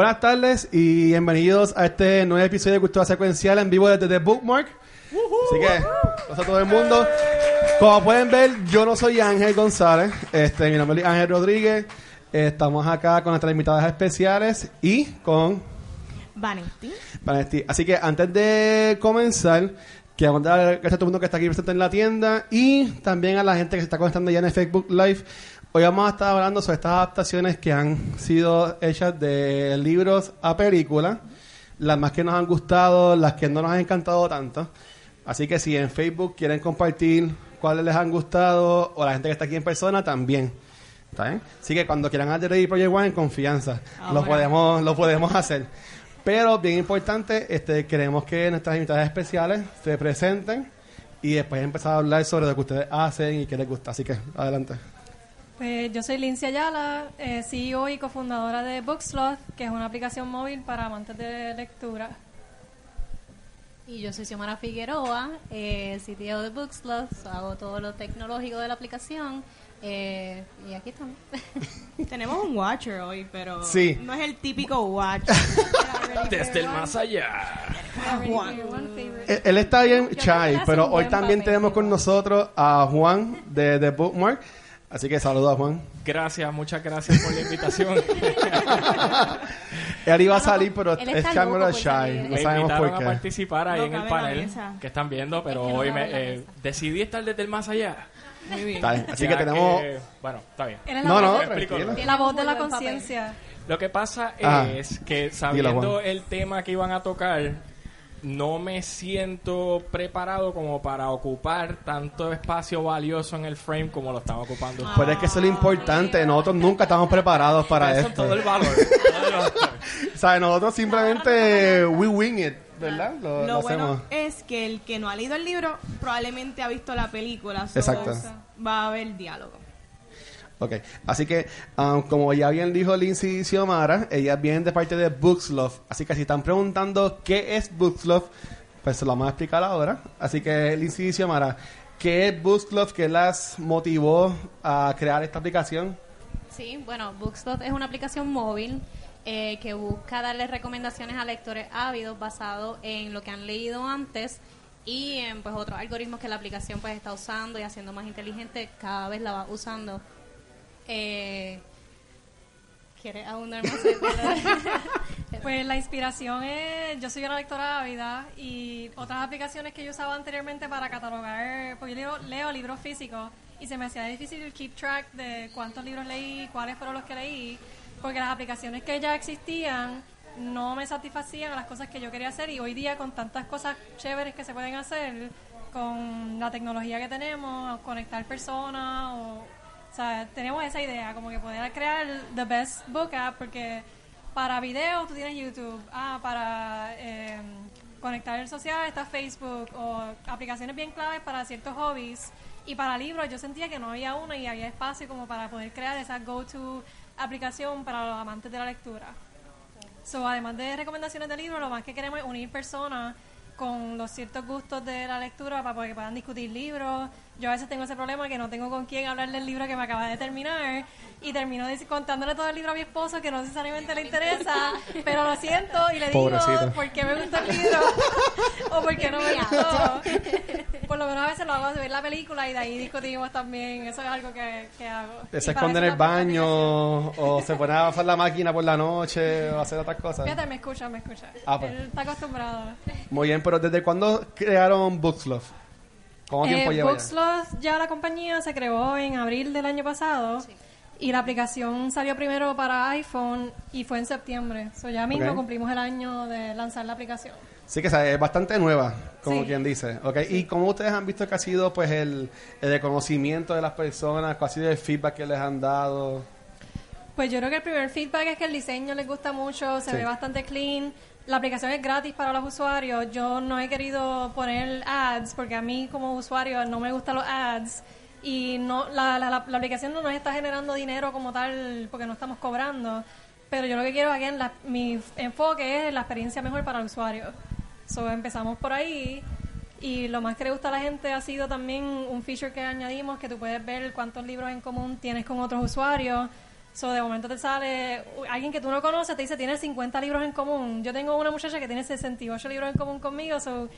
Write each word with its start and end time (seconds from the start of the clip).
Buenas 0.00 0.18
tardes 0.18 0.66
y 0.72 1.08
bienvenidos 1.08 1.74
a 1.76 1.84
este 1.84 2.24
nuevo 2.24 2.42
episodio 2.42 2.72
de 2.72 2.80
Cultura 2.80 3.04
Secuencial 3.04 3.58
en 3.58 3.68
vivo 3.68 3.86
desde 3.86 4.08
The 4.08 4.16
Bookmark. 4.16 4.66
Así 4.66 5.60
que, 5.60 5.66
gracias 5.66 6.38
a 6.38 6.42
todo 6.42 6.58
el 6.58 6.64
mundo. 6.64 7.06
Como 7.78 8.04
pueden 8.04 8.30
ver, 8.30 8.64
yo 8.64 8.86
no 8.86 8.96
soy 8.96 9.20
Ángel 9.20 9.52
González. 9.52 10.10
Este, 10.32 10.70
mi 10.70 10.78
nombre 10.78 11.02
es 11.02 11.06
Ángel 11.06 11.28
Rodríguez. 11.28 11.84
Estamos 12.32 12.86
acá 12.86 13.22
con 13.22 13.32
nuestras 13.32 13.52
invitadas 13.52 13.84
especiales 13.84 14.70
y 14.80 15.04
con 15.22 15.62
Vanetti. 16.34 16.94
Vanetti. 17.20 17.64
Así 17.68 17.84
que 17.84 17.98
antes 18.00 18.32
de 18.32 18.96
comenzar, 19.02 19.70
quiero 20.16 20.40
dar 20.40 20.76
gracias 20.76 20.94
a 20.94 20.96
todo 20.96 21.04
el 21.04 21.08
mundo 21.08 21.20
que 21.20 21.26
está 21.26 21.36
aquí 21.36 21.44
presente 21.44 21.72
en 21.72 21.78
la 21.78 21.90
tienda 21.90 22.46
y 22.50 22.86
también 23.02 23.36
a 23.36 23.44
la 23.44 23.54
gente 23.54 23.76
que 23.76 23.82
se 23.82 23.84
está 23.84 23.98
conectando 23.98 24.30
ya 24.30 24.38
en 24.38 24.50
Facebook 24.50 24.86
Live. 24.88 25.24
Hoy 25.72 25.84
vamos 25.84 26.04
a 26.04 26.10
estar 26.10 26.34
hablando 26.34 26.60
sobre 26.60 26.74
estas 26.74 26.90
adaptaciones 26.90 27.58
que 27.58 27.72
han 27.72 28.18
sido 28.18 28.76
hechas 28.80 29.20
de 29.20 29.78
libros 29.78 30.32
a 30.42 30.56
películas, 30.56 31.18
las 31.78 31.96
más 31.96 32.10
que 32.10 32.24
nos 32.24 32.34
han 32.34 32.44
gustado, 32.46 33.14
las 33.14 33.34
que 33.34 33.48
no 33.48 33.62
nos 33.62 33.70
han 33.70 33.78
encantado 33.78 34.28
tanto. 34.28 34.68
Así 35.24 35.46
que 35.46 35.60
si 35.60 35.76
en 35.76 35.88
Facebook 35.88 36.34
quieren 36.36 36.58
compartir 36.58 37.32
cuáles 37.60 37.84
les 37.84 37.94
han 37.94 38.10
gustado 38.10 38.92
o 38.96 39.04
la 39.04 39.12
gente 39.12 39.28
que 39.28 39.32
está 39.32 39.44
aquí 39.44 39.54
en 39.54 39.62
persona 39.62 40.02
también. 40.02 40.52
¿Está 41.08 41.28
bien? 41.28 41.40
Así 41.62 41.72
que 41.72 41.86
cuando 41.86 42.10
quieran 42.10 42.30
hacer 42.30 42.50
Ready 42.50 42.66
Project 42.66 42.92
One 42.92 43.06
en 43.06 43.12
confianza, 43.12 43.80
lo 44.12 44.24
podemos, 44.24 44.82
lo 44.82 44.96
podemos 44.96 45.32
hacer. 45.36 45.66
Pero 46.24 46.58
bien 46.58 46.78
importante, 46.78 47.46
este, 47.48 47.86
queremos 47.86 48.24
que 48.24 48.50
nuestras 48.50 48.74
invitadas 48.74 49.06
especiales 49.06 49.60
se 49.84 49.96
presenten 49.96 50.68
y 51.22 51.34
después 51.34 51.62
empezar 51.62 51.92
a 51.92 51.96
hablar 51.98 52.24
sobre 52.24 52.46
lo 52.46 52.56
que 52.56 52.60
ustedes 52.60 52.86
hacen 52.90 53.42
y 53.42 53.46
qué 53.46 53.56
les 53.56 53.68
gusta. 53.68 53.92
Así 53.92 54.02
que 54.02 54.18
adelante. 54.34 54.74
Pues 55.60 55.92
yo 55.92 56.02
soy 56.02 56.16
Lindsay 56.16 56.48
Ayala, 56.48 57.08
eh, 57.18 57.42
CEO 57.42 57.86
y 57.90 57.98
cofundadora 57.98 58.62
de 58.62 58.80
Bookslot, 58.80 59.38
que 59.58 59.64
es 59.64 59.70
una 59.70 59.84
aplicación 59.84 60.26
móvil 60.26 60.62
para 60.62 60.86
amantes 60.86 61.18
de 61.18 61.52
lectura. 61.52 62.08
Y 63.86 64.00
yo 64.00 64.10
soy 64.14 64.24
Xiomara 64.24 64.56
Figueroa, 64.56 65.28
eh, 65.50 66.00
CTO 66.02 66.40
de 66.40 66.48
Bookslot, 66.48 67.10
hago 67.30 67.56
todo 67.56 67.78
lo 67.78 67.92
tecnológico 67.92 68.56
de 68.56 68.68
la 68.68 68.74
aplicación. 68.74 69.44
eh, 69.82 70.44
y 70.66 70.72
aquí 70.74 70.90
estamos. 70.90 71.14
Tenemos 72.08 72.42
un 72.42 72.56
Watcher 72.56 73.00
hoy, 73.02 73.26
pero 73.30 73.62
Sí. 73.62 73.98
no 74.02 74.14
es 74.14 74.20
el 74.20 74.36
típico 74.36 74.80
Watcher. 74.80 75.34
Desde 76.30 76.60
el 76.60 76.68
más 76.68 76.96
allá. 76.96 77.28
One 78.30 78.62
favorite. 78.64 79.24
Él, 79.34 79.42
él 79.44 79.58
está 79.58 79.82
bien 79.82 80.08
chai, 80.16 80.62
pero 80.64 80.86
hoy 80.90 81.04
también 81.06 81.44
tenemos 81.44 81.72
con 81.74 81.86
nosotros 81.90 82.48
a 82.56 82.86
Juan 82.90 83.42
de 83.46 83.78
The 83.78 83.90
Bookmark. 83.90 84.40
Así 84.90 85.08
que 85.08 85.20
saludos 85.20 85.54
a 85.54 85.56
Juan. 85.56 85.80
Gracias, 86.04 86.52
muchas 86.52 86.82
gracias 86.82 87.22
por 87.22 87.32
la 87.32 87.40
invitación. 87.42 87.94
Él 90.06 90.20
iba 90.22 90.36
a 90.36 90.40
salir, 90.40 90.72
pero 90.74 90.94
él 90.94 91.08
es 91.10 91.24
por 91.24 91.72
shy. 91.72 92.20
No 92.22 92.28
me 92.30 92.38
sabemos 92.42 92.72
por 92.72 92.88
a 92.88 92.98
qué. 92.98 93.04
participar 93.04 93.68
ahí 93.68 93.80
No 93.80 93.86
en 93.86 93.94
el 93.94 94.08
panel 94.08 94.48
que 94.80 94.86
están 94.86 95.08
viendo, 95.08 95.44
pero 95.44 95.60
Es 95.62 95.66
que 95.68 95.72
no 95.74 95.78
hoy 95.78 95.92
me 95.92 96.08
eh, 96.34 96.44
decidí 96.62 97.02
estar 97.02 97.22
desde 97.24 97.42
el 97.42 97.48
más 97.48 97.68
allá. 97.68 97.96
Muy 98.48 98.64
bien. 98.64 98.76
Está 98.76 98.92
bien. 98.94 99.06
Así 99.12 99.24
Ya 99.24 99.30
que 99.30 99.36
tenemos. 99.44 99.82
bueno, 100.22 100.38
está 100.50 100.66
bien. 100.66 100.78
No, 101.04 101.12
voz 101.14 101.22
no, 101.22 101.38
tranquilo. 101.40 101.94
la 102.04 102.16
voz 102.16 102.36
de 102.36 102.44
la 102.44 102.58
conciencia. 102.58 103.34
Lo 103.68 103.78
que 103.78 103.88
pasa 103.90 104.34
Ah. 104.42 104.66
es 104.74 104.98
que 105.00 105.30
sabiendo 105.30 106.00
el 106.00 106.22
tema 106.24 106.62
que 106.64 106.72
iban 106.72 106.90
a 106.90 107.02
tocar, 107.02 107.52
no 108.22 108.58
me 108.58 108.82
siento 108.82 109.82
preparado 109.90 110.52
como 110.52 110.80
para 110.82 111.10
ocupar 111.10 111.76
tanto 111.84 112.32
espacio 112.32 112.82
valioso 112.82 113.36
en 113.36 113.44
el 113.44 113.56
frame 113.56 113.90
como 113.90 114.12
lo 114.12 114.18
están 114.18 114.36
ocupando 114.36 114.82
ustedes. 114.82 114.98
Pero 114.98 115.12
es 115.12 115.18
que 115.18 115.26
eso 115.26 115.38
es 115.38 115.44
lo 115.44 115.50
importante. 115.50 116.24
Nosotros 116.26 116.56
nunca 116.56 116.84
estamos 116.84 117.08
preparados 117.08 117.66
para 117.66 117.90
Eso 117.92 118.00
es 118.00 118.06
esto. 118.08 118.22
todo 118.24 118.34
el 118.34 118.42
valor. 118.42 118.68
todo 119.12 119.26
el 119.26 119.32
valor. 119.32 119.52
O 120.14 120.18
sea, 120.18 120.38
nosotros 120.40 120.74
simplemente 120.74 121.86
we 121.86 122.06
wing 122.06 122.38
it, 122.38 122.54
¿verdad? 122.78 123.14
Lo, 123.22 123.40
Lo 123.42 123.46
lo 123.46 123.62
bueno 123.62 123.84
hacemos. 123.84 124.02
es 124.10 124.42
que 124.42 124.66
el 124.66 124.80
que 124.82 124.98
no 124.98 125.08
ha 125.08 125.16
leído 125.16 125.34
el 125.36 125.44
libro 125.44 125.76
probablemente 126.00 126.62
ha 126.62 126.68
visto 126.68 126.94
la 126.94 127.10
película. 127.10 127.66
Exacto. 127.74 128.12
Va 128.64 128.82
a 128.84 128.88
haber 128.88 129.16
diálogo. 129.16 129.52
Ok, 130.60 130.74
así 131.06 131.24
que 131.24 131.48
um, 131.78 132.02
como 132.02 132.34
ya 132.34 132.50
bien 132.50 132.74
dijo 132.74 132.94
Lindsay 132.94 133.42
Xiomara, 133.44 134.08
ellas 134.10 134.38
vienen 134.40 134.62
de 134.62 134.72
parte 134.72 134.94
de 134.94 135.08
Bookslove. 135.08 135.80
Así 135.88 136.04
que 136.04 136.14
si 136.14 136.20
están 136.20 136.42
preguntando 136.42 137.22
qué 137.24 137.56
es 137.56 137.74
Bookslove, 137.76 138.26
pues 138.84 138.98
se 138.98 139.06
lo 139.06 139.12
vamos 139.12 139.26
a 139.26 139.30
explicar 139.30 139.64
ahora. 139.64 140.02
Así 140.18 140.42
que 140.42 140.76
Lindsay 140.76 141.14
Xiomara, 141.14 141.56
¿qué 141.98 142.28
es 142.28 142.42
Bookslove? 142.42 142.92
¿Qué 142.92 143.08
las 143.08 143.58
motivó 143.58 144.34
a 144.62 144.94
crear 144.98 145.22
esta 145.22 145.38
aplicación? 145.38 145.96
Sí, 146.50 146.82
bueno, 146.84 147.14
Bookslot 147.14 147.62
es 147.62 147.72
una 147.72 147.86
aplicación 147.86 148.30
móvil 148.30 148.82
eh, 149.24 149.58
que 149.62 149.72
busca 149.72 150.20
darle 150.20 150.46
recomendaciones 150.46 151.16
a 151.16 151.24
lectores 151.24 151.68
ávidos 151.72 152.18
basado 152.18 152.78
en 152.82 153.14
lo 153.14 153.22
que 153.22 153.30
han 153.30 153.46
leído 153.46 153.86
antes 153.86 154.40
y 154.84 155.18
en 155.18 155.42
pues 155.42 155.54
otros 155.54 155.78
algoritmos 155.78 156.20
que 156.20 156.28
la 156.28 156.36
aplicación 156.36 156.80
pues 156.80 156.96
está 156.96 157.14
usando 157.14 157.58
y 157.58 157.62
haciendo 157.62 157.94
más 157.94 158.06
inteligente 158.06 158.68
cada 158.78 159.08
vez 159.08 159.22
la 159.22 159.32
va 159.32 159.46
usando. 159.48 160.02
Eh, 160.92 161.60
¿Quieres 163.00 163.26
abundar 163.28 163.64
más? 163.64 163.80
Pues 165.42 165.64
la 165.64 165.76
inspiración 165.76 166.42
es, 166.42 167.00
yo 167.00 167.08
soy 167.08 167.24
una 167.24 167.36
lectora 167.36 167.80
ávida 167.80 168.26
y 168.36 168.90
otras 168.96 169.22
aplicaciones 169.22 169.72
que 169.72 169.84
yo 169.84 169.92
usaba 169.92 170.14
anteriormente 170.16 170.68
para 170.68 170.90
catalogar, 170.90 171.78
pues 171.78 171.92
yo 171.92 171.96
leo, 171.96 172.18
leo 172.28 172.52
libros 172.52 172.78
físicos 172.80 173.30
y 173.58 173.66
se 173.66 173.78
me 173.78 173.86
hacía 173.86 174.04
difícil 174.04 174.52
keep 174.52 174.74
track 174.74 175.12
de 175.12 175.50
cuántos 175.54 175.84
libros 175.84 176.04
leí, 176.06 176.48
cuáles 176.52 176.76
fueron 176.76 176.94
los 176.94 177.04
que 177.04 177.14
leí, 177.14 177.58
porque 178.02 178.18
las 178.18 178.28
aplicaciones 178.28 178.82
que 178.82 179.00
ya 179.00 179.14
existían 179.14 180.02
no 180.36 180.74
me 180.74 180.86
satisfacían 180.86 181.52
a 181.52 181.56
las 181.56 181.66
cosas 181.66 181.88
que 181.88 182.00
yo 182.00 182.10
quería 182.10 182.28
hacer 182.28 182.50
y 182.50 182.58
hoy 182.58 182.74
día 182.74 182.98
con 182.98 183.12
tantas 183.12 183.46
cosas 183.46 183.76
chéveres 183.96 184.34
que 184.34 184.44
se 184.44 184.52
pueden 184.52 184.74
hacer, 184.74 185.30
con 185.72 186.40
la 186.40 186.50
tecnología 186.50 186.98
que 186.98 187.08
tenemos, 187.08 187.80
conectar 187.80 188.24
personas 188.26 189.12
o 189.14 189.59
o 189.90 189.94
sea, 189.94 190.28
tenemos 190.34 190.62
esa 190.62 190.80
idea, 190.80 191.14
como 191.14 191.30
que 191.30 191.38
poder 191.38 191.72
crear 191.72 192.06
the 192.34 192.44
best 192.44 192.86
book 192.88 193.14
app, 193.14 193.36
porque 193.36 193.82
para 194.34 194.60
videos 194.60 195.08
tú 195.08 195.14
tienes 195.14 195.36
YouTube, 195.36 195.80
ah, 195.92 196.18
para 196.22 196.94
eh, 196.96 197.40
conectar 198.00 198.38
el 198.38 198.48
social 198.48 198.86
está 198.86 199.04
Facebook, 199.04 199.68
o 199.74 200.02
aplicaciones 200.26 200.76
bien 200.76 200.92
claves 200.92 201.20
para 201.20 201.44
ciertos 201.44 201.74
hobbies. 201.74 202.30
Y 202.66 202.74
para 202.74 202.96
libros 202.98 203.28
yo 203.28 203.38
sentía 203.38 203.68
que 203.68 203.78
no 203.78 203.90
había 203.90 204.14
una 204.14 204.36
y 204.36 204.46
había 204.46 204.68
espacio 204.68 205.08
como 205.08 205.26
para 205.26 205.48
poder 205.48 205.72
crear 205.72 205.96
esa 205.96 206.18
go-to 206.18 206.84
aplicación 207.16 207.84
para 207.84 208.06
los 208.06 208.16
amantes 208.16 208.52
de 208.52 208.58
la 208.58 208.66
lectura. 208.66 209.08
So, 210.04 210.26
además 210.26 210.56
de 210.56 210.76
recomendaciones 210.76 211.28
de 211.28 211.36
libros, 211.36 211.60
lo 211.60 211.68
más 211.68 211.82
que 211.82 211.94
queremos 211.94 212.18
es 212.18 212.24
unir 212.24 212.50
personas 212.50 213.14
con 213.56 213.98
los 213.98 214.10
ciertos 214.10 214.46
gustos 214.46 214.84
de 214.84 215.06
la 215.06 215.18
lectura 215.18 215.62
para 215.62 215.86
que 215.86 215.94
puedan 215.94 216.14
discutir 216.14 216.50
libros. 216.50 217.10
Yo 217.40 217.48
a 217.48 217.52
veces 217.52 217.70
tengo 217.70 217.84
ese 217.84 217.96
problema 217.96 218.28
que 218.28 218.36
no 218.36 218.50
tengo 218.50 218.68
con 218.68 218.84
quién 218.84 219.06
hablar 219.06 219.32
del 219.32 219.46
libro 219.46 219.66
que 219.66 219.74
me 219.74 219.82
acaba 219.82 220.06
de 220.08 220.18
terminar 220.18 220.84
y 221.22 221.32
termino 221.32 221.66
contándole 221.88 222.34
todo 222.34 222.50
el 222.50 222.54
libro 222.54 222.72
a 222.72 222.74
mi 222.74 222.80
esposo 222.80 223.22
que 223.22 223.30
no 223.30 223.40
necesariamente 223.40 223.94
le 223.94 224.02
interesa, 224.02 224.72
pero 225.04 225.24
lo 225.24 225.34
siento 225.36 225.78
y 225.94 226.00
le 226.00 226.08
digo 226.08 226.24
Pobrecito. 226.24 226.70
por 226.72 226.90
qué 226.90 227.02
me 227.02 227.14
gusta 227.14 227.38
el 227.38 227.56
libro 227.56 227.78
o 228.72 228.82
por 228.82 228.96
qué 228.96 229.10
no 229.10 229.20
me 229.22 229.34
gustó. 229.34 230.02
Por 230.86 230.98
lo 230.98 231.06
menos 231.06 231.24
a 231.24 231.28
veces 231.28 231.46
lo 231.46 231.54
hago 231.54 231.72
de 231.72 231.80
ver 231.80 231.90
la 231.90 232.02
película 232.02 232.46
y 232.46 232.52
de 232.52 232.58
ahí 232.58 232.76
discutimos 232.76 233.30
también. 233.32 233.86
Eso 233.86 234.02
es 234.02 234.08
algo 234.08 234.34
que, 234.34 234.68
que 234.76 234.86
hago. 234.86 235.22
Se 235.30 235.50
esconde 235.52 235.78
en 235.78 235.84
el 235.86 235.96
baño 235.96 236.44
o 236.44 237.42
se 237.46 237.54
pone 237.56 237.72
a 237.72 237.88
usar 237.88 238.04
la 238.04 238.16
máquina 238.16 238.52
por 238.52 238.64
la 238.64 238.76
noche 238.76 239.50
o 239.50 239.60
hacer 239.60 239.78
otras 239.78 239.96
cosas. 239.96 240.24
Fíjate, 240.24 240.46
me 240.46 240.56
escucha, 240.56 240.90
me 240.90 240.98
escucha. 240.98 241.32
Ah, 241.46 241.58
pues. 241.58 241.72
Él 241.72 241.86
está 241.86 242.02
acostumbrado. 242.02 242.60
Muy 243.08 243.28
bien, 243.28 243.42
pero 243.42 243.58
¿desde 243.58 243.82
cuándo 243.82 244.26
crearon 244.34 245.00
Bookslove? 245.00 245.44
¿Cuánto 246.30 246.48
tiempo 246.54 246.70
Eh, 246.70 246.74
lleva 246.76 246.88
ya? 246.88 246.92
Bookslot, 246.92 247.60
ya 247.60 247.78
la 247.78 247.88
compañía 247.88 248.40
se 248.40 248.54
creó 248.54 248.96
en 248.96 249.16
abril 249.16 249.52
del 249.52 249.66
año 249.66 249.82
pasado 249.84 250.38
y 250.98 251.12
la 251.12 251.18
aplicación 251.18 251.90
salió 251.90 252.14
primero 252.14 252.54
para 252.56 252.88
iPhone 252.90 253.52
y 253.72 253.84
fue 253.84 253.98
en 253.98 254.06
septiembre. 254.06 254.70
So 254.80 254.88
ya 254.90 255.06
mismo 255.06 255.30
Ok. 255.30 255.34
cumplimos 255.36 255.70
el 255.70 255.78
año 255.78 256.26
de 256.26 256.54
lanzar 256.54 256.84
la 256.86 256.92
aplicación. 256.92 257.34
Sí 257.66 257.80
que 257.82 257.88
es 257.88 258.18
bastante 258.18 258.58
nueva, 258.58 258.94
como 259.22 259.40
Sí. 259.42 259.46
quien 259.46 259.62
dice. 259.62 259.98
Okay. 260.02 260.26
¿Y 260.28 260.44
cómo 260.44 260.66
ustedes 260.66 260.92
han 260.92 261.06
visto 261.06 261.28
que 261.28 261.34
ha 261.34 261.38
sido 261.38 261.72
pues 261.72 261.90
el, 261.90 262.28
el 262.60 262.70
reconocimiento 262.70 263.54
de 263.54 263.62
las 263.62 263.72
personas? 263.72 264.36
¿Cuál 264.36 264.50
ha 264.50 264.54
sido 264.54 264.70
el 264.70 264.76
feedback 264.76 265.14
que 265.14 265.26
les 265.26 265.38
han 265.38 265.60
dado? 265.60 266.22
Pues 267.16 267.30
yo 267.30 267.38
creo 267.38 267.50
que 267.50 267.56
el 267.56 267.62
primer 267.62 267.88
feedback 267.90 268.26
es 268.28 268.38
que 268.38 268.44
el 268.46 268.52
diseño 268.52 268.94
les 268.94 269.06
gusta 269.06 269.32
mucho, 269.32 269.80
se 269.80 269.90
Sí. 269.90 269.96
ve 269.96 270.04
bastante 270.04 270.42
clean. 270.42 270.92
La 271.30 271.36
aplicación 271.36 271.70
es 271.70 271.80
gratis 271.80 272.12
para 272.12 272.32
los 272.32 272.42
usuarios. 272.44 273.06
Yo 273.12 273.40
no 273.40 273.60
he 273.60 273.68
querido 273.68 274.32
poner 274.34 274.82
ads 274.84 275.34
porque 275.34 275.54
a 275.54 275.62
mí 275.62 275.88
como 275.92 276.14
usuario 276.14 276.64
no 276.64 276.80
me 276.80 276.90
gustan 276.90 277.14
los 277.14 277.24
ads 277.24 277.84
y 278.20 278.58
no 278.58 278.88
la, 278.88 279.16
la, 279.20 279.30
la- 279.30 279.44
la 279.46 279.56
aplicación 279.58 279.92
no 279.92 280.02
nos 280.02 280.12
está 280.12 280.32
generando 280.32 280.74
dinero 280.74 281.12
como 281.12 281.32
tal 281.32 281.86
porque 281.88 282.04
no 282.06 282.14
estamos 282.14 282.38
cobrando. 282.38 283.04
Pero 283.48 283.64
yo 283.68 283.76
lo 283.76 283.84
que 283.84 283.92
quiero, 283.92 284.10
again, 284.10 284.38
la- 284.40 284.50
mi 284.64 285.00
enfoque 285.16 285.86
es 285.86 285.94
la 285.94 286.00
experiencia 286.00 286.42
mejor 286.42 286.64
para 286.64 286.80
el 286.80 286.86
usuario. 286.86 287.26
So, 287.86 288.10
empezamos 288.10 288.58
por 288.58 288.72
ahí 288.72 289.22
y 289.80 290.08
lo 290.08 290.20
más 290.20 290.36
que 290.36 290.42
le 290.44 290.50
gusta 290.50 290.66
a 290.68 290.72
la 290.72 290.80
gente 290.80 291.12
ha 291.12 291.20
sido 291.20 291.46
también 291.46 291.84
un 291.84 292.24
feature 292.24 292.52
que 292.52 292.60
añadimos 292.60 293.20
que 293.20 293.28
tú 293.28 293.38
puedes 293.38 293.64
ver 293.64 293.92
cuántos 293.92 294.26
libros 294.26 294.50
en 294.50 294.60
común 294.60 294.96
tienes 294.96 295.24
con 295.24 295.38
otros 295.38 295.64
usuarios. 295.64 296.28
So, 296.72 296.92
de 296.92 297.02
momento 297.02 297.28
te 297.28 297.36
sale 297.36 298.04
alguien 298.28 298.52
que 298.52 298.60
tú 298.60 298.70
no 298.70 298.80
conoces, 298.80 299.16
te 299.16 299.22
dice, 299.22 299.36
tienes 299.36 299.60
50 299.60 300.00
libros 300.00 300.22
en 300.22 300.32
común. 300.32 300.84
Yo 300.84 300.92
tengo 300.92 301.16
una 301.16 301.30
muchacha 301.30 301.58
que 301.58 301.66
tiene 301.66 301.82
68 301.82 302.48
libros 302.48 302.70
en 302.70 302.76
común 302.78 303.00
conmigo. 303.00 303.40
So, 303.40 303.68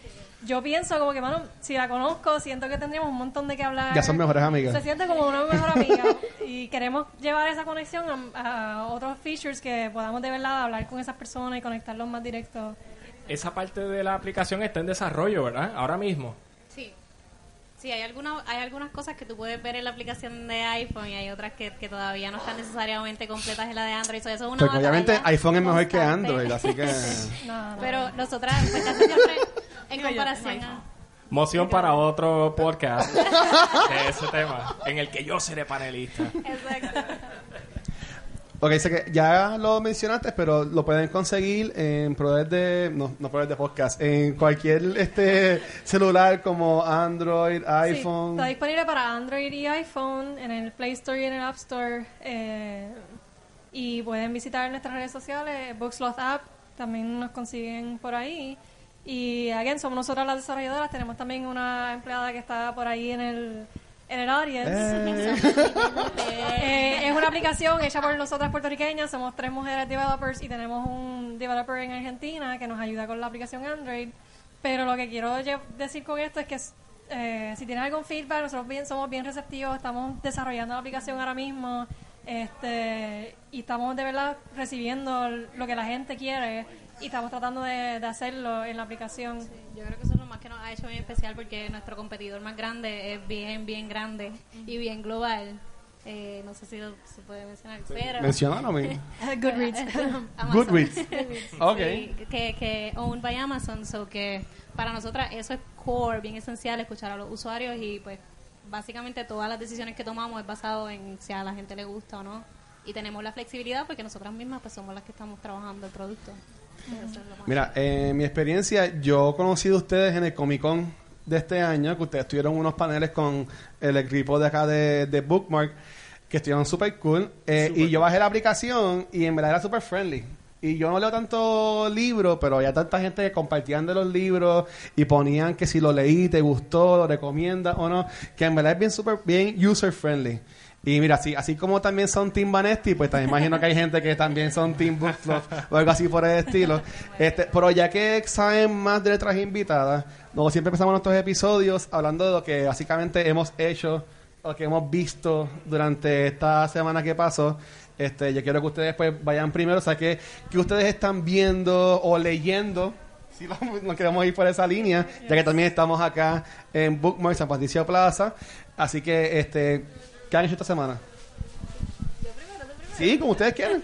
yo 0.45 0.63
pienso 0.63 0.99
como 0.99 1.13
que, 1.13 1.21
mano, 1.21 1.43
si 1.61 1.75
la 1.75 1.89
conozco, 1.89 2.39
siento 2.39 2.69
que 2.69 2.77
tendríamos 2.77 3.11
un 3.11 3.17
montón 3.17 3.49
de 3.49 3.57
que 3.57 3.65
hablar. 3.65 3.95
Ya 3.95 4.03
son 4.03 4.19
mejores 4.19 4.43
amigas. 4.43 4.75
Se 4.75 4.83
siente 4.83 5.07
como 5.07 5.27
una 5.27 5.45
mejor 5.45 5.71
amiga. 5.71 6.05
y 6.47 6.69
queremos 6.69 7.07
llevar 7.21 7.49
esa 7.49 7.65
conexión 7.65 8.05
a, 8.35 8.75
a 8.75 8.87
otros 8.89 9.17
features 9.19 9.61
que 9.61 9.91
podamos 9.93 10.21
de 10.21 10.31
verdad 10.31 10.65
hablar 10.65 10.87
con 10.87 11.01
esas 11.01 11.17
personas 11.17 11.59
y 11.59 11.63
conectarlos 11.63 12.07
más 12.09 12.23
directos. 12.23 12.77
Esa 13.27 13.55
parte 13.55 13.81
de 13.81 14.05
la 14.05 14.15
aplicación 14.15 14.63
está 14.63 14.81
en 14.81 14.87
desarrollo, 14.87 15.45
¿verdad? 15.45 15.73
Ahora 15.75 15.97
mismo. 15.97 16.35
Sí. 17.83 17.91
Hay, 17.91 18.03
alguna, 18.03 18.45
hay 18.47 18.63
algunas 18.63 18.91
cosas 18.91 19.17
que 19.17 19.25
tú 19.25 19.37
puedes 19.37 19.61
ver 19.61 19.75
en 19.75 19.83
la 19.83 19.91
aplicación 19.91 20.47
de 20.47 20.63
iPhone 20.63 21.09
y 21.09 21.17
hay 21.17 21.31
otras 21.31 21.55
que, 21.55 21.73
que 21.75 21.89
todavía 21.89 22.31
no 22.31 22.39
están 22.39 22.57
necesariamente 22.57 23.27
completas 23.27 23.69
en 23.69 23.75
la 23.75 23.85
de 23.85 23.93
Android. 23.95 24.23
So, 24.23 24.29
eso 24.29 24.45
es 24.45 24.53
una 24.53 24.59
Porque 24.59 24.79
obviamente 24.79 25.21
iPhone 25.25 25.57
es 25.57 25.63
mejor 25.63 25.89
que. 25.89 26.01
Android, 26.01 26.51
así 26.53 26.73
que... 26.75 26.87
No, 27.47 27.71
no. 27.75 27.77
Pero 27.81 28.11
nosotras, 28.13 28.55
pues 28.71 28.85
casi 28.85 29.05
siempre, 29.05 29.35
en 29.91 30.01
yo, 30.01 30.07
comparación 30.07 30.63
a... 30.63 30.83
Moción 31.29 31.69
para 31.69 31.95
otro 31.95 32.55
podcast 32.55 33.13
de 33.15 34.09
ese 34.09 34.29
tema, 34.29 34.77
en 34.87 34.99
el 34.99 35.11
que 35.11 35.25
yo 35.25 35.41
seré 35.41 35.65
panelista. 35.65 36.25
Exacto. 36.25 37.01
Ok, 38.65 38.75
sé 38.75 38.91
que 38.91 39.11
ya 39.11 39.59
lo 39.59 39.81
mencionaste, 39.81 40.31
pero 40.31 40.63
lo 40.63 40.85
pueden 40.85 41.09
conseguir 41.09 41.73
en 41.75 42.15
proveedores 42.15 42.49
de... 42.49 42.91
No, 42.95 43.09
no 43.19 43.29
proveedores 43.29 43.49
de 43.49 43.57
podcast. 43.57 44.01
En 44.01 44.37
cualquier 44.37 44.97
este 44.99 45.61
celular 45.83 46.43
como 46.43 46.85
Android, 46.85 47.59
Sí, 47.59 47.65
iPhone... 47.67 48.35
está 48.37 48.47
disponible 48.47 48.85
para 48.87 49.17
Android 49.17 49.53
y 49.53 49.67
iPhone 49.67 50.39
en 50.39 50.53
el 50.53 50.71
Play 50.71 50.93
Store 50.93 51.21
y 51.21 51.25
en 51.25 51.33
el 51.33 51.41
App 51.43 51.57
Store. 51.57 52.07
eh, 52.21 52.89
y 53.73 54.01
pueden 54.03 54.33
visitar 54.33 54.71
nuestras 54.71 54.95
redes 54.95 55.11
sociales, 55.11 55.77
Bookslot 55.77 56.17
App, 56.19 56.43
también 56.77 57.19
nos 57.19 57.33
consiguen 57.33 57.99
por 57.99 58.15
ahí. 58.15 58.57
Y, 59.05 59.51
again, 59.51 59.81
somos 59.81 59.97
nosotras 59.97 60.25
las 60.25 60.37
desarrolladoras. 60.37 60.89
Tenemos 60.89 61.17
también 61.17 61.47
una 61.47 61.95
empleada 61.95 62.31
que 62.31 62.39
está 62.39 62.73
por 62.77 62.87
ahí 62.87 63.11
en 63.11 63.21
el, 63.21 63.67
en 64.13 64.21
el 64.21 64.29
audience. 64.29 65.35
Eh, 66.65 67.09
es 67.09 67.17
una 67.17 67.29
aplicación 67.29 67.83
hecha 67.83 68.01
por 68.01 68.17
nosotras 68.17 68.51
puertorriqueñas. 68.51 69.11
Somos 69.11 69.35
tres 69.35 69.51
mujeres 69.51 69.89
developers 69.89 70.43
y 70.43 70.49
tenemos 70.49 70.87
un 70.87 71.39
developer 71.39 71.77
en 71.79 71.93
Argentina 71.93 72.59
que 72.59 72.67
nos 72.67 72.79
ayuda 72.79 73.07
con 73.07 73.21
la 73.21 73.27
aplicación 73.27 73.65
Android. 73.67 74.11
Pero 74.61 74.85
lo 74.85 74.95
que 74.97 75.09
quiero 75.09 75.35
decir 75.77 76.05
con 76.05 76.19
esto 76.19 76.41
es 76.41 76.47
que 76.47 76.59
eh, 77.11 77.55
si 77.57 77.67
tienen 77.67 77.85
algún 77.85 78.05
feedback, 78.05 78.43
nosotros 78.43 78.69
bien, 78.69 78.87
somos 78.87 79.11
bien 79.11 79.25
receptivos. 79.25 79.77
Estamos 79.77 80.23
desarrollando 80.23 80.75
la 80.75 80.81
aplicación 80.81 81.19
ahora 81.19 81.35
mismo 81.35 81.87
este 82.25 83.35
y 83.51 83.61
estamos 83.61 83.97
de 83.97 84.05
verdad 84.05 84.37
recibiendo 84.55 85.29
lo 85.29 85.67
que 85.67 85.75
la 85.75 85.85
gente 85.85 86.17
quiere 86.17 86.67
y 87.01 87.07
estamos 87.07 87.31
tratando 87.31 87.63
de, 87.63 87.99
de 87.99 88.07
hacerlo 88.07 88.65
en 88.65 88.77
la 88.77 88.85
aplicación. 88.85 89.41
Yo 89.75 89.85
creo 89.85 89.99
que 89.99 90.05
eso 90.05 90.15
es 90.15 90.21
lo 90.21 90.27
más 90.27 90.39
ha 90.63 90.73
hecho 90.73 90.87
bien 90.87 91.01
especial 91.01 91.35
porque 91.35 91.69
nuestro 91.71 91.97
competidor 91.97 92.41
más 92.41 92.57
grande 92.57 93.15
es 93.15 93.29
bien, 93.29 93.67
bien 93.67 93.89
grande 93.89 94.33
y 94.67 94.79
bien 94.79 95.03
global. 95.03 95.59
Eh, 96.05 96.43
no 96.45 96.53
sé 96.53 96.67
si 96.67 96.79
lo, 96.79 96.95
se 97.05 97.23
puede 97.23 97.47
mencionar, 97.47 97.81
pero... 97.89 98.21
Mencionaron 98.21 98.75
Goodreads. 99.41 99.79
Amazon. 100.37 100.67
Goodreads. 100.67 100.99
Ok. 101.61 101.79
Sí, 101.79 102.15
que, 102.29 102.57
que 102.59 102.93
owned 102.97 103.23
by 103.23 103.37
Amazon, 103.37 103.87
so 103.87 104.09
que 104.09 104.45
para 104.75 104.93
nosotras 104.93 105.29
eso 105.33 105.55
es 105.55 105.61
core, 105.85 106.21
bien 106.21 106.37
esencial, 106.37 106.81
escuchar 106.81 107.13
a 107.13 107.17
los 107.17 107.31
usuarios 107.31 107.77
y 107.81 108.01
pues 108.01 108.19
básicamente 108.69 109.25
todas 109.25 109.49
las 109.49 109.61
decisiones 109.61 109.95
que 109.95 110.05
tomamos 110.05 110.41
es 110.41 110.47
basado 110.47 110.91
en 110.91 111.19
si 111.21 111.33
a 111.33 111.45
la 111.45 111.55
gente 111.55 111.77
le 111.77 111.85
gusta 111.85 112.19
o 112.19 112.23
no. 112.23 112.45
Y 112.85 112.93
tenemos 112.93 113.23
la 113.23 113.33
flexibilidad 113.33 113.87
porque 113.87 114.03
nosotras 114.03 114.33
mismas 114.33 114.61
pues 114.61 114.75
somos 114.75 114.95
las 114.95 115.05
que 115.05 115.13
estamos 115.13 115.41
trabajando 115.41 115.87
el 115.87 115.93
producto. 115.93 116.33
Mira, 117.47 117.73
en 117.75 118.17
mi 118.17 118.25
experiencia, 118.25 119.01
yo 119.01 119.31
he 119.31 119.37
conocido 119.37 119.77
a 119.77 119.79
ustedes 119.79 120.17
en 120.17 120.25
el 120.25 120.35
Comic 120.35 120.61
Con 120.61 120.95
de 121.27 121.37
este 121.37 121.61
año, 121.61 121.97
que 121.97 122.03
ustedes 122.03 122.29
tuvieron 122.29 122.57
unos 122.57 122.75
paneles 122.75 123.11
con 123.11 123.47
el 123.81 123.97
equipo 123.97 124.39
de 124.39 124.47
acá 124.47 124.67
de, 124.67 125.07
de 125.07 125.21
Bookmark, 125.21 125.73
que 126.29 126.39
estuvieron 126.39 126.67
súper 126.67 126.97
cool. 126.99 127.31
Eh, 127.47 127.73
y 127.75 127.89
yo 127.89 128.01
bajé 128.01 128.19
la 128.19 128.27
aplicación 128.27 129.07
y 129.13 129.25
en 129.25 129.37
verdad 129.37 129.53
era 129.53 129.63
súper 129.63 129.83
friendly. 129.83 130.25
Y 130.65 130.79
yo 130.79 130.91
no 130.91 131.01
leo 131.01 131.11
tanto 131.11 131.89
libros, 131.89 132.39
pero 132.41 132.57
había 132.57 132.73
tanta 132.73 133.01
gente 133.01 133.23
que 133.23 133.33
compartían 133.33 133.85
de 133.85 133.95
los 133.95 134.07
libros 134.07 134.67
y 134.95 135.05
ponían 135.05 135.57
que 135.57 135.67
si 135.67 135.81
lo 135.81 135.93
leí, 135.93 136.29
te 136.29 136.41
gustó, 136.41 136.97
lo 136.97 137.09
recomiendas 137.09 137.75
o 137.77 137.89
no, 137.89 138.07
que 138.37 138.45
en 138.45 138.55
verdad 138.55 138.75
es 138.75 138.79
bien 138.79 138.91
súper 138.93 139.19
bien 139.25 139.67
user 139.67 139.93
friendly. 139.93 140.41
Y 140.85 140.99
mira, 141.01 141.15
así, 141.15 141.35
así 141.37 141.55
como 141.55 141.81
también 141.81 142.09
son 142.09 142.33
Team 142.33 142.51
Vanesti, 142.51 142.97
pues 142.97 143.09
también 143.09 143.29
imagino 143.31 143.61
que 143.61 143.67
hay 143.67 143.75
gente 143.75 144.03
que 144.03 144.17
también 144.17 144.51
son 144.51 144.75
Team 144.75 144.99
Book 144.99 145.15
Club 145.23 145.41
o 145.71 145.77
algo 145.77 145.91
así 145.93 146.09
por 146.09 146.25
el 146.25 146.45
estilo. 146.45 146.83
Este, 147.19 147.45
pero 147.53 147.71
ya 147.71 147.89
que 147.89 148.21
saben 148.27 148.75
más 148.75 149.03
de 149.05 149.11
nuestras 149.11 149.37
invitadas, 149.37 150.05
nosotros 150.33 150.53
siempre 150.53 150.71
empezamos 150.71 150.93
nuestros 150.93 151.15
episodios 151.15 151.89
hablando 151.93 152.25
de 152.27 152.33
lo 152.33 152.43
que 152.43 152.65
básicamente 152.65 153.29
hemos 153.29 153.53
hecho 153.59 154.05
o 154.43 154.57
que 154.57 154.65
hemos 154.65 154.91
visto 154.91 155.49
durante 155.67 156.27
esta 156.27 156.67
semana 156.67 157.01
que 157.01 157.15
pasó. 157.15 157.59
Este, 157.97 158.35
yo 158.35 158.43
quiero 158.43 158.61
que 158.61 158.67
ustedes 158.67 158.95
pues 158.97 159.13
vayan 159.23 159.53
primero, 159.53 159.79
o 159.79 159.83
sea, 159.83 159.97
que, 159.97 160.19
que 160.51 160.59
ustedes 160.59 160.87
están 160.87 161.25
viendo 161.25 162.01
o 162.03 162.19
leyendo 162.19 162.93
si 163.39 163.47
vamos- 163.47 163.85
nos 163.85 163.95
queremos 163.95 164.27
ir 164.27 164.35
por 164.35 164.49
esa 164.49 164.67
línea, 164.67 165.07
ya 165.29 165.37
que 165.37 165.45
también 165.45 165.69
estamos 165.69 166.01
acá 166.01 166.43
en 166.73 167.01
Bookmark 167.01 167.37
San 167.37 167.47
Patricio 167.47 167.87
Plaza. 167.87 168.35
Así 168.77 169.01
que, 169.01 169.39
este, 169.39 169.85
¿qué 170.33 170.39
han 170.39 170.45
hecho 170.47 170.55
esta 170.55 170.65
semana? 170.65 170.99
Sí, 172.97 173.19
como 173.19 173.33
ustedes 173.33 173.53
quieran. 173.53 173.83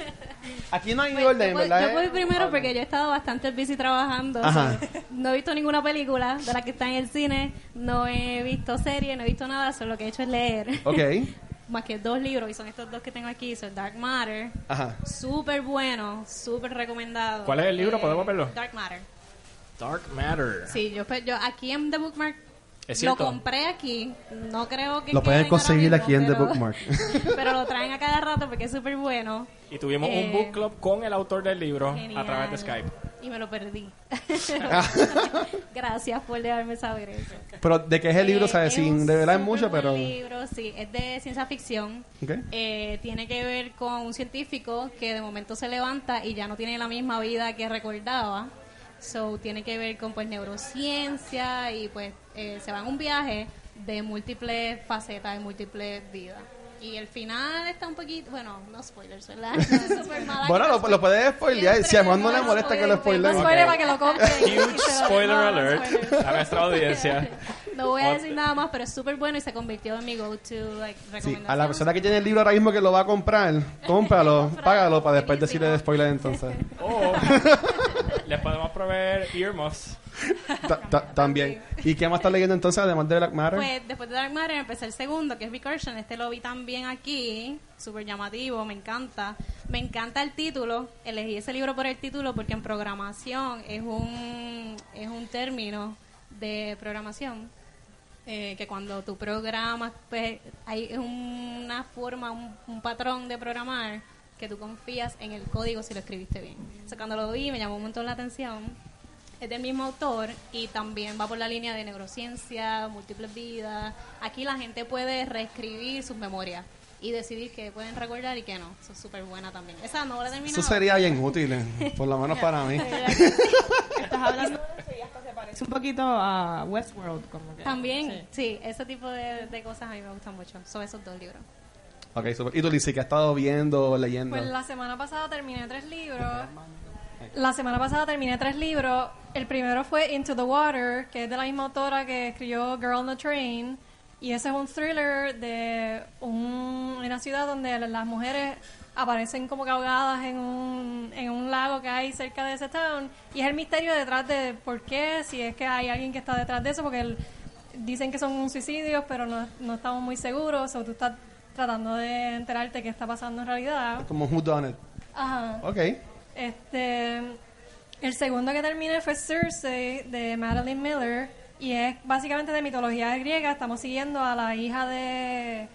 Aquí 0.70 0.94
no 0.94 1.02
hay 1.02 1.12
Pues, 1.12 1.26
orden, 1.26 1.54
¿verdad? 1.54 1.88
yo 1.88 1.92
voy 1.92 2.08
primero 2.08 2.48
porque 2.50 2.72
yo 2.72 2.80
he 2.80 2.82
estado 2.82 3.10
bastante 3.10 3.50
busy 3.50 3.76
trabajando. 3.76 4.42
Ajá. 4.42 4.78
no 5.10 5.28
he 5.28 5.34
visto 5.34 5.54
ninguna 5.54 5.82
película 5.82 6.38
de 6.38 6.50
la 6.54 6.62
que 6.62 6.70
está 6.70 6.86
en 6.86 6.94
el 6.94 7.08
cine, 7.10 7.52
no 7.74 8.06
he 8.06 8.42
visto 8.42 8.78
serie, 8.78 9.14
no 9.14 9.24
he 9.24 9.26
visto 9.26 9.46
nada, 9.46 9.74
solo 9.74 9.92
lo 9.92 9.98
que 9.98 10.04
he 10.04 10.08
hecho 10.08 10.22
es 10.22 10.28
leer. 10.28 10.80
Ok. 10.84 10.98
Más 11.68 11.84
que 11.84 11.98
dos 11.98 12.18
libros, 12.18 12.48
y 12.48 12.54
son 12.54 12.66
estos 12.66 12.90
dos 12.90 13.02
que 13.02 13.12
tengo 13.12 13.28
aquí, 13.28 13.54
son 13.54 13.74
Dark 13.74 13.94
Matter. 13.98 14.50
Ajá. 14.68 14.96
Súper 15.04 15.60
bueno, 15.60 16.24
súper 16.26 16.72
recomendado. 16.72 17.44
¿Cuál 17.44 17.60
es 17.60 17.66
el 17.66 17.76
libro? 17.76 17.98
Eh, 17.98 18.00
¿Podemos 18.00 18.24
verlo? 18.24 18.48
Dark 18.54 18.72
Matter. 18.72 19.00
Dark 19.78 20.00
Matter. 20.14 20.66
Sí, 20.72 20.90
yo, 20.92 21.04
pues, 21.04 21.26
yo 21.26 21.36
aquí 21.36 21.72
en 21.72 21.90
The 21.90 21.98
Bookmark 21.98 22.36
Es 22.88 23.02
lo 23.02 23.16
compré 23.16 23.66
aquí. 23.66 24.14
No 24.50 24.66
creo 24.66 25.04
que 25.04 25.12
Lo 25.12 25.22
pueden 25.22 25.46
conseguir 25.46 25.90
mismo, 25.90 25.96
aquí 26.04 26.14
en 26.14 26.26
The 26.26 26.32
Bookmark. 26.32 26.76
pero 27.36 27.52
lo 27.52 27.66
traen 27.66 27.92
a 27.92 27.98
cada 28.00 28.20
rato 28.20 28.48
porque 28.48 28.64
es 28.64 28.72
súper 28.72 28.96
bueno. 28.96 29.46
Y 29.70 29.78
tuvimos 29.78 30.08
Eh, 30.10 30.24
un 30.24 30.32
book 30.32 30.52
club 30.52 30.80
con 30.80 31.04
el 31.04 31.12
autor 31.12 31.42
del 31.42 31.60
libro 31.60 31.94
Genial. 31.94 32.22
a 32.22 32.24
través 32.24 32.50
de 32.50 32.56
Skype. 32.58 32.88
Y 33.20 33.28
me 33.28 33.38
lo 33.38 33.50
perdí. 33.50 33.90
Gracias 35.74 36.22
por 36.22 36.40
dejarme 36.40 36.76
saber 36.76 37.10
eso. 37.10 37.34
Pero, 37.60 37.78
¿de 37.80 38.00
qué 38.00 38.10
es 38.10 38.16
el 38.16 38.26
libro? 38.26 38.46
Eh, 38.46 38.48
¿Sabes? 38.48 38.68
es 38.68 38.74
Sin 38.74 39.06
súper 39.06 39.38
mucho, 39.40 39.70
pero... 39.70 39.92
libro, 39.94 40.46
sí, 40.46 40.72
es 40.76 40.90
de 40.92 41.18
ciencia 41.20 41.44
ficción. 41.46 42.04
Eh, 42.52 42.98
tiene 43.02 43.26
que 43.26 43.44
ver 43.44 43.72
con 43.72 43.92
un 44.06 44.14
científico 44.14 44.90
que 44.98 45.14
de 45.14 45.20
momento 45.20 45.56
se 45.56 45.68
levanta 45.68 46.24
y 46.24 46.34
ya 46.34 46.48
no 46.48 46.56
tiene 46.56 46.78
la 46.78 46.88
misma 46.88 47.20
vida 47.20 47.54
que 47.56 47.68
recordaba. 47.68 48.48
So, 49.00 49.38
tiene 49.38 49.62
que 49.62 49.78
ver 49.78 49.96
con 49.96 50.12
pues 50.12 50.26
neurociencia 50.26 51.70
y 51.72 51.88
pues 51.88 52.12
eh, 52.38 52.60
se 52.64 52.70
va 52.70 52.78
en 52.78 52.86
un 52.86 52.98
viaje 52.98 53.48
de 53.84 54.00
múltiples 54.02 54.78
facetas, 54.86 55.34
de 55.34 55.40
múltiples 55.40 56.02
vidas. 56.12 56.38
Y 56.80 56.96
el 56.96 57.08
final 57.08 57.66
está 57.66 57.88
un 57.88 57.96
poquito, 57.96 58.30
bueno, 58.30 58.60
no 58.70 58.80
spoilers, 58.80 59.26
¿verdad? 59.26 59.54
No, 59.88 60.24
mala 60.24 60.46
Bueno, 60.46 60.68
lo, 60.88 61.00
puedes 61.00 61.34
spoilear. 61.34 61.82
Si 61.82 61.96
a 61.96 62.04
Juan 62.04 62.22
no 62.22 62.30
le 62.30 62.40
molesta 62.42 62.76
que 62.78 62.86
lo 62.86 62.96
spoiler, 62.98 63.32
spoileen. 63.32 63.34
No 63.34 63.40
spoiler 63.40 63.66
para 63.66 63.78
que 63.78 63.86
lo 63.86 63.98
compren. 63.98 64.30
Huge 64.44 65.04
spoiler 65.04 65.36
alert 65.36 66.12
a 66.24 66.32
nuestra 66.32 66.60
audiencia. 66.60 67.28
No 67.74 67.88
voy 67.88 68.02
a 68.02 68.12
decir 68.14 68.32
nada 68.32 68.54
más, 68.54 68.68
pero 68.70 68.84
es 68.84 68.92
súper 68.92 69.16
bueno 69.16 69.38
y 69.38 69.40
se 69.40 69.52
convirtió 69.52 69.98
en 69.98 70.04
mi 70.04 70.16
go-to 70.16 70.78
like, 70.78 70.98
Sí, 70.98 71.06
recomendación. 71.12 71.50
a 71.50 71.56
la 71.56 71.66
persona 71.66 71.92
que 71.92 72.00
tiene 72.00 72.18
el 72.18 72.24
libro 72.24 72.40
ahora 72.40 72.52
mismo 72.52 72.70
que 72.70 72.80
lo 72.80 72.92
va 72.92 73.00
a 73.00 73.04
comprar, 73.04 73.54
cómpralo, 73.86 74.50
págalo 74.64 75.02
para 75.02 75.16
después 75.16 75.40
decirle 75.40 75.68
de 75.68 75.78
spoiler 75.78 76.08
entonces. 76.08 76.54
O 76.80 77.12
les 78.28 78.40
podemos 78.40 78.70
proveer 78.70 79.26
earmuffs. 79.34 79.96
Ta- 80.66 80.80
ta- 80.80 81.12
También. 81.14 81.62
¿Y 81.84 81.94
qué 81.94 82.08
más 82.08 82.18
estás 82.18 82.32
leyendo 82.32 82.54
entonces 82.54 82.82
además 82.82 83.08
de 83.08 83.16
Black 83.16 83.32
Matter? 83.32 83.58
Pues 83.58 83.88
después 83.88 84.08
de 84.08 84.14
Dark 84.16 84.32
Matter 84.32 84.56
empecé 84.58 84.84
el 84.86 84.92
segundo, 84.92 85.38
que 85.38 85.44
es 85.46 85.50
Recursion. 85.52 85.96
Este 85.96 86.16
lo 86.16 86.28
vi 86.30 86.40
también 86.40 86.86
aquí, 86.86 87.58
súper 87.78 88.04
llamativo, 88.04 88.64
me 88.64 88.74
encanta. 88.74 89.36
Me 89.68 89.78
encanta 89.78 90.22
el 90.22 90.32
título. 90.32 90.88
Elegí 91.04 91.36
ese 91.36 91.52
libro 91.52 91.74
por 91.74 91.86
el 91.86 91.96
título 91.96 92.34
porque 92.34 92.52
en 92.52 92.62
programación 92.62 93.62
es 93.68 93.80
un, 93.82 94.76
es 94.94 95.08
un 95.08 95.26
término 95.28 95.96
de 96.40 96.76
programación. 96.80 97.50
eh, 98.26 98.56
que 98.58 98.66
cuando 98.66 99.02
tú 99.02 99.16
programas, 99.16 99.92
pues 100.10 100.38
hay 100.66 100.92
una 100.98 101.84
forma, 101.84 102.30
un, 102.30 102.54
un 102.66 102.82
patrón 102.82 103.26
de 103.26 103.38
programar 103.38 104.02
que 104.38 104.48
tú 104.48 104.58
confías 104.58 105.14
en 105.20 105.32
el 105.32 105.42
código 105.42 105.82
si 105.82 105.92
lo 105.94 106.00
escribiste 106.00 106.40
bien. 106.40 106.56
O 106.84 106.88
sea, 106.88 106.96
cuando 106.96 107.16
lo 107.16 107.30
vi 107.32 107.50
me 107.50 107.58
llamó 107.58 107.76
un 107.76 107.82
montón 107.82 108.06
la 108.06 108.12
atención. 108.12 108.64
Es 109.40 109.48
del 109.48 109.62
mismo 109.62 109.84
autor 109.84 110.30
y 110.50 110.66
también 110.66 111.16
va 111.20 111.28
por 111.28 111.38
la 111.38 111.46
línea 111.46 111.72
de 111.72 111.84
neurociencia, 111.84 112.88
múltiples 112.88 113.32
vidas. 113.32 113.94
Aquí 114.20 114.42
la 114.44 114.56
gente 114.56 114.84
puede 114.84 115.24
reescribir 115.26 116.02
sus 116.02 116.16
memorias. 116.16 116.64
y 117.00 117.12
decidir 117.12 117.52
qué 117.52 117.70
pueden 117.70 117.94
recordar 117.94 118.36
y 118.36 118.42
qué 118.42 118.58
no. 118.58 118.70
Eso 118.82 118.92
es 118.92 118.98
súper 118.98 119.22
buena 119.22 119.52
también. 119.52 119.78
Esa 119.84 120.04
no 120.04 120.20
la 120.20 120.28
he 120.28 120.32
terminado. 120.32 120.60
Eso 120.60 120.68
sería 120.68 120.96
bien 120.96 121.22
útil, 121.22 121.52
eh, 121.52 121.94
por 121.96 122.08
lo 122.08 122.18
menos 122.18 122.36
para 122.38 122.64
mí. 122.64 122.76
Estás 124.02 124.20
hablando 124.20 124.58
de 124.58 124.82
eso 124.82 124.90
y 124.98 125.00
hasta 125.02 125.22
se 125.22 125.32
parece 125.32 125.62
un 125.64 125.70
poquito 125.70 126.02
a 126.02 126.64
Westworld, 126.64 127.28
como 127.30 127.56
que. 127.56 127.62
También, 127.62 128.26
sí. 128.32 128.58
ese 128.64 128.84
tipo 128.84 129.08
de, 129.08 129.46
de 129.46 129.62
cosas 129.62 129.82
a 129.82 129.92
mí 129.92 130.00
me 130.02 130.10
gustan 130.12 130.34
mucho. 130.34 130.58
Son 130.66 130.82
esos 130.82 131.04
dos 131.04 131.16
libros. 131.20 131.40
Ok, 132.18 132.34
super. 132.34 132.56
¿Y 132.56 132.62
tú, 132.62 132.70
Lizzie, 132.70 132.92
qué 132.94 133.00
has 133.00 133.06
estado 133.06 133.34
viendo, 133.34 133.96
leyendo? 133.96 134.36
Pues 134.36 134.48
la 134.48 134.62
semana 134.62 134.96
pasada 134.96 135.28
terminé 135.28 135.66
tres 135.68 135.84
libros. 135.88 136.20
La 137.34 137.52
semana 137.52 137.78
pasada 137.78 138.06
terminé 138.06 138.38
tres 138.38 138.56
libros. 138.56 139.10
El 139.34 139.46
primero 139.46 139.84
fue 139.84 140.12
Into 140.14 140.34
the 140.36 140.42
Water, 140.42 141.08
que 141.10 141.24
es 141.24 141.30
de 141.30 141.36
la 141.36 141.42
misma 141.44 141.64
autora 141.64 142.06
que 142.06 142.28
escribió 142.28 142.76
Girl 142.78 142.94
on 142.94 143.06
the 143.08 143.16
Train. 143.16 143.78
Y 144.20 144.32
ese 144.32 144.48
es 144.48 144.54
un 144.54 144.66
thriller 144.66 145.38
de 145.38 146.02
un- 146.20 146.96
una 147.04 147.18
ciudad 147.20 147.46
donde 147.46 147.78
las 147.78 148.06
mujeres 148.06 148.56
aparecen 148.96 149.46
como 149.46 149.64
que 149.64 149.70
ahogadas 149.70 150.24
en 150.24 150.38
un, 150.38 151.12
en 151.14 151.30
un 151.30 151.50
lago 151.52 151.80
que 151.80 151.88
hay 151.88 152.12
cerca 152.12 152.44
de 152.44 152.54
ese 152.54 152.68
town. 152.68 153.08
Y 153.34 153.40
es 153.42 153.46
el 153.46 153.54
misterio 153.54 153.94
detrás 153.94 154.26
de 154.26 154.54
por 154.64 154.80
qué, 154.82 155.22
si 155.22 155.40
es 155.40 155.54
que 155.54 155.66
hay 155.66 155.88
alguien 155.88 156.10
que 156.12 156.18
está 156.18 156.34
detrás 156.36 156.64
de 156.64 156.70
eso, 156.70 156.82
porque 156.82 157.00
el- 157.00 157.18
dicen 157.74 158.10
que 158.10 158.18
son 158.18 158.50
suicidios, 158.50 159.04
pero 159.06 159.24
no, 159.26 159.46
no 159.60 159.74
estamos 159.74 160.02
muy 160.02 160.16
seguros. 160.16 160.74
O 160.74 160.82
tú 160.84 160.90
estás 160.92 161.12
tratando 161.58 161.96
de 161.96 162.36
enterarte 162.36 162.84
qué 162.84 162.88
está 162.88 163.04
pasando 163.04 163.42
en 163.42 163.48
realidad. 163.48 164.06
Como 164.06 164.26
Who 164.26 164.40
Done 164.40 164.70
It. 164.70 164.76
Ajá. 165.12 165.60
Ok. 165.64 165.76
Este, 166.36 167.18
el 168.00 168.14
segundo 168.14 168.52
que 168.52 168.62
terminé 168.62 169.00
fue 169.00 169.16
Circe 169.16 170.06
de 170.08 170.36
Madeline 170.36 170.80
Miller 170.80 171.28
y 171.58 171.72
es 171.72 171.96
básicamente 172.04 172.52
de 172.52 172.62
mitología 172.62 173.18
griega. 173.18 173.50
Estamos 173.50 173.80
siguiendo 173.80 174.20
a 174.20 174.36
la 174.36 174.54
hija 174.54 174.86
de 174.86 175.68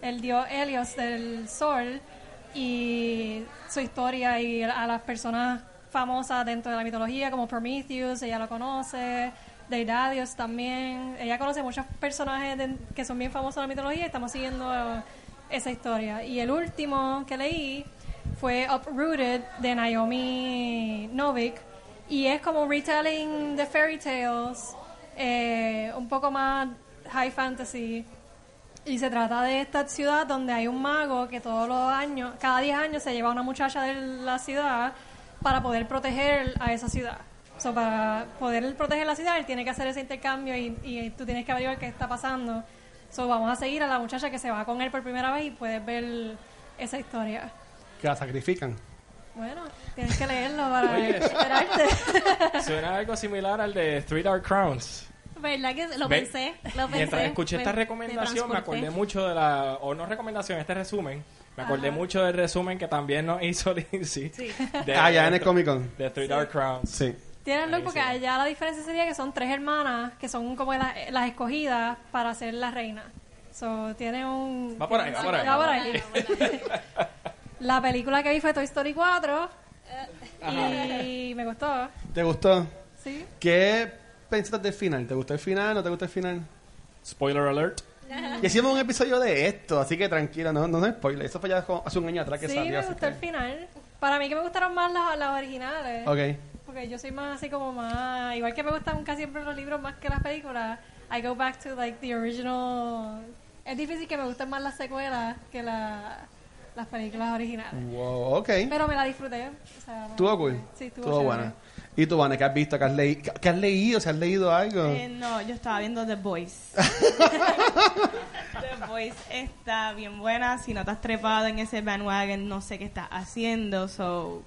el 0.00 0.22
dios 0.22 0.46
Helios 0.50 0.96
del 0.96 1.46
sol 1.46 2.00
y 2.54 3.44
su 3.68 3.80
historia 3.80 4.40
y 4.40 4.62
a 4.62 4.86
las 4.86 5.02
personas 5.02 5.62
famosas 5.90 6.46
dentro 6.46 6.72
de 6.72 6.78
la 6.78 6.84
mitología 6.84 7.30
como 7.30 7.46
Prometheus, 7.46 8.22
ella 8.22 8.38
lo 8.38 8.48
conoce, 8.48 9.30
Deidadios 9.72 10.36
también. 10.36 11.16
Ella 11.18 11.38
conoce 11.38 11.62
muchos 11.62 11.84
personajes 11.98 12.56
de- 12.58 12.76
que 12.94 13.04
son 13.04 13.18
bien 13.18 13.32
famosos 13.32 13.56
en 13.56 13.62
la 13.62 13.66
mitología 13.68 14.02
y 14.02 14.06
estamos 14.06 14.30
siguiendo 14.30 14.72
eh, 14.72 15.02
esa 15.50 15.70
historia. 15.70 16.22
Y 16.22 16.38
el 16.38 16.50
último 16.50 17.24
que 17.26 17.36
leí 17.36 17.84
fue 18.40 18.68
Uprooted 18.72 19.40
de 19.58 19.74
Naomi 19.74 21.08
Novik 21.12 21.54
y 22.08 22.26
es 22.26 22.40
como 22.40 22.66
retelling 22.68 23.56
de 23.56 23.66
fairy 23.66 23.98
tales, 23.98 24.76
eh, 25.16 25.92
un 25.96 26.08
poco 26.08 26.30
más 26.30 26.68
high 27.10 27.30
fantasy. 27.30 28.04
Y 28.84 28.98
se 28.98 29.08
trata 29.10 29.42
de 29.42 29.60
esta 29.60 29.86
ciudad 29.88 30.26
donde 30.26 30.52
hay 30.52 30.66
un 30.66 30.80
mago 30.82 31.28
que 31.28 31.40
todos 31.40 31.68
los 31.68 31.92
años, 31.92 32.34
cada 32.40 32.58
10 32.60 32.76
años 32.76 33.02
se 33.02 33.12
lleva 33.12 33.28
a 33.28 33.32
una 33.32 33.42
muchacha 33.42 33.82
de 33.82 33.94
la 33.94 34.38
ciudad 34.38 34.92
para 35.40 35.62
poder 35.62 35.86
proteger 35.86 36.54
a 36.60 36.72
esa 36.72 36.88
ciudad. 36.88 37.18
So, 37.62 37.72
para 37.72 38.26
poder 38.40 38.74
proteger 38.76 39.06
la 39.06 39.14
ciudad, 39.14 39.36
él 39.38 39.46
tiene 39.46 39.62
que 39.64 39.70
hacer 39.70 39.86
ese 39.86 40.00
intercambio 40.00 40.56
y, 40.56 40.76
y 40.82 41.10
tú 41.10 41.24
tienes 41.24 41.44
que 41.46 41.52
averiguar 41.52 41.78
qué 41.78 41.86
está 41.86 42.08
pasando. 42.08 42.64
So, 43.10 43.28
vamos 43.28 43.50
a 43.52 43.56
seguir 43.56 43.82
a 43.82 43.86
la 43.86 43.98
muchacha 43.98 44.30
que 44.30 44.38
se 44.38 44.50
va 44.50 44.64
con 44.64 44.80
él 44.80 44.90
por 44.90 45.02
primera 45.02 45.30
vez 45.32 45.44
y 45.46 45.50
puedes 45.50 45.84
ver 45.84 46.36
esa 46.78 46.98
historia. 46.98 47.50
Que 48.00 48.08
la 48.08 48.16
sacrifican. 48.16 48.76
Bueno, 49.34 49.62
tienes 49.94 50.18
que 50.18 50.26
leerlo 50.26 50.62
para 50.68 50.92
Oye. 50.92 51.16
enterarte. 51.16 52.60
Suena 52.64 52.96
algo 52.96 53.16
similar 53.16 53.60
al 53.60 53.72
de 53.72 54.02
Three 54.02 54.22
Dark 54.22 54.42
Crowns. 54.42 55.06
¿Verdad 55.38 55.74
que 55.74 55.98
lo 55.98 56.08
pensé? 56.08 56.54
Lo 56.76 56.82
pensé. 56.86 56.96
Mientras 56.96 57.22
escuché 57.24 57.56
Me- 57.56 57.62
esta 57.62 57.72
me 57.72 57.76
recomendación, 57.76 58.50
me 58.50 58.58
acordé 58.58 58.90
mucho 58.90 59.26
de 59.28 59.34
la, 59.34 59.78
o 59.80 59.94
no 59.94 60.06
recomendación, 60.06 60.58
este 60.58 60.74
resumen, 60.74 61.24
me 61.56 61.62
acordé 61.64 61.90
mucho 61.90 62.22
del 62.24 62.34
resumen 62.34 62.78
que 62.78 62.86
también 62.88 63.26
nos 63.26 63.42
hizo 63.42 63.72
Lindsay. 63.92 64.28
De, 64.86 64.94
Ah, 64.96 65.10
ya 65.10 65.26
en 65.28 65.34
el 65.34 65.40
Comic 65.40 65.64
Con. 65.66 65.90
De 65.96 66.10
Three 66.10 66.28
Dark 66.28 66.50
Crowns. 66.50 66.88
Sí. 66.90 67.14
Tienen 67.44 67.70
look 67.72 67.82
porque 67.84 68.00
allá 68.00 68.38
la 68.38 68.44
diferencia 68.44 68.84
sería 68.84 69.04
que 69.06 69.14
son 69.14 69.32
tres 69.32 69.50
hermanas 69.50 70.12
que 70.20 70.28
son 70.28 70.54
como 70.54 70.72
las, 70.74 70.94
las 71.10 71.28
escogidas 71.28 71.98
para 72.12 72.32
ser 72.34 72.54
la 72.54 72.70
reina. 72.70 73.04
So, 73.52 73.94
tiene 73.96 74.24
un... 74.24 74.76
Va 74.80 74.88
por 74.88 75.00
ahí, 75.00 75.12
va 75.12 75.22
por 75.22 75.34
ahí. 75.34 75.46
Va 75.46 75.56
por 75.56 75.68
ahí. 75.68 76.02
la 77.60 77.80
película 77.82 78.22
que 78.22 78.30
vi 78.30 78.40
fue 78.40 78.54
Toy 78.54 78.64
Story 78.64 78.94
4 78.94 79.48
y 81.02 81.34
me 81.34 81.44
gustó. 81.44 81.88
¿Te 82.14 82.22
gustó? 82.22 82.66
Sí. 83.02 83.24
¿Qué 83.38 83.92
pensaste 84.30 84.68
del 84.68 84.72
final? 84.74 85.06
¿Te 85.06 85.14
gustó 85.14 85.34
el 85.34 85.40
final? 85.40 85.74
¿No 85.74 85.82
te 85.82 85.88
gustó 85.88 86.04
el 86.04 86.10
final? 86.10 86.40
Spoiler 87.04 87.42
alert. 87.42 87.80
Y 88.42 88.46
hicimos 88.46 88.72
un 88.72 88.78
episodio 88.78 89.18
de 89.18 89.46
esto, 89.48 89.80
así 89.80 89.96
que 89.96 90.08
tranquila, 90.08 90.52
no, 90.52 90.68
no 90.68 90.84
es 90.86 90.92
spoiler. 90.94 91.24
Eso 91.26 91.40
fue 91.40 91.48
ya 91.48 91.64
hace 91.84 91.98
un 91.98 92.08
año 92.08 92.22
atrás 92.22 92.38
que 92.40 92.48
Sí, 92.48 92.54
salió. 92.54 92.72
me 92.72 92.76
así 92.78 92.88
gustó 92.88 93.00
que- 93.00 93.06
el 93.12 93.14
final. 93.18 93.68
Para 93.98 94.18
mí 94.18 94.28
que 94.28 94.34
me 94.34 94.42
gustaron 94.42 94.74
más 94.74 94.92
las, 94.92 95.16
las 95.18 95.30
originales. 95.38 96.06
Ok. 96.06 96.38
Porque 96.72 96.88
yo 96.88 96.98
soy 96.98 97.10
más 97.12 97.36
así 97.36 97.50
como 97.50 97.70
más... 97.72 98.34
Igual 98.34 98.54
que 98.54 98.62
me 98.62 98.70
gustan 98.70 99.04
casi 99.04 99.18
siempre 99.18 99.44
los 99.44 99.54
libros 99.54 99.80
más 99.82 99.96
que 99.96 100.08
las 100.08 100.20
películas, 100.20 100.78
I 101.14 101.20
go 101.20 101.34
back 101.34 101.58
to 101.62 101.74
like 101.74 101.98
the 102.00 102.14
original... 102.14 103.22
Es 103.64 103.76
difícil 103.76 104.08
que 104.08 104.16
me 104.16 104.24
gusten 104.24 104.48
más 104.48 104.62
las 104.62 104.76
secuelas 104.76 105.36
que 105.52 105.62
la- 105.62 106.20
las 106.74 106.86
películas 106.86 107.34
originales. 107.34 107.72
Wow, 107.92 108.36
ok. 108.36 108.48
Pero 108.70 108.88
me 108.88 108.96
la 108.96 109.04
disfruté. 109.04 109.50
O 109.50 109.80
sea, 109.84 110.06
Estuvo 110.06 110.38
cool. 110.38 110.60
Sí, 110.74 110.86
estuvo, 110.86 111.22
buena. 111.22 111.52
¿Y 111.94 112.06
tú, 112.06 112.16
Vane, 112.16 112.38
qué 112.38 112.44
has 112.44 112.54
visto? 112.54 112.78
¿Qué 112.78 112.84
has, 112.86 112.92
leí- 112.92 113.22
qué 113.40 113.48
has 113.50 113.56
leído? 113.58 114.00
¿Se 114.00 114.08
has 114.10 114.16
leído 114.16 114.52
algo? 114.52 114.86
Eh, 114.86 115.08
no, 115.10 115.42
yo 115.42 115.54
estaba 115.54 115.78
viendo 115.80 116.06
The 116.06 116.14
Voice. 116.16 116.74
The 118.60 118.86
Voice 118.88 119.14
está 119.30 119.92
bien 119.92 120.18
buena. 120.18 120.58
Si 120.58 120.72
no 120.74 120.80
estás 120.80 121.00
trepado 121.02 121.46
en 121.46 121.58
ese 121.58 121.82
bandwagon, 121.82 122.48
no 122.48 122.60
sé 122.62 122.78
qué 122.78 122.86
estás 122.86 123.06
haciendo. 123.10 123.86
So, 123.88 124.42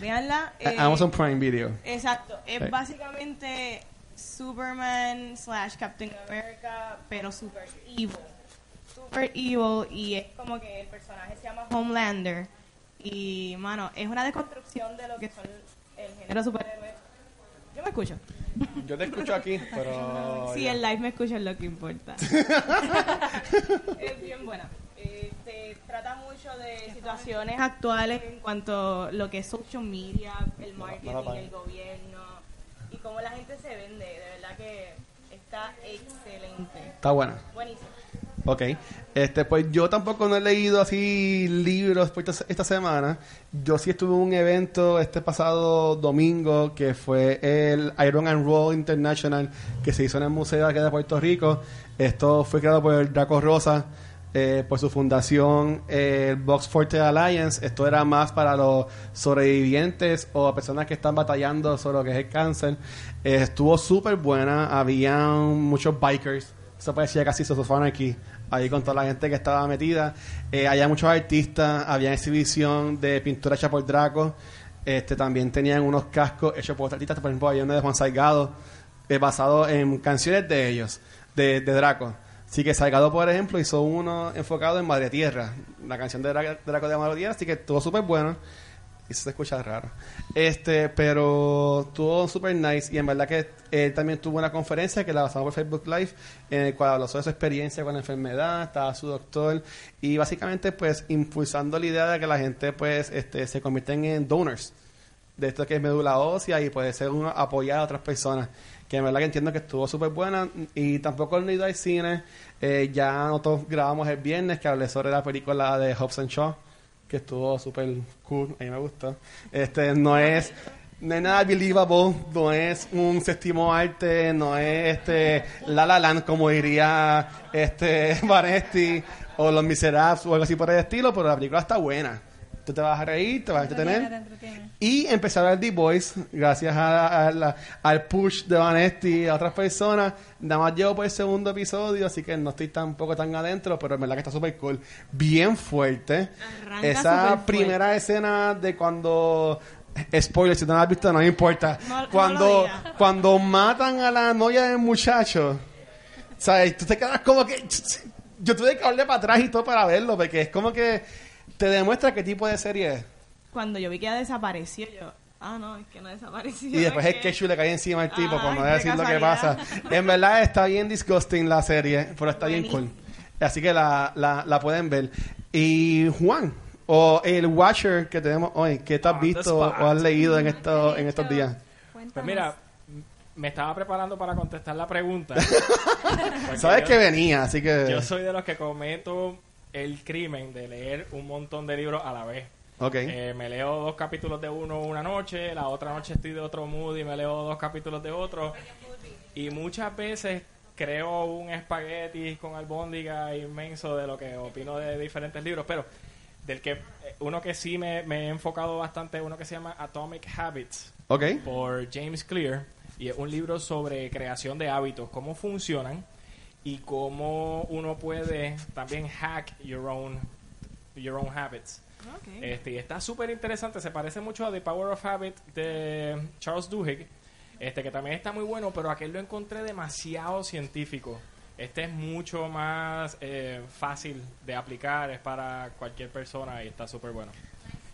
véanla. 0.00 0.52
Eh, 0.58 0.76
Amazon 0.78 1.10
Prime 1.10 1.36
Video. 1.36 1.70
Exacto. 1.84 2.38
Es 2.46 2.62
Sí. 2.62 2.68
básicamente 2.70 3.80
Superman 4.14 5.36
slash 5.36 5.76
Captain 5.76 6.10
America, 6.26 6.96
pero 7.08 7.30
super 7.32 7.64
evil. 7.86 8.10
Super 8.94 9.30
evil 9.34 9.86
y 9.90 10.14
es 10.14 10.26
como 10.36 10.58
que 10.60 10.80
el 10.82 10.86
personaje 10.88 11.36
se 11.36 11.44
llama 11.44 11.66
Homelander. 11.70 12.46
Y, 12.98 13.56
mano, 13.58 13.90
es 13.94 14.08
una 14.08 14.24
desconstrucción 14.24 14.96
de 14.96 15.06
lo 15.08 15.18
que 15.18 15.28
son 15.30 15.44
el 15.96 16.12
género 16.18 16.42
superhéroe. 16.42 16.94
Yo 17.76 17.82
me 17.82 17.88
escucho. 17.90 18.18
Yo 18.86 18.96
te 18.96 19.04
escucho 19.04 19.34
aquí, 19.34 19.60
pero... 19.74 20.50
Si 20.54 20.62
ya. 20.62 20.72
el 20.72 20.80
live 20.80 20.96
me 20.98 21.08
escucha 21.08 21.36
es 21.36 21.42
lo 21.42 21.54
que 21.56 21.66
importa. 21.66 22.16
es 24.00 24.20
bien 24.22 24.46
buena. 24.46 24.68
Eh, 25.16 25.32
te 25.46 25.76
trata 25.86 26.16
mucho 26.16 26.56
de 26.58 26.92
situaciones 26.92 27.58
actuales 27.58 28.22
en 28.22 28.38
cuanto 28.40 29.04
a 29.04 29.12
lo 29.12 29.30
que 29.30 29.38
es 29.38 29.46
social 29.46 29.82
media, 29.82 30.34
el 30.58 30.74
marketing, 30.74 31.08
el 31.08 31.50
gobierno 31.50 32.18
y 32.90 32.96
cómo 32.98 33.20
la 33.22 33.30
gente 33.30 33.56
se 33.56 33.74
vende. 33.74 34.04
De 34.04 34.30
verdad 34.34 34.56
que 34.58 34.92
está 35.30 35.74
excelente. 35.82 36.78
Está 36.96 37.12
buena. 37.12 37.38
Buenísimo. 37.54 37.88
Ok. 38.44 38.62
Este, 39.14 39.44
pues 39.46 39.66
yo 39.72 39.88
tampoco 39.88 40.28
no 40.28 40.36
he 40.36 40.40
leído 40.40 40.80
así 40.80 41.48
libros 41.48 42.10
por 42.10 42.28
esta, 42.28 42.44
esta 42.48 42.64
semana. 42.64 43.18
Yo 43.64 43.78
sí 43.78 43.90
estuve 43.90 44.14
en 44.14 44.20
un 44.20 44.32
evento 44.34 45.00
este 45.00 45.22
pasado 45.22 45.96
domingo 45.96 46.74
que 46.74 46.92
fue 46.92 47.40
el 47.42 47.92
Iron 48.06 48.28
and 48.28 48.44
Roll 48.44 48.74
International 48.74 49.50
que 49.82 49.92
se 49.92 50.04
hizo 50.04 50.18
en 50.18 50.24
el 50.24 50.30
Museo 50.30 50.66
aquí 50.66 50.78
de 50.78 50.90
Puerto 50.90 51.18
Rico. 51.18 51.62
Esto 51.98 52.44
fue 52.44 52.60
creado 52.60 52.82
por 52.82 52.94
el 52.94 53.12
Draco 53.12 53.40
Rosa, 53.40 53.86
eh, 54.38 54.64
por 54.68 54.78
su 54.78 54.90
fundación, 54.90 55.80
eh, 55.88 56.32
el 56.32 56.36
Box 56.36 56.68
Forte 56.68 57.00
Alliance. 57.00 57.64
Esto 57.64 57.86
era 57.86 58.04
más 58.04 58.32
para 58.32 58.54
los 58.54 58.84
sobrevivientes 59.14 60.28
o 60.34 60.54
personas 60.54 60.84
que 60.84 60.92
están 60.92 61.14
batallando 61.14 61.78
sobre 61.78 61.96
lo 61.96 62.04
que 62.04 62.10
es 62.10 62.16
el 62.18 62.28
cáncer. 62.28 62.76
Eh, 63.24 63.36
estuvo 63.36 63.78
súper 63.78 64.16
buena. 64.16 64.78
Habían 64.78 65.58
muchos 65.62 65.98
bikers. 65.98 66.52
Eso 66.78 66.94
parecía 66.94 67.24
casi 67.24 67.46
Sons 67.46 67.66
aquí. 67.82 68.14
Ahí 68.50 68.68
con 68.68 68.82
toda 68.82 68.92
la 69.02 69.04
gente 69.04 69.30
que 69.30 69.36
estaba 69.36 69.66
metida. 69.66 70.12
Había 70.68 70.86
muchos 70.86 71.08
artistas. 71.08 71.86
Había 71.88 72.12
exhibición 72.12 73.00
de 73.00 73.22
pintura 73.22 73.56
hecha 73.56 73.70
por 73.70 73.86
Draco. 73.86 74.34
Este, 74.84 75.16
también 75.16 75.50
tenían 75.50 75.80
unos 75.80 76.04
cascos 76.12 76.52
hechos 76.58 76.76
por 76.76 76.92
artistas. 76.92 77.18
Por 77.20 77.30
ejemplo, 77.30 77.48
había 77.48 77.64
uno 77.64 77.72
de 77.72 77.80
Juan 77.80 77.94
Salgado. 77.94 78.52
basado 79.18 79.66
en 79.66 79.96
canciones 79.96 80.46
de 80.46 80.68
ellos. 80.68 81.00
De, 81.34 81.62
de 81.62 81.72
Draco. 81.72 82.25
Así 82.56 82.64
que 82.64 82.72
Salgado, 82.72 83.12
por 83.12 83.28
ejemplo, 83.28 83.58
hizo 83.58 83.82
uno 83.82 84.32
enfocado 84.34 84.78
en 84.78 84.86
Madre 84.86 85.10
Tierra. 85.10 85.52
La 85.86 85.98
canción 85.98 86.22
de 86.22 86.32
Dra- 86.32 86.56
Draco 86.64 86.88
de 86.88 86.96
Madre 86.96 87.16
Tierra. 87.16 87.34
Así 87.34 87.44
que 87.44 87.52
estuvo 87.52 87.82
súper 87.82 88.00
bueno. 88.00 88.34
Y 89.10 89.12
se 89.12 89.28
escucha 89.28 89.62
raro. 89.62 89.90
Este, 90.34 90.88
pero 90.88 91.82
estuvo 91.88 92.26
super 92.26 92.56
nice. 92.56 92.94
Y 92.94 92.96
en 92.96 93.04
verdad 93.04 93.28
que 93.28 93.50
él 93.70 93.92
también 93.92 94.18
tuvo 94.22 94.38
una 94.38 94.50
conferencia 94.50 95.04
que 95.04 95.12
la 95.12 95.20
basamos 95.20 95.52
por 95.52 95.52
Facebook 95.52 95.82
Live, 95.86 96.08
en 96.48 96.62
el 96.62 96.74
cual 96.74 96.92
habló 96.94 97.06
sobre 97.06 97.24
su 97.24 97.28
experiencia 97.28 97.84
con 97.84 97.92
la 97.92 97.98
enfermedad, 98.00 98.62
estaba 98.62 98.94
su 98.94 99.06
doctor, 99.08 99.62
y 100.00 100.16
básicamente 100.16 100.72
pues 100.72 101.04
impulsando 101.08 101.78
la 101.78 101.84
idea 101.84 102.06
de 102.12 102.18
que 102.20 102.26
la 102.26 102.38
gente 102.38 102.72
pues 102.72 103.10
este 103.10 103.46
se 103.46 103.60
convierten 103.60 104.02
en 104.06 104.26
donors. 104.26 104.72
de 105.36 105.48
esto 105.48 105.66
que 105.66 105.74
es 105.76 105.82
médula 105.82 106.16
ósea 106.18 106.58
y 106.62 106.70
puede 106.70 106.94
ser 106.94 107.10
un 107.10 107.26
apoyar 107.26 107.80
a 107.80 107.82
otras 107.82 108.00
personas. 108.00 108.48
Que 108.88 108.98
en 108.98 109.04
verdad 109.04 109.18
que 109.18 109.24
entiendo 109.26 109.50
que 109.52 109.58
estuvo 109.58 109.86
súper 109.88 110.10
buena 110.10 110.48
y 110.74 111.00
tampoco 111.00 111.38
he 111.38 111.52
ido 111.52 111.64
al 111.64 111.74
cine. 111.74 112.22
Eh, 112.60 112.90
ya 112.92 113.28
nosotros 113.28 113.68
grabamos 113.68 114.08
el 114.08 114.16
viernes 114.16 114.60
que 114.60 114.68
hablé 114.68 114.88
sobre 114.88 115.10
la 115.10 115.22
película 115.22 115.78
de 115.78 115.94
Hobbs 115.94 116.18
and 116.18 116.28
Shaw, 116.28 116.54
que 117.06 117.18
estuvo 117.18 117.58
súper 117.58 117.88
cool, 118.22 118.56
a 118.58 118.64
mí 118.64 118.70
me 118.70 118.78
gustó. 118.78 119.16
Este, 119.52 119.94
no 119.94 120.18
es... 120.18 120.52
No 120.98 121.14
es 121.14 121.20
nada 121.20 121.44
believable, 121.44 122.14
no 122.32 122.50
es 122.50 122.88
un 122.90 123.20
séptimo 123.20 123.70
arte, 123.70 124.32
no 124.32 124.56
es 124.56 124.96
este 124.96 125.44
La 125.66 125.84
La 125.84 125.98
Land 125.98 126.24
como 126.24 126.48
diría 126.48 127.28
este 127.52 128.18
Vanesti 128.22 129.04
o 129.36 129.50
Los 129.50 129.62
Miserables 129.62 130.24
o 130.24 130.32
algo 130.32 130.44
así 130.44 130.56
por 130.56 130.70
el 130.70 130.78
estilo, 130.78 131.12
pero 131.12 131.28
la 131.28 131.34
película 131.34 131.60
está 131.60 131.76
buena. 131.76 132.22
Tú 132.66 132.74
te 132.74 132.80
vas 132.80 132.98
a 133.00 133.04
reír, 133.04 133.44
te 133.44 133.52
vas 133.52 133.60
a 133.60 133.64
entretener. 133.64 134.08
Te 134.08 134.16
entretiene. 134.16 134.70
Y 134.80 135.06
empezar 135.06 135.46
a 135.46 135.50
ver 135.50 135.60
The 135.60 135.70
Boys, 135.70 136.14
gracias 136.32 136.74
a, 136.76 137.28
al 137.82 138.02
push 138.06 138.44
de 138.46 138.56
Vanesti 138.58 139.22
y 139.22 139.26
a 139.28 139.36
otras 139.36 139.52
personas. 139.52 140.12
Nada 140.40 140.62
más 140.62 140.74
llevo 140.74 140.96
por 140.96 141.04
el 141.04 141.10
segundo 141.12 141.50
episodio, 141.50 142.04
así 142.06 142.24
que 142.24 142.36
no 142.36 142.50
estoy 142.50 142.68
tampoco 142.68 143.14
tan 143.14 143.32
adentro, 143.36 143.78
pero 143.78 143.94
en 143.94 144.00
verdad 144.00 144.16
que 144.16 144.20
está 144.20 144.32
súper 144.32 144.56
cool. 144.56 144.80
Bien 145.12 145.56
fuerte. 145.56 146.28
Arranca 146.66 146.86
Esa 146.88 147.26
fuerte. 147.28 147.44
primera 147.46 147.94
escena 147.94 148.54
de 148.54 148.74
cuando... 148.76 149.60
Spoiler, 150.20 150.54
si 150.56 150.66
no 150.66 150.74
la 150.74 150.82
has 150.82 150.88
visto, 150.88 151.10
no 151.12 151.20
me 151.20 151.26
importa. 151.26 151.78
No- 151.88 152.10
cuando, 152.10 152.66
cuando 152.98 153.38
matan 153.38 154.00
a 154.00 154.10
la 154.10 154.34
novia 154.34 154.64
del 154.64 154.78
muchacho, 154.78 155.58
¿sabes? 156.36 156.76
Tú 156.76 156.84
te 156.84 156.98
quedas 156.98 157.20
como 157.20 157.46
que... 157.46 157.64
Yo 158.38 158.54
tuve 158.54 158.76
que 158.76 158.82
darle 158.84 159.06
para 159.06 159.18
atrás 159.18 159.38
y 159.40 159.48
todo 159.48 159.64
para 159.64 159.86
verlo, 159.86 160.14
porque 160.16 160.42
es 160.42 160.48
como 160.50 160.70
que 160.70 161.02
te 161.56 161.66
demuestra 161.68 162.12
qué 162.14 162.22
tipo 162.22 162.46
de 162.46 162.58
serie 162.58 162.92
es. 162.94 163.04
Cuando 163.52 163.78
yo 163.78 163.88
vi 163.90 163.98
que 163.98 164.06
ella 164.06 164.16
desapareció, 164.16 164.86
yo, 165.00 165.12
ah, 165.40 165.56
no, 165.58 165.76
es 165.76 165.86
que 165.88 166.00
no 166.00 166.08
desapareció. 166.08 166.68
Y 166.68 166.82
después 166.82 167.04
es 167.06 167.14
el 167.14 167.20
ketchup 167.20 167.48
le 167.48 167.56
cae 167.56 167.72
encima 167.72 168.02
al 168.02 168.10
tipo, 168.14 168.40
por 168.40 168.54
no 168.54 168.62
decir 168.64 168.94
lo 168.94 169.04
que 169.04 169.18
pasa. 169.18 169.56
En 169.90 170.06
verdad 170.06 170.42
está 170.42 170.66
bien 170.66 170.88
disgusting 170.88 171.48
la 171.48 171.62
serie, 171.62 172.08
pero 172.18 172.30
está 172.30 172.46
bien 172.46 172.66
cool. 172.68 172.90
Así 173.40 173.60
que 173.62 173.72
la, 173.72 174.12
la, 174.14 174.44
la 174.46 174.60
pueden 174.60 174.88
ver. 174.90 175.10
Y 175.52 176.08
Juan, 176.18 176.52
o 176.86 177.20
el 177.24 177.46
Watcher 177.46 178.08
que 178.08 178.20
tenemos 178.20 178.50
hoy, 178.54 178.78
¿qué 178.78 178.98
te 178.98 179.08
has 179.08 179.20
the 179.20 179.26
visto 179.26 179.58
o 179.58 179.64
has 179.64 180.00
leído 180.02 180.38
en, 180.38 180.46
esto, 180.48 180.96
en 180.96 181.06
estos 181.08 181.28
días? 181.28 181.56
Pues 181.92 182.24
mira, 182.24 182.54
me 183.36 183.48
estaba 183.48 183.74
preparando 183.74 184.16
para 184.16 184.34
contestar 184.34 184.76
la 184.76 184.86
pregunta. 184.86 185.34
Sabes 186.56 186.82
yo- 186.82 186.86
que 186.86 186.96
venía, 186.98 187.42
así 187.42 187.62
que... 187.62 187.86
Yo 187.90 188.00
soy 188.02 188.22
de 188.22 188.32
los 188.32 188.44
que 188.44 188.56
cometo 188.56 189.38
el 189.76 190.02
crimen 190.02 190.54
de 190.54 190.68
leer 190.68 191.06
un 191.12 191.26
montón 191.26 191.66
de 191.66 191.76
libros 191.76 192.02
a 192.02 192.12
la 192.12 192.24
vez. 192.24 192.46
Ok. 192.78 192.94
Eh, 192.94 193.34
me 193.36 193.48
leo 193.48 193.76
dos 193.80 193.94
capítulos 193.94 194.40
de 194.40 194.48
uno 194.48 194.80
una 194.80 195.02
noche, 195.02 195.54
la 195.54 195.68
otra 195.68 195.92
noche 195.92 196.14
estoy 196.14 196.32
de 196.32 196.40
otro 196.40 196.66
mood 196.66 196.96
y 196.96 197.04
me 197.04 197.14
leo 197.16 197.42
dos 197.42 197.58
capítulos 197.58 198.02
de 198.02 198.10
otro. 198.10 198.54
Y 199.34 199.50
muchas 199.50 199.94
veces 199.94 200.42
creo 200.74 201.24
un 201.24 201.50
espagueti 201.50 202.36
con 202.36 202.54
albóndiga 202.54 203.36
inmenso 203.36 203.96
de 203.96 204.06
lo 204.06 204.16
que 204.16 204.36
opino 204.36 204.78
de 204.78 204.98
diferentes 204.98 205.44
libros, 205.44 205.66
pero 205.68 205.84
del 206.46 206.62
que 206.62 206.72
eh, 206.72 206.78
uno 207.20 207.42
que 207.42 207.52
sí 207.52 207.76
me, 207.76 208.02
me 208.04 208.26
he 208.26 208.28
enfocado 208.28 208.78
bastante, 208.78 209.20
uno 209.20 209.36
que 209.36 209.44
se 209.44 209.56
llama 209.56 209.74
Atomic 209.78 210.26
Habits 210.38 210.94
ok. 211.08 211.24
por 211.44 211.90
James 211.92 212.24
Clear 212.24 212.64
y 212.98 213.08
es 213.08 213.18
un 213.18 213.30
libro 213.30 213.58
sobre 213.58 214.08
creación 214.10 214.56
de 214.56 214.70
hábitos, 214.70 215.10
cómo 215.10 215.34
funcionan 215.34 216.04
y 216.66 216.78
cómo 216.78 217.62
uno 217.70 217.96
puede 217.96 218.56
también 218.74 219.06
hack 219.06 219.56
your 219.62 219.86
own 219.86 220.18
your 220.96 221.14
own 221.14 221.28
habits. 221.28 221.80
Este, 222.42 222.72
y 222.72 222.78
está 222.78 223.00
súper 223.00 223.30
interesante, 223.30 223.80
se 223.80 223.92
parece 223.92 224.20
mucho 224.20 224.44
a 224.44 224.50
The 224.50 224.60
Power 224.60 224.92
of 224.92 225.04
Habit 225.04 225.36
de 225.54 226.20
Charles 226.40 226.68
Duhigg, 226.68 227.06
este 227.60 227.84
que 227.84 227.90
también 227.92 228.16
está 228.16 228.32
muy 228.32 228.42
bueno, 228.42 228.72
pero 228.72 228.90
aquel 228.90 229.12
lo 229.12 229.20
encontré 229.20 229.62
demasiado 229.62 230.42
científico. 230.42 231.20
Este 231.56 231.84
es 231.84 231.90
mucho 231.90 232.48
más 232.48 233.16
eh, 233.20 233.62
fácil 233.78 234.20
de 234.44 234.56
aplicar, 234.56 235.10
es 235.10 235.20
para 235.20 235.70
cualquier 235.78 236.10
persona 236.10 236.64
y 236.64 236.68
está 236.68 236.88
súper 236.88 237.12
bueno. 237.12 237.30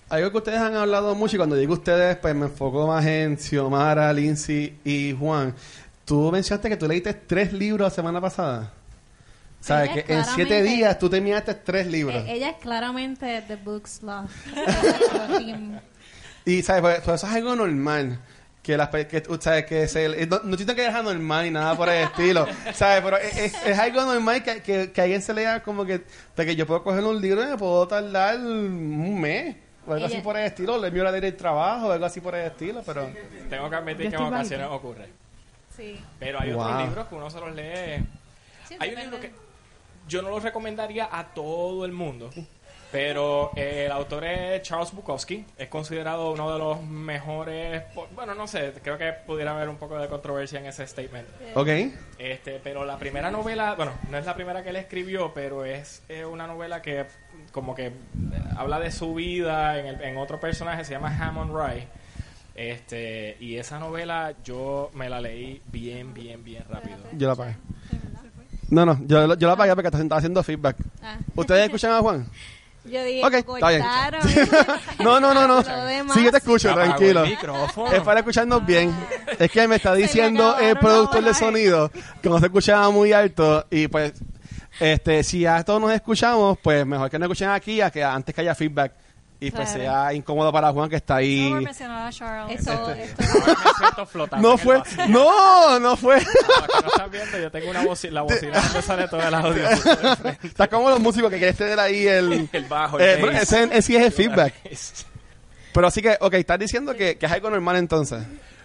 Algo 0.09 0.31
que 0.31 0.39
ustedes 0.39 0.61
han 0.61 0.77
hablado 0.77 1.15
mucho 1.15 1.37
y 1.37 1.39
cuando 1.39 1.57
digo 1.57 1.75
ustedes, 1.75 2.17
pues 2.17 2.35
me 2.35 2.47
enfoco 2.47 2.87
más 2.87 3.05
en 3.05 3.37
Xiomara, 3.37 4.11
Lindsay 4.15 4.79
y 4.83 5.15
Juan. 5.19 5.55
Tú 6.13 6.31
mencionaste 6.31 6.69
que 6.69 6.77
tú 6.77 6.87
leíste 6.87 7.15
tres 7.15 7.55
libros 7.55 7.87
la 7.87 7.91
semana 7.91 8.21
pasada. 8.21 8.71
¿Sabes? 9.61 10.05
Que 10.05 10.13
en 10.13 10.23
siete 10.27 10.63
días 10.63 10.99
tú 10.99 11.09
terminaste 11.09 11.55
tres 11.55 11.87
libros. 11.87 12.23
Eh, 12.27 12.35
ella 12.35 12.51
es 12.51 12.57
claramente 12.59 13.43
The 13.49 13.57
Books 13.57 14.03
Love. 14.03 14.31
Y, 16.45 16.61
¿sabes? 16.61 16.83
Pues, 16.83 17.01
pues 17.01 17.15
eso 17.15 17.27
es 17.29 17.33
algo 17.33 17.57
normal. 17.57 18.19
Que 18.63 18.77
las 18.77 18.91
que, 18.91 19.23
sabes 19.41 19.65
que 19.65 19.89
se, 19.89 20.05
eh, 20.05 20.27
no, 20.27 20.41
no 20.45 20.55
que 20.59 20.65
dejar 20.67 21.03
normal 21.03 21.45
ni 21.45 21.51
nada 21.51 21.75
por 21.79 21.89
el 21.89 22.03
estilo, 22.09 22.47
¿sabes? 22.75 23.01
Pero 23.03 23.17
es, 23.17 23.39
es- 23.39 23.67
es 23.67 23.79
algo 23.79 24.05
normal 24.05 24.43
que, 24.43 24.61
que, 24.61 24.93
que 24.93 25.01
alguien 25.01 25.23
se 25.23 25.33
lea 25.33 25.63
como 25.63 25.87
que, 25.87 26.03
de 26.37 26.45
que 26.47 26.55
yo 26.57 26.67
puedo 26.67 26.83
coger 26.83 27.03
un 27.05 27.23
libro 27.23 27.43
y 27.43 27.47
me 27.47 27.57
puedo 27.57 27.89
tardar 27.89 28.37
un 28.37 29.19
mes 29.19 29.57
o 29.87 29.95
algo 29.95 30.05
Ella- 30.05 30.15
así 30.15 30.23
por 30.23 30.37
el 30.37 30.45
estilo, 30.45 30.77
le 30.79 30.89
envío 30.89 31.05
la 31.05 31.11
del 31.13 31.35
trabajo 31.37 31.87
o 31.87 31.93
algo 31.93 32.05
así 32.05 32.21
por 32.21 32.35
el 32.35 32.49
estilo, 32.49 32.83
pero 32.85 33.09
Tengo 33.49 33.71
que 33.71 33.77
admitir 33.77 34.11
que 34.11 34.17
en 34.17 34.23
ocasiones 34.23 34.67
ocurre. 34.71 35.22
Sí. 35.83 36.01
Pero 36.21 36.41
hay 36.41 36.53
Wow. 36.53 36.63
otros 36.63 36.83
libros 36.87 37.07
que 37.09 37.15
uno 37.17 37.31
se 37.31 37.41
los 37.41 37.53
lee. 37.55 38.05
Sí, 38.69 38.77
Hay 38.79 38.91
un 38.95 39.01
libro 39.01 39.21
que 39.21 39.33
yo 40.09 40.23
no 40.23 40.31
lo 40.31 40.39
recomendaría 40.41 41.09
a 41.11 41.35
todo 41.35 41.85
el 41.85 41.91
mundo, 41.93 42.31
pero 42.93 43.51
eh, 43.57 43.85
el 43.87 43.93
autor 43.93 44.25
es 44.25 44.63
Charles 44.63 44.93
Bukowski. 44.93 45.45
Es 45.59 45.69
considerado 45.69 46.31
uno 46.33 46.53
de 46.53 46.59
los 46.59 46.83
mejores. 46.83 47.83
Bueno, 48.15 48.35
no 48.35 48.47
sé, 48.47 48.73
creo 48.83 48.97
que 48.99 49.13
pudiera 49.13 49.53
haber 49.53 49.69
un 49.69 49.77
poco 49.77 49.99
de 49.99 50.09
controversia 50.09 50.61
en 50.61 50.67
ese 50.67 50.87
statement. 50.87 51.27
ok. 51.55 51.69
Este, 52.19 52.61
pero 52.63 52.85
la 52.85 52.97
primera 52.99 53.31
novela, 53.31 53.75
bueno, 53.75 53.93
no 54.11 54.19
es 54.19 54.25
la 54.27 54.35
primera 54.35 54.63
que 54.63 54.69
él 54.71 54.77
escribió, 54.77 55.33
pero 55.35 55.65
es 55.65 56.03
eh, 56.09 56.25
una 56.25 56.47
novela 56.47 56.81
que 56.83 57.07
como 57.51 57.75
que 57.75 57.87
eh, 57.87 57.93
habla 58.57 58.79
de 58.79 58.93
su 58.93 59.15
vida 59.15 59.79
en, 59.79 59.87
el- 59.87 60.01
en 60.03 60.17
otro 60.19 60.39
personaje, 60.39 60.85
se 60.85 60.93
llama 60.93 61.17
Hammond 61.19 61.51
Rye. 61.57 61.89
Este, 62.55 63.37
y 63.41 63.57
esa 63.57 63.79
novela 63.79 64.35
yo 64.45 64.91
me 64.95 65.09
la 65.09 65.21
leí 65.21 65.63
bien, 65.73 66.13
bien, 66.13 66.45
bien 66.45 66.65
rápido. 66.69 66.99
Yo 67.13 67.27
la 67.27 67.33
apagué. 67.33 67.57
No, 68.69 68.87
no, 68.87 68.99
yo, 69.07 69.35
yo 69.37 69.47
la 69.47 69.55
apagué 69.55 69.75
porque 69.75 69.89
estaba 69.89 70.17
haciendo 70.17 70.43
feedback. 70.43 70.77
Ah. 71.03 71.19
¿Ustedes 71.35 71.65
escuchan 71.67 71.93
a 71.93 72.01
Juan? 72.01 72.27
Yo 72.85 73.05
dije, 73.05 73.25
Ok, 73.25 73.35
está 73.35 73.69
bien. 73.69 73.83
cortaron. 73.83 74.21
No, 74.99 75.21
no, 75.21 75.33
no, 75.35 75.47
no. 75.47 75.63
Sí, 76.15 76.25
yo 76.25 76.31
te 76.31 76.39
escucho, 76.39 76.75
tranquilo. 76.75 77.25
Es 77.25 78.01
para 78.03 78.21
escucharnos 78.21 78.65
bien. 78.67 78.95
Es 79.39 79.51
que 79.51 79.69
me 79.69 79.77
está 79.77 79.95
diciendo 79.95 80.59
el 80.59 80.77
productor 80.79 81.23
de 81.23 81.35
sonido 81.35 81.91
que 82.21 82.29
no 82.29 82.39
se 82.39 82.47
escuchaba 82.47 82.91
muy 82.91 83.13
alto 83.13 83.67
y 83.71 83.89
pues 83.89 84.13
este 84.81 85.23
si 85.23 85.47
a 85.47 85.63
todos 85.63 85.81
nos 85.81 85.93
escuchamos, 85.93 86.59
pues 86.61 86.85
mejor 86.87 87.09
que 87.11 87.19
nos 87.19 87.27
escuchen 87.27 87.51
aquí 87.51 87.81
a 87.81 87.91
que 87.91 88.03
antes 88.03 88.35
que 88.35 88.41
haya 88.41 88.55
feedback 88.55 88.93
y 89.47 89.51
pues 89.51 89.69
Claro. 89.71 89.81
sea 89.83 90.15
incómodo 90.15 90.53
para 90.53 90.71
Juan 90.73 90.89
que 90.89 90.97
está 90.97 91.15
No 91.15 91.19
ahí. 91.21 91.51
por 91.51 91.63
mencionar 91.63 92.07
a 92.09 92.13
Charles. 92.13 92.59
Esto, 92.61 92.91
Este. 92.93 93.05
esto, 93.05 93.23
me 93.47 93.55
siento 93.79 94.07
flotando 94.07 94.49
No 94.51 94.57
fue, 94.59 94.83
no, 95.09 95.79
no 95.81 95.97
fue. 95.97 96.19
Que 96.21 96.27
no 96.83 96.89
están 96.89 97.11
viendo, 97.11 97.39
yo 97.39 97.51
tengo 97.51 97.71
una 97.71 97.85
bocina, 97.85 98.13
la 98.15 98.23
bocina 98.23 98.61
donde 98.61 98.83
sale 98.83 99.09
todo 99.09 99.21
el 99.23 99.35
audio. 99.35 99.69
Está 100.43 100.69
como 100.69 100.91
los 100.91 101.01
músicos 101.01 101.31
que 101.31 101.39
quieren 101.39 101.57
tener 101.57 101.81
ahí 101.81 102.07
el... 102.07 102.49
el 102.53 102.65
bajo, 102.67 102.99
el 102.99 103.05
Eh, 103.09 103.17
bueno, 103.21 103.39
ese, 103.39 103.65
ese 103.65 103.83
sí 103.83 103.97
es 103.97 104.03
el 104.03 104.13
feedback. 104.13 104.55
Pero 105.75 105.87
así 105.87 106.03
que, 106.03 106.17
ok, 106.21 106.35
estás 106.35 106.59
diciendo 106.59 106.95
que, 106.95 107.17
que 107.19 107.27
es 107.27 107.33
algo 107.33 107.51
normal 107.51 107.77
entonces. 107.77 108.23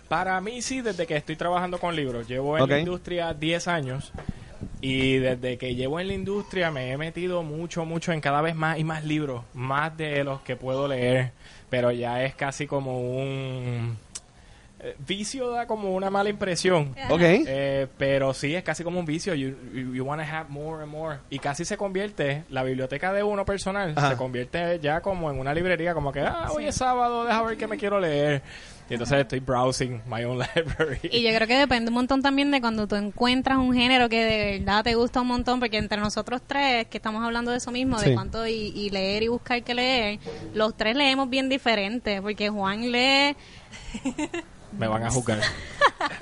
Para 0.09 0.39
mí 0.41 0.61
sí, 0.61 0.81
desde 0.81 1.05
que 1.07 1.15
estoy 1.17 1.35
trabajando 1.35 1.79
con 1.79 1.95
libros. 1.95 2.27
Llevo 2.27 2.57
en 2.57 2.63
Ok. 2.63 2.69
la 2.69 2.79
industria 2.79 3.33
10 3.33 3.67
años 3.67 4.11
y 4.81 5.17
desde 5.17 5.57
que 5.57 5.75
llevo 5.75 5.99
en 5.99 6.07
la 6.07 6.13
industria 6.13 6.71
me 6.71 6.91
he 6.91 6.97
metido 6.97 7.43
mucho, 7.43 7.85
mucho 7.85 8.11
en 8.11 8.21
cada 8.21 8.41
vez 8.41 8.55
más 8.55 8.77
y 8.79 8.83
más 8.83 9.03
libros, 9.03 9.43
más 9.53 9.95
de 9.97 10.23
los 10.23 10.41
que 10.41 10.55
puedo 10.55 10.87
leer, 10.87 11.31
pero 11.69 11.91
ya 11.91 12.23
es 12.23 12.35
casi 12.35 12.67
como 12.67 12.99
un... 13.01 13.97
eh, 14.79 14.95
Vicio 15.07 15.49
da 15.49 15.65
como 15.67 15.93
una 15.95 16.09
mala 16.09 16.29
impresión. 16.29 16.95
Ok. 17.09 17.21
Eh, 17.21 17.87
pero 17.97 18.33
sí, 18.33 18.55
es 18.55 18.63
casi 18.63 18.83
como 18.83 18.99
un 18.99 19.05
vicio. 19.05 19.33
You, 19.35 19.55
you, 19.73 19.93
you 19.95 20.03
want 20.05 20.21
to 20.21 20.27
have 20.31 20.49
more 20.49 20.83
and 20.83 20.91
more. 20.91 21.17
Y 21.29 21.39
casi 21.39 21.65
se 21.65 21.77
convierte, 21.77 22.43
la 22.49 22.63
biblioteca 22.63 23.11
de 23.13 23.23
uno 23.23 23.43
personal, 23.45 23.93
Ajá. 23.95 24.11
se 24.11 24.17
convierte 24.17 24.79
ya 24.79 25.01
como 25.01 25.29
en 25.31 25.39
una 25.39 25.53
librería, 25.53 25.93
como 25.93 26.11
que, 26.11 26.21
ah, 26.21 26.47
hoy 26.53 26.65
es 26.67 26.75
sábado, 26.75 27.25
deja 27.25 27.41
ver 27.43 27.57
qué 27.57 27.67
me 27.67 27.77
quiero 27.77 27.99
leer. 27.99 28.41
Y 28.89 28.93
entonces 28.93 29.19
estoy 29.19 29.39
browsing 29.39 30.01
my 30.07 30.23
own 30.23 30.37
library. 30.55 30.99
Y 31.11 31.21
yo 31.21 31.35
creo 31.35 31.47
que 31.47 31.57
depende 31.57 31.89
un 31.89 31.95
montón 31.95 32.21
también 32.21 32.51
de 32.51 32.61
cuando 32.61 32.87
tú 32.87 32.95
encuentras 32.95 33.57
un 33.57 33.73
género 33.73 34.07
que 34.09 34.23
de 34.23 34.57
verdad 34.59 34.83
te 34.83 34.95
gusta 34.95 35.21
un 35.21 35.27
montón, 35.27 35.59
porque 35.59 35.77
entre 35.77 35.99
nosotros 35.99 36.41
tres, 36.47 36.87
que 36.87 36.97
estamos 36.97 37.23
hablando 37.23 37.51
de 37.51 37.57
eso 37.57 37.71
mismo, 37.71 37.99
Sí. 37.99 38.09
de 38.09 38.15
cuánto 38.15 38.47
y, 38.47 38.53
y 38.75 38.89
leer 38.89 39.23
y 39.23 39.27
buscar 39.27 39.61
que 39.63 39.73
leer, 39.73 40.19
los 40.53 40.75
tres 40.77 40.95
leemos 40.95 41.29
bien 41.29 41.49
diferente, 41.49 42.21
porque 42.21 42.49
Juan 42.49 42.91
lee, 42.91 43.35
me 44.77 44.87
van 44.87 45.03
a 45.03 45.11
juzgar. 45.11 45.39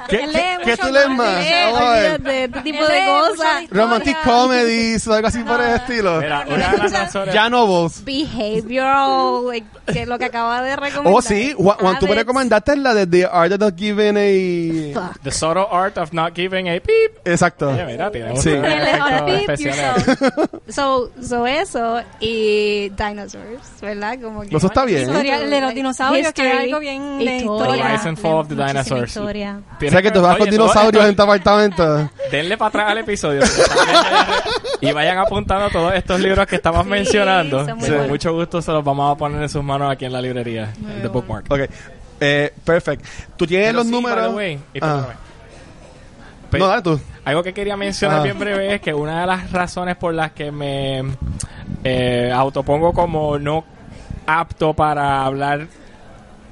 ¿Qué, 0.08 0.20
qué- 0.20 0.28
lee 0.28 0.34
qué 0.64 0.72
mucho 0.72 0.88
tú 0.88 0.94
lees 0.94 1.10
más. 1.10 1.36
olvídate, 1.38 2.44
este 2.46 2.62
tipo 2.62 2.86
de 2.86 3.06
cosas. 3.06 3.64
Romantic 3.70 4.18
comedies 4.24 5.06
o 5.08 5.14
algo 5.14 5.28
así 5.28 5.40
por 5.44 5.60
el 5.62 5.76
estilo. 5.76 6.22
Mira, 6.22 6.46
una 6.48 6.72
de 6.72 6.78
las 6.78 6.92
razones... 6.94 7.34
Ya 7.34 7.50
novels. 7.50 8.04
Behavioral, 8.06 9.48
like, 9.48 9.68
que 9.92 10.02
es 10.04 10.08
lo 10.08 10.18
que 10.18 10.26
acaba 10.26 10.62
de 10.62 10.76
recomendar. 10.76 11.14
Oh, 11.14 11.22
sí. 11.22 11.54
Juan, 11.58 11.78
Juan, 11.80 12.00
tú 12.00 12.08
me 12.08 12.16
recomendaste 12.16 12.76
la 12.78 12.94
de 12.94 13.06
The 13.08 13.26
Art 13.26 13.62
of 13.62 13.74
Giving 13.76 14.18
a... 14.18 14.94
Fuck. 14.94 15.22
The 15.24 15.32
subtle 15.32 15.66
art 15.72 15.98
of 15.98 16.14
not 16.14 16.34
giving 16.36 16.70
a 16.70 16.74
beep. 16.74 17.20
Exacto. 17.26 17.70
Oye, 17.70 17.86
mira, 17.86 18.12
tiene 18.12 18.36
Sí. 18.38 18.52
yourself. 18.52 20.22
So, 20.70 21.12
so 21.22 21.46
eso 21.48 22.02
y 22.20 22.90
dinosaurs, 22.90 23.62
¿verdad? 23.82 24.18
Como 24.22 24.42
que 24.42 24.56
Eso 24.56 24.68
está 24.68 24.84
bien. 24.86 25.04
Historia 25.04 25.40
de 25.40 25.62
los 25.62 25.74
dinosaurios, 25.74 26.34
que 26.34 26.48
es 26.52 26.60
algo 26.60 26.80
bien 26.80 27.20
de 27.20 27.38
historia. 27.38 28.02
Of 28.40 28.48
the 28.48 28.56
Muchísima 28.56 28.84
Dinosaurs. 28.84 29.08
historia. 29.16 29.60
O 29.74 29.78
Tienes 29.78 29.92
sea 29.92 30.02
que 30.02 30.12
tú 30.12 30.22
vas 30.22 30.38
con 30.38 30.50
dinosaurios 30.50 31.04
esto- 31.04 31.10
en 31.10 31.16
tu 31.16 31.22
apartamento. 31.24 32.10
Denle 32.32 32.58
para 32.58 32.70
atrás 32.70 32.92
al 32.92 32.98
episodio 33.00 33.42
y 34.82 34.92
vayan 34.92 35.18
apuntando 35.18 35.70
todos 35.70 35.94
estos 35.94 36.20
libros 36.20 36.46
que 36.48 36.56
estamos 36.56 36.84
Sí, 36.84 36.90
mencionando. 36.90 37.66
Con 37.66 37.80
buenos. 37.80 38.08
mucho 38.08 38.34
gusto 38.34 38.62
se 38.62 38.72
los 38.72 38.84
vamos 38.84 39.14
a 39.14 39.18
poner 39.18 39.42
en 39.42 39.50
sus 39.50 39.64
manos 39.64 39.92
aquí 39.92 40.06
en 40.06 40.14
la 40.14 40.22
librería 40.22 40.72
de 41.02 41.08
Bookmark. 41.08 41.46
Ok. 41.52 41.60
Eh, 42.20 42.54
perfect. 42.64 43.06
¿Tú 43.36 43.46
tienes 43.46 43.68
Pero 43.68 43.78
los 43.80 43.88
sí, 43.88 43.92
números? 43.92 44.34
way, 44.34 44.60
y 44.74 44.80
Ah. 44.82 45.06
No, 46.52 46.68
dale 46.68 46.82
tú. 46.82 46.98
Algo 47.26 47.44
que 47.44 47.54
quería 47.54 47.76
mencionar 47.76 48.20
Ah. 48.20 48.24
bien 48.24 48.40
breve 48.40 48.76
es 48.76 48.82
que 48.82 48.94
una 48.94 49.22
de 49.22 49.28
las 49.28 49.52
razones 49.52 49.98
por 49.98 50.14
las 50.14 50.32
que 50.32 50.52
me 50.52 51.04
eh, 51.84 52.32
autopongo 52.34 52.94
como 52.94 53.38
no 53.38 53.66
apto 54.26 54.74
para 54.74 55.26
hablar 55.26 55.68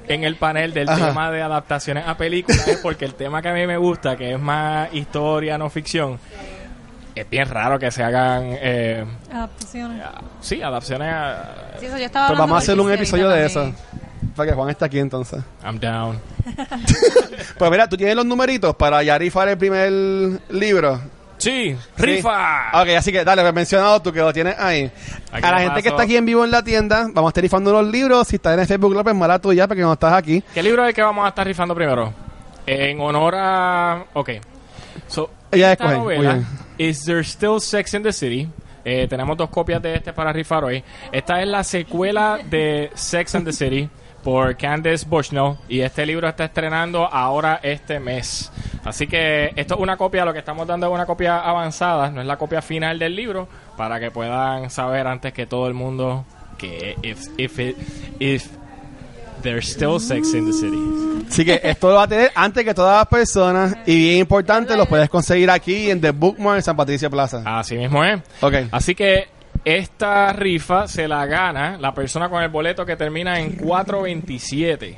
en 0.08 0.24
el 0.24 0.36
panel 0.36 0.72
del 0.74 0.88
Ajá. 0.88 1.08
tema 1.08 1.30
de 1.30 1.42
adaptaciones 1.42 2.06
a 2.06 2.16
películas 2.16 2.66
es 2.68 2.78
porque 2.78 3.04
el 3.04 3.14
tema 3.14 3.40
que 3.42 3.48
a 3.48 3.52
mí 3.54 3.66
me 3.66 3.76
gusta, 3.76 4.16
que 4.16 4.34
es 4.34 4.40
más 4.40 4.92
historia, 4.92 5.56
no 5.58 5.70
ficción, 5.70 6.18
es 7.14 7.30
bien 7.30 7.48
raro 7.48 7.78
que 7.78 7.90
se 7.90 8.02
hagan, 8.02 8.42
eh, 8.60 9.04
Adaptaciones. 9.32 10.02
sí, 10.40 10.62
adaptaciones 10.62 11.12
a... 11.12 11.54
Sí, 11.80 11.86
eso 11.86 11.96
yo 11.98 12.04
estaba 12.04 12.26
Pues 12.28 12.38
vamos 12.38 12.54
a 12.56 12.58
hacer 12.58 12.78
un 12.78 12.92
episodio 12.92 13.28
de 13.28 13.46
eso. 13.46 13.72
Para 14.34 14.50
que 14.50 14.56
Juan 14.56 14.70
esté 14.70 14.84
aquí 14.84 14.98
entonces. 14.98 15.42
I'm 15.64 15.78
down. 15.78 16.18
Pues 17.58 17.70
mira, 17.70 17.88
tú 17.88 17.96
tienes 17.96 18.16
los 18.16 18.26
numeritos 18.26 18.74
para 18.74 19.02
ya 19.02 19.16
rifar 19.16 19.48
el 19.48 19.56
primer 19.58 19.92
libro. 20.50 21.00
Sí, 21.44 21.76
rifa. 21.98 22.70
Ok, 22.80 22.88
así 22.96 23.12
que 23.12 23.22
dale, 23.22 23.42
pues 23.42 23.52
mencionado 23.52 24.00
tú 24.00 24.10
que 24.10 24.20
lo 24.20 24.32
tienes 24.32 24.58
ahí. 24.58 24.90
Aquí 25.30 25.46
a 25.46 25.50
la 25.50 25.60
gente 25.60 25.82
que 25.82 25.90
paso. 25.90 25.96
está 25.96 26.02
aquí 26.04 26.16
en 26.16 26.24
vivo 26.24 26.42
en 26.42 26.50
la 26.50 26.64
tienda, 26.64 27.02
vamos 27.12 27.28
a 27.28 27.30
estar 27.30 27.42
rifando 27.42 27.70
los 27.70 27.86
libros. 27.86 28.26
Si 28.28 28.36
estás 28.36 28.54
en 28.54 28.60
el 28.60 28.66
Facebook 28.66 28.92
Live, 28.92 29.04
pues 29.04 29.14
mala 29.14 29.38
tuya, 29.38 29.68
porque 29.68 29.82
no 29.82 29.92
estás 29.92 30.14
aquí. 30.14 30.42
¿Qué 30.54 30.62
libro 30.62 30.82
es 30.84 30.88
el 30.88 30.94
que 30.94 31.02
vamos 31.02 31.26
a 31.26 31.28
estar 31.28 31.46
rifando 31.46 31.74
primero? 31.74 32.14
En 32.66 32.98
honor 32.98 33.34
a... 33.36 34.04
Ok. 34.14 34.30
So, 35.06 35.28
Ella 35.52 35.72
esta 35.72 35.84
escoge, 35.84 35.98
novela. 35.98 36.42
Is 36.78 37.04
There 37.04 37.22
Still 37.22 37.60
Sex 37.60 37.92
in 37.92 38.02
the 38.02 38.12
City? 38.12 38.48
Eh, 38.82 39.06
tenemos 39.06 39.36
dos 39.36 39.50
copias 39.50 39.82
de 39.82 39.96
este 39.96 40.14
para 40.14 40.32
rifar 40.32 40.64
hoy. 40.64 40.82
Esta 41.12 41.42
es 41.42 41.48
la 41.48 41.62
secuela 41.62 42.38
de 42.48 42.90
Sex 42.94 43.34
and 43.34 43.44
the 43.44 43.52
City 43.52 43.90
por 44.24 44.56
Candace 44.56 45.04
Bushnell 45.06 45.56
y 45.68 45.80
este 45.80 46.06
libro 46.06 46.26
está 46.26 46.46
estrenando 46.46 47.06
ahora 47.12 47.60
este 47.62 48.00
mes. 48.00 48.50
Así 48.84 49.06
que 49.06 49.52
esto 49.54 49.74
es 49.74 49.80
una 49.80 49.96
copia, 49.96 50.24
lo 50.24 50.32
que 50.32 50.38
estamos 50.40 50.66
dando 50.66 50.86
es 50.88 50.92
una 50.92 51.06
copia 51.06 51.38
avanzada, 51.40 52.10
no 52.10 52.20
es 52.22 52.26
la 52.26 52.36
copia 52.36 52.60
final 52.62 52.98
del 52.98 53.14
libro, 53.14 53.46
para 53.76 54.00
que 54.00 54.10
puedan 54.10 54.70
saber 54.70 55.06
antes 55.06 55.32
que 55.32 55.46
todo 55.46 55.66
el 55.68 55.74
mundo 55.74 56.24
que 56.58 56.96
if, 57.02 57.20
if, 57.36 57.58
it- 57.58 57.76
if 58.18 58.46
there's 59.42 59.68
still 59.68 60.00
sex 60.00 60.32
in 60.34 60.46
the 60.46 60.52
city. 60.52 60.78
Así 61.28 61.44
que 61.44 61.60
esto 61.62 61.88
lo 61.88 61.94
va 61.96 62.04
a 62.04 62.08
tener 62.08 62.30
antes 62.34 62.64
que 62.64 62.74
todas 62.74 62.98
las 62.98 63.06
personas. 63.08 63.76
Y 63.86 63.96
bien 63.98 64.18
importante, 64.20 64.76
los 64.76 64.86
puedes 64.86 65.08
conseguir 65.10 65.50
aquí 65.50 65.90
en 65.90 66.00
The 66.00 66.10
Bookmark 66.12 66.56
en 66.58 66.62
San 66.62 66.76
Patricio 66.76 67.10
Plaza. 67.10 67.42
Así 67.44 67.76
mismo 67.76 68.04
es. 68.04 68.20
Ok. 68.40 68.54
Así 68.70 68.94
que 68.94 69.28
esta 69.64 70.32
rifa 70.32 70.86
se 70.88 71.08
la 71.08 71.24
gana 71.26 71.76
la 71.78 71.94
persona 71.94 72.28
con 72.28 72.42
el 72.42 72.48
boleto 72.50 72.84
que 72.84 72.96
termina 72.96 73.40
en 73.40 73.52
427. 73.56 74.96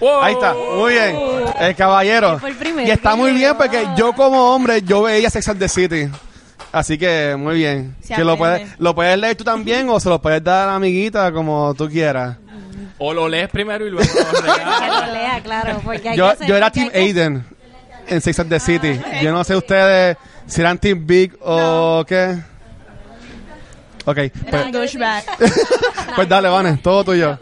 ¡Wow! 0.00 0.20
Ahí 0.22 0.34
está, 0.34 0.54
muy 0.54 0.92
bien. 0.92 1.16
El 1.60 1.74
caballero. 1.76 2.38
fue 2.38 2.50
el 2.50 2.56
primero 2.56 2.86
Y 2.86 2.90
está 2.90 3.14
muy 3.16 3.32
bien 3.32 3.54
porque 3.56 3.86
yo 3.96 4.12
como 4.12 4.54
hombre, 4.54 4.82
yo 4.82 5.02
veía 5.02 5.30
Sex 5.30 5.48
and 5.48 5.58
the 5.60 5.68
City. 5.68 6.08
Así 6.72 6.98
que 6.98 7.36
muy 7.38 7.54
bien. 7.56 7.94
Se 8.02 8.14
que 8.14 8.24
lo 8.24 8.36
puedes, 8.36 8.68
lo 8.78 8.94
puedes 8.94 9.16
leer 9.18 9.36
tú 9.36 9.44
también 9.44 9.88
o 9.88 10.00
se 10.00 10.08
lo 10.08 10.20
puedes 10.20 10.42
dar 10.42 10.64
a 10.64 10.70
la 10.72 10.76
amiguita 10.76 11.30
como 11.32 11.72
tú 11.74 11.88
quieras. 11.88 12.36
O 12.98 13.12
lo 13.14 13.28
lees 13.28 13.48
primero 13.48 13.86
y 13.86 13.90
luego 13.90 14.08
lo 14.14 14.40
regalas. 14.40 15.12
lea, 15.12 15.40
claro, 15.42 15.80
porque 15.84 16.08
hay 16.10 16.16
Yo, 16.16 16.26
que 16.26 16.32
hacer- 16.32 16.46
yo 16.48 16.56
era 16.56 16.70
Team 16.70 16.90
que- 16.90 16.98
Aiden 16.98 17.44
en 18.08 18.20
Sex 18.20 18.40
and 18.40 18.50
the 18.50 18.60
City. 18.60 19.00
Yo 19.22 19.32
no 19.32 19.44
sé 19.44 19.56
ustedes 19.56 20.16
si 20.46 20.60
eran 20.60 20.78
Team 20.78 21.06
Big 21.06 21.32
o 21.40 22.04
qué. 22.06 22.36
Ok, 24.06 24.18
pues, 24.50 24.96
pues 26.16 26.28
dale, 26.28 26.48
Vane, 26.48 26.76
todo 26.78 27.04
tuyo. 27.04 27.38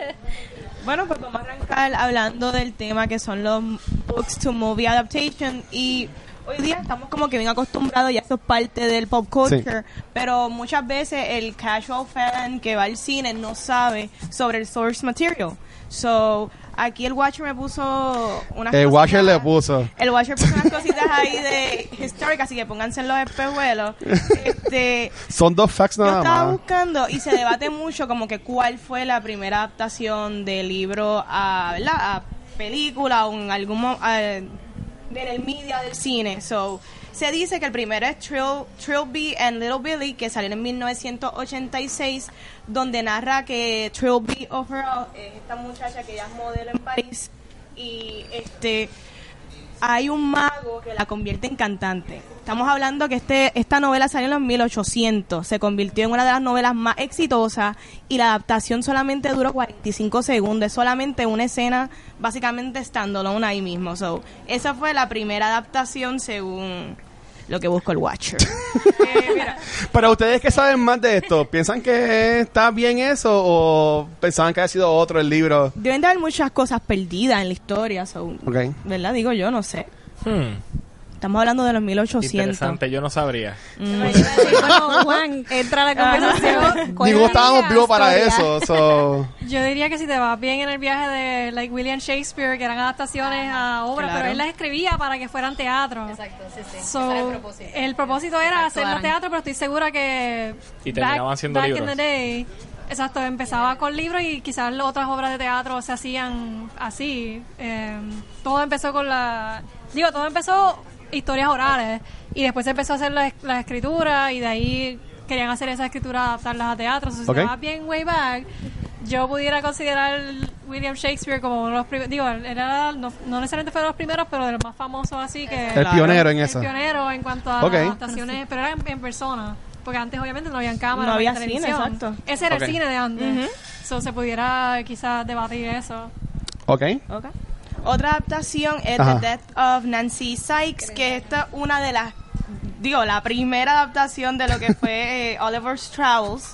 Bueno, 0.85 1.07
pues 1.07 1.20
vamos 1.20 1.40
a 1.40 1.44
arrancar 1.44 1.94
hablando 1.94 2.53
del 2.53 2.72
tema 2.72 3.07
que 3.07 3.18
son 3.18 3.42
los 3.42 3.62
books 4.07 4.38
to 4.38 4.53
movie 4.53 4.87
adaptation 4.87 5.62
y 5.70 6.09
hoy 6.46 6.57
día 6.59 6.79
estamos 6.81 7.09
como 7.09 7.29
que 7.29 7.38
bien 7.38 7.51
acostumbrados, 7.51 8.12
ya 8.12 8.20
eso 8.20 8.35
es 8.35 8.40
parte 8.40 8.87
del 8.87 9.07
pop 9.07 9.27
culture, 9.29 9.85
pero 10.12 10.51
muchas 10.51 10.87
veces 10.87 11.25
el 11.31 11.55
casual 11.55 12.07
fan 12.07 12.61
que 12.61 12.77
va 12.77 12.85
al 12.85 12.96
cine 12.96 13.33
no 13.35 13.55
sabe 13.55 14.11
sobre 14.31 14.59
el 14.59 14.66
source 14.66 15.05
material. 15.05 15.57
So, 15.88 16.51
aquí 16.76 17.06
el 17.06 17.12
Watcher 17.12 17.44
me 17.46 17.54
puso 17.54 18.42
unas 18.56 18.72
El 18.74 18.85
cositas- 18.87 18.92
Watcher 18.92 19.24
le 19.24 19.40
puso. 19.40 19.88
El 19.98 20.11
Watcher 20.11 20.35
puso 20.37 20.54
unas 20.54 20.70
cositas 20.72 21.06
ahí 21.11 21.32
de 21.38 21.88
historic, 22.04 22.40
así 22.40 22.56
que 22.56 22.66
pónganse 22.66 23.00
en 23.00 23.08
los 23.08 23.18
espejuelos. 23.18 23.94
Este, 24.44 25.12
Son 25.28 25.54
dos 25.54 25.70
facts 25.70 25.96
yo 25.96 26.04
nada 26.04 26.18
estaba 26.18 26.44
más. 26.44 26.52
buscando 26.52 27.08
y 27.08 27.20
se 27.20 27.30
debate 27.37 27.68
mucho 27.70 28.08
como 28.08 28.26
que 28.26 28.40
cuál 28.40 28.78
fue 28.78 29.04
la 29.04 29.20
primera 29.20 29.58
adaptación 29.58 30.44
del 30.44 30.68
libro 30.68 31.24
a, 31.28 31.70
¿verdad? 31.74 31.94
a 31.96 32.22
película 32.56 33.26
o 33.26 33.35
en 33.35 33.50
algún 33.50 33.85
a- 34.00 34.22
en 34.22 34.50
el 35.14 35.40
media 35.44 35.78
del 35.80 35.94
cine. 35.94 36.40
So, 36.40 36.80
se 37.12 37.31
dice 37.31 37.61
que 37.61 37.66
el 37.66 37.72
primero 37.72 38.07
es 38.07 38.18
Trill, 38.18 38.64
Trilby 38.85 39.35
and 39.38 39.59
Little 39.59 39.79
Billy, 39.81 40.14
que 40.14 40.31
salió 40.31 40.51
en 40.51 40.62
1986, 40.62 42.29
donde 42.66 43.03
narra 43.03 43.44
que 43.44 43.90
Trilby 43.94 44.48
overall 44.51 45.07
es 45.14 45.35
esta 45.35 45.57
muchacha 45.57 46.03
que 46.03 46.14
ella 46.14 46.27
es 46.27 46.35
modelo 46.35 46.70
en 46.70 46.79
París 46.79 47.31
y 47.77 48.25
este 48.33 48.88
hay 49.84 50.08
un 50.08 50.30
mago 50.30 50.80
que 50.80 50.94
la 50.94 51.06
convierte 51.06 51.48
en 51.48 51.56
cantante. 51.56 52.22
Estamos 52.38 52.68
hablando 52.68 53.08
que 53.08 53.16
este 53.16 53.50
esta 53.58 53.80
novela 53.80 54.06
salió 54.06 54.26
en 54.26 54.30
los 54.30 54.40
1800, 54.40 55.44
se 55.44 55.58
convirtió 55.58 56.04
en 56.04 56.12
una 56.12 56.24
de 56.24 56.30
las 56.30 56.40
novelas 56.40 56.72
más 56.72 56.94
exitosas 56.98 57.76
y 58.08 58.16
la 58.16 58.26
adaptación 58.26 58.84
solamente 58.84 59.30
duró 59.30 59.52
45 59.52 60.22
segundos, 60.22 60.66
es 60.68 60.72
solamente 60.72 61.26
una 61.26 61.44
escena 61.44 61.90
básicamente 62.20 62.82
standalone 62.84 63.44
ahí 63.44 63.60
mismo. 63.60 63.96
So, 63.96 64.22
esa 64.46 64.72
fue 64.74 64.94
la 64.94 65.08
primera 65.08 65.48
adaptación 65.48 66.20
según 66.20 66.96
lo 67.52 67.60
que 67.60 67.68
buscó 67.68 67.92
el 67.92 67.98
Watcher. 67.98 68.38
Eh, 69.14 69.28
mira, 69.34 69.58
Pero 69.92 70.12
ustedes 70.12 70.40
que 70.40 70.50
saben 70.50 70.80
más 70.80 70.98
de 71.00 71.18
esto, 71.18 71.44
¿piensan 71.50 71.82
que 71.82 72.40
está 72.40 72.70
bien 72.70 72.98
eso 72.98 73.30
o 73.44 74.08
pensaban 74.20 74.54
que 74.54 74.60
había 74.60 74.68
sido 74.68 74.90
otro 74.90 75.20
el 75.20 75.28
libro? 75.28 75.70
deben 75.74 76.00
de 76.00 76.06
haber 76.06 76.18
muchas 76.18 76.50
cosas 76.52 76.80
perdidas 76.80 77.42
en 77.42 77.48
la 77.48 77.52
historia, 77.52 78.06
so, 78.06 78.24
Ok. 78.46 78.56
¿verdad? 78.84 79.12
Digo 79.12 79.32
yo, 79.32 79.50
no 79.50 79.62
sé. 79.62 79.86
Hmm, 80.24 80.54
Estamos 81.22 81.38
hablando 81.38 81.62
de 81.62 81.72
los 81.72 81.82
1800. 81.82 82.35
interesante, 82.35 82.90
yo 82.90 83.00
no 83.00 83.08
sabría. 83.08 83.54
Bueno, 83.78 85.02
Juan, 85.04 85.44
entra 85.50 85.82
a 85.82 85.94
la 85.94 85.94
conversación. 85.94 86.94
¿Cuál 86.96 87.11
Ninguno 87.11 87.26
es 87.28 87.35
la 87.35 87.40
estábamos 87.40 87.68
vivos 87.68 87.88
para 87.88 88.16
eso. 88.16 88.61
so- 88.66 89.28
Yo 89.48 89.62
diría 89.62 89.88
que 89.88 89.98
si 89.98 90.08
te 90.08 90.18
vas 90.18 90.40
bien 90.40 90.58
en 90.62 90.68
el 90.68 90.78
viaje 90.78 91.08
de 91.08 91.52
like 91.52 91.72
William 91.72 92.00
Shakespeare, 92.00 92.58
que 92.58 92.64
eran 92.64 92.76
adaptaciones 92.80 93.48
a 93.54 93.85
obras, 93.85 94.08
Claro. 94.11 94.18
pero 94.18 94.32
él 94.32 94.38
las 94.38 94.48
escribía 94.48 94.96
para 94.98 95.16
que 95.16 95.28
fueran 95.28 95.54
teatro. 95.54 96.08
Exacto, 96.11 96.42
sí, 96.56 96.61
sí. 96.72 96.78
So, 96.85 97.04
Ese 97.04 97.12
era 97.12 97.20
el 97.20 97.28
propósito. 97.30 97.70
el 97.72 97.94
propósito 97.94 98.40
era 98.40 98.66
hacerlo 98.66 99.00
teatro, 99.00 99.30
pero 99.30 99.38
estoy 99.38 99.54
segura 99.54 99.92
que 99.92 100.56
Y 100.85 100.92
terminaban 100.92 101.37
siendo 101.37 101.61
back 101.61 101.68
libros. 101.68 101.88
in 101.88 101.96
the 101.96 102.02
day, 102.02 102.46
exacto, 102.90 103.22
empezaba 103.22 103.76
con 103.78 103.96
libros 103.96 104.22
y 104.22 104.40
quizás 104.40 104.72
las 104.72 104.87
otras 104.88 105.06
obras 105.06 105.30
de 105.30 105.38
teatro 105.38 105.80
se 105.82 105.92
hacían 105.92 106.68
así. 106.80 107.40
Eh, 107.61 107.96
todo 108.42 108.61
empezó 108.61 108.92
con 108.92 109.08
la, 109.08 109.62
digo, 109.94 110.11
todo 110.11 110.26
empezó 110.26 110.82
historias 111.12 111.48
orales 111.48 112.01
y 112.35 112.42
después 112.42 112.64
se 112.64 112.70
empezó 112.70 112.94
a 112.94 112.96
hacer 112.96 113.12
la, 113.12 113.33
la 113.42 113.61
escritura 113.61 114.33
y 114.33 114.40
de 114.40 114.46
ahí 114.46 115.01
querían 115.29 115.51
hacer 115.51 115.68
esa 115.68 115.87
escritura 115.87 116.25
adaptarlas 116.27 116.68
a 116.72 116.77
teatro. 116.77 117.11
So, 117.11 117.22
si 117.25 117.31
Ok. 117.31 117.37
te 117.37 117.44
vas 117.44 117.61
bien 117.61 117.87
way 117.88 118.05
back, 118.05 118.44
yo 119.05 119.29
pudiera 119.29 119.62
considerar 119.62 120.20
William 120.66 120.94
Shakespeare 120.94 121.40
como 121.40 121.61
uno 121.62 121.70
de 121.70 121.77
los 121.79 121.87
primeros, 121.87 122.11
digo, 122.11 122.27
era, 122.29 122.92
no, 122.92 123.12
no 123.27 123.40
necesariamente 123.40 123.72
fue 123.72 123.81
de 123.81 123.87
los 123.88 123.96
primeros, 123.96 124.27
pero 124.31 124.46
de 124.46 124.53
los 124.53 124.64
más 124.64 124.77
famosos 124.77 125.18
así 125.18 125.46
que... 125.46 125.68
El 125.75 125.87
pionero 125.88 126.31
en 126.31 126.38
El 126.38 126.44
eso. 126.44 126.61
pionero 126.61 127.11
en 127.11 127.22
cuanto 127.22 127.51
a 127.51 127.64
Ok. 127.64 127.75
adaptaciones, 127.75 128.46
pero 128.48 128.61
era 128.62 128.70
en, 128.72 128.87
en 128.87 129.01
persona. 129.01 129.57
Porque 129.85 129.98
antes 129.98 130.20
obviamente 130.20 130.48
no 130.48 130.59
habían 130.59 130.79
cámaras, 130.79 131.09
No 131.09 131.14
había 131.14 131.35
televisión. 131.35 131.64
cine, 131.64 131.77
exacto. 131.77 132.14
Ese 132.27 132.46
era 132.46 132.57
Ok. 132.57 132.62
el 132.62 132.68
cine 132.70 132.85
de 132.87 132.96
antes. 132.96 133.51
So, 133.85 134.01
se 134.01 134.12
pudiera 134.12 134.81
quizás 134.87 135.27
debatir 135.27 135.66
eso. 135.66 136.09
Ok. 136.66 136.83
Ok. 137.09 137.25
Otra 137.84 138.10
adaptación 138.10 138.76
es 138.84 139.00
Ajá. 139.00 139.20
The 139.20 139.26
Death 139.26 139.58
of 139.58 139.84
Nancy 139.84 140.36
Sykes, 140.36 140.92
que 140.94 141.16
esta 141.16 141.42
es 141.42 141.46
una 141.52 141.80
de 141.80 141.92
las, 141.92 142.14
digo, 142.80 143.04
la 143.04 143.22
primera 143.22 143.72
adaptación 143.72 144.38
de 144.38 144.48
lo 144.48 144.58
que 144.58 144.74
fue 144.74 145.32
eh, 145.32 145.40
Oliver's 145.40 145.90
Travels. 145.90 146.50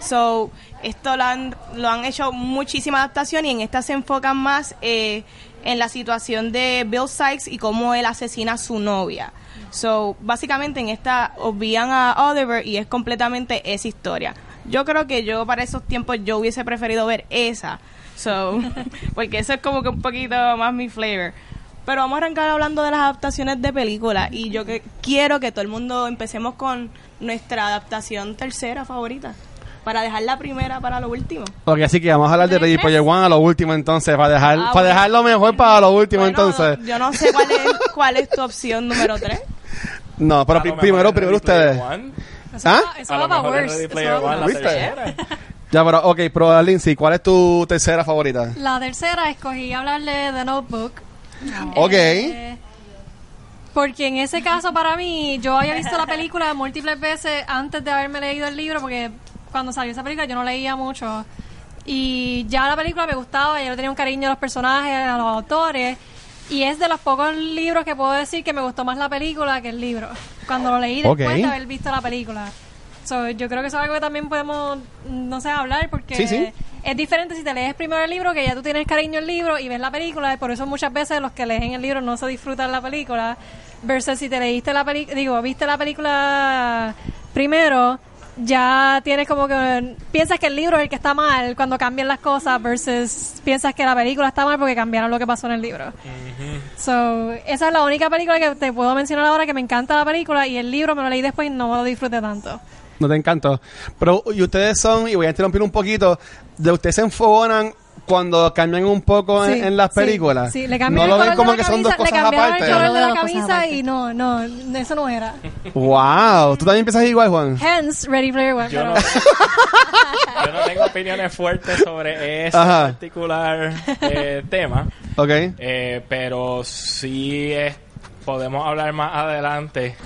So, 0.00 0.50
esto 0.82 1.16
lo 1.16 1.22
han, 1.22 1.54
lo 1.76 1.88
han 1.88 2.04
hecho 2.04 2.32
muchísimas 2.32 3.00
adaptaciones 3.00 3.50
y 3.50 3.54
en 3.54 3.60
esta 3.60 3.82
se 3.82 3.92
enfocan 3.92 4.36
más 4.36 4.74
eh, 4.82 5.22
en 5.64 5.78
la 5.78 5.88
situación 5.88 6.50
de 6.50 6.84
Bill 6.88 7.08
Sykes 7.08 7.48
y 7.48 7.58
cómo 7.58 7.94
él 7.94 8.04
asesina 8.04 8.54
a 8.54 8.58
su 8.58 8.80
novia. 8.80 9.32
So, 9.70 10.16
básicamente 10.20 10.80
en 10.80 10.88
esta 10.88 11.32
obvían 11.38 11.90
a 11.90 12.14
Oliver 12.30 12.66
y 12.66 12.76
es 12.76 12.86
completamente 12.86 13.72
esa 13.72 13.86
historia. 13.88 14.34
Yo 14.64 14.84
creo 14.84 15.06
que 15.06 15.24
yo 15.24 15.46
para 15.46 15.62
esos 15.62 15.82
tiempos 15.82 16.18
yo 16.24 16.38
hubiese 16.38 16.64
preferido 16.64 17.06
ver 17.06 17.24
esa. 17.30 17.78
So, 18.22 18.60
porque 19.14 19.38
eso 19.38 19.54
es 19.54 19.60
como 19.60 19.82
que 19.82 19.88
un 19.88 20.00
poquito 20.02 20.34
más 20.56 20.72
mi 20.72 20.88
flavor. 20.88 21.32
Pero 21.84 22.02
vamos 22.02 22.14
a 22.16 22.18
arrancar 22.18 22.48
hablando 22.48 22.82
de 22.84 22.92
las 22.92 23.00
adaptaciones 23.00 23.60
de 23.60 23.72
películas 23.72 24.28
y 24.30 24.50
yo 24.50 24.64
que 24.64 24.82
quiero 25.00 25.40
que 25.40 25.50
todo 25.50 25.62
el 25.62 25.68
mundo 25.68 26.06
empecemos 26.06 26.54
con 26.54 26.90
nuestra 27.18 27.66
adaptación 27.66 28.36
tercera 28.36 28.84
favorita 28.84 29.34
para 29.82 30.02
dejar 30.02 30.22
la 30.22 30.38
primera 30.38 30.78
para 30.80 31.00
lo 31.00 31.08
último. 31.08 31.44
Ok, 31.64 31.80
así 31.80 32.00
que 32.00 32.08
vamos 32.12 32.30
a 32.30 32.34
hablar 32.34 32.48
de 32.48 32.60
Ready 32.60 32.78
Player 32.78 33.00
One 33.00 33.26
a 33.26 33.28
lo 33.28 33.38
último 33.38 33.74
entonces, 33.74 34.14
para 34.16 34.28
dejar, 34.34 34.58
Ah, 34.60 34.70
para 34.72 34.86
dejar 34.88 35.10
lo 35.10 35.24
mejor 35.24 35.56
para 35.56 35.80
lo 35.80 35.90
último 35.90 36.22
Bueno, 36.22 36.38
entonces. 36.38 36.78
no- 36.78 36.86
yo 36.86 36.98
no 37.00 37.12
sé 37.12 37.32
cuál 37.32 37.50
es, 37.50 37.72
cuál 37.94 38.16
es 38.16 38.28
tu 38.30 38.40
opción 38.42 38.86
número 38.86 39.16
3. 39.18 39.40
No, 40.18 40.46
pero 40.46 40.62
primero, 40.76 41.12
primero 41.12 41.36
ustedes. 41.36 41.80
One. 41.80 42.12
Eso 42.54 42.68
¿Ah? 42.68 42.80
va, 42.94 43.00
eso 43.00 43.12
va 43.18 43.28
para 43.28 43.40
worse. 43.42 43.84
Eso 43.86 43.94
va 43.96 44.18
One, 44.20 44.40
para 44.40 44.46
tercera. 44.46 45.14
Ya, 45.72 45.82
pero, 45.82 46.02
ok, 46.04 46.20
pero 46.32 46.62
Lindsay, 46.62 46.94
¿cuál 46.94 47.14
es 47.14 47.22
tu 47.22 47.64
tercera 47.66 48.04
favorita? 48.04 48.52
La 48.58 48.78
tercera 48.78 49.30
escogí 49.30 49.72
hablarle 49.72 50.12
de 50.12 50.32
The 50.32 50.44
Notebook. 50.44 50.92
Ok. 51.76 51.92
Eh, 51.94 52.56
porque 53.72 54.06
en 54.06 54.18
ese 54.18 54.42
caso 54.42 54.74
para 54.74 54.96
mí, 54.96 55.38
yo 55.40 55.56
había 55.56 55.74
visto 55.74 55.96
la 55.96 56.04
película 56.04 56.52
múltiples 56.52 57.00
veces 57.00 57.42
antes 57.48 57.82
de 57.82 57.90
haberme 57.90 58.20
leído 58.20 58.46
el 58.46 58.54
libro, 58.54 58.82
porque 58.82 59.10
cuando 59.50 59.72
salió 59.72 59.92
esa 59.92 60.02
película 60.02 60.26
yo 60.26 60.34
no 60.34 60.44
leía 60.44 60.76
mucho. 60.76 61.24
Y 61.86 62.44
ya 62.48 62.68
la 62.68 62.76
película 62.76 63.06
me 63.06 63.14
gustaba, 63.14 63.62
yo 63.62 63.70
le 63.70 63.76
tenía 63.76 63.90
un 63.90 63.96
cariño 63.96 64.28
a 64.28 64.32
los 64.32 64.38
personajes, 64.38 64.94
a 64.94 65.16
los 65.16 65.26
autores. 65.26 65.96
Y 66.50 66.64
es 66.64 66.78
de 66.78 66.88
los 66.88 67.00
pocos 67.00 67.34
libros 67.34 67.84
que 67.86 67.96
puedo 67.96 68.12
decir 68.12 68.44
que 68.44 68.52
me 68.52 68.60
gustó 68.60 68.84
más 68.84 68.98
la 68.98 69.08
película 69.08 69.62
que 69.62 69.70
el 69.70 69.80
libro. 69.80 70.08
Cuando 70.46 70.70
lo 70.70 70.78
leí 70.78 71.00
después 71.00 71.34
de 71.34 71.44
haber 71.44 71.66
visto 71.66 71.90
la 71.90 72.02
película. 72.02 72.50
So, 73.04 73.28
yo 73.30 73.48
creo 73.48 73.62
que 73.62 73.68
eso 73.68 73.78
es 73.78 73.82
algo 73.82 73.94
que 73.94 74.00
también 74.00 74.28
podemos, 74.28 74.78
no 75.08 75.40
sé, 75.40 75.50
hablar 75.50 75.88
porque 75.90 76.14
Sí, 76.14 76.26
sí. 76.26 76.52
es 76.84 76.96
diferente 76.96 77.34
si 77.34 77.42
te 77.42 77.52
lees 77.52 77.74
primero 77.74 78.02
el 78.02 78.10
libro, 78.10 78.32
que 78.32 78.44
ya 78.44 78.54
tú 78.54 78.62
tienes 78.62 78.86
cariño 78.86 79.18
al 79.18 79.26
libro 79.26 79.58
y 79.58 79.68
ves 79.68 79.80
la 79.80 79.90
película, 79.90 80.32
y 80.34 80.36
por 80.36 80.50
eso 80.50 80.66
muchas 80.66 80.92
veces 80.92 81.20
los 81.20 81.32
que 81.32 81.44
leen 81.46 81.72
el 81.72 81.82
libro 81.82 82.00
no 82.00 82.16
se 82.16 82.26
disfrutan 82.26 82.70
la 82.70 82.80
película, 82.80 83.36
versus 83.82 84.18
si 84.18 84.28
te 84.28 84.38
leíste 84.38 84.72
la 84.72 84.84
película, 84.84 85.16
digo, 85.16 85.42
viste 85.42 85.66
la 85.66 85.76
película 85.76 86.94
primero, 87.34 87.98
ya 88.36 89.00
tienes 89.04 89.28
como 89.28 89.46
que 89.46 89.94
piensas 90.10 90.38
que 90.38 90.46
el 90.46 90.56
libro 90.56 90.76
es 90.78 90.84
el 90.84 90.88
que 90.88 90.94
está 90.94 91.12
mal 91.12 91.54
cuando 91.54 91.76
cambian 91.76 92.08
las 92.08 92.18
cosas 92.18 92.62
versus 92.62 93.40
piensas 93.44 93.74
que 93.74 93.84
la 93.84 93.94
película 93.94 94.28
está 94.28 94.44
mal 94.44 94.58
porque 94.58 94.74
cambiaron 94.74 95.10
lo 95.10 95.18
que 95.18 95.26
pasó 95.26 95.48
en 95.48 95.54
el 95.54 95.60
libro. 95.62 95.92
So, 96.78 97.32
esa 97.46 97.66
es 97.66 97.72
la 97.72 97.82
única 97.82 98.08
película 98.08 98.38
que 98.40 98.54
te 98.54 98.72
puedo 98.72 98.94
mencionar 98.94 99.26
ahora 99.26 99.44
que 99.44 99.52
me 99.52 99.60
encanta 99.60 99.96
la 99.96 100.04
película 100.04 100.46
y 100.46 100.56
el 100.56 100.70
libro 100.70 100.94
me 100.94 101.02
lo 101.02 101.10
leí 101.10 101.20
después 101.20 101.48
y 101.48 101.50
no 101.50 101.68
me 101.68 101.76
lo 101.76 101.84
disfruté 101.84 102.20
tanto. 102.20 102.60
No 103.02 103.08
te 103.08 103.16
encantó. 103.16 103.60
Pero, 103.98 104.22
y 104.34 104.42
ustedes 104.42 104.80
son, 104.80 105.08
y 105.08 105.14
voy 105.14 105.26
a 105.26 105.30
interrumpir 105.30 105.60
un 105.62 105.70
poquito, 105.70 106.18
de 106.56 106.70
ustedes 106.72 106.94
se 106.96 107.00
enfogonan 107.02 107.72
cuando 108.06 108.52
cambian 108.52 108.84
un 108.84 109.00
poco 109.02 109.44
en, 109.44 109.54
Sí, 109.54 109.60
en 109.60 109.76
las 109.76 109.90
sí, 109.92 110.00
películas. 110.00 110.52
Sí, 110.52 110.66
le 110.66 110.76
no 110.78 110.84
cambiaron 110.86 111.10
lo 111.18 111.22
el 111.22 111.28
ven 111.30 111.36
como 111.36 111.50
de 111.52 111.56
que 111.58 111.62
la 111.62 111.68
son 111.68 111.82
dos 111.82 111.92
camisa, 111.94 112.10
cosas 112.10 112.12
le 112.12 112.22
cambiaron 112.22 112.46
aparte. 112.54 112.64
el 112.72 112.76
color 112.76 112.92
de 112.92 113.00
la 113.00 113.14
camisa 113.14 113.66
y 113.68 113.82
no, 113.82 114.12
no, 114.14 114.42
eso 114.78 114.94
no 114.96 115.08
era. 115.08 115.34
Wow, 115.74 116.56
tú 116.56 116.64
también 116.64 116.84
piensas 116.84 117.04
igual, 117.04 117.28
Juan. 117.28 117.56
Hence, 117.60 118.08
Ready 118.10 118.32
Player 118.32 118.54
One. 118.54 118.68
Yo 118.70 118.78
pero- 118.80 118.94
no, 118.94 119.00
yo 120.46 120.52
no 120.52 120.64
tengo 120.66 120.84
opiniones 120.84 121.34
fuertes 121.34 121.78
sobre 121.84 122.46
ese 122.48 122.56
Ajá. 122.56 122.86
particular 122.88 123.72
eh, 124.00 124.42
tema, 124.50 124.88
Ok. 125.16 125.28
eh, 125.30 126.04
pero 126.08 126.62
sí 126.64 127.52
es- 127.52 127.76
podemos 128.24 128.66
hablar 128.66 128.92
más 128.92 129.14
adelante. 129.14 129.96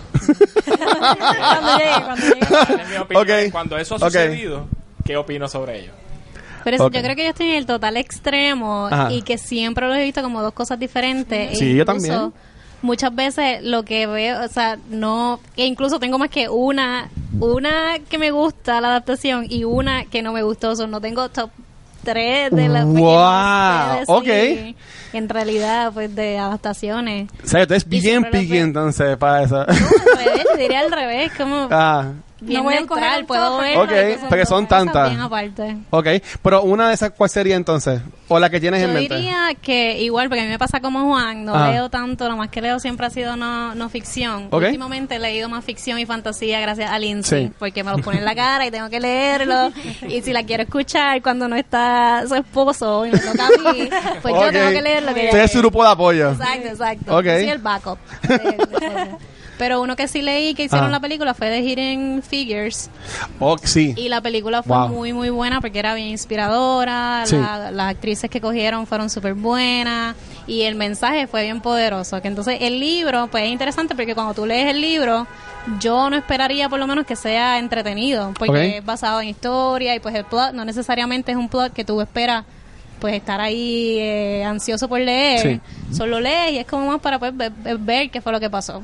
cuando 0.67 1.79
llegue, 1.79 2.05
cuando 2.05 2.27
llegue. 2.27 2.47
Darle 2.51 2.85
mi 2.87 2.97
opinión 2.97 3.23
Ok. 3.23 3.29
de 3.29 3.51
Cuando 3.51 3.79
eso 3.79 3.95
ha 3.97 3.99
sucedido, 3.99 4.67
¿qué 5.05 5.17
opino 5.17 5.49
sobre 5.49 5.81
ello? 5.81 5.93
Pero 6.65 6.77
eso, 6.77 6.87
Ok. 6.87 6.95
yo 6.95 7.03
creo 7.03 7.15
que 7.17 7.23
yo 7.25 7.31
estoy 7.31 7.51
en 7.51 7.57
el 7.57 7.67
total 7.67 7.97
extremo 7.97 8.89
Ajá. 8.91 9.13
y 9.13 9.23
que 9.23 9.39
siempre 9.39 9.87
los 9.87 9.97
he 9.97 10.03
visto 10.03 10.21
como 10.23 10.43
dos 10.43 10.53
cosas 10.53 10.79
diferentes. 10.79 11.59
Sí, 11.59 11.71
E 11.71 11.75
yo 11.77 11.85
también. 11.85 12.33
Muchas 12.83 13.15
veces 13.15 13.63
lo 13.63 13.85
que 13.85 14.07
veo, 14.07 14.45
o 14.45 14.49
sea, 14.49 14.77
no, 14.91 15.41
e 15.57 15.65
incluso 15.65 15.99
tengo 15.99 16.19
más 16.19 16.29
que 16.29 16.49
una, 16.49 17.09
una 17.41 17.99
que 18.09 18.19
me 18.19 18.31
gusta 18.31 18.81
la 18.81 18.89
adaptación 18.89 19.47
y 19.49 19.65
una 19.65 20.05
que 20.05 20.23
no 20.23 20.33
me 20.33 20.43
gustó, 20.43 20.71
o 20.71 20.77
sea, 20.77 20.87
no 20.87 21.01
tengo 21.01 21.29
top 21.31 21.51
tres 22.07 22.51
de 22.53 22.69
sé 22.93 23.01
Wow, 23.01 24.23
decir, 24.23 24.77
En 25.13 25.29
realidad, 25.29 25.91
pues 25.93 26.15
de 26.15 26.39
adaptaciones. 26.39 27.29
O 27.45 27.47
sea, 27.47 27.67
tú 27.67 27.75
eres 27.75 27.87
bien 27.89 28.23
veo. 28.23 28.65
entonces 28.65 29.17
para 29.17 29.43
eso. 29.43 29.57
No, 29.57 29.63
al 29.65 30.19
revés, 30.25 30.47
diría 30.59 30.81
al 30.81 30.93
revés, 30.93 31.33
como 31.37 31.69
ah, 31.71 32.13
bien 32.41 32.59
No 32.59 32.65
voy 32.65 32.75
a 32.75 32.81
neutral, 32.81 33.21
un 33.21 33.27
puedo 33.27 33.49
top, 33.51 33.61
ver. 33.61 33.79
Ok, 33.79 34.21
porque 34.29 34.47
son 34.47 34.67
tantas. 34.67 35.09
Bien 35.11 35.21
aparte. 35.21 35.77
ok. 35.91 36.07
Pero 36.43 36.63
una 36.63 36.89
de 36.89 36.95
esas, 36.95 37.11
¿cuál 37.11 37.31
sería 37.31 37.57
entonces? 37.57 38.01
O 38.29 38.39
la 38.39 38.51
que 38.51 38.61
tienes 38.61 38.83
en 38.83 38.89
Yo 38.89 38.95
mente. 38.95 39.17
diría 39.17 39.49
que 39.63 40.01
igual, 40.03 40.29
porque 40.29 40.41
a 40.41 40.45
mí 40.45 40.51
me 40.51 40.59
pasa 40.59 40.81
como 40.81 41.05
Juan, 41.07 41.45
no 41.45 41.55
Ajá. 41.55 41.71
leo 41.71 41.89
tanto, 41.89 42.29
lo 42.29 42.37
más 42.37 42.49
que 42.51 42.61
leo 42.61 42.79
siempre 42.81 43.07
ha 43.07 43.11
sido 43.11 43.37
no, 43.37 43.75
no 43.75 43.89
ficción. 43.89 44.49
Ok. 44.51 44.65
Últimamente 44.65 45.15
he 45.17 45.19
leído 45.19 45.49
más 45.49 45.65
ficción 45.65 45.99
y 45.99 46.07
fantasía 46.07 46.61
gracias 46.61 46.91
a 46.91 46.99
Lindsay, 46.99 47.47
Sí. 47.47 47.53
porque 47.59 47.83
me 47.85 47.93
lo 47.93 47.99
pone 47.99 48.19
en 48.19 48.25
la 48.25 48.35
cara 48.35 48.67
y 48.67 48.71
tengo 48.71 48.91
que 48.91 49.01
leerlo. 49.01 49.73
y 50.09 50.23
si 50.23 50.33
la 50.33 50.43
quiero 50.45 50.65
escuchar 50.65 51.23
cuando 51.23 51.49
no 51.49 51.57
está 51.57 52.25
su 52.29 52.35
esposo 52.35 53.07
y 53.07 53.13
me 53.13 53.19
toca 53.19 53.47
a 53.47 53.73
mí, 53.73 53.89
pues 54.23 54.35
Ok. 54.35 54.41
yo 54.45 54.53
tengo 54.53 54.71
que 54.71 54.83
leerlo. 54.83 55.15
Que 55.15 55.29
Tú 55.31 55.37
eres 55.37 55.53
su 55.53 55.59
grupo 55.61 55.83
de 55.85 55.91
apoyo. 55.91 56.31
Exacto, 56.33 56.69
exacto. 56.69 57.17
Ok. 57.19 57.25
Yo 57.25 57.31
soy 57.33 57.49
el 57.51 57.59
backup. 57.59 57.99
de- 58.23 58.39
de 58.39 58.57
cosas. 58.57 59.09
Pero 59.59 59.81
uno 59.81 59.97
que 59.97 60.07
sí 60.07 60.21
leí 60.21 60.55
que 60.55 60.65
hicieron 60.65 60.89
Ajá. 60.89 60.93
la 60.97 61.01
película 61.01 61.33
fue 61.33 61.49
The 61.49 61.61
Hidden 61.63 62.23
Figures. 62.23 62.91
Oh, 63.41 63.57
sí. 63.59 63.95
Y 63.97 64.09
la 64.11 64.21
película 64.21 64.63
fue 64.63 64.77
Wow. 64.77 64.89
muy, 64.89 65.13
muy 65.15 65.31
buena 65.31 65.61
porque 65.63 65.79
era 65.79 65.95
bien 65.95 66.09
inspiradora. 66.09 67.23
Sí. 67.27 67.37
la- 67.37 67.71
las 67.71 67.91
actrices 67.91 68.29
que 68.31 68.41
cogieron 68.41 68.87
fueron 68.87 69.09
súper 69.11 69.35
buenas. 69.35 70.15
Y 70.47 70.63
el 70.63 70.75
mensaje 70.75 71.27
fue 71.27 71.43
bien 71.45 71.61
poderoso. 71.61 72.21
Que 72.21 72.29
entonces 72.29 72.59
el 72.61 72.79
libro, 72.81 73.29
pues 73.29 73.45
es 73.45 73.51
interesante 73.51 73.95
porque 73.95 74.15
cuando 74.15 74.35
tú 74.35 74.45
lees 74.47 74.69
el 74.71 74.81
libro, 74.81 75.27
yo 75.81 76.09
no 76.11 76.17
esperaría 76.17 76.69
por 76.69 76.79
lo 76.79 76.87
menos 76.87 77.07
que 77.07 77.17
sea 77.17 77.59
entretenido. 77.59 78.33
Porque 78.39 78.77
es 78.79 78.85
basado 78.85 79.21
en 79.23 79.29
historia 79.29 79.95
y 79.95 80.01
pues 80.01 80.15
el 80.15 80.25
plot 80.25 80.53
no 80.53 80.65
necesariamente 80.65 81.33
es 81.33 81.39
un 81.39 81.49
plot 81.49 81.73
que 81.73 81.85
tú 81.85 82.01
esperas 82.01 82.45
pues 83.01 83.15
estar 83.15 83.41
ahí 83.41 83.97
eh, 83.99 84.45
ansioso 84.45 84.89
por 84.89 85.01
leer. 85.01 85.41
Sí. 85.41 85.95
Solo 85.95 86.21
lees 86.21 86.53
y 86.53 86.59
es 86.59 86.67
como 86.67 86.87
más 86.87 87.01
para 87.01 87.19
pues, 87.19 87.37
ver- 87.37 87.53
ver 87.79 88.11
qué 88.11 88.21
fue 88.21 88.33
lo 88.33 88.41
que 88.41 88.49
pasó. 88.51 88.83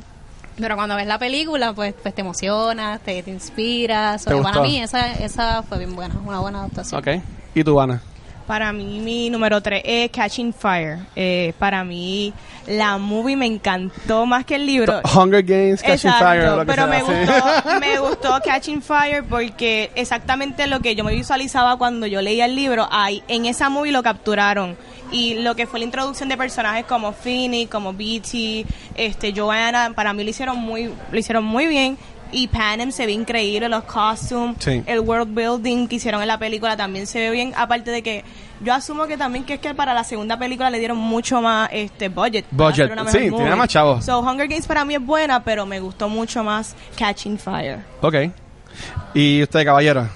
Pero 0.59 0.77
cuando 0.77 0.97
ves 0.97 1.07
la 1.07 1.19
película, 1.19 1.73
pues, 1.73 1.95
pues 2.01 2.15
te 2.15 2.21
emocionas, 2.21 3.01
te, 3.01 3.23
te 3.23 3.31
inspiras. 3.31 4.25
¿Te 4.25 4.37
para 4.37 4.61
mí 4.61 4.81
esa, 4.81 5.12
esa 5.12 5.62
fue 5.62 5.79
bien 5.79 5.95
buena, 5.95 6.15
una 6.25 6.41
buena 6.41 6.59
adaptación. 6.61 7.01
Ok. 7.01 7.23
¿Y 7.55 7.65
tú, 7.65 7.81
Ana? 7.81 8.03
Para 8.47 8.73
mí, 8.73 8.99
mi 8.99 9.31
número 9.31 9.62
3 9.62 9.83
es 9.85 10.11
Catching 10.11 10.53
Fire. 10.53 10.99
Eh, 11.15 11.55
para 11.59 11.85
mí, 11.85 12.35
la 12.67 12.99
movie 12.99 13.37
me 13.37 13.47
encantó 13.47 14.27
más 14.27 14.45
que 14.45 14.57
el 14.57 14.67
libro. 14.67 15.01
Hunger 15.15 15.43
Games, 15.43 15.81
Catching 15.81 16.11
Exacto, 16.11 16.25
Fire, 16.27 16.45
o 16.49 16.57
lo 16.57 16.61
que 16.62 16.67
pero 16.67 16.83
sea, 16.83 16.91
me 16.91 17.03
gustó, 17.03 17.81
me 17.81 17.99
gustó 17.99 18.41
Catching 18.45 18.83
Fire 18.83 19.25
porque 19.25 19.91
exactamente 19.95 20.67
lo 20.67 20.81
que 20.81 20.95
yo 20.95 21.05
me 21.05 21.15
visualizaba 21.15 21.77
cuando 21.79 22.07
yo 22.07 22.21
leía 22.21 22.47
el 22.47 22.57
libro, 22.57 22.88
ahí 22.91 23.23
en 23.29 23.47
esa 23.47 23.69
movie 23.69 23.93
lo 23.93 24.03
capturaron 24.03 24.77
y 25.12 25.35
lo 25.35 25.55
que 25.55 25.66
fue 25.66 25.79
la 25.79 25.85
introducción 25.85 26.29
de 26.29 26.37
personajes 26.37 26.85
como 26.87 27.12
Phoenix, 27.12 27.70
como 27.70 27.92
Beatty, 27.92 28.66
este 28.96 29.33
Joanna, 29.37 29.92
para 29.94 30.12
mí 30.12 30.25
lo 30.25 30.31
hicieron 30.31 30.57
muy, 30.59 30.90
lo 31.11 31.18
hicieron 31.18 31.44
muy 31.44 31.66
bien. 31.66 31.96
Y 32.35 32.48
Panem 32.48 32.92
se 32.92 33.05
ve 33.05 33.12
increíble, 33.12 33.68
los 33.68 33.85
costumes, 33.85 34.57
Sí. 34.59 34.83
el 34.87 35.01
world 35.01 35.35
building 35.35 35.87
que 35.87 35.96
hicieron 35.96 36.22
en 36.22 36.29
la 36.29 36.38
película 36.38 36.79
también 36.79 37.07
se 37.07 37.18
ve 37.20 37.31
bien. 37.31 37.53
Aparte 37.55 37.90
de 37.90 38.03
que 38.03 38.25
yo 38.62 38.72
asumo 38.72 39.07
que 39.07 39.18
también 39.18 39.44
que 39.44 39.55
es 39.55 39.61
que 39.61 39.75
para 39.75 39.92
la 39.92 40.03
segunda 40.03 40.38
película 40.38 40.70
le 40.70 40.79
dieron 40.79 40.96
mucho 40.96 41.42
más 41.42 41.68
este 41.72 42.09
budget. 42.09 42.46
Budget, 42.51 42.90
sí, 43.09 43.18
movie. 43.18 43.33
tenía 43.33 43.55
más 43.55 43.68
chavos. 43.68 44.03
So, 44.07 44.20
Hunger 44.20 44.48
Games 44.48 44.66
para 44.66 44.83
mí 44.87 44.94
es 44.94 45.05
buena, 45.05 45.44
pero 45.44 45.66
me 45.66 45.79
gustó 45.81 46.09
mucho 46.09 46.42
más 46.42 46.75
Catching 46.96 47.38
Fire. 47.38 47.81
Ok. 48.01 48.14
¿Y 49.12 49.42
usted, 49.42 49.66
caballero? 49.66 50.09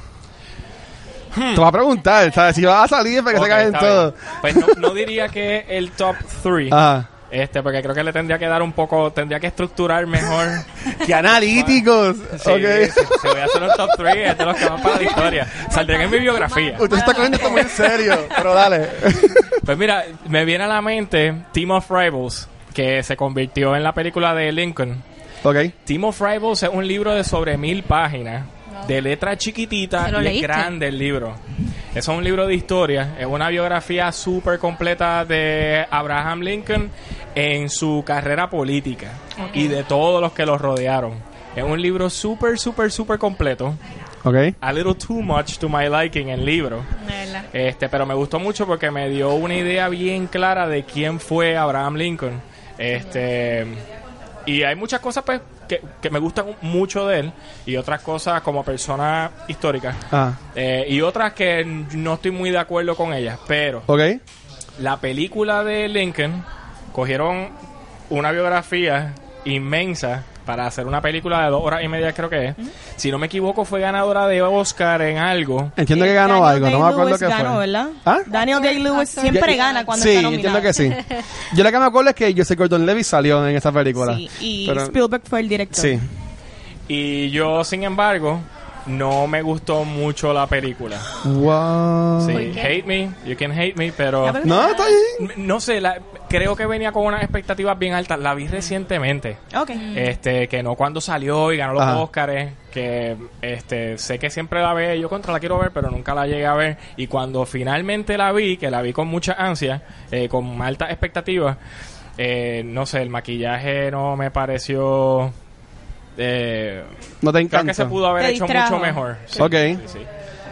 Te 1.54 1.60
va 1.60 1.68
a 1.68 1.72
preguntar, 1.72 2.32
¿sabes? 2.32 2.56
Si 2.56 2.64
vas 2.64 2.84
a 2.92 2.96
salir 2.96 3.22
para 3.22 3.36
que 3.38 3.42
se 3.44 3.48
caigan 3.48 3.74
está 3.74 3.78
todo. 3.78 4.12
bien. 4.12 4.24
Pues 4.40 4.56
no, 4.56 4.66
no 4.78 4.90
diría 4.94 5.28
que 5.28 5.64
el 5.68 5.90
top 5.92 6.16
3, 6.42 6.72
Ajá. 6.72 7.08
este, 7.30 7.62
porque 7.62 7.82
creo 7.82 7.94
que 7.94 8.02
le 8.02 8.12
tendría 8.12 8.38
que 8.38 8.46
dar 8.46 8.62
un 8.62 8.72
poco, 8.72 9.12
tendría 9.12 9.38
que 9.40 9.48
estructurar 9.48 10.06
mejor. 10.06 10.46
¡Qué 11.06 11.14
analíticos! 11.14 12.16
Sí, 12.38 12.50
ok. 12.50 12.60
si, 12.92 13.00
si 13.20 13.28
voy 13.28 13.40
a 13.40 13.44
hacer 13.44 13.62
un 13.62 13.70
top 13.76 13.90
3, 13.96 14.16
es 14.30 14.38
de 14.38 14.44
los 14.44 14.56
que 14.56 14.64
van 14.66 14.82
para 14.82 14.96
la 14.96 15.02
historia. 15.02 15.46
Saldrían 15.70 16.02
en 16.02 16.10
mi 16.10 16.18
biografía. 16.20 16.76
Usted 16.78 16.96
está 16.98 17.12
cogiendo 17.14 17.36
esto 17.36 17.50
muy 17.50 17.60
en 17.60 17.68
serio, 17.68 18.16
pero 18.36 18.54
dale. 18.54 18.88
Pues 19.66 19.76
mira, 19.78 20.04
me 20.28 20.44
viene 20.44 20.62
a 20.62 20.68
la 20.68 20.80
mente 20.80 21.34
Team 21.52 21.72
of 21.72 21.90
Rivals, 21.90 22.48
que 22.72 23.02
se 23.02 23.16
convirtió 23.16 23.74
en 23.74 23.82
la 23.82 23.92
película 23.92 24.32
de 24.32 24.52
Lincoln. 24.52 25.02
Ok. 25.42 25.56
Team 25.84 26.04
of 26.04 26.20
Rivals 26.20 26.62
es 26.62 26.68
un 26.72 26.86
libro 26.86 27.12
de 27.12 27.24
sobre 27.24 27.56
mil 27.58 27.82
páginas, 27.82 28.44
de 28.86 29.02
letra 29.02 29.36
chiquitita 29.36 30.06
¿Te 30.06 30.12
lo 30.12 30.22
y 30.22 30.36
es 30.36 30.42
grande 30.42 30.88
el 30.88 30.98
libro. 30.98 31.34
Eso 31.94 32.12
es 32.12 32.18
un 32.18 32.24
libro 32.24 32.46
de 32.46 32.54
historia, 32.54 33.16
es 33.18 33.26
una 33.26 33.48
biografía 33.48 34.12
súper 34.12 34.58
completa 34.58 35.24
de 35.24 35.86
Abraham 35.90 36.40
Lincoln 36.40 36.90
en 37.34 37.70
su 37.70 38.02
carrera 38.06 38.50
política 38.50 39.12
y 39.54 39.68
de 39.68 39.82
todos 39.84 40.20
los 40.20 40.32
que 40.32 40.44
lo 40.44 40.58
rodearon. 40.58 41.14
Es 41.54 41.64
un 41.64 41.80
libro 41.80 42.10
súper, 42.10 42.58
súper, 42.58 42.92
súper 42.92 43.18
completo. 43.18 43.74
Ok. 44.24 44.34
A 44.60 44.72
little 44.72 44.94
too 44.94 45.22
much 45.22 45.56
to 45.56 45.68
my 45.68 45.88
liking 45.88 46.28
el 46.28 46.44
libro. 46.44 46.82
Este, 47.52 47.88
pero 47.88 48.04
me 48.04 48.14
gustó 48.14 48.38
mucho 48.38 48.66
porque 48.66 48.90
me 48.90 49.08
dio 49.08 49.32
una 49.34 49.54
idea 49.54 49.88
bien 49.88 50.26
clara 50.26 50.68
de 50.68 50.84
quién 50.84 51.18
fue 51.18 51.56
Abraham 51.56 51.94
Lincoln. 51.94 52.42
Este, 52.76 53.64
y 54.44 54.64
hay 54.64 54.76
muchas 54.76 55.00
cosas 55.00 55.24
pues 55.24 55.40
que, 55.68 55.82
que 56.00 56.10
me 56.10 56.18
gustan 56.18 56.46
mucho 56.62 57.06
de 57.06 57.20
él 57.20 57.32
y 57.66 57.76
otras 57.76 58.02
cosas 58.02 58.40
como 58.42 58.64
persona 58.64 59.30
histórica 59.48 59.94
Ah. 60.10 60.32
Eh, 60.54 60.86
y 60.88 61.00
otras 61.00 61.32
que 61.32 61.64
no 61.64 62.14
estoy 62.14 62.30
muy 62.30 62.50
de 62.50 62.58
acuerdo 62.58 62.94
con 62.96 63.12
ellas. 63.12 63.38
Pero 63.46 63.82
la 64.78 64.98
película 64.98 65.64
de 65.64 65.88
Lincoln 65.88 66.44
cogieron 66.92 67.50
una 68.10 68.30
biografía 68.30 69.14
inmensa 69.44 70.24
para 70.46 70.66
hacer 70.66 70.86
una 70.86 71.00
película 71.02 71.42
de 71.44 71.50
dos 71.50 71.60
horas 71.62 71.82
y 71.82 71.88
media 71.88 72.12
creo 72.12 72.30
que 72.30 72.46
es. 72.46 72.54
Si 72.96 73.10
no 73.10 73.18
me 73.18 73.26
equivoco 73.26 73.64
fue 73.64 73.80
ganadora 73.80 74.26
de 74.28 74.40
Oscar 74.40 75.02
en 75.02 75.18
algo. 75.18 75.72
Entiendo 75.76 76.04
que 76.06 76.14
ganó 76.14 76.40
Daniel 76.42 76.64
algo, 76.64 76.70
no 76.78 76.84
me 76.86 76.92
acuerdo 76.92 77.18
qué 77.18 77.26
ganó, 77.26 77.50
fue. 77.56 77.58
¿verdad? 77.66 77.88
¿Ah? 78.06 78.18
Daniel 78.26 78.62
Day-Lewis 78.62 79.08
siempre 79.10 79.56
gana 79.56 79.84
cuando 79.84 80.04
sí, 80.04 80.10
está 80.10 80.22
nominado. 80.22 80.58
entiendo 80.58 80.62
que 80.62 80.72
sí. 81.12 81.24
Yo 81.56 81.64
lo 81.64 81.70
que 81.70 81.78
me 81.78 81.84
acuerdo 81.84 82.10
es 82.10 82.16
que 82.16 82.32
Joseph 82.34 82.58
Gordon-Levitt 82.58 83.04
salió 83.04 83.46
en 83.46 83.56
esa 83.56 83.72
película. 83.72 84.16
Sí, 84.16 84.30
y 84.40 84.66
Pero- 84.68 84.82
Spielberg 84.84 85.22
fue 85.28 85.40
el 85.40 85.48
director. 85.48 85.84
Sí. 85.84 85.98
Y 86.88 87.30
yo, 87.30 87.64
sin 87.64 87.82
embargo, 87.82 88.40
no 88.86 89.26
me 89.26 89.42
gustó 89.42 89.84
mucho 89.84 90.32
la 90.32 90.46
película. 90.46 90.96
Wow. 91.24 92.24
Sí, 92.26 92.58
hate 92.58 92.84
me, 92.86 93.10
you 93.24 93.36
can 93.36 93.50
hate 93.50 93.74
me, 93.76 93.90
pero... 93.92 94.32
No, 94.44 94.68
está 94.68 94.84
ahí. 94.84 95.28
No 95.36 95.58
sé, 95.60 95.80
la- 95.80 95.98
creo 96.36 96.56
que 96.56 96.66
venía 96.66 96.92
con 96.92 97.04
unas 97.06 97.22
expectativas 97.22 97.78
bien 97.78 97.94
altas. 97.94 98.18
La 98.18 98.34
vi 98.34 98.46
recientemente. 98.48 99.38
Ok. 99.56 99.70
Este, 99.94 100.48
que 100.48 100.62
no 100.62 100.74
cuando 100.74 101.00
salió 101.00 101.52
y 101.52 101.56
ganó 101.56 101.72
los 101.74 101.82
Ajá. 101.82 101.98
Óscares, 101.98 102.52
que 102.70 103.16
este, 103.42 103.98
sé 103.98 104.18
que 104.18 104.30
siempre 104.30 104.60
la 104.62 104.72
ve, 104.74 104.98
yo 105.00 105.08
contra 105.08 105.32
la 105.32 105.40
quiero 105.40 105.58
ver, 105.58 105.70
pero 105.72 105.90
nunca 105.90 106.14
la 106.14 106.26
llegué 106.26 106.46
a 106.46 106.54
ver. 106.54 106.76
Y 106.96 107.06
cuando 107.06 107.44
finalmente 107.46 108.16
la 108.18 108.32
vi, 108.32 108.56
que 108.56 108.70
la 108.70 108.82
vi 108.82 108.92
con 108.92 109.08
mucha 109.08 109.32
ansia, 109.34 109.82
eh, 110.10 110.28
con 110.28 110.60
altas 110.62 110.90
expectativas, 110.90 111.56
eh, 112.18 112.62
no 112.64 112.86
sé, 112.86 113.02
el 113.02 113.10
maquillaje 113.10 113.90
no 113.90 114.16
me 114.16 114.30
pareció... 114.30 115.32
Eh, 116.18 116.82
No 117.20 117.30
te 117.32 117.38
creo 117.38 117.46
encanta. 117.46 117.66
que 117.66 117.74
se 117.74 117.84
pudo 117.86 118.06
haber 118.06 118.24
Te 118.24 118.30
hecho 118.30 118.44
distrajo. 118.44 118.74
mucho 118.76 118.86
mejor. 118.86 119.16
Sí, 119.26 119.42
Ok. 119.42 119.52
sí, 119.52 119.78
sí. 119.86 119.98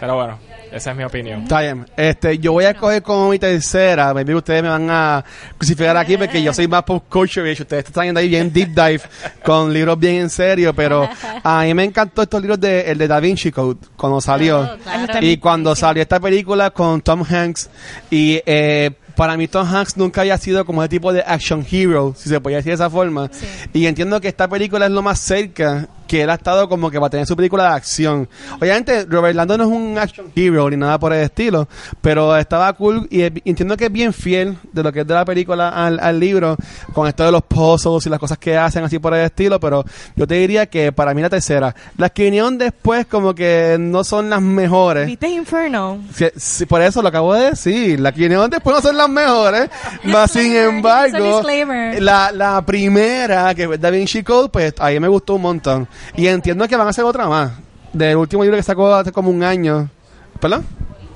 Pero 0.01 0.17
bueno, 0.17 0.39
esa 0.73 0.91
es 0.91 0.97
mi 0.97 1.05
opinión. 1.05 1.43
Está 1.43 1.61
bien. 1.61 1.87
Este, 1.97 2.39
yo 2.39 2.53
voy 2.53 2.65
a 2.65 2.71
escoger 2.71 3.03
como 3.03 3.31
mi 3.31 3.39
tercera. 3.39 4.13
Maybe 4.15 4.35
ustedes 4.35 4.63
me 4.63 4.69
van 4.69 4.89
a 4.91 5.25
crucificar 5.57 5.97
aquí 5.97 6.17
porque 6.17 6.43
yo 6.43 6.53
soy 6.53 6.69
más 6.69 6.83
pop 6.83 7.05
culture. 7.09 7.49
y 7.51 7.53
Ustedes 7.53 7.87
están 7.87 8.05
yendo 8.07 8.21
ahí 8.21 8.29
bien 8.29 8.53
deep 8.53 8.69
dive 8.69 9.01
con 9.45 9.73
libros 9.73 9.99
bien 9.99 10.17
en 10.17 10.31
serio. 10.31 10.75
Pero 10.75 11.09
a 11.43 11.63
mí 11.63 11.75
me 11.75 11.85
encantó 11.85 12.23
estos 12.23 12.41
libros 12.41 12.61
de 12.61 12.91
el 12.91 12.99
de 12.99 13.09
Da 13.09 13.21
Vinci 13.21 13.51
Code 13.53 13.81
cuando 13.97 14.21
salió. 14.21 14.79
Claro. 14.83 15.27
Y 15.27 15.37
cuando 15.39 15.75
salió 15.75 16.03
esta 16.03 16.21
película 16.21 16.71
con 16.71 17.01
Tom 17.01 17.25
Hanks 17.29 17.71
y 18.11 18.41
eh, 18.45 18.91
para 19.15 19.37
mí 19.37 19.49
Tom 19.49 19.67
Hanks 19.67 19.97
nunca 19.97 20.23
había 20.23 20.37
sido 20.39 20.65
como 20.65 20.83
ese 20.83 20.89
tipo 20.89 21.13
de 21.13 21.23
action 21.27 21.65
hero, 21.71 22.15
si 22.17 22.29
se 22.29 22.41
podía 22.41 22.59
decir 22.59 22.71
de 22.71 22.75
esa 22.75 22.91
forma. 22.91 23.31
Y 23.73 23.87
entiendo 23.87 24.21
que 24.21 24.29
esta 24.29 24.49
película 24.49 24.87
es 24.87 24.93
lo 24.93 25.03
más 25.03 25.21
cerca 25.21 25.89
que 26.15 26.23
él 26.23 26.31
ha 26.31 26.35
estado 26.35 26.69
como 26.69 26.93
que 26.93 27.01
para 27.01 27.11
tener 27.11 27.27
su 27.27 27.35
película 27.35 27.65
de 27.65 27.71
acción. 27.71 28.29
Obviamente 28.61 29.05
Robert 29.05 29.35
Landon 29.35 29.59
no 29.59 29.65
es 29.65 29.71
un 29.71 29.99
action 29.99 30.31
hero 30.37 30.71
ni 30.71 30.77
nada 30.77 30.97
por 30.97 31.13
el 31.13 31.25
estilo, 31.25 31.67
pero 32.01 32.37
estaba 32.37 32.73
cool 32.75 33.09
y, 33.11 33.23
entiendo 33.23 33.77
que 33.77 33.87
es 33.87 33.93
bien 33.93 34.13
fiel 34.13 34.57
de 34.73 34.85
lo 34.85 34.93
que 34.93 35.01
es 35.01 35.07
de 35.09 35.13
la 35.13 35.25
película 35.25 35.71
al, 35.71 35.99
al 35.99 36.21
libro, 36.21 36.57
con 36.93 37.09
esto 37.09 37.25
de 37.25 37.33
los 37.33 37.43
puzzles 37.43 38.07
y 38.07 38.11
las 38.11 38.21
cosas 38.21 38.39
que 38.39 38.57
hacen 38.57 38.85
así 38.85 39.01
por 39.01 39.13
el 39.13 39.25
estilo, 39.25 39.59
pero 39.59 39.85
yo 40.15 40.25
te 40.25 40.37
diría 40.37 40.67
que 40.67 40.93
para 40.93 41.15
mí 41.15 41.21
la 41.21 41.31
tercera. 41.31 41.75
Las 41.97 42.13
que 42.13 42.23
vinieron 42.23 42.59
después 42.59 43.07
como 43.07 43.35
que 43.35 43.77
no 43.81 44.05
son 44.05 44.31
las 44.31 44.41
mejores. 44.41 45.09
¿Viste 45.09 45.27
Inferno? 45.27 45.99
Sí, 46.15 46.27
sí, 46.37 46.65
por 46.65 46.81
eso 46.81 47.03
lo 47.03 47.09
acabo 47.09 47.35
de 47.35 47.51
decir. 47.51 47.99
Las 47.99 48.13
que 48.13 48.21
vinieron 48.21 48.49
después 48.49 48.77
no 48.77 48.83
son 48.83 48.97
las 48.97 49.09
mejores. 49.09 49.69
Más 50.05 50.31
sin 50.31 50.55
embargo, 50.55 51.41
a 51.41 52.01
la, 52.01 52.31
la 52.31 52.65
primera, 52.65 53.53
que 53.53 53.65
es 53.65 53.81
Da 53.81 53.91
Vinci 53.91 54.23
Code, 54.23 54.51
pues 54.51 54.75
ahí 54.79 55.01
me 55.01 55.09
gustó 55.09 55.35
un 55.35 55.43
montón. 55.43 55.89
Y 56.17 56.27
entiendo 56.27 56.67
que 56.69 56.77
van 56.77 56.87
a 56.87 56.91
hacer 56.91 57.05
otra 57.05 57.27
más. 57.29 57.53
Del 57.93 58.17
último 58.17 58.43
libro 58.43 58.57
que 58.57 58.63
sacó 58.63 58.93
hace 58.95 59.13
como 59.13 59.31
un 59.31 59.43
año. 59.43 59.89
¿Perdón? 60.41 60.65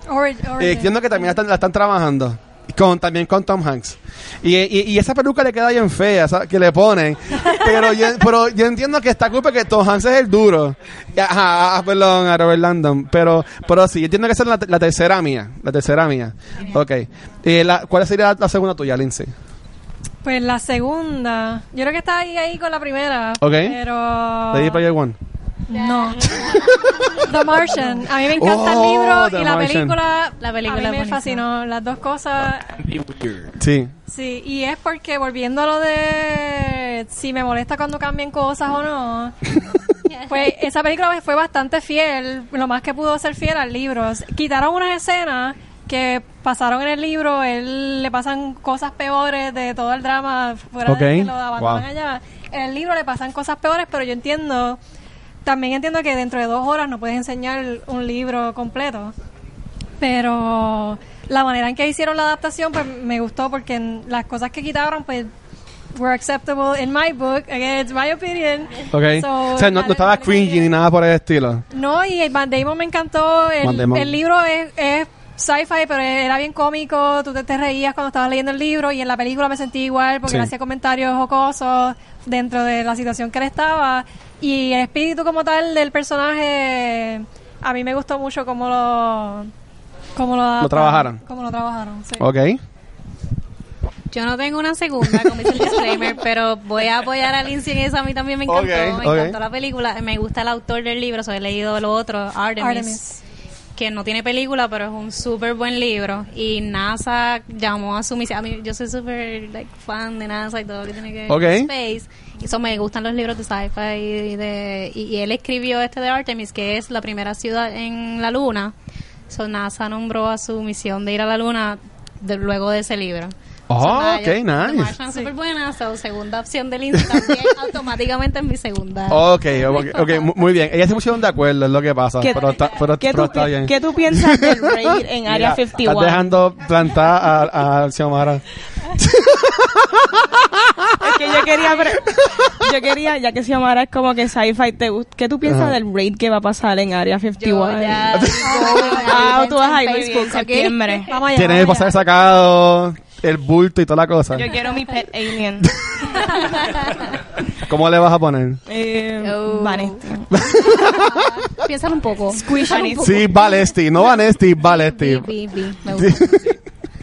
Ori- 0.09 0.37
Eh, 0.61 0.73
entiendo 0.73 1.01
que 1.01 1.09
también 1.09 1.27
la 1.27 1.31
están, 1.33 1.49
la 1.49 1.55
están 1.55 1.73
trabajando. 1.73 2.37
Con, 2.77 2.99
también 2.99 3.25
con 3.27 3.43
Tom 3.45 3.67
Hanks. 3.67 3.97
Y, 4.43 4.55
y, 4.55 4.81
y 4.83 4.99
esa 4.99 5.15
peluca 5.15 5.43
le 5.43 5.53
queda 5.53 5.71
bien 5.71 5.89
fea, 5.89 6.29
¿sabes? 6.29 6.49
que 6.49 6.59
le 6.59 6.71
ponen. 6.71 7.17
Pero 7.65 7.93
yo, 7.95 8.07
pero 8.25 8.49
yo 8.51 8.67
entiendo 8.67 9.01
que 9.01 9.09
está 9.09 9.31
cool 9.31 9.43
porque 9.43 9.65
Tom 9.65 9.89
Hanks 9.89 10.05
es 10.05 10.21
el 10.21 10.31
duro. 10.31 10.77
Y, 11.17 11.19
Ajá, 11.19 11.79
ah, 11.79 11.83
perdón, 11.83 12.27
a 12.27 12.37
Robert 12.37 12.61
Landon. 12.61 13.07
Pero, 13.11 13.45
pero 13.67 13.89
sí, 13.89 14.01
yo 14.01 14.05
entiendo 14.05 14.29
que 14.29 14.33
esa 14.35 14.43
es 14.45 14.49
la, 14.51 14.59
la 14.69 14.79
tercera 14.79 15.21
mía. 15.23 15.51
La 15.63 15.73
tercera 15.73 16.07
mía. 16.07 16.35
Ok. 16.75 16.91
Eh, 17.43 17.65
la, 17.65 17.87
¿Cuál 17.87 18.07
sería 18.07 18.37
la 18.39 18.49
segunda 18.49 18.75
tuya, 18.75 18.97
Lindsay? 18.97 19.27
Pues 20.25 20.43
la 20.43 20.59
segunda, 20.59 21.63
yo 21.73 21.83
creo 21.85 21.93
que 21.93 21.99
está 21.99 22.19
ahí, 22.19 22.37
ahí 22.37 22.59
con 22.59 22.71
la 22.71 22.81
primera. 22.81 23.33
Ok. 23.41 23.51
Pero. 23.53 24.53
Ready 24.55 24.71
Player 24.71 24.91
One. 24.91 25.15
No. 25.69 26.15
The 27.33 27.45
Martian. 27.45 28.07
A 28.11 28.17
mí 28.19 28.27
me 28.27 28.35
encanta 28.35 28.73
Oh, 28.79 28.85
el 28.85 28.91
libro 28.93 29.31
The 29.31 29.41
y 29.41 29.45
la 29.45 29.57
Martian. 29.57 29.89
película. 29.89 30.33
La 30.41 30.53
película 30.53 30.89
a 30.89 30.93
mí 30.93 30.99
me 30.99 31.05
fascinó. 31.05 31.67
Las 31.67 31.85
dos 31.85 31.99
cosas. 31.99 32.55
Sí. 33.61 33.87
Sí, 34.07 34.43
y 34.47 34.65
es 34.65 34.77
porque 34.79 35.19
volviendo 35.19 35.63
a 35.63 35.67
lo 35.67 35.79
de 35.81 37.07
si 37.11 37.33
me 37.33 37.45
molesta 37.45 37.77
cuando 37.77 37.99
cambian 37.99 38.31
cosas 38.31 38.71
o 38.71 38.83
no, 38.83 39.33
pues 40.29 40.55
esa 40.63 40.83
película 40.83 41.21
fue 41.21 41.35
bastante 41.35 41.81
fiel, 41.81 42.43
lo 42.51 42.67
más 42.67 42.83
que 42.83 42.95
pudo 42.95 43.17
ser 43.19 43.35
fiel 43.35 43.57
al 43.59 43.73
libro. 43.73 44.11
Quitaron 44.35 44.75
unas 44.75 44.97
escenas 44.97 45.55
que 45.89 46.23
pasaron 46.43 46.83
en 46.83 46.89
el 46.89 47.01
libro, 47.01 47.43
él 47.43 48.03
le 48.03 48.11
pasan 48.11 48.55
cosas 48.55 48.93
peores 48.93 49.53
de 49.53 49.75
todo 49.75 49.93
el 49.93 50.03
drama 50.03 50.55
fuera 50.73 50.95
de 50.95 50.99
que 50.99 51.25
lo 51.25 51.33
abandonan 51.33 51.83
wow. 51.83 51.91
allá. 51.91 52.21
En 52.53 52.61
el 52.63 52.75
libro 52.75 52.95
le 52.95 53.05
pasan 53.05 53.33
cosas 53.33 53.57
peores, 53.57 53.87
pero 53.91 54.05
yo 54.05 54.13
entiendo, 54.13 54.79
también 55.45 55.73
entiendo 55.73 56.03
que 56.03 56.15
dentro 56.15 56.39
de 56.39 56.47
dos 56.47 56.67
horas 56.67 56.89
no 56.89 56.99
puedes 56.99 57.17
enseñar 57.17 57.65
un 57.87 58.07
libro 58.07 58.55
completo. 58.55 59.13
Pero 59.99 60.99
la 61.29 61.45
manera 61.45 61.69
en 61.69 61.75
que 61.75 61.89
hicieron 61.89 62.17
la 62.17 62.23
adaptación, 62.23 62.71
pues 62.71 62.87
me 62.87 63.19
gustó 63.21 63.51
porque 63.51 64.01
las 64.07 64.27
cosas 64.27 64.51
que 64.51 64.63
quitaron, 64.63 65.03
pues 65.03 65.27
were 65.99 66.13
acceptable 66.13 66.81
in 66.81 66.93
my 66.93 67.13
book. 67.13 67.45
Again, 67.49 67.81
it's 67.81 67.93
my 67.93 68.11
opinion. 68.13 68.69
Ok. 68.93 69.21
So, 69.21 69.55
o 69.55 69.59
sea, 69.59 69.71
no, 69.71 69.83
no 69.83 69.93
estaba 69.93 70.17
cringy 70.17 70.61
ni 70.61 70.69
nada 70.69 70.91
por 70.91 71.03
el 71.03 71.13
estilo. 71.13 71.63
No, 71.75 72.05
y 72.05 72.21
el 72.21 72.31
Van 72.31 72.49
Damon 72.49 72.79
me 72.79 72.85
encantó. 72.85 73.51
El, 73.51 73.81
el 73.81 74.13
libro 74.13 74.41
es, 74.45 74.71
es 74.77 75.09
sci-fi, 75.39 75.87
pero 75.87 76.01
era 76.03 76.37
bien 76.37 76.53
cómico. 76.53 77.23
Tú 77.25 77.33
te, 77.33 77.45
te 77.45 77.57
reías 77.57 77.95
cuando 77.95 78.09
estabas 78.09 78.29
leyendo 78.29 78.51
el 78.51 78.59
libro 78.59 78.93
y 78.93 79.01
en 79.01 79.09
la 79.09 79.17
película 79.17 79.49
me 79.49 79.57
sentí 79.57 79.85
igual 79.85 80.21
porque 80.21 80.33
Sí. 80.33 80.37
él 80.37 80.43
hacía 80.43 80.59
comentarios 80.59 81.15
jocosos 81.17 81.95
dentro 82.27 82.63
de 82.65 82.85
la 82.85 82.95
situación 82.97 83.31
que 83.31 83.39
él 83.39 83.45
estaba. 83.45 84.05
Y 84.41 84.73
el 84.73 84.81
espíritu 84.81 85.25
como 85.25 85.45
tal 85.45 85.75
del 85.75 85.91
personaje, 85.93 87.21
a 87.63 87.73
mí 87.73 87.85
me 87.85 87.95
gustó 87.95 88.19
mucho 88.19 88.45
cómo 88.45 88.69
lo... 88.69 89.45
Cómo 90.17 90.37
lo, 90.37 90.69
trabajaron. 90.69 91.21
Cómo 91.29 91.43
lo 91.43 91.51
trabajaron, 91.51 92.05
sí. 92.05 92.17
Ok. 92.19 92.37
Yo 94.11 94.25
no 94.25 94.37
tengo 94.37 94.59
una 94.59 94.75
segunda, 94.75 95.23
como 95.23 95.37
dice 95.37 95.51
el 95.51 95.59
disclaimer, 95.59 96.17
pero 96.23 96.57
voy 96.57 96.87
a 96.89 96.99
apoyar 97.01 97.35
a 97.35 97.43
Lindsay 97.43 97.75
en 97.75 97.79
eso. 97.81 97.99
A 97.99 98.03
mí 98.03 98.15
también 98.15 98.39
me 98.39 98.47
encantó. 98.47 98.65
Me 98.67 99.05
encantó 99.05 99.39
la 99.39 99.51
película. 99.51 99.95
Me 100.03 100.17
gusta 100.17 100.43
el 100.43 100.49
autor 100.49 100.83
del 100.83 101.01
libro, 101.01 101.23
so 101.23 101.33
he 101.33 101.41
leído 101.41 101.79
lo 101.81 101.93
otro, 101.93 102.19
Artemis, 102.35 102.65
Artemis. 102.65 103.23
Que 103.79 103.93
no 103.93 104.03
tiene 104.03 104.25
película, 104.25 104.69
pero 104.69 104.87
es 104.87 104.91
un 104.91 105.13
súper 105.13 105.55
buen 105.55 105.79
libro. 105.79 106.27
Y 106.35 106.61
NASA 106.61 107.43
llamó 107.47 107.97
a 107.97 108.03
su 108.03 108.17
misión. 108.17 108.41
A 108.41 108.43
mí, 108.43 108.59
yo 108.65 108.75
soy 108.75 108.89
súper 108.89 109.49
like, 109.51 109.71
fan 109.87 110.19
de 110.19 110.27
NASA 110.27 110.61
y 110.61 110.65
todo 110.65 110.81
lo 110.81 110.87
que 110.87 110.93
tiene 110.95 111.13
que 111.13 111.19
ver 111.21 111.29
con 111.29 111.41
space. 111.61 112.03
Y 112.41 112.47
eso 112.47 112.59
me 112.59 112.77
gustan 112.77 113.05
los 113.05 113.15
libros 113.15 113.39
de 113.39 113.45
sci-fi. 113.45 114.33
Y, 114.33 114.35
de, 114.37 114.91
y, 114.93 115.03
y 115.03 115.17
él 115.19 115.31
escribió 115.31 115.81
este 115.81 116.01
de 116.01 116.09
Artemis, 116.09 116.53
que 116.53 116.77
es 116.77 116.91
la 116.91 117.01
primera 117.01 117.35
ciudad 117.35 117.73
en 117.73 118.21
la 118.21 118.33
Luna. 118.33 118.75
So, 119.29 119.47
NASA 119.47 119.89
nombró 119.89 120.29
a 120.29 120.39
su 120.39 120.61
misión 120.63 121.05
de 121.05 121.13
ir 121.13 121.21
a 121.21 121.27
la 121.27 121.39
Luna 121.39 121.79
de- 122.21 122.37
luego 122.37 122.71
de 122.71 122.81
ese 122.81 122.97
libro. 122.97 123.29
Oh, 123.71 124.17
ok, 124.19 124.27
nice. 124.45 125.03
Es 125.09 125.15
súper 125.15 125.35
buena, 125.35 125.73
so, 125.75 125.95
segunda 125.97 126.41
opción 126.41 126.71
de 126.71 126.79
Lindsay 126.79 127.07
también 127.07 127.45
automáticamente 127.63 128.39
es 128.39 128.45
mi 128.45 128.57
segunda. 128.57 129.09
Ok, 129.11 129.45
ok, 129.69 129.87
ok, 130.01 130.11
mu- 130.21 130.33
muy 130.37 130.53
bien. 130.55 130.71
Ellas 130.73 130.89
se 130.89 130.95
pusieron 130.95 131.21
de 131.21 131.29
acuerdo, 131.29 131.67
es 131.67 131.71
lo 131.71 131.83
que 131.83 131.95
pasa. 131.95 132.21
¿Qué, 132.21 132.33
Pero 132.33 132.51
está, 132.51 132.71
pero, 132.79 132.99
¿qué 132.99 133.11
pero 133.11 133.25
tú, 133.25 133.33
está 133.39 133.45
bien. 133.47 133.67
¿Qué 133.67 133.81
tú 133.81 133.93
piensas 133.95 134.41
del 134.41 134.61
raid 134.75 135.05
en 135.09 135.21
Mira, 135.23 135.35
Área 135.35 135.49
Estás 135.51 135.71
51? 135.77 136.01
dejando 136.01 136.57
plantada 136.67 137.43
a, 137.53 137.85
a 137.85 137.91
Xiomara. 137.93 138.41
Es 141.09 141.17
que 141.19 141.27
yo 141.27 141.45
quería, 141.45 141.77
yo 142.73 142.81
quería, 142.81 143.19
ya 143.19 143.33
que 143.33 143.43
llamara 143.43 143.83
es 143.85 143.91
como 143.91 144.15
que 144.15 144.29
sci-fi, 144.29 144.73
¿te 144.73 144.91
gust- 144.91 145.09
¿qué 145.17 145.29
tú 145.29 145.39
piensas 145.39 145.63
Ajá. 145.63 145.73
del 145.73 145.93
raid 145.93 146.17
que 146.17 146.31
va 146.31 146.37
a 146.37 146.41
pasar 146.41 146.79
en 146.79 146.95
Área 146.95 147.19
51? 147.19 147.73
Yo 147.73 147.81
ya 147.83 148.21
Ah, 149.11 149.47
tú 149.49 149.57
vas 149.57 149.73
a 149.73 149.83
ir 149.85 149.91
bien, 149.93 150.03
Facebook, 150.07 150.27
¿ok? 150.27 150.33
septiembre. 150.33 151.05
Vamos 151.09 151.29
allá. 151.29 151.39
Tienes 151.39 151.61
el 151.61 151.67
pasaje 151.67 151.93
sacado, 151.93 152.95
el 153.23 153.37
bulto 153.37 153.81
y 153.81 153.87
toda 153.87 153.97
la 154.03 154.07
cosa. 154.07 154.37
Yo 154.37 154.49
quiero 154.51 154.73
mi 154.73 154.85
pet 154.87 155.09
alien. 155.15 155.61
¿Cómo 157.69 157.89
le 157.91 157.99
vas 157.99 158.13
a 158.13 158.19
poner? 158.19 158.55
Eh, 158.69 159.25
Oh. 159.31 159.61
Vanesti. 159.63 160.07
Piénsalo 161.67 161.95
un 161.95 162.01
poco. 162.01 162.33
Vanesti. 162.71 163.05
Sí, 163.05 163.27
Valesti, 163.27 163.91
no 163.91 164.05
Vanesti, 164.05 164.55
Valesti. 164.55 165.17
Vi, 165.27 165.47
vi. 165.49 165.77
Me 165.85 165.95
gusta. 165.95 166.25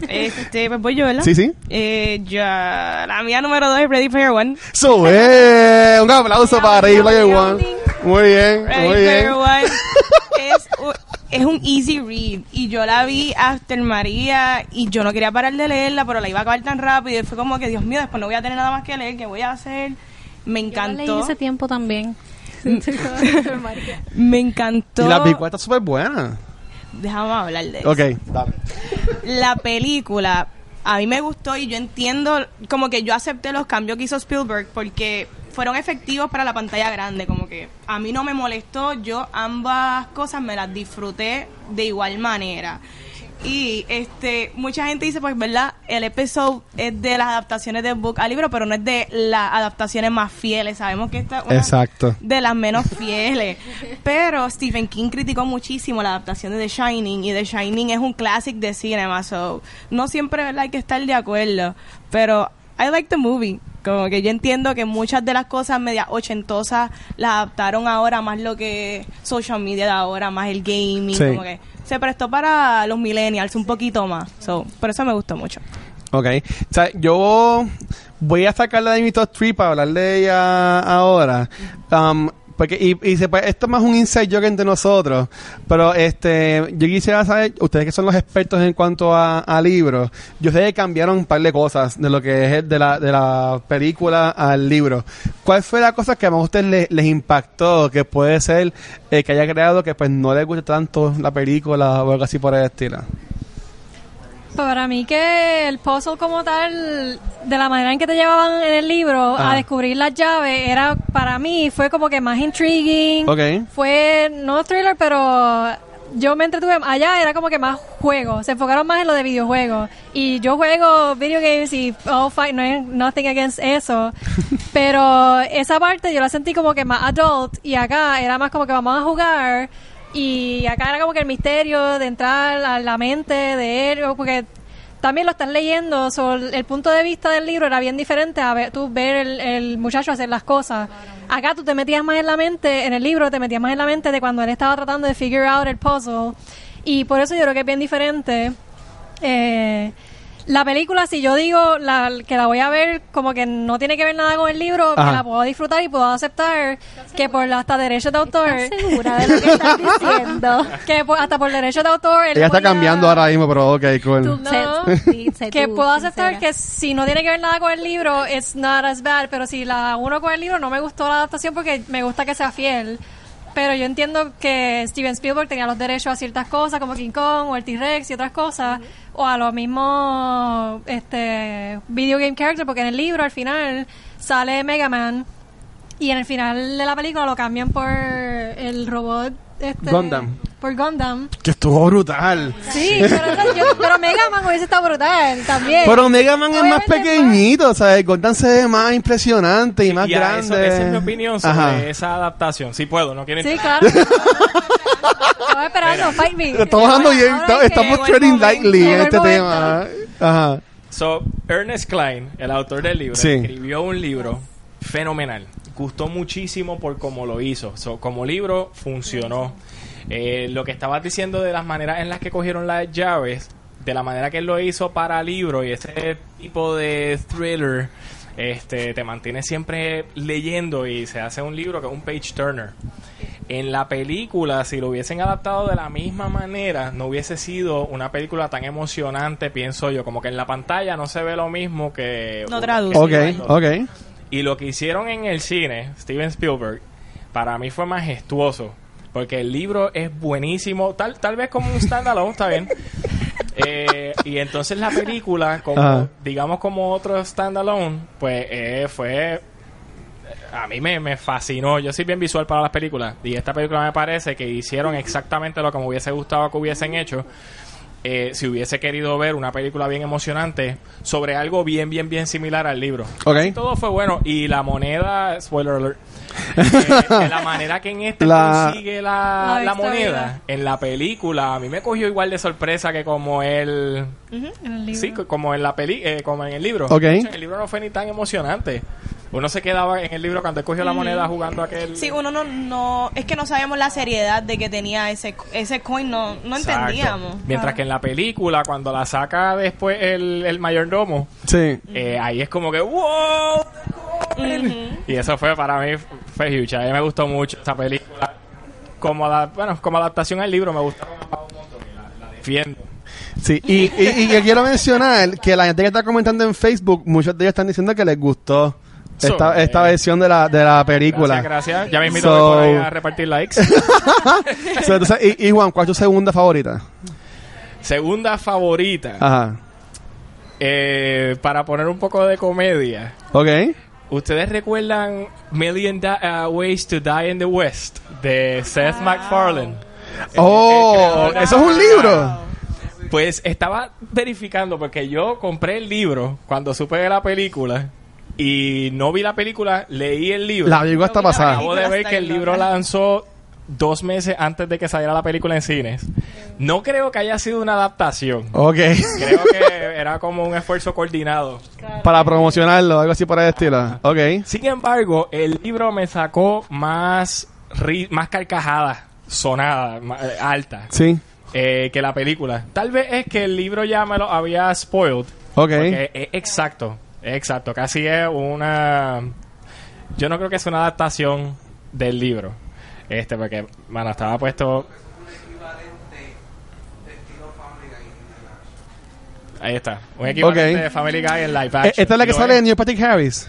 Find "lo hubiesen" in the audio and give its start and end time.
234.79-235.21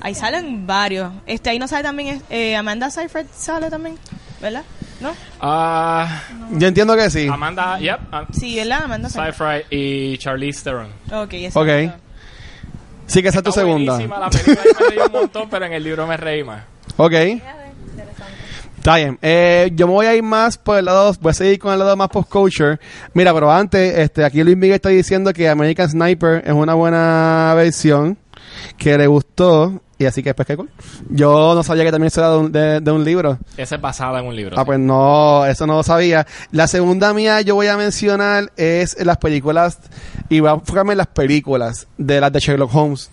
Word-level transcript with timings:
Ahí 0.00 0.14
salen 0.14 0.66
varios. 0.66 1.10
Este, 1.26 1.50
ahí 1.50 1.58
no 1.58 1.66
sale 1.66 1.82
también, 1.82 2.22
eh, 2.30 2.54
Amanda 2.54 2.90
Seyfried 2.90 3.26
sale 3.34 3.70
también, 3.70 3.96
¿verdad? 4.40 4.62
¿No? 5.00 5.12
Ah, 5.40 6.22
Yo 6.52 6.68
entiendo 6.68 6.94
que 6.96 7.08
sí. 7.10 7.28
Amanda, 7.28 7.78
yep, 7.78 7.98
ah, 8.12 8.26
Sí, 8.32 8.56
¿verdad? 8.56 8.82
Amanda 8.84 9.08
Seyfried. 9.08 9.62
Y 9.70 10.18
Charlize 10.18 10.62
Theron. 10.62 10.88
Ok, 11.12 11.32
exacto. 11.34 11.60
Ok. 11.60 11.92
Sí, 13.08 13.22
que 13.22 13.28
esa 13.28 13.38
es 13.38 13.44
tu 13.44 13.52
segunda. 13.52 13.98
la 13.98 14.30
película, 14.30 14.62
me 14.78 14.88
reí 14.88 14.98
un 15.04 15.12
montón, 15.12 15.48
pero 15.50 15.64
en 15.64 15.72
el 15.72 15.82
libro 15.82 16.06
me 16.06 16.16
reí 16.16 16.44
más. 16.44 16.62
Ok. 16.96 17.14
Está 18.76 18.96
bien. 18.96 19.18
Eh, 19.22 19.70
yo 19.74 19.86
me 19.88 19.94
voy 19.94 20.06
a 20.06 20.14
ir 20.14 20.22
más 20.22 20.56
por 20.56 20.78
el 20.78 20.84
lado, 20.84 21.12
voy 21.20 21.30
a 21.30 21.34
seguir 21.34 21.58
con 21.58 21.72
el 21.72 21.78
lado 21.78 21.96
más 21.96 22.08
post-culture. 22.10 22.78
Mira, 23.12 23.34
pero 23.34 23.50
antes, 23.50 23.98
este, 23.98 24.24
aquí 24.24 24.44
Luis 24.44 24.56
Miguel 24.56 24.76
está 24.76 24.90
diciendo 24.90 25.32
que 25.32 25.48
American 25.48 25.88
Sniper 25.88 26.44
es 26.46 26.52
una 26.52 26.74
buena 26.74 27.54
versión, 27.56 28.16
que 28.76 28.96
le 28.96 29.06
gustó, 29.06 29.82
y 29.98 30.04
así 30.06 30.22
que 30.22 30.32
pues 30.34 30.46
qué 30.46 30.56
cool. 30.56 30.70
Yo 31.10 31.54
no 31.54 31.62
sabía 31.62 31.84
que 31.84 31.90
también 31.90 32.10
será 32.10 32.30
de 32.30 32.36
un, 32.38 32.52
de, 32.52 32.80
de 32.80 32.90
un 32.92 33.04
libro. 33.04 33.38
Esa 33.56 33.74
es 33.76 33.80
basada 33.80 34.20
en 34.20 34.26
un 34.26 34.36
libro. 34.36 34.56
Ah, 34.56 34.62
sí. 34.62 34.66
pues 34.66 34.78
no, 34.78 35.44
eso 35.46 35.66
no 35.66 35.76
lo 35.76 35.82
sabía. 35.82 36.26
La 36.52 36.66
segunda 36.68 37.12
mía 37.12 37.40
yo 37.40 37.54
voy 37.56 37.66
a 37.66 37.76
mencionar 37.76 38.52
es 38.56 38.96
las 39.04 39.16
películas, 39.18 39.78
y 40.28 40.40
voy 40.40 40.50
a 40.50 40.54
enfocarme 40.54 40.92
en 40.92 40.98
las 40.98 41.08
películas 41.08 41.86
de 41.96 42.20
las 42.20 42.32
de 42.32 42.40
Sherlock 42.40 42.74
Holmes. 42.74 43.10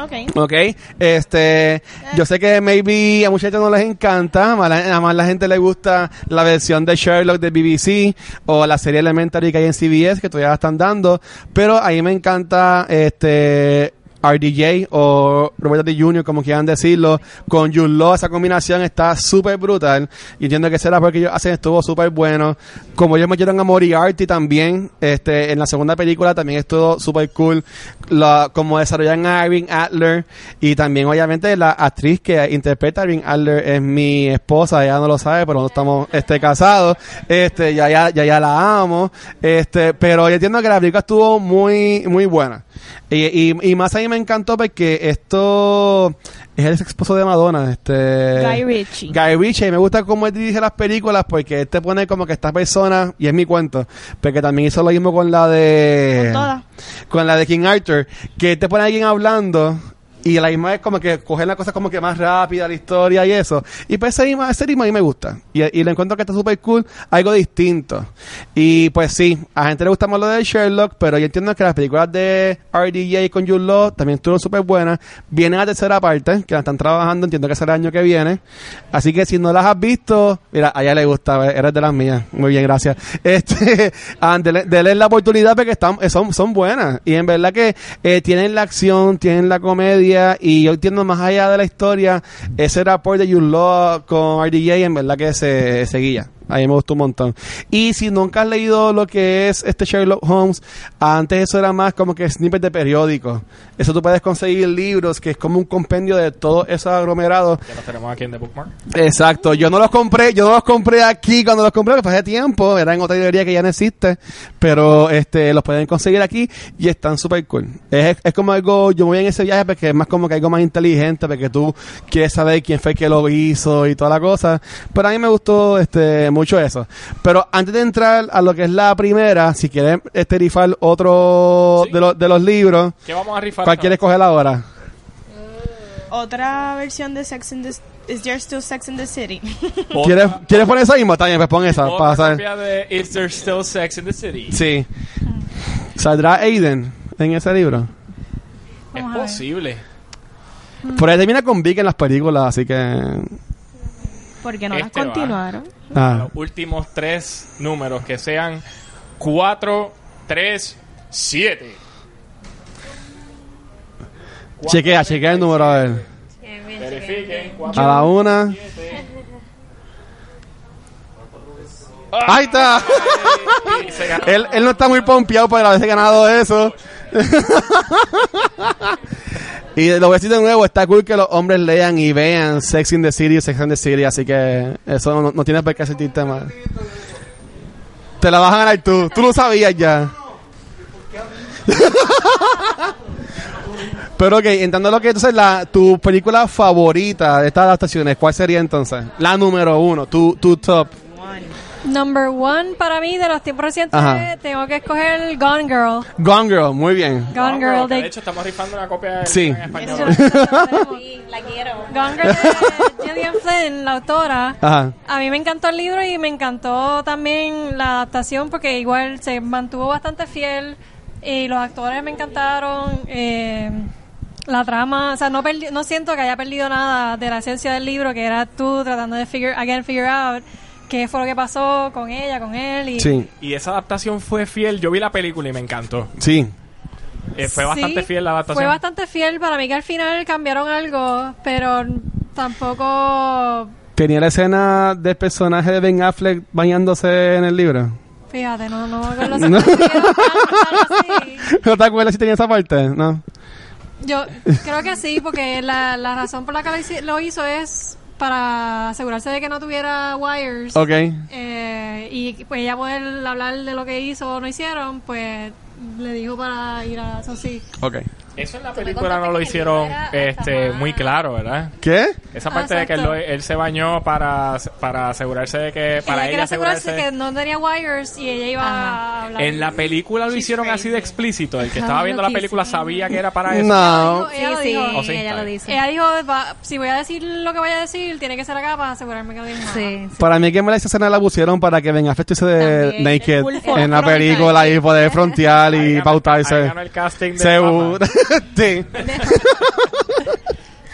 Ok. 0.00 0.12
Ok, 0.36 0.52
este, 1.00 1.82
yo 2.14 2.24
sé 2.24 2.38
que 2.38 2.60
maybe 2.60 3.26
a 3.26 3.30
mucha 3.30 3.48
gente 3.48 3.58
no 3.58 3.68
les 3.68 3.80
encanta, 3.82 4.52
a 4.52 4.68
la- 4.68 4.96
a 4.96 5.00
más 5.00 5.12
la 5.12 5.26
gente 5.26 5.48
le 5.48 5.58
gusta 5.58 6.08
la 6.28 6.44
versión 6.44 6.84
de 6.84 6.94
Sherlock 6.94 7.40
de 7.40 7.50
BBC 7.50 8.14
o 8.46 8.64
la 8.64 8.78
serie 8.78 9.00
Elementary 9.00 9.50
que 9.50 9.58
hay 9.58 9.64
en 9.64 9.72
CBS 9.74 10.20
que 10.20 10.28
todavía 10.28 10.48
la 10.50 10.54
están 10.54 10.78
dando, 10.78 11.20
pero 11.52 11.78
a 11.78 11.88
mí 11.88 12.00
me 12.02 12.12
encanta 12.12 12.86
este 12.88 13.94
RDJ 14.22 14.88
o 14.90 15.52
Robert 15.58 15.84
Downey 15.84 16.00
Jr., 16.00 16.24
como 16.24 16.42
quieran 16.42 16.66
decirlo, 16.66 17.20
con 17.48 17.72
Jude 17.72 17.88
Law, 17.88 18.14
esa 18.14 18.28
combinación 18.28 18.82
está 18.82 19.16
súper 19.16 19.56
brutal. 19.56 20.08
Y 20.38 20.44
entiendo 20.44 20.70
que 20.70 20.78
será 20.78 21.00
porque 21.00 21.18
ellos 21.18 21.30
hacen 21.32 21.52
estuvo 21.52 21.82
súper 21.82 22.10
bueno. 22.10 22.56
Como 22.94 23.16
ellos 23.16 23.28
metieron 23.28 23.58
a 23.60 23.64
Moriarty 23.64 24.26
también, 24.26 24.90
este, 25.00 25.52
en 25.52 25.58
la 25.58 25.66
segunda 25.66 25.96
película 25.96 26.34
también 26.34 26.60
estuvo 26.60 26.98
súper 26.98 27.30
cool. 27.30 27.64
La, 28.08 28.50
como 28.52 28.78
desarrollan 28.78 29.26
a 29.26 29.44
Irving 29.46 29.66
Adler 29.68 30.24
y 30.60 30.74
también 30.74 31.06
obviamente 31.06 31.56
la 31.56 31.70
actriz 31.72 32.20
que 32.20 32.48
interpreta 32.50 33.02
a 33.02 33.04
Irving 33.04 33.22
Adler 33.24 33.68
es 33.68 33.82
mi 33.82 34.28
esposa, 34.28 34.84
ella 34.84 34.98
no 34.98 35.06
lo 35.06 35.18
sabe, 35.18 35.46
pero 35.46 35.60
no 35.60 35.66
estamos 35.66 36.08
este, 36.12 36.40
casados. 36.40 36.96
Este, 37.28 37.74
ya, 37.74 37.88
ya, 37.88 38.10
ya, 38.10 38.40
la 38.40 38.80
amo. 38.80 39.12
Este, 39.40 39.94
pero 39.94 40.28
yo 40.28 40.34
entiendo 40.34 40.60
que 40.62 40.68
la 40.68 40.80
película 40.80 41.00
estuvo 41.00 41.38
muy, 41.38 42.04
muy 42.06 42.26
buena. 42.26 42.64
Y, 43.10 43.50
y, 43.50 43.56
y 43.62 43.74
más 43.74 43.94
a 43.94 44.02
mí 44.08 44.10
me 44.10 44.16
encantó 44.16 44.56
porque 44.56 44.98
esto 45.02 46.14
es 46.56 46.64
el 46.64 46.72
ex 46.72 46.80
esposo 46.80 47.14
de 47.14 47.24
Madonna, 47.24 47.70
este 47.70 48.42
Guy 48.42 48.64
Ritchie. 48.64 49.12
Guy 49.12 49.36
Ritchie, 49.36 49.68
y 49.68 49.70
me 49.70 49.76
gusta 49.76 50.02
cómo 50.04 50.26
él 50.26 50.32
dirige 50.32 50.60
las 50.60 50.72
películas 50.72 51.24
porque 51.28 51.62
él 51.62 51.68
te 51.68 51.80
pone 51.80 52.06
como 52.06 52.26
que 52.26 52.32
esta 52.32 52.52
persona, 52.52 53.12
y 53.18 53.26
es 53.26 53.34
mi 53.34 53.44
cuento, 53.44 53.86
porque 54.20 54.40
también 54.40 54.68
hizo 54.68 54.82
lo 54.82 54.90
mismo 54.90 55.12
con 55.12 55.30
la 55.30 55.48
de 55.48 56.30
Todas. 56.32 56.62
con 57.08 57.26
la 57.26 57.36
de 57.36 57.46
King 57.46 57.66
Arthur, 57.66 58.06
que 58.38 58.56
te 58.56 58.68
pone 58.68 58.82
a 58.82 58.86
alguien 58.86 59.04
hablando 59.04 59.78
y 60.24 60.38
la 60.40 60.48
misma 60.48 60.70
vez 60.70 60.80
como 60.80 61.00
que 61.00 61.18
coger 61.18 61.46
la 61.46 61.56
cosa 61.56 61.72
como 61.72 61.90
que 61.90 62.00
más 62.00 62.18
rápida, 62.18 62.68
la 62.68 62.74
historia 62.74 63.26
y 63.26 63.32
eso. 63.32 63.62
Y 63.86 63.98
pues 63.98 64.14
ese 64.14 64.24
ritmo, 64.24 64.44
ese 64.44 64.66
ritmo 64.66 64.82
a 64.82 64.86
mí 64.86 64.92
me 64.92 65.00
gusta. 65.00 65.38
Y, 65.52 65.62
y 65.80 65.84
le 65.84 65.90
encuentro 65.90 66.16
que 66.16 66.22
está 66.22 66.32
súper 66.32 66.58
cool, 66.58 66.86
algo 67.10 67.32
distinto. 67.32 68.04
Y 68.54 68.90
pues 68.90 69.12
sí, 69.12 69.38
a 69.54 69.68
gente 69.68 69.84
le 69.84 69.90
gusta 69.90 70.06
más 70.06 70.20
lo 70.20 70.26
de 70.26 70.42
Sherlock, 70.42 70.94
pero 70.98 71.18
yo 71.18 71.26
entiendo 71.26 71.54
que 71.54 71.64
las 71.64 71.74
películas 71.74 72.10
de 72.10 72.58
RDJ 72.72 73.30
con 73.30 73.46
Jude 73.46 73.60
Law 73.60 73.92
también 73.92 74.16
estuvieron 74.16 74.40
súper 74.40 74.62
buenas. 74.62 74.98
Viene 75.30 75.56
la 75.56 75.66
tercera 75.66 76.00
parte, 76.00 76.44
que 76.46 76.54
la 76.54 76.60
están 76.60 76.76
trabajando, 76.76 77.26
entiendo 77.26 77.48
que 77.48 77.54
será 77.54 77.74
el 77.74 77.82
año 77.82 77.92
que 77.92 78.02
viene. 78.02 78.40
Así 78.92 79.12
que 79.12 79.26
si 79.26 79.38
no 79.38 79.52
las 79.52 79.64
has 79.64 79.78
visto, 79.78 80.40
mira, 80.52 80.72
a 80.74 80.82
ella 80.82 80.94
le 80.94 81.04
gusta, 81.04 81.50
eres 81.50 81.72
de 81.72 81.80
las 81.80 81.92
mías. 81.92 82.24
Muy 82.32 82.50
bien, 82.50 82.62
gracias. 82.62 82.96
Este, 83.28 83.92
dele 84.66 84.94
la 84.94 85.06
oportunidad 85.06 85.54
porque 85.54 85.72
están, 85.72 85.98
son, 86.08 86.32
son 86.32 86.52
buenas. 86.52 87.00
Y 87.04 87.14
en 87.14 87.26
verdad 87.26 87.52
que 87.52 87.76
eh, 88.02 88.20
tienen 88.22 88.54
la 88.54 88.62
acción, 88.62 89.18
tienen 89.18 89.48
la 89.48 89.60
comedia, 89.60 90.07
y 90.40 90.62
yo 90.62 90.72
entiendo 90.72 91.04
más 91.04 91.20
allá 91.20 91.50
de 91.50 91.58
la 91.58 91.64
historia, 91.64 92.22
ese 92.56 92.84
rapport 92.84 93.18
de 93.18 93.32
Jude 93.32 93.50
Law 93.50 94.06
con 94.06 94.46
RDJ, 94.46 94.84
en 94.84 94.94
verdad 94.94 95.16
que 95.16 95.32
se 95.32 95.86
seguía. 95.86 96.28
A 96.48 96.56
mí 96.56 96.66
me 96.66 96.74
gustó 96.74 96.94
un 96.94 96.98
montón. 96.98 97.34
Y 97.70 97.92
si 97.94 98.10
nunca 98.10 98.42
has 98.42 98.48
leído 98.48 98.92
lo 98.92 99.06
que 99.06 99.48
es 99.48 99.62
este 99.64 99.84
Sherlock 99.84 100.22
Holmes, 100.28 100.62
antes 100.98 101.42
eso 101.42 101.58
era 101.58 101.72
más 101.72 101.94
como 101.94 102.14
que 102.14 102.28
snippets 102.28 102.62
de 102.62 102.70
periódicos. 102.70 103.42
Eso 103.76 103.92
tú 103.92 104.02
puedes 104.02 104.20
conseguir 104.20 104.68
libros, 104.68 105.20
que 105.20 105.30
es 105.30 105.36
como 105.36 105.58
un 105.58 105.64
compendio 105.64 106.16
de 106.16 106.32
todos 106.32 106.68
esos 106.68 106.92
aglomerados. 106.92 107.58
Ya 107.68 107.74
los 107.74 107.84
tenemos 107.84 108.12
aquí 108.12 108.24
en 108.24 108.32
The 108.32 108.38
Bookmark. 108.38 108.70
Exacto, 108.94 109.54
yo 109.54 109.70
no 109.70 109.78
los 109.78 109.90
compré, 109.90 110.34
yo 110.34 110.46
no 110.46 110.54
los 110.54 110.64
compré 110.64 111.02
aquí 111.02 111.44
cuando 111.44 111.62
los 111.62 111.72
compré, 111.72 111.94
porque 111.94 112.08
hace 112.08 112.22
tiempo, 112.22 112.78
era 112.78 112.94
en 112.94 113.00
otra 113.00 113.16
librería 113.16 113.44
que 113.44 113.52
ya 113.52 113.62
no 113.62 113.68
existe, 113.68 114.18
pero 114.58 115.10
este 115.10 115.52
los 115.52 115.62
pueden 115.62 115.86
conseguir 115.86 116.20
aquí 116.22 116.50
y 116.78 116.88
están 116.88 117.18
súper 117.18 117.46
cool. 117.46 117.68
Es, 117.90 118.16
es 118.22 118.34
como 118.34 118.52
algo, 118.52 118.92
yo 118.92 119.04
me 119.04 119.10
voy 119.10 119.18
en 119.18 119.26
ese 119.26 119.44
viaje 119.44 119.64
porque 119.64 119.88
es 119.88 119.94
más 119.94 120.06
como 120.06 120.28
que 120.28 120.34
algo 120.34 120.50
más 120.50 120.60
inteligente, 120.60 121.28
porque 121.28 121.50
tú 121.50 121.74
quieres 122.10 122.32
saber 122.32 122.62
quién 122.62 122.80
fue 122.80 122.92
el 122.92 122.98
que 122.98 123.08
lo 123.08 123.28
hizo 123.28 123.86
y 123.86 123.94
toda 123.94 124.10
la 124.10 124.20
cosa, 124.20 124.60
pero 124.92 125.08
a 125.08 125.10
mí 125.12 125.18
me 125.18 125.28
gustó 125.28 125.78
este 125.78 126.30
mucho 126.38 126.58
eso. 126.60 126.86
Pero 127.22 127.46
antes 127.52 127.74
de 127.74 127.80
entrar 127.80 128.26
a 128.32 128.40
lo 128.42 128.54
que 128.54 128.64
es 128.64 128.70
la 128.70 128.94
primera, 128.96 129.52
si 129.54 129.68
quieres 129.68 130.00
este 130.12 130.38
rifar 130.38 130.76
otro 130.80 131.82
Sí. 131.86 131.92
de, 131.92 132.00
los 132.00 132.18
de 132.18 132.28
los 132.28 132.42
libros, 132.42 132.92
¿Qué 133.06 133.12
vamos 133.14 133.36
a 133.36 133.40
rifar? 133.40 133.64
¿cuál 133.64 133.78
quieres 133.78 133.98
coger 133.98 134.20
ahora? 134.22 134.62
Otra 136.10 136.74
versión 136.76 137.14
de 137.14 137.24
Sex 137.24 137.52
in 137.52 137.62
the... 137.62 137.70
Is 138.10 138.22
there 138.22 138.36
still 138.40 138.62
Sex 138.62 138.88
in 138.88 138.96
the 138.96 139.06
City? 139.06 139.40
¿Quieres, 140.04 140.30
¿Quieres 140.48 140.66
poner 140.66 140.84
esa 140.84 140.94
misma? 140.96 141.12
Está 141.14 141.26
bien, 141.26 141.36
pues 141.36 141.48
pon 141.48 141.66
esa, 141.66 141.86
otra 141.86 141.98
para 141.98 142.16
saber. 142.16 142.36
copia 142.38 142.56
de 142.56 142.86
Is 142.88 143.10
There 143.10 143.28
Still 143.28 143.62
Sex 143.62 143.98
in 143.98 144.04
the 144.06 144.12
City? 144.14 144.48
Sí. 144.50 144.86
¿Saldrá 145.96 146.36
Aiden 146.36 146.90
en 147.18 147.32
ese 147.32 147.52
libro? 147.52 147.86
Es 148.94 149.02
Vamos 149.02 149.12
ver. 149.12 149.22
posible. 149.22 149.76
Por 150.96 151.10
ahí 151.10 151.18
termina 151.18 151.42
con 151.42 151.62
Vic 151.62 151.76
en 151.78 151.84
las 151.84 151.94
películas, 151.94 152.44
así 152.46 152.64
que... 152.64 153.20
Porque 154.42 154.68
no 154.70 154.78
las 154.78 154.86
Este 154.86 155.00
va. 155.00 155.62
Ah. 155.94 156.16
Los 156.24 156.30
últimos 156.34 156.88
tres 156.92 157.54
números 157.58 158.04
que 158.04 158.18
sean 158.18 158.62
4, 159.18 159.92
3, 160.26 160.76
7. 161.10 161.76
Chequea, 164.66 165.04
chequea 165.04 165.32
el 165.32 165.40
número, 165.40 165.64
a 165.64 165.78
ver. 165.82 166.06
Verifiquen. 166.80 167.52
A 167.76 167.82
la 167.82 168.02
una. 168.02 168.54
¡Ahí 172.10 172.44
está! 172.44 172.82
Ganó. 174.08 174.24
él, 174.26 174.46
él 174.52 174.64
no 174.64 174.70
está 174.70 174.88
muy 174.88 175.02
pompeado 175.02 175.48
por 175.48 175.64
haberse 175.64 175.86
ganado 175.86 176.28
eso. 176.28 176.72
Y 179.76 179.90
lo 179.98 180.06
voy 180.08 180.14
a 180.14 180.18
decir 180.18 180.30
de 180.30 180.40
nuevo, 180.40 180.64
está 180.64 180.86
cool 180.86 181.04
que 181.04 181.16
los 181.16 181.26
hombres 181.30 181.60
lean 181.60 181.98
y 181.98 182.12
vean 182.12 182.62
Sex 182.62 182.92
in 182.92 183.02
the 183.02 183.12
City, 183.12 183.40
Sex 183.40 183.58
in 183.60 183.68
the 183.68 183.76
City, 183.76 184.04
así 184.04 184.24
que 184.24 184.76
eso 184.86 185.22
no, 185.22 185.32
no 185.32 185.44
tienes 185.44 185.62
por 185.62 185.74
qué 185.74 185.86
sentirte 185.86 186.24
mal. 186.24 186.52
Te 188.20 188.30
la 188.30 188.38
vas 188.40 188.54
a 188.54 188.58
ganar 188.58 188.78
tú, 188.82 189.08
tú 189.14 189.22
lo 189.22 189.32
sabías 189.32 189.74
ya. 189.74 190.10
Pero 194.16 194.38
ok, 194.38 194.44
entrando 194.46 194.90
lo 194.90 195.00
que 195.00 195.08
entonces 195.08 195.32
la, 195.32 195.64
tu 195.66 195.98
película 196.00 196.48
favorita 196.48 197.40
de 197.40 197.48
estas 197.48 197.64
adaptaciones, 197.64 198.16
¿cuál 198.16 198.34
sería 198.34 198.58
entonces? 198.58 199.04
La 199.18 199.36
número 199.36 199.78
uno, 199.78 200.06
tu, 200.06 200.34
tu 200.34 200.56
top. 200.56 200.88
Number 201.84 202.28
one 202.28 202.74
para 202.76 203.00
mí 203.00 203.16
de 203.18 203.28
los 203.28 203.40
tiempos 203.42 203.64
recientes, 203.64 203.98
Ajá. 203.98 204.36
tengo 204.42 204.66
que 204.66 204.76
escoger 204.76 205.36
Gone 205.38 205.64
Girl. 205.64 206.04
Gone 206.18 206.48
Girl, 206.48 206.74
muy 206.74 206.94
bien. 206.94 207.26
Gone 207.34 207.58
Girl 207.58 207.88
de 207.88 208.00
de 208.02 208.06
hecho, 208.06 208.20
estamos 208.20 208.44
rifando 208.44 208.76
una 208.76 208.88
copia 208.88 209.20
de 209.20 209.26
Sí. 209.26 209.46
en 209.46 209.56
español. 209.56 210.08
Sí, 210.98 211.22
la 211.30 211.40
quiero. 211.40 211.70
Gone 211.94 212.12
Girl 212.14 212.28
de 212.28 213.04
Gillian 213.08 213.34
Flynn, 213.42 213.84
la 213.84 213.92
autora. 213.92 214.56
Ajá. 214.60 214.92
A 215.06 215.18
mí 215.18 215.30
me 215.30 215.36
encantó 215.36 215.68
el 215.68 215.76
libro 215.76 216.02
y 216.02 216.18
me 216.18 216.28
encantó 216.28 217.02
también 217.04 217.78
la 217.78 217.92
adaptación 217.96 218.50
porque 218.50 218.78
igual 218.80 219.20
se 219.22 219.40
mantuvo 219.40 219.86
bastante 219.88 220.26
fiel 220.26 220.76
y 221.22 221.48
los 221.48 221.58
actores 221.58 222.02
me 222.02 222.10
encantaron. 222.10 223.00
eh, 223.06 223.70
la 224.46 224.64
trama, 224.64 225.12
o 225.12 225.16
sea, 225.18 225.28
no, 225.28 225.42
perdi- 225.42 225.70
no 225.70 225.84
siento 225.84 226.14
que 226.14 226.22
haya 226.22 226.34
perdido 226.34 226.70
nada 226.70 227.18
de 227.18 227.28
la 227.28 227.36
esencia 227.38 227.70
del 227.72 227.84
libro, 227.84 228.14
que 228.14 228.24
era 228.24 228.46
tú 228.46 228.82
tratando 228.82 229.14
de 229.14 229.26
figure, 229.26 229.52
again, 229.54 229.84
figure 229.84 230.08
out 230.08 230.42
qué 230.88 231.08
fue 231.08 231.20
lo 231.20 231.26
que 231.26 231.36
pasó 231.36 231.90
con 231.94 232.10
ella, 232.10 232.40
con 232.40 232.54
él. 232.54 232.88
Y, 232.88 233.00
Sí, 233.00 233.28
Y 233.40 233.54
esa 233.54 233.70
adaptación 233.72 234.20
fue 234.20 234.46
fiel. 234.46 234.80
Yo 234.80 234.90
vi 234.90 235.00
la 235.00 235.10
película 235.12 235.48
y 235.48 235.52
me 235.52 235.60
encantó. 235.60 236.08
sí. 236.18 236.46
Eh, 237.36 237.46
fue 237.48 237.62
Sí, 237.64 237.68
bastante 237.68 238.02
fiel 238.02 238.24
la 238.24 238.30
adaptación. 238.30 238.56
Fue 238.64 238.66
bastante 238.66 239.06
fiel. 239.06 239.38
Para 239.38 239.56
mí 239.58 239.68
que 239.68 239.74
al 239.74 239.82
final 239.82 240.24
cambiaron 240.24 240.66
algo, 240.66 241.34
pero 241.44 241.84
tampoco. 242.34 243.68
Tenía 243.94 244.18
la 244.18 244.28
escena 244.28 244.94
del 244.94 245.16
personaje 245.16 245.70
de 245.72 245.80
Ben 245.80 246.02
Affleck 246.02 246.42
bañándose 246.52 247.36
en 247.36 247.44
el 247.44 247.56
libro. 247.56 247.92
Fíjate, 248.30 248.68
no, 248.68 248.86
no 248.86 249.14
No. 249.48 249.58
así. 249.58 249.66
¿No 251.64 251.76
te 251.76 251.84
acuerdas 251.84 252.14
si 252.14 252.18
tenía 252.18 252.34
esa 252.34 252.48
parte? 252.48 252.88
No. 252.88 253.22
Yo 254.04 254.24
creo 254.64 254.82
que 254.82 254.96
sí, 254.96 255.20
porque 255.20 255.60
la, 255.62 255.96
la 255.96 256.14
razón 256.14 256.44
por 256.44 256.54
la 256.54 256.62
que 256.62 257.02
lo 257.02 257.20
hizo 257.20 257.44
es 257.44 257.98
para 258.18 258.90
asegurarse 258.90 259.30
de 259.30 259.40
que 259.40 259.48
no 259.48 259.60
tuviera 259.60 260.16
wires. 260.16 260.76
Ok. 260.76 260.90
Eh, 260.90 262.08
y 262.10 262.44
pues 262.44 262.60
ella 262.60 262.76
poder 262.76 263.26
hablar 263.26 263.56
de 263.58 263.74
lo 263.74 263.84
que 263.84 264.00
hizo 264.00 264.34
o 264.34 264.40
no 264.40 264.46
hicieron, 264.46 265.00
pues 265.00 265.52
le 265.98 266.12
dijo 266.12 266.36
para 266.36 266.84
ir 266.84 266.98
a 267.00 267.20
eso 267.20 267.36
sí. 267.36 267.62
Ok. 267.80 267.96
Eso 268.38 268.56
en 268.58 268.62
la 268.62 268.72
película 268.72 269.18
no 269.18 269.30
lo 269.30 269.40
hicieron 269.40 269.90
este, 270.12 270.68
más- 270.68 270.76
muy 270.78 270.92
claro, 270.92 271.34
¿verdad? 271.34 271.70
¿Qué? 271.80 272.06
Esa 272.34 272.48
Ah, 272.50 272.54
parte 272.54 272.74
de 272.74 272.86
que 272.86 272.92
él, 272.94 273.02
lo- 273.02 273.14
él 273.14 273.42
se 273.42 273.54
bañó 273.54 274.02
para, 274.02 274.56
para 274.80 275.10
asegurarse 275.10 275.58
de 275.58 275.72
que... 275.72 276.02
Para 276.06 276.22
ella 276.22 276.24
ella 276.24 276.30
quería 276.30 276.44
asegurarse 276.44 276.90
asegurarse... 276.90 277.10
que 277.10 277.16
no 277.16 277.32
tenía 277.34 277.58
wires 277.58 278.16
y 278.18 278.28
ella 278.28 278.46
iba 278.46 278.62
a 278.62 279.24
hablar. 279.26 279.42
En 279.42 279.60
la 279.60 279.70
película 279.72 280.26
lo 280.26 280.32
She's 280.32 280.44
hicieron 280.44 280.68
así 280.70 280.88
de 280.88 280.98
explícito. 280.98 281.60
El 281.60 281.70
que 281.70 281.80
estaba 281.80 282.02
viendo 282.04 282.22
la 282.22 282.30
película 282.30 282.64
sabía 282.64 283.08
que 283.08 283.18
era 283.18 283.30
para 283.32 283.56
eso. 283.56 283.66
No. 283.66 284.30
Ella 284.30 284.50
lo 284.50 284.56
Sí, 284.58 284.62
sí, 284.62 284.68
dijo. 284.68 285.02
Sí, 285.02 285.12
ella 285.12 285.20
está 285.22 285.34
lo 285.36 285.44
bien. 285.44 285.54
dice. 285.58 285.72
Ella 285.72 285.86
dijo, 285.86 286.04
si 286.62 286.78
voy 286.78 286.88
a 286.88 286.94
decir 286.96 287.22
lo 287.22 287.52
que 287.52 287.58
voy 287.58 287.70
a 287.70 287.80
decir, 287.80 288.18
tiene 288.18 288.36
que 288.36 288.44
ser 288.44 288.56
acá 288.56 288.76
para 288.76 288.92
asegurarme 288.92 289.34
que 289.34 289.40
no 289.40 289.46
diga 289.46 289.58
nada. 289.58 289.72
Sí, 289.74 290.06
sí. 290.10 290.16
Para 290.18 290.38
mí 290.38 290.52
que 290.52 290.62
me 290.62 290.70
la 290.70 290.76
esa 290.76 290.88
escena 290.88 291.10
la 291.10 291.18
pusieron 291.20 291.58
para 291.60 291.80
que 291.82 291.92
Ben 291.92 292.06
Affleck 292.08 292.28
de 292.28 292.96
naked 293.00 293.44
en 293.76 293.90
la 293.90 294.02
película 294.02 294.68
y 294.68 294.78
poder 294.80 295.10
frontear 295.10 295.74
y 295.74 296.00
pautarse. 296.02 296.70
Seguro. 297.36 297.98
sí. 298.56 298.84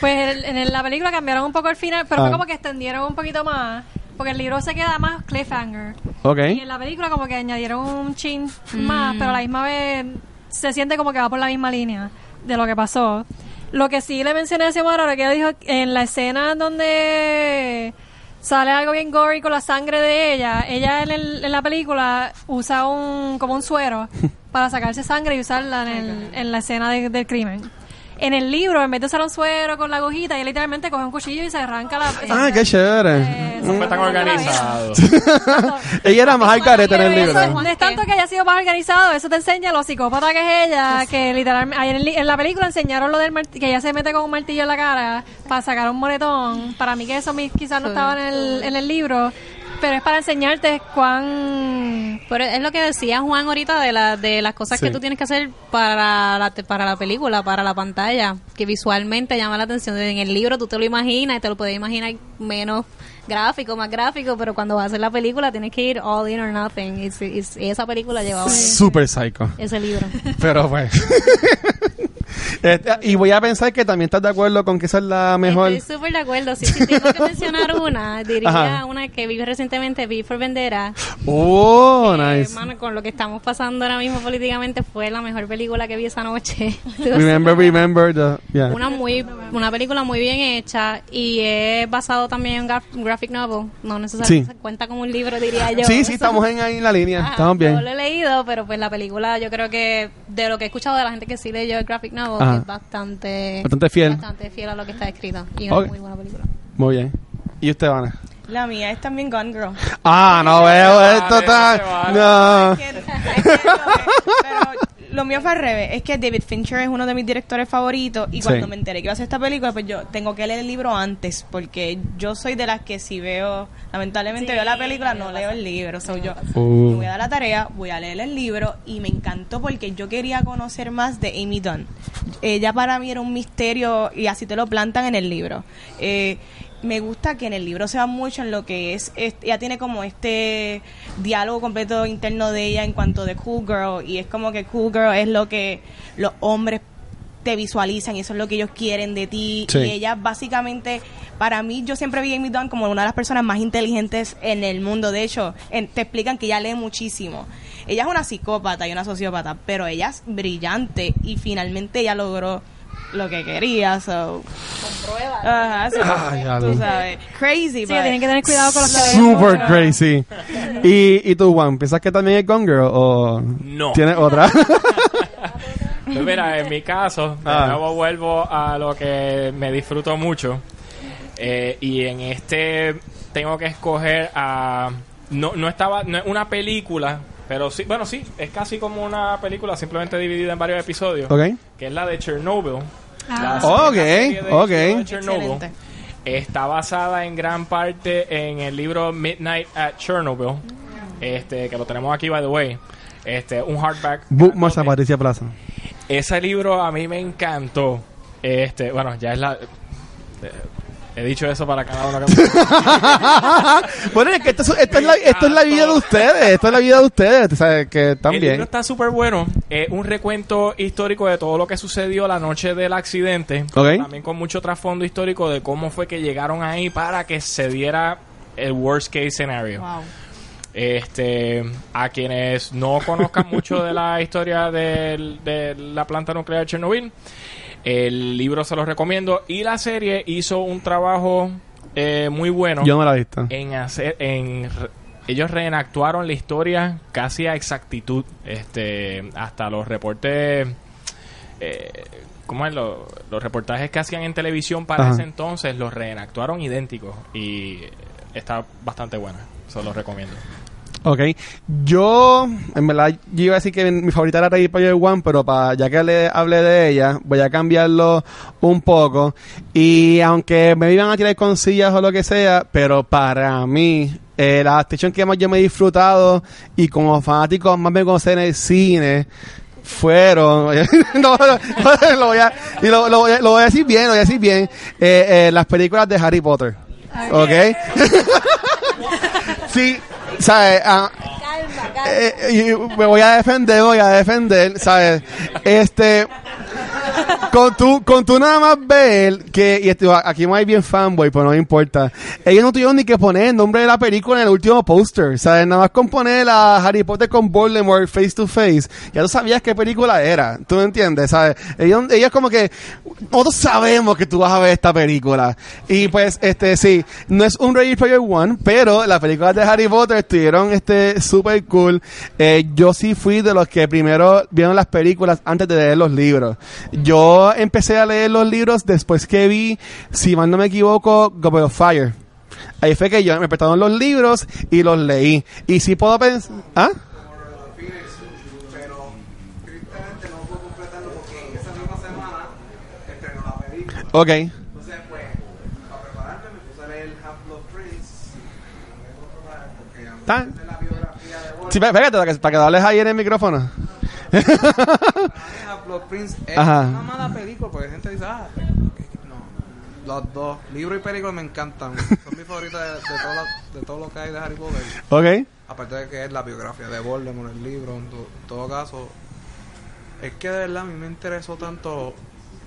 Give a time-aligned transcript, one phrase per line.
[0.01, 2.24] Pues en, la película cambiaron un poco el final, pero Ah.
[2.26, 3.85] fue como que extendieron un poquito más.
[4.18, 5.95] Porque el libro se queda más cliffhanger.
[6.22, 6.39] Ok.
[6.39, 10.05] Y en la película como que añadieron un chin más, pero a la misma vez
[10.51, 12.11] se siente como que va por la misma línea
[12.45, 13.24] de lo que pasó.
[13.72, 17.93] Lo que sí le mencioné a Xiomara, lo que ella dijo, en la escena donde
[18.41, 22.32] sale algo bien gory con la sangre de ella, ella en, el- en la película
[22.47, 24.09] usa un como un suero
[24.55, 27.61] para sacarse sangre y usarla en, el- en la escena de- del crimen.
[28.16, 31.05] En el libro, en vez de usar un suero con la agujita, ella literalmente coge
[31.05, 32.12] un cuchillo y se arranca la...
[32.30, 33.16] Ah, qué chévere.
[33.22, 34.92] Eh, No fue tan organizado.
[36.05, 37.61] Ella era más al carete en el Eso libro.
[37.62, 40.68] no es tanto que haya sido más organizado, eso te enseña lo psicópata que es
[40.68, 43.68] ella, que literalmente ahí en, el li- en la película enseñaron lo del martillo, que
[43.70, 46.74] ella se mete con un martillo en la cara para sacar un moretón.
[46.78, 49.32] Para mí que eso quizás no estaba en el, en el libro,
[49.85, 52.18] pero es para enseñarte cuán...
[52.30, 54.87] Pero es lo que decía Juan ahorita de, la, de las cosas Sí.
[54.87, 59.37] que tú tienes que hacer para la, para la película, para la pantalla, que visualmente
[59.37, 59.99] llama la atención.
[59.99, 62.87] En el libro tú te lo imaginas y te lo puedes imaginar menos
[63.28, 66.41] gráfico, más gráfico, pero cuando vas a hacer la película tienes que ir all in
[66.41, 66.99] or nothing.
[67.59, 69.51] Esa película llevaba Super psycho.
[69.59, 70.07] ese libro.
[70.41, 70.93] Pero pues.
[72.62, 75.37] Este, y voy a pensar que también estás de acuerdo con que esa es la
[75.39, 75.72] mejor.
[75.72, 76.57] Estoy súper de acuerdo.
[76.57, 78.85] Si, si tengo que mencionar una, diría Ajá.
[78.87, 80.95] una que vi recientemente, vi for Vendera.
[81.26, 82.53] Oh, Eh, nice.
[82.53, 86.07] Hermano, con lo que estamos pasando ahora mismo políticamente, fue la mejor película que vi
[86.07, 86.76] esa noche.
[86.99, 88.37] Remember, remember the.
[88.53, 88.66] Yeah.
[88.68, 93.70] Una muy una película muy bien hecha y es basado también en graf- graphic novel.
[93.82, 94.57] No necesariamente Sí.
[94.57, 95.85] se cuenta como un libro, diría yo.
[95.85, 97.20] Sí, sí, estamos en, ahí en la línea.
[97.20, 97.85] Ajá, Estamos No bien.
[97.85, 100.97] lo he leído, pero pues la película yo creo que de lo que he escuchado
[100.97, 102.57] de la gente que sí leyó el graphic novel Ajá.
[102.57, 104.11] es bastante Bastante fiel.
[104.12, 106.45] bastante fiel a lo que está escrito y una muy buena película.
[106.77, 107.12] Muy bien.
[107.61, 108.14] ¿Y usted, Vana?
[108.49, 109.70] La mía es también Gone Girl.
[110.05, 111.81] Ah, no veo esto tan.
[111.81, 112.18] vale.
[112.18, 112.77] No.
[115.15, 115.91] Lo mío fue al revés.
[115.93, 118.29] Es que David Fincher es uno de mis directores favoritos.
[118.33, 118.71] Y cuando Sí.
[118.71, 120.95] me enteré que iba a hacer esta película, pues yo tengo que leer el libro
[120.95, 121.47] antes.
[121.51, 125.51] Porque yo soy de las que si veo, lamentablemente Sí, veo la película, no leo
[125.51, 126.01] el libro.
[126.01, 126.91] So, yo Uh.
[126.91, 128.75] me voy a dar la tarea, voy a leer el libro.
[128.87, 131.87] Y me encantó porque yo quería conocer más de Amy Dunn.
[132.43, 135.62] Ella para mí era un misterio y así te lo plantan en el libro.
[136.01, 136.39] Eh,
[136.85, 139.59] me gusta que en el libro se va mucho en lo que es, es- ella
[139.59, 140.82] tiene como este
[141.22, 144.93] diálogo completo interno de ella en cuanto de cool girl y es como que cool
[144.93, 145.80] girl es lo que
[146.16, 146.80] los hombres
[147.43, 149.66] te visualizan y eso es lo que ellos quieren de ti.
[149.68, 149.78] Sí.
[149.78, 151.03] y ella básicamente
[151.37, 154.37] para mí yo siempre vi a Amy Dunn como una de las personas más inteligentes
[154.41, 155.12] en el mundo.
[155.12, 157.47] De hecho en- te explican que ella lee muchísimo.
[157.87, 162.62] Ella es una psicópata y una sociópata pero ella es brillante y finalmente ella logró
[163.12, 164.42] lo que quería so
[165.44, 165.98] Ajá, sí,
[166.44, 170.24] ya tú sabes crazy Sí, but- tienen que tener cuidado con los Super crazy.
[170.82, 171.76] ¿Y, ¿Y tú, Juan?
[171.78, 173.92] ¿Piensas que también es Gone Girl o No.
[173.92, 174.50] tienes otra?
[176.05, 177.66] Pues mira, en mi caso, de Ah.
[177.68, 180.61] nuevo vuelvo a lo que me disfruto mucho.
[181.38, 182.96] Eh, y en este
[183.32, 184.90] tengo que escoger a.
[185.30, 186.05] No, no estaba.
[186.05, 187.84] No es una película, pero sí.
[187.84, 191.30] Bueno, sí, es casi como una película simplemente dividida en varios episodios.
[191.30, 191.40] ok.
[191.78, 192.78] Que es la de Chernobyl.
[193.28, 193.59] Ah.
[193.62, 194.68] La- Ok, de ok.
[194.68, 195.42] de Chernobyl.
[195.53, 195.70] Excelente.
[196.24, 200.55] Está basada en gran parte en el libro Midnight at Chernobyl.
[201.20, 202.78] Este, que lo tenemos aquí, by the way.
[203.24, 204.22] Este, un hardback.
[204.30, 204.84] Bookmarks a.
[204.84, 205.47] Patricia Plaza.
[206.09, 208.01] Ese libro a mí me encantó.
[208.42, 209.59] Este, bueno, ya es la.
[211.17, 214.12] He dicho eso para cada uno que me...
[214.12, 216.51] bueno, es que esto, es- esto es la, esto es la vida de ustedes.
[216.51, 217.49] Esto es la vida de ustedes.
[217.51, 218.61] tú sabes que El libro también.
[218.62, 219.47] está súper bueno.
[219.71, 223.65] Es un recuento histórico de todo lo que sucedió la noche del accidente.
[223.73, 228.19] También con mucho trasfondo histórico de cómo fue que llegaron ahí para que se diera
[228.57, 229.81] el worst case scenario.
[229.81, 230.03] Wow.
[230.73, 231.62] Este,
[231.93, 237.12] a quienes no conozcan mucho de la historia del- de la planta nuclear de Chernobyl,
[237.85, 241.51] el libro se los recomiendo y la serie hizo un trabajo
[241.95, 243.47] eh, muy bueno Yo no la he visto.
[243.51, 244.68] en hacer, en
[245.28, 250.68] ellos reenactuaron la historia casi a exactitud, este, hasta los reportes,
[251.61, 251.91] eh,
[252.47, 252.74] ¿cómo es?
[252.74, 255.12] Lo- los reportajes que hacían en televisión para Ajá.
[255.14, 257.80] ese entonces los reenactuaron idénticos y
[258.35, 260.35] está bastante buena, se los recomiendo.
[261.07, 261.20] Ok.
[261.84, 265.44] Yo, en verdad, yo iba a decir que mi favorita era Ready Player One, pero
[265.44, 268.24] para, ya que le hablé de ella, voy a cambiarlo
[268.62, 269.34] un poco.
[269.74, 274.16] Y aunque me iban a tirar con sillas o lo que sea, pero para mí,
[274.38, 276.42] eh, la adaptación que más yo me he disfrutado
[276.74, 279.26] y como fanático más me conocen en el cine,
[279.82, 280.74] fueron
[281.14, 284.05] no, no, lo voy a y lo, lo voy a, lo voy a decir bien
[284.05, 284.64] lo voy a decir bien
[284.98, 286.74] eh, eh, las películas de Harry Potter
[287.30, 287.50] ¿ok?
[289.68, 289.98] sí
[290.39, 290.82] ¿sabes?
[290.85, 291.11] Ah,
[292.07, 295.22] eh, y me voy a defender, voy a defender, ¿sabes?
[295.64, 296.26] Este,
[297.53, 301.31] con tu, con tu nada más ver que, y esto, aquí me hay bien fanboy,
[301.31, 302.12] pero no me importa.
[302.45, 305.39] Ellos no tuvieron ni que poner el nombre de la película en el último póster,
[305.39, 305.66] ¿sabes?
[305.66, 309.62] Nada más con poner a Harry Potter con Voldemort face to face, ya tú sabías
[309.62, 311.31] qué película era, ¿tú me entiendes?
[311.31, 311.57] ¿Sabes?
[311.79, 312.70] Ellos, ellos como que,
[313.31, 315.57] nosotros sabemos que tú vas a ver esta película.
[315.89, 319.89] Y pues, este, sí, no es un Ready Player One, pero las películas de Harry
[319.89, 322.03] Potter estuvieron, este, super cool.
[322.39, 326.11] Eh, yo sí fui de los que primero vieron las películas antes de leer los
[326.11, 326.57] libros.
[326.93, 327.14] Yo
[327.57, 329.79] empecé a leer los libros después que vi,
[330.11, 332.12] si mal no me equivoco, Goblet of Fire.
[332.81, 335.45] Ahí fue que yo me prestaron los libros y los leí.
[335.67, 336.53] Y si puedo pensar...
[336.77, 336.91] ¿Ah?
[336.93, 337.01] no
[337.65, 337.93] porque.
[344.12, 344.29] Ok.
[344.29, 345.23] Entonces, pues,
[345.89, 348.09] para prepararme me puse a leer Half-Blood Prince.
[349.79, 350.39] Porque aunque ¿Está?
[350.43, 353.15] es la biografía de Wolverine, Sí, pégate, para que, para que hables ahí en el
[353.15, 353.71] micrófono.
[355.68, 356.81] Half-Blood Prince es Ajá.
[356.83, 358.49] una mala película porque la gente dice, ah,
[359.29, 359.35] no.
[360.07, 361.97] Los dos, libro y película me encantan.
[361.99, 364.83] Son mis favoritas de, de, todo lo, de todo lo que hay de Harry Potter.
[365.09, 365.49] Ok.
[365.68, 369.09] Aparte de que es la biografía de Voldemort, el libro, en, to- en todo caso.
[370.20, 372.14] Es que de verdad a mí me interesó tanto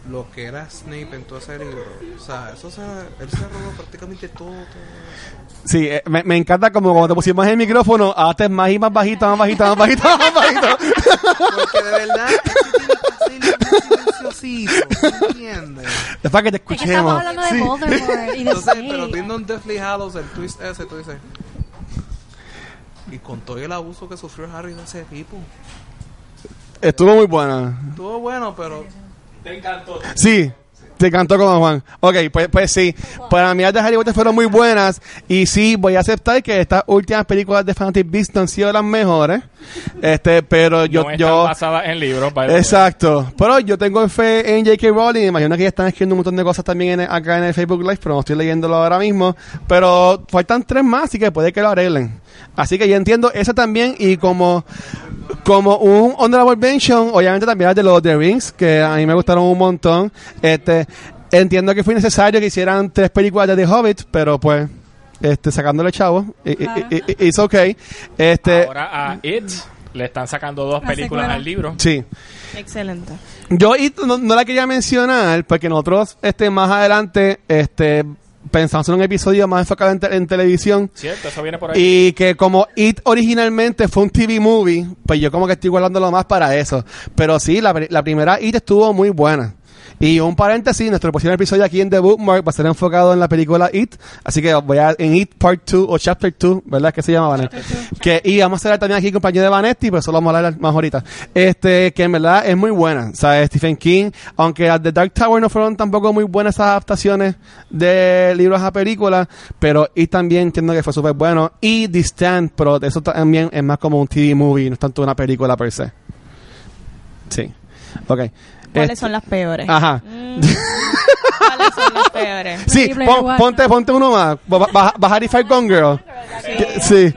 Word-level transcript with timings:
lo 0.09 0.29
que 0.31 0.45
era 0.45 0.69
Snape 0.69 1.09
en 1.15 1.23
todo 1.25 1.39
ese 1.39 1.57
libro. 1.59 1.83
O 2.15 2.19
sea, 2.19 2.51
eso 2.53 2.71
se, 2.71 2.81
él 2.81 3.29
se 3.29 3.37
robó 3.47 3.71
prácticamente 3.75 4.29
todo. 4.29 4.47
todo 4.49 4.55
eso. 4.57 5.37
Sí, 5.65 5.87
eh, 5.87 6.01
me, 6.05 6.23
me 6.23 6.37
encanta 6.37 6.71
como 6.71 6.91
cuando 6.91 7.09
te 7.09 7.15
pusimos 7.15 7.45
el 7.47 7.57
micrófono, 7.57 8.13
ahora 8.15 8.45
es 8.45 8.49
más 8.49 8.69
y 8.71 8.79
más 8.79 8.91
bajito, 8.93 9.27
más 9.27 9.37
bajito, 9.39 9.63
más 9.65 9.77
bajito, 9.77 10.03
más 10.17 10.33
bajito. 10.33 10.67
Porque 10.77 11.83
de 11.83 11.91
verdad, 11.91 12.29
es 12.31 12.41
que 12.41 13.29
tiene 13.29 13.45
que 13.57 13.65
hacerlo 13.65 13.97
muy 14.05 14.13
silenciosito, 14.23 14.87
¿me 15.21 15.27
entiendes? 15.27 15.87
Es 16.23 16.31
para 16.31 16.43
que 16.43 16.51
te 16.51 16.57
Es 16.57 16.63
que 16.63 16.73
estamos 16.75 17.13
escuchemos. 17.13 17.13
hablando 17.13 17.41
de 17.41 17.49
Sí. 17.49 17.59
Voldemort 17.59 18.09
y 18.35 18.43
de 18.43 18.49
Entonces, 18.49 18.73
pero 18.89 19.07
viendo 19.07 19.35
en 19.35 19.45
Deathly 19.45 19.77
Hallows 19.77 20.15
el 20.15 20.25
twist 20.29 20.61
ese, 20.61 20.85
tú 20.85 20.97
dices... 20.97 21.17
Y 23.11 23.19
con 23.19 23.39
todo 23.41 23.57
el 23.57 23.71
abuso 23.71 24.09
que 24.09 24.17
sufrió 24.17 24.49
Harry 24.53 24.73
de 24.73 24.83
ese 24.83 25.03
tipo. 25.05 25.37
Estuvo 26.81 27.15
muy 27.15 27.25
buena. 27.25 27.79
Estuvo 27.89 28.19
bueno, 28.19 28.53
pero... 28.55 28.85
Te 29.47 29.57
encantó. 29.57 29.99
Sí, 30.15 30.51
te 30.97 31.11
cantó 31.11 31.37
como 31.37 31.59
Juan. 31.59 31.83
Ok, 31.99 32.15
pues, 32.31 32.47
pues 32.49 32.71
sí. 32.71 32.93
Para 33.29 33.53
mí 33.53 33.61
las 33.63 33.71
de 33.73 33.79
Harry 33.79 33.95
Potter 33.95 34.13
fueron 34.13 34.33
muy 34.35 34.47
buenas. 34.47 34.99
Y 35.27 35.45
sí, 35.45 35.75
voy 35.77 35.95
a 35.95 35.99
aceptar 35.99 36.41
que 36.41 36.59
estas 36.59 36.83
últimas 36.87 37.23
películas 37.25 37.65
de 37.65 37.73
Fantastic 37.73 38.09
Beasts 38.11 38.33
no 38.35 38.41
han 38.41 38.47
sido 38.47 38.73
las 38.73 38.83
mejores. 38.83 39.41
Este, 40.01 40.41
pero 40.43 40.85
yo... 40.85 41.03
no 41.03 41.11
están 41.11 41.19
yo 41.27 41.43
basadas 41.43 41.85
en 41.85 41.99
libros. 41.99 42.33
Exacto. 42.49 43.31
Pero 43.37 43.59
yo 43.59 43.77
tengo 43.77 44.07
fe 44.09 44.57
en 44.57 44.65
J.K. 44.65 44.87
Rowling. 44.89 45.27
Imagino 45.27 45.55
que 45.55 45.63
ya 45.63 45.69
están 45.69 45.87
escribiendo 45.87 46.15
un 46.15 46.17
montón 46.17 46.35
de 46.35 46.43
cosas 46.43 46.65
también 46.65 46.99
en- 46.99 47.11
acá 47.11 47.37
en 47.37 47.43
el 47.45 47.53
Facebook 47.53 47.81
Live, 47.83 47.99
pero 48.01 48.15
no 48.15 48.19
estoy 48.21 48.35
leyéndolo 48.35 48.75
ahora 48.75 48.97
mismo. 48.99 49.35
Pero 49.67 50.25
faltan 50.29 50.63
tres 50.63 50.83
más, 50.83 51.05
así 51.05 51.19
que 51.19 51.31
puede 51.31 51.53
que 51.53 51.61
lo 51.61 51.69
arreglen. 51.69 52.19
Así 52.55 52.77
que 52.77 52.87
yo 52.87 52.95
entiendo 52.95 53.31
eso 53.33 53.53
también. 53.53 53.95
Y 53.97 54.17
como, 54.17 54.65
como 55.43 55.77
un 55.77 56.13
honorable 56.17 56.55
mention, 56.55 57.09
obviamente 57.13 57.45
también 57.45 57.73
de 57.73 57.83
los 57.83 58.01
The 58.01 58.15
Rings, 58.17 58.51
que 58.51 58.81
a 58.81 58.95
mí 58.95 59.05
me 59.05 59.13
gustaron 59.13 59.43
un 59.43 59.57
montón. 59.57 60.11
Este, 60.41 60.87
entiendo 61.31 61.73
que 61.75 61.83
fue 61.83 61.93
necesario 61.93 62.39
que 62.39 62.47
hicieran 62.47 62.89
tres 62.91 63.09
películas 63.09 63.47
de 63.47 63.55
The 63.55 63.65
Hobbit, 63.65 64.01
pero 64.11 64.39
pues, 64.39 64.69
este, 65.21 65.51
sacándole 65.51 65.91
chavo, 65.91 66.25
it's 66.45 67.39
okay. 67.39 67.75
Este, 68.17 68.65
Ahora 68.65 69.11
a 69.11 69.19
It 69.23 69.49
le 69.93 70.05
están 70.05 70.27
sacando 70.27 70.63
dos 70.65 70.81
La 70.83 70.89
películas 70.89 71.23
secuela. 71.23 71.33
al 71.33 71.43
libro. 71.43 71.75
sí. 71.77 72.03
Excelente. 72.55 73.13
Yo 73.49 73.73
no, 74.05 74.17
no 74.17 74.35
la 74.35 74.45
quería 74.45 74.65
mencionar 74.65 75.43
porque 75.45 75.69
nosotros 75.69 76.17
este 76.21 76.49
más 76.49 76.69
adelante 76.71 77.39
este 77.47 78.05
pensamos 78.51 78.87
en 78.89 78.95
un 78.95 79.01
episodio 79.01 79.47
más 79.47 79.61
enfocado 79.61 79.91
en, 79.91 79.99
te- 79.99 80.15
en 80.15 80.27
televisión 80.27 80.89
¿Cierto? 80.93 81.27
Eso 81.27 81.41
viene 81.43 81.57
por 81.57 81.71
ahí. 81.71 82.07
y 82.07 82.13
que 82.13 82.35
como 82.35 82.67
It 82.75 82.99
originalmente 83.03 83.87
fue 83.87 84.03
un 84.03 84.09
TV 84.09 84.39
movie, 84.39 84.87
pues 85.05 85.19
yo 85.19 85.31
como 85.31 85.47
que 85.47 85.53
estoy 85.53 85.69
guardándolo 85.69 86.11
más 86.11 86.25
para 86.25 86.55
eso. 86.55 86.83
Pero 87.15 87.39
sí, 87.39 87.61
la, 87.61 87.73
la 87.89 88.03
primera 88.03 88.39
It 88.41 88.55
estuvo 88.55 88.93
muy 88.93 89.09
buena. 89.09 89.53
Y 89.99 90.19
un 90.19 90.35
paréntesis, 90.35 90.89
nuestro 90.89 91.11
próximo 91.11 91.33
episodio 91.33 91.63
aquí 91.63 91.81
en 91.81 91.89
The 91.89 91.99
Bookmark 91.99 92.45
va 92.45 92.49
a 92.49 92.53
ser 92.53 92.65
enfocado 92.65 93.13
en 93.13 93.19
la 93.19 93.27
película 93.27 93.69
It. 93.71 93.95
Así 94.23 94.41
que 94.41 94.53
voy 94.55 94.77
a, 94.77 94.95
en 94.97 95.15
It 95.15 95.35
Part 95.35 95.69
2 95.69 95.85
o 95.89 95.97
Chapter 95.97 96.35
2, 96.37 96.61
¿verdad? 96.65 96.93
Que 96.93 97.01
se 97.01 97.11
llama 97.11 97.29
Vanetti. 97.29 97.57
Que, 97.99 98.21
y 98.23 98.39
vamos 98.39 98.63
a 98.63 98.67
hablar 98.67 98.79
también 98.79 98.99
aquí 98.99 99.11
compañero 99.11 99.43
de 99.43 99.49
Vanetti, 99.49 99.87
pero 99.87 99.99
eso 99.99 100.11
lo 100.11 100.17
vamos 100.17 100.33
a 100.33 100.37
hablar 100.37 100.59
más 100.59 100.73
ahorita. 100.73 101.03
Este, 101.33 101.93
que 101.93 102.03
en 102.03 102.11
verdad 102.11 102.47
es 102.47 102.57
muy 102.57 102.71
buena. 102.71 103.09
O 103.11 103.15
sea, 103.15 103.45
Stephen 103.47 103.77
King, 103.77 104.11
aunque 104.35 104.67
las 104.67 104.81
de 104.81 104.91
Dark 104.91 105.13
Tower 105.13 105.41
no 105.41 105.49
fueron 105.49 105.75
tampoco 105.75 106.11
muy 106.13 106.23
buenas 106.23 106.55
esas 106.55 106.67
adaptaciones 106.67 107.35
de 107.69 108.33
libros 108.35 108.61
a 108.61 108.71
películas, 108.71 109.27
pero 109.59 109.89
It 109.95 110.09
también 110.09 110.43
entiendo 110.43 110.73
que 110.73 110.83
fue 110.83 110.93
súper 110.93 111.13
bueno. 111.13 111.51
Y 111.61 111.87
The 111.87 111.99
Stand, 111.99 112.51
pero 112.55 112.81
eso 112.81 113.01
también 113.01 113.49
es 113.51 113.63
más 113.63 113.77
como 113.77 113.99
un 113.99 114.07
TV 114.07 114.33
movie, 114.35 114.69
no 114.69 114.73
es 114.73 114.79
tanto 114.79 115.01
una 115.01 115.15
película 115.15 115.55
per 115.55 115.71
se. 115.71 115.91
Sí. 117.29 117.51
Ok. 118.07 118.19
¿Cuáles 118.77 118.91
Este- 118.93 119.01
son 119.01 119.11
las 119.11 119.23
peores? 119.23 119.69
Ajá. 119.69 120.01
Mm. 120.05 120.39
¿Cuáles 120.39 121.73
son 121.75 121.93
las 121.93 122.09
peores? 122.11 122.61
Sí, 122.67 122.93
pon- 123.05 123.37
ponte, 123.37 123.67
ponte 123.67 123.91
uno 123.91 124.11
más. 124.11 124.37
Ba- 124.47 124.67
ba- 124.71 124.93
Bajar 124.97 125.23
y 125.23 125.27
Fight 125.27 125.47
Gone 125.47 125.67
Girl. 125.67 125.99
Sí. 126.81 127.13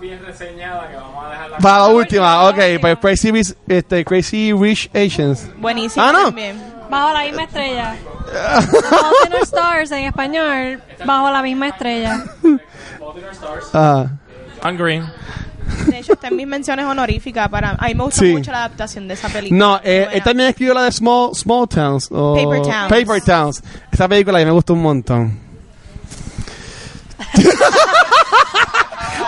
Bien 0.00 0.20
reseñada 0.24 0.86
que 0.88 0.96
vamos 0.96 1.24
a. 1.24 1.56
Para 1.58 1.78
la 1.78 1.86
última, 1.88 2.48
ok. 2.48 2.56
Pues 2.80 2.98
Crazy, 2.98 3.30
Rich- 3.32 3.56
este, 3.66 4.04
Crazy 4.04 4.52
Rich 4.52 4.90
Asians. 4.94 5.48
Buenísimo 5.56 6.04
Ah, 6.04 6.12
no. 6.12 6.24
también. 6.26 6.60
Bajo 6.90 7.12
la 7.12 7.22
misma 7.24 7.42
estrella. 7.44 7.96
Our 9.32 9.42
Stars 9.42 9.90
en 9.92 10.04
español, 10.04 10.80
bajo 11.04 11.30
la 11.30 11.42
misma 11.42 11.68
estrella. 11.68 12.22
Ah, 13.72 14.06
Hungry. 14.64 15.02
De 15.86 15.98
hecho, 15.98 16.12
está 16.14 16.28
en 16.28 16.36
mis 16.36 16.46
menciones 16.46 16.84
honoríficas. 16.86 17.48
Para, 17.48 17.70
a 17.78 17.86
mí 17.86 17.94
me 17.94 18.04
gustó 18.04 18.20
Sí. 18.22 18.32
mucho 18.32 18.50
la 18.52 18.58
adaptación 18.64 19.08
de 19.08 19.14
esa 19.14 19.28
película. 19.28 19.58
no, 19.58 19.76
eh, 19.82 20.00
Buena. 20.04 20.12
él 20.12 20.22
también 20.22 20.48
escribió 20.50 20.74
la 20.74 20.82
de 20.84 20.92
Small, 20.92 21.34
Small 21.34 21.68
Towns. 21.68 22.08
o- 22.10 22.34
Paper 22.34 22.62
Towns. 22.62 22.88
Paper 22.88 23.20
Towns. 23.22 23.62
Esa 23.92 24.08
película 24.08 24.38
a 24.38 24.40
mí 24.40 24.44
me 24.46 24.52
gustó 24.52 24.72
un 24.74 24.82
montón. 24.82 25.38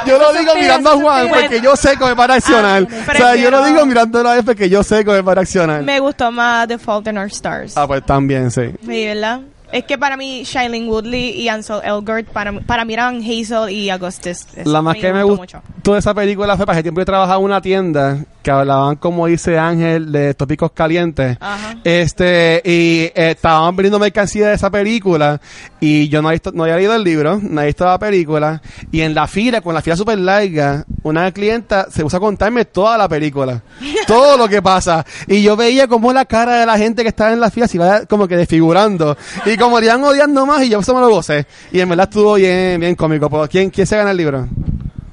yo 0.07 0.18
lo 0.18 0.32
digo 0.32 0.55
mirando 0.55 0.91
a 0.91 0.95
Juan 0.97 1.28
porque 1.28 1.61
yo 1.61 1.76
sé 1.76 1.97
que 1.97 2.05
me 2.05 2.14
va 2.14 2.24
a 2.24 2.26
reaccionar. 2.28 2.86
Ah, 2.91 2.95
o 3.12 3.16
sea, 3.16 3.36
yo 3.36 3.51
lo 3.51 3.59
prefiero- 3.59 3.64
digo 3.66 3.86
mirándolo 3.86 4.28
a 4.28 4.36
él 4.38 4.45
porque 4.45 4.68
yo 4.68 4.82
sé 4.82 5.05
que 5.05 5.11
me 5.11 5.20
va 5.20 5.32
a 5.32 5.34
reaccionar. 5.36 5.82
Me 5.82 6.01
gustó 6.01 6.30
más 6.30 6.66
The 6.68 6.78
Fault 6.78 7.07
in 7.09 7.18
Our 7.18 7.26
Stars. 7.26 7.76
Ah, 7.76 7.86
pues 7.86 8.05
también, 8.05 8.51
sí. 8.51 8.62
Sí, 8.86 9.07
¿verdad? 9.07 9.41
Es 9.72 9.84
que 9.84 9.96
para 9.98 10.16
mí, 10.16 10.42
Shailene 10.44 10.86
Woodley 10.88 11.30
y 11.40 11.48
Ansel 11.48 11.80
Elgort, 11.84 12.26
para, 12.28 12.52
mí- 12.52 12.60
para 12.60 12.84
mí 12.84 12.94
eran 12.94 13.16
Hazel 13.22 13.70
y 13.70 13.90
Augustus. 13.90 14.46
La 14.64 14.82
más 14.82 14.96
que 14.96 15.12
me 15.12 15.22
gustó 15.22 15.92
de 15.94 15.98
esa 15.98 16.12
película 16.14 16.56
fue 16.56 16.66
para 16.66 16.82
tiempo 16.82 17.00
yo 17.00 17.04
trabajaba 17.06 17.38
en 17.38 17.44
una 17.44 17.60
tienda 17.62 18.18
que 18.42 18.50
hablaban, 18.50 18.96
como 18.96 19.26
dice 19.26 19.58
Ángel, 19.58 20.10
de 20.12 20.32
tópicos 20.34 20.72
calientes. 20.72 21.36
Ajá. 21.40 21.76
Este, 21.84 22.62
y 22.64 23.02
eh, 23.14 23.30
estaban 23.32 23.76
vendiendo 23.76 23.98
mercancía 23.98 24.48
de 24.48 24.54
esa 24.54 24.70
película 24.70 25.40
y 25.78 26.08
yo 26.08 26.22
no 26.22 26.28
había, 26.28 26.36
visto- 26.36 26.52
no 26.52 26.62
había 26.64 26.76
leído 26.76 26.94
el 26.94 27.04
libro, 27.04 27.38
no 27.42 27.60
había 27.60 27.66
visto 27.66 27.84
la 27.84 27.98
película 27.98 28.62
y 28.90 29.00
en 29.02 29.14
la 29.14 29.26
fila, 29.26 29.60
con 29.60 29.74
la 29.74 29.82
fila 29.82 29.96
súper 29.96 30.18
larga, 30.18 30.84
una 31.02 31.30
clienta 31.32 31.86
se 31.90 32.02
puso 32.02 32.16
a 32.16 32.20
contarme 32.20 32.64
toda 32.64 32.96
la 32.96 33.08
película, 33.08 33.62
todo 34.06 34.36
lo 34.38 34.48
que 34.48 34.62
pasa 34.62 35.04
y 35.26 35.42
yo 35.42 35.54
veía 35.56 35.86
como 35.86 36.12
la 36.12 36.24
cara 36.24 36.56
de 36.60 36.66
la 36.66 36.78
gente 36.78 37.02
que 37.02 37.08
estaba 37.10 37.32
en 37.32 37.40
la 37.40 37.50
fila 37.50 37.68
se 37.68 37.76
iba 37.76 38.06
como 38.06 38.26
que 38.26 38.36
desfigurando 38.36 39.16
y 39.46 39.56
como 39.61 39.78
iban 39.80 40.02
odiando 40.02 40.44
más 40.46 40.62
y 40.62 40.70
yo 40.70 40.80
eso 40.80 40.94
me 40.94 41.00
lo 41.00 41.08
gocé 41.11 41.46
y 41.70 41.80
en 41.80 41.88
verdad 41.88 42.08
estuvo 42.08 42.34
bien, 42.34 42.80
bien 42.80 42.94
cómico. 42.94 43.28
Pero, 43.30 43.48
¿quién, 43.48 43.70
¿Quién 43.70 43.86
se 43.86 43.96
gana 43.96 44.11
el 44.11 44.16
libro? 44.16 44.48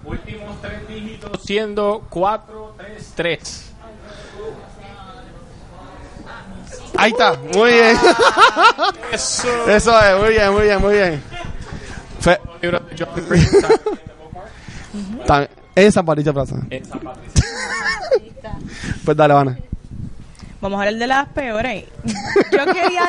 Últimos 0.06 0.62
tres 0.62 0.88
dígitos 0.88 1.42
siendo 1.44 2.04
4, 2.10 2.76
3, 2.78 3.12
3. 3.16 3.64
Ahí 7.00 7.12
está, 7.12 7.38
muy 7.54 7.72
bien. 7.74 7.96
Eso. 9.12 9.48
Eso 9.70 10.02
es, 10.02 10.20
muy 10.20 10.30
bien, 10.30 10.52
muy 10.52 10.64
bien, 10.64 10.82
muy 10.82 10.94
bien. 10.96 11.22
Fe- 12.20 12.40
en 15.76 15.92
San 15.92 16.06
Patricio 16.06 16.34
Plaza. 16.34 16.56
en 16.70 16.86
San 16.86 17.00
Patricio. 17.00 17.44
Pues 19.06 19.16
dale, 19.16 19.34
Vana. 19.34 19.58
Vamos 20.68 20.80
a 20.80 20.84
hablar 20.88 21.00
de 21.00 21.08
las 21.08 21.28
peores. 21.30 21.86
Yo 22.52 22.66
quería, 22.66 23.04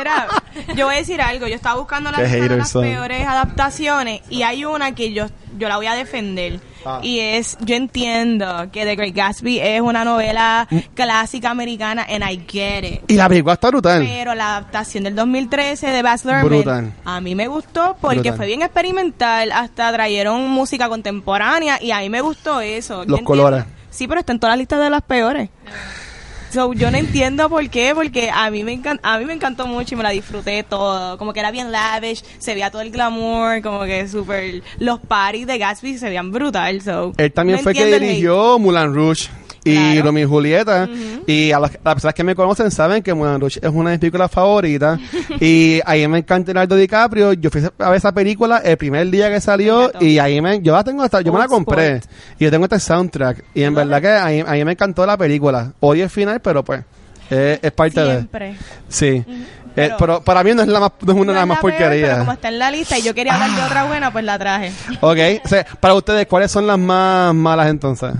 era, 0.00 0.26
yo 0.74 0.86
voy 0.86 0.96
a 0.96 0.98
decir 0.98 1.20
algo. 1.20 1.46
Yo 1.46 1.54
estaba 1.54 1.78
buscando 1.78 2.10
las, 2.10 2.72
peores 2.72 3.26
adaptaciones 3.26 4.20
y 4.28 4.42
hay 4.42 4.64
una 4.64 4.94
que 4.94 5.12
yo, 5.12 5.26
yo 5.58 5.68
la 5.68 5.76
voy 5.76 5.86
a 5.86 5.94
defender. 5.94 6.60
Ah. 6.84 7.00
Y 7.02 7.20
es, 7.20 7.56
yo 7.60 7.74
entiendo 7.74 8.68
que 8.72 8.84
The 8.84 8.96
Great 8.96 9.14
Gatsby 9.14 9.60
es 9.60 9.80
una 9.80 10.04
novela 10.04 10.66
Mm. 10.70 10.78
clásica 10.94 11.50
americana 11.50 12.06
and 12.08 12.24
I 12.28 12.42
get 12.48 12.84
it. 12.84 13.00
Y 13.08 13.14
la 13.14 13.28
película 13.28 13.54
está 13.54 13.68
brutal. 13.68 14.02
Pero 14.06 14.34
la 14.34 14.56
adaptación 14.56 15.04
del 15.04 15.14
2013 15.14 15.88
de 15.88 16.02
Baz 16.02 16.24
Luhrmann 16.24 16.94
a 17.04 17.20
mí 17.20 17.34
me 17.34 17.48
gustó 17.48 17.96
porque 18.00 18.16
Brutal. 18.18 18.36
fue 18.36 18.46
bien 18.46 18.62
experimental, 18.62 19.52
hasta 19.52 19.92
trajeron 19.92 20.48
música 20.50 20.88
contemporánea 20.88 21.82
y 21.82 21.90
a 21.92 21.98
mí 22.00 22.10
me 22.10 22.20
gustó 22.20 22.60
eso. 22.60 23.04
Los 23.04 23.22
colores. 23.22 23.64
Sí, 23.90 24.06
pero 24.06 24.20
está 24.20 24.32
en 24.32 24.40
todas 24.40 24.52
las 24.52 24.58
listas 24.58 24.80
de 24.80 24.90
las 24.90 25.02
peores. 25.02 25.50
So, 26.52 26.72
yo 26.72 26.90
no 26.90 26.96
entiendo 26.98 27.48
por 27.48 27.68
qué, 27.70 27.92
porque 27.94 28.30
a 28.30 28.50
mí 28.50 28.64
me 28.64 28.72
encan- 28.80 28.98
a 29.02 29.18
mí 29.18 29.24
me 29.24 29.32
encantó 29.34 29.66
mucho 29.66 29.94
y 29.94 29.96
me 29.96 30.02
la 30.02 30.10
disfruté 30.10 30.62
todo. 30.64 31.16
Como 31.18 31.32
que 31.32 31.40
era 31.40 31.50
bien 31.50 31.70
lavish, 31.70 32.22
se 32.38 32.54
veía 32.54 32.70
todo 32.70 32.82
el 32.82 32.90
glamour, 32.90 33.62
como 33.62 33.84
que 33.84 34.08
súper 34.08 34.62
los 34.78 34.98
parties 35.00 35.46
de 35.46 35.58
Gatsby 35.58 35.98
se 35.98 36.08
veían 36.08 36.30
brutal. 36.32 36.80
So, 36.82 37.12
Él 37.16 37.32
también 37.32 37.58
no 37.58 37.62
fue 37.62 37.72
que 37.74 37.84
dirigió 38.00 38.58
Mulan 38.58 38.94
Rouge 38.94 39.28
y 39.64 39.74
Claro. 39.74 40.02
Romeo 40.06 40.24
y 40.26 40.28
Julieta. 40.30 40.88
Y 41.26 41.52
a 41.52 41.60
las, 41.60 41.72
las 41.84 41.94
personas 41.94 42.14
que 42.14 42.24
me 42.24 42.34
conocen 42.34 42.70
saben 42.70 43.02
que 43.02 43.12
Mulan 43.14 43.40
Rouge 43.40 43.60
es 43.62 43.70
una 43.72 43.90
de 43.90 43.94
mis 43.96 44.00
películas 44.00 44.30
favoritas. 44.30 44.98
y 45.40 45.80
ahí 45.84 46.06
me 46.08 46.18
encanta 46.18 46.52
Leonardo 46.52 46.76
DiCaprio. 46.76 47.32
Yo 47.34 47.50
fui 47.50 47.62
a 47.78 47.88
ver 47.88 47.96
esa 47.98 48.12
película 48.12 48.58
el 48.58 48.76
primer 48.76 49.08
día 49.10 49.30
que 49.30 49.40
salió 49.40 49.92
y 50.00 50.18
ahí 50.18 50.40
me, 50.40 50.60
yo 50.62 50.72
la 50.72 50.82
tengo 50.84 51.02
hasta, 51.02 51.20
yo 51.20 51.32
me 51.32 51.38
la 51.38 51.48
compré. 51.48 51.96
Sport. 51.96 52.12
Y 52.40 52.44
yo 52.44 52.50
tengo 52.50 52.64
este 52.64 52.80
soundtrack. 52.80 53.44
Y 53.54 53.62
en 53.62 53.74
verdad 53.74 54.00
que 54.00 54.08
ahí, 54.08 54.44
ahí 54.46 54.64
me 54.64 54.72
encantó 54.72 55.04
la 55.06 55.16
película. 55.16 55.72
Odio 55.80 56.04
el 56.04 56.10
final, 56.10 56.40
pero 56.40 56.64
pues 56.64 56.82
es, 57.28 57.58
es 57.62 57.72
parte 57.72 58.00
de... 58.00 58.12
Siempre. 58.14 58.56
Sí. 58.88 59.24
Eh, 59.76 59.84
Pero- 59.86 59.96
pero 59.98 60.20
para 60.24 60.42
mí 60.42 60.52
no 60.52 60.62
es 60.62 60.68
la 60.68 60.80
más, 60.80 60.90
no 61.06 61.12
es 61.12 61.18
una 61.18 61.32
de 61.32 61.34
las 61.36 61.42
es 61.44 61.48
más 61.48 61.60
peor, 61.60 61.72
porquerías. 61.72 62.08
pero 62.10 62.18
como 62.22 62.32
está 62.32 62.48
en 62.48 62.58
la 62.58 62.70
lista 62.72 62.98
y 62.98 63.02
yo 63.02 63.14
quería 63.14 63.34
hablar 63.34 63.52
de 63.54 63.62
otra 63.62 63.84
buena, 63.84 64.12
pues 64.12 64.24
la 64.24 64.36
traje. 64.36 64.72
Ok, 65.00 65.18
o 65.44 65.48
sea, 65.48 65.64
para 65.78 65.94
ustedes, 65.94 66.26
¿cuáles 66.26 66.50
son 66.50 66.66
las 66.66 66.76
más 66.76 67.32
malas 67.36 67.68
entonces? 67.68 68.12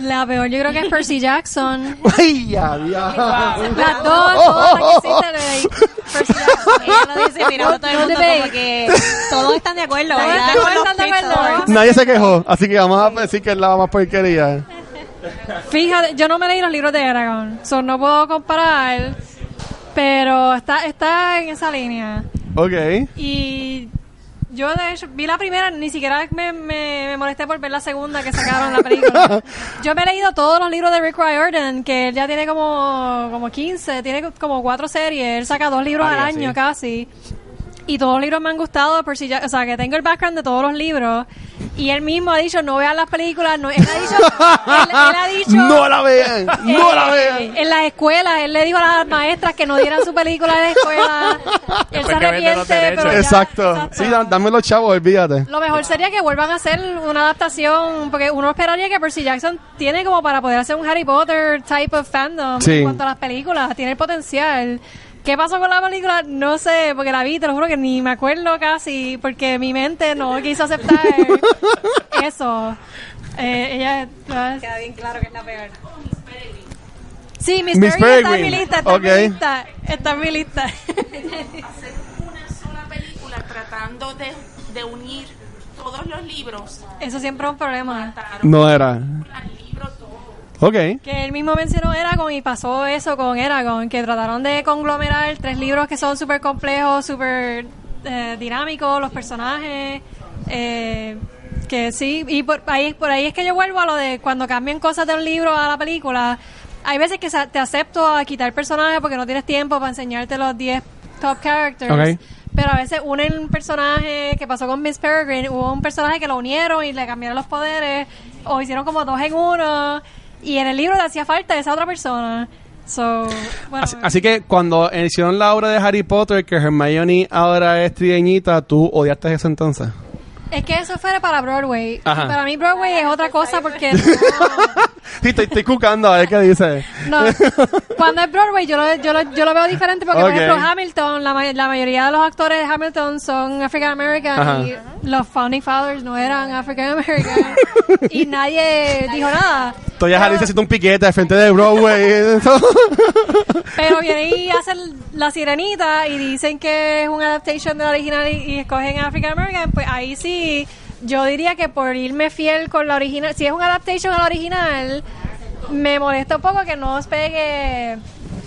La 0.00 0.26
peor 0.26 0.48
yo 0.48 0.58
creo 0.58 0.72
que 0.72 0.80
es 0.80 0.88
Percy 0.88 1.20
Jackson. 1.20 1.96
¡Ay, 2.18 2.48
ya, 2.48 2.76
ya! 2.90 3.56
Las 3.76 4.02
dos, 4.02 4.34
todas 4.34 4.74
las 4.74 4.82
que 4.82 5.08
existen, 5.08 5.32
leí. 5.32 5.68
Percy 6.12 6.32
Jackson. 6.34 6.82
Ella 6.82 7.14
lo 7.14 7.24
dice 7.26 7.46
mirando 7.48 7.78
todo 7.78 7.90
el 7.90 7.98
mundo 7.98 8.14
como 8.14 8.50
que 8.52 8.88
todos 9.30 9.56
están 9.56 9.76
de 9.76 9.82
acuerdo, 9.82 10.14
Todos 10.14 10.26
¿verdad? 10.26 10.76
están 10.76 10.96
de 10.96 11.02
acuerdo. 11.04 11.64
Nadie 11.68 11.94
se 11.94 12.06
quejó, 12.06 12.44
así 12.46 12.68
que 12.68 12.78
vamos 12.78 13.00
a 13.00 13.20
decir 13.20 13.42
que 13.42 13.50
es 13.52 13.56
la 13.56 13.76
más 13.76 13.88
porquería. 13.90 14.64
Fíjate, 15.70 16.14
yo 16.16 16.26
no 16.26 16.38
me 16.38 16.48
leí 16.48 16.60
los 16.60 16.70
libros 16.70 16.92
de 16.92 17.02
Aragorn, 17.04 17.60
so 17.62 17.80
no 17.80 17.98
puedo 17.98 18.26
comparar, 18.26 19.14
pero 19.94 20.54
está, 20.54 20.84
está 20.86 21.40
en 21.40 21.50
esa 21.50 21.70
línea. 21.70 22.24
Ok. 22.56 22.72
Y 23.16 23.88
yo 24.52 24.72
de 24.74 24.92
hecho 24.92 25.08
vi 25.12 25.26
la 25.26 25.38
primera, 25.38 25.70
ni 25.70 25.90
siquiera 25.90 26.26
me, 26.30 26.52
me, 26.52 27.06
me 27.08 27.16
molesté 27.16 27.46
por 27.46 27.58
ver 27.58 27.70
la 27.70 27.80
segunda 27.80 28.22
que 28.22 28.32
sacaron 28.32 28.72
la 28.72 28.82
película. 28.82 29.42
Yo 29.82 29.94
me 29.94 30.02
he 30.02 30.06
leído 30.06 30.32
todos 30.32 30.60
los 30.60 30.70
libros 30.70 30.92
de 30.92 31.00
Rick 31.00 31.16
Riordan, 31.18 31.82
que 31.84 32.08
él 32.08 32.14
ya 32.14 32.26
tiene 32.26 32.46
como, 32.46 33.28
como 33.30 33.50
15, 33.50 34.02
tiene 34.02 34.30
como 34.38 34.62
cuatro 34.62 34.88
series, 34.88 35.38
él 35.38 35.46
saca 35.46 35.70
dos 35.70 35.82
libros 35.82 36.06
al 36.06 36.16
Varias, 36.16 36.36
año 36.36 36.48
sí. 36.50 36.54
casi. 36.54 37.08
Y 37.86 37.98
todos 37.98 38.12
los 38.14 38.20
libros 38.20 38.40
me 38.40 38.50
han 38.50 38.56
gustado, 38.56 39.02
por 39.02 39.16
si 39.16 39.26
ya, 39.28 39.42
o 39.44 39.48
sea, 39.48 39.66
que 39.66 39.76
tengo 39.76 39.96
el 39.96 40.02
background 40.02 40.36
de 40.36 40.42
todos 40.42 40.62
los 40.62 40.72
libros. 40.72 41.26
Y 41.76 41.90
él 41.90 42.00
mismo 42.02 42.30
ha 42.30 42.38
dicho, 42.38 42.62
no 42.62 42.76
vean 42.76 42.96
las 42.96 43.08
películas, 43.08 43.58
no, 43.58 43.70
él 43.70 43.76
ha 43.82 44.00
dicho, 44.00 44.16
él, 44.16 44.88
él 44.90 45.16
ha 45.16 45.26
dicho, 45.28 45.50
¡No 45.56 45.88
la 45.88 46.02
vean! 46.02 46.46
¡No 46.64 46.92
la 46.94 47.08
eh, 47.08 47.12
vean! 47.48 47.56
En 47.56 47.70
las 47.70 47.84
escuelas, 47.86 48.34
él 48.40 48.52
le 48.52 48.64
dijo 48.64 48.78
a 48.78 48.98
las 48.98 49.06
maestras 49.06 49.54
que 49.54 49.66
no 49.66 49.76
dieran 49.76 50.04
su 50.04 50.14
película 50.14 50.52
en 50.54 50.60
la 50.64 50.70
escuela. 50.70 51.38
Él 51.90 52.04
se 52.04 52.12
arrepiente, 52.14 52.64
pero 52.68 53.12
ya- 53.12 53.18
Exacto. 53.18 53.88
Sí, 53.92 54.04
da- 54.06 54.24
dame 54.24 54.50
los 54.50 54.62
chavos, 54.62 54.90
olvídate. 54.92 55.44
Lo 55.48 55.60
mejor 55.60 55.84
sería 55.84 56.10
que 56.10 56.20
vuelvan 56.20 56.50
a 56.50 56.54
hacer 56.56 56.80
una 57.08 57.22
adaptación, 57.22 58.10
porque 58.10 58.30
uno 58.30 58.50
esperaría 58.50 58.88
que 58.88 58.98
Percy 59.00 59.22
Jackson 59.22 59.58
tiene 59.76 60.04
como 60.04 60.22
para 60.22 60.40
poder 60.40 60.58
hacer 60.58 60.76
un 60.76 60.86
Harry 60.86 61.04
Potter 61.04 61.62
type 61.62 61.96
of 61.96 62.08
fandom 62.08 62.60
Sí. 62.60 62.78
en 62.78 62.82
cuanto 62.84 63.02
a 63.02 63.06
las 63.06 63.16
películas, 63.16 63.74
tiene 63.76 63.92
el 63.92 63.96
potencial. 63.96 64.80
¿Qué 65.24 65.36
pasó 65.36 65.60
con 65.60 65.70
la 65.70 65.80
película? 65.80 66.22
No 66.26 66.58
sé, 66.58 66.92
porque 66.96 67.12
la 67.12 67.22
vi, 67.22 67.38
te 67.38 67.46
lo 67.46 67.52
juro 67.54 67.68
que 67.68 67.76
ni 67.76 68.02
me 68.02 68.10
acuerdo 68.10 68.58
casi, 68.58 69.18
porque 69.18 69.58
mi 69.58 69.72
mente 69.72 70.14
no 70.16 70.40
quiso 70.42 70.64
aceptar 70.64 70.98
eso. 72.22 72.76
Eh, 73.38 73.76
ella... 73.76 74.08
Queda 74.60 74.78
bien 74.78 74.92
claro 74.94 75.20
que 75.20 75.26
es 75.26 75.32
la 75.32 75.42
peor. 75.42 75.70
Sí, 77.38 77.62
Miss, 77.62 77.78
Miss 77.78 77.96
Peregrine 77.96 78.22
está 78.22 78.36
en 78.36 78.42
mi 78.42 78.50
lista, 78.50 78.78
está 78.78 78.94
en 78.94 79.02
mi 79.02 79.10
lista. 79.10 79.66
Está 79.88 80.10
en 80.12 80.20
mi 80.20 80.30
lista. 80.30 80.64
hacer 80.64 81.92
una 82.18 82.48
sola 82.48 82.84
película 82.88 83.36
tratando 83.48 84.14
de, 84.14 84.32
de 84.74 84.84
unir 84.84 85.26
todos 85.76 86.06
los 86.06 86.22
libros, 86.22 86.84
Eso 87.00 87.18
siempre 87.18 87.46
es 87.46 87.52
un 87.52 87.58
problema. 87.58 88.14
No 88.42 88.70
era. 88.70 89.00
Ok. 90.62 90.74
Que 91.02 91.24
él 91.24 91.32
mismo 91.32 91.56
mencionó 91.56 91.92
Eragon 91.92 92.32
y 92.32 92.40
pasó 92.40 92.86
eso 92.86 93.16
con 93.16 93.36
Eragon, 93.36 93.88
que 93.88 94.00
trataron 94.04 94.44
de 94.44 94.62
conglomerar 94.62 95.36
tres 95.38 95.58
libros 95.58 95.88
que 95.88 95.96
son 95.96 96.16
súper 96.16 96.40
complejos, 96.40 97.04
súper 97.04 97.66
eh, 98.04 98.36
dinámicos, 98.38 99.00
los 99.00 99.10
personajes, 99.10 100.00
eh, 100.48 101.16
que 101.68 101.90
sí, 101.90 102.24
y 102.28 102.44
por 102.44 102.62
ahí, 102.66 102.94
por 102.94 103.10
ahí 103.10 103.26
es 103.26 103.34
que 103.34 103.44
yo 103.44 103.54
vuelvo 103.54 103.80
a 103.80 103.86
lo 103.86 103.96
de 103.96 104.20
cuando 104.20 104.46
cambian 104.46 104.78
cosas 104.78 105.04
de 105.04 105.14
un 105.14 105.24
libro 105.24 105.52
a 105.52 105.66
la 105.66 105.76
película. 105.76 106.38
Hay 106.84 106.96
veces 106.96 107.18
que 107.18 107.28
te 107.28 107.58
acepto 107.58 108.06
a 108.06 108.24
quitar 108.24 108.52
personajes 108.52 109.00
porque 109.00 109.16
no 109.16 109.26
tienes 109.26 109.42
tiempo 109.42 109.80
para 109.80 109.88
enseñarte 109.88 110.38
los 110.38 110.56
10 110.56 110.80
top 111.20 111.38
characters. 111.42 112.18
Pero 112.54 112.70
a 112.70 112.76
veces 112.76 113.00
unen 113.02 113.36
un 113.36 113.48
personaje 113.48 114.36
que 114.38 114.46
pasó 114.46 114.68
con 114.68 114.80
Miss 114.80 114.98
Peregrine, 114.98 115.48
hubo 115.48 115.72
un 115.72 115.82
personaje 115.82 116.20
que 116.20 116.28
lo 116.28 116.36
unieron 116.36 116.84
y 116.84 116.92
le 116.92 117.04
cambiaron 117.04 117.34
los 117.34 117.46
poderes, 117.46 118.06
o 118.44 118.60
hicieron 118.60 118.84
como 118.84 119.04
dos 119.04 119.20
en 119.20 119.32
uno, 119.32 120.02
y 120.42 120.58
en 120.58 120.66
el 120.66 120.76
libro 120.76 120.96
le 120.96 121.02
hacía 121.02 121.24
falta 121.24 121.58
esa 121.58 121.72
otra 121.72 121.86
persona. 121.86 122.48
So, 122.84 123.28
Así, 124.02 124.20
que 124.20 124.42
cuando 124.42 124.90
hicieron 124.92 125.38
la 125.38 125.54
obra 125.54 125.68
de 125.68 125.78
Harry 125.78 126.02
Potter, 126.02 126.44
que 126.44 126.56
Hermione 126.56 127.28
ahora 127.30 127.84
es 127.84 127.94
trieñita, 127.94 128.60
tú 128.62 128.90
odiaste 128.92 129.32
eso 129.32 129.46
entonces. 129.46 129.88
Es 130.52 130.64
que 130.64 130.74
eso 130.74 130.98
fuera 130.98 131.20
para 131.20 131.40
Broadway. 131.40 132.00
Ajá. 132.04 132.26
Para 132.28 132.44
mí 132.44 132.56
Broadway 132.56 132.98
es 132.98 133.06
otra 133.06 133.30
cosa 133.30 133.60
porque 133.60 133.92
Sí, 133.96 135.28
estoy, 135.28 135.44
estoy 135.44 135.64
cucando 135.64 136.12
a 136.12 136.18
ver 136.18 136.28
qué 136.28 136.38
dice. 136.40 136.84
no. 137.08 137.22
cuando 137.96 138.22
es 138.22 138.32
Broadway 138.32 138.66
yo 138.66 138.76
lo, 138.76 138.94
yo 138.96 139.12
lo, 139.12 139.22
yo 139.34 139.44
lo 139.44 139.54
veo 139.54 139.68
diferente 139.68 140.04
porque, 140.06 140.20
Ok. 140.22 140.28
por 140.28 140.34
ejemplo, 140.36 140.66
Hamilton, 140.68 141.24
la, 141.24 141.34
ma- 141.34 141.52
la 141.52 141.68
mayoría 141.68 142.06
de 142.06 142.12
los 142.12 142.20
actores 142.26 142.58
de 142.66 142.72
Hamilton 142.72 143.20
son 143.20 143.62
African 143.62 143.90
American 143.92 144.66
y 144.66 144.74
los 145.08 145.26
Founding 145.28 145.60
Fathers 145.62 146.02
no 146.02 146.16
eran 146.16 146.50
African 146.52 146.90
American 146.98 147.54
y 148.10 148.26
nadie 148.26 149.08
dijo 149.12 149.28
nada. 149.30 149.74
Estoy 149.86 150.14
a 150.14 150.16
Pero- 150.18 150.26
Alicia 150.30 150.44
haciendo 150.44 150.62
un 150.62 150.68
piquete 150.68 151.06
al 151.06 151.12
frente 151.12 151.34
de 151.34 151.50
Broadway. 151.50 152.40
Pero 153.76 154.00
vienen 154.00 154.28
y 154.36 154.50
hacen 154.50 154.78
la 155.14 155.30
sirenita 155.30 156.08
y 156.08 156.18
dicen 156.18 156.58
que 156.58 157.02
es 157.04 157.08
una 157.08 157.26
adaptation 157.26 157.78
de 157.78 157.84
la 157.84 157.90
original 157.90 158.28
y, 158.28 158.36
y 158.54 158.58
escogen 158.60 158.98
African 158.98 159.32
American, 159.38 159.70
pues 159.72 159.86
ahí 159.88 160.16
sí, 160.16 160.41
yo 161.02 161.24
diría 161.24 161.54
que 161.56 161.68
por 161.68 161.96
irme 161.96 162.30
fiel 162.30 162.68
con 162.68 162.86
la 162.86 162.96
original, 162.96 163.34
si 163.34 163.46
es 163.46 163.52
una 163.52 163.66
adaptation 163.66 164.12
a 164.14 164.18
la 164.18 164.24
original, 164.26 165.02
me 165.70 165.98
molesta 165.98 166.36
un 166.36 166.42
poco 166.42 166.60
que 166.64 166.76
no 166.76 166.94
os 166.96 167.06
pegue. 167.06 167.98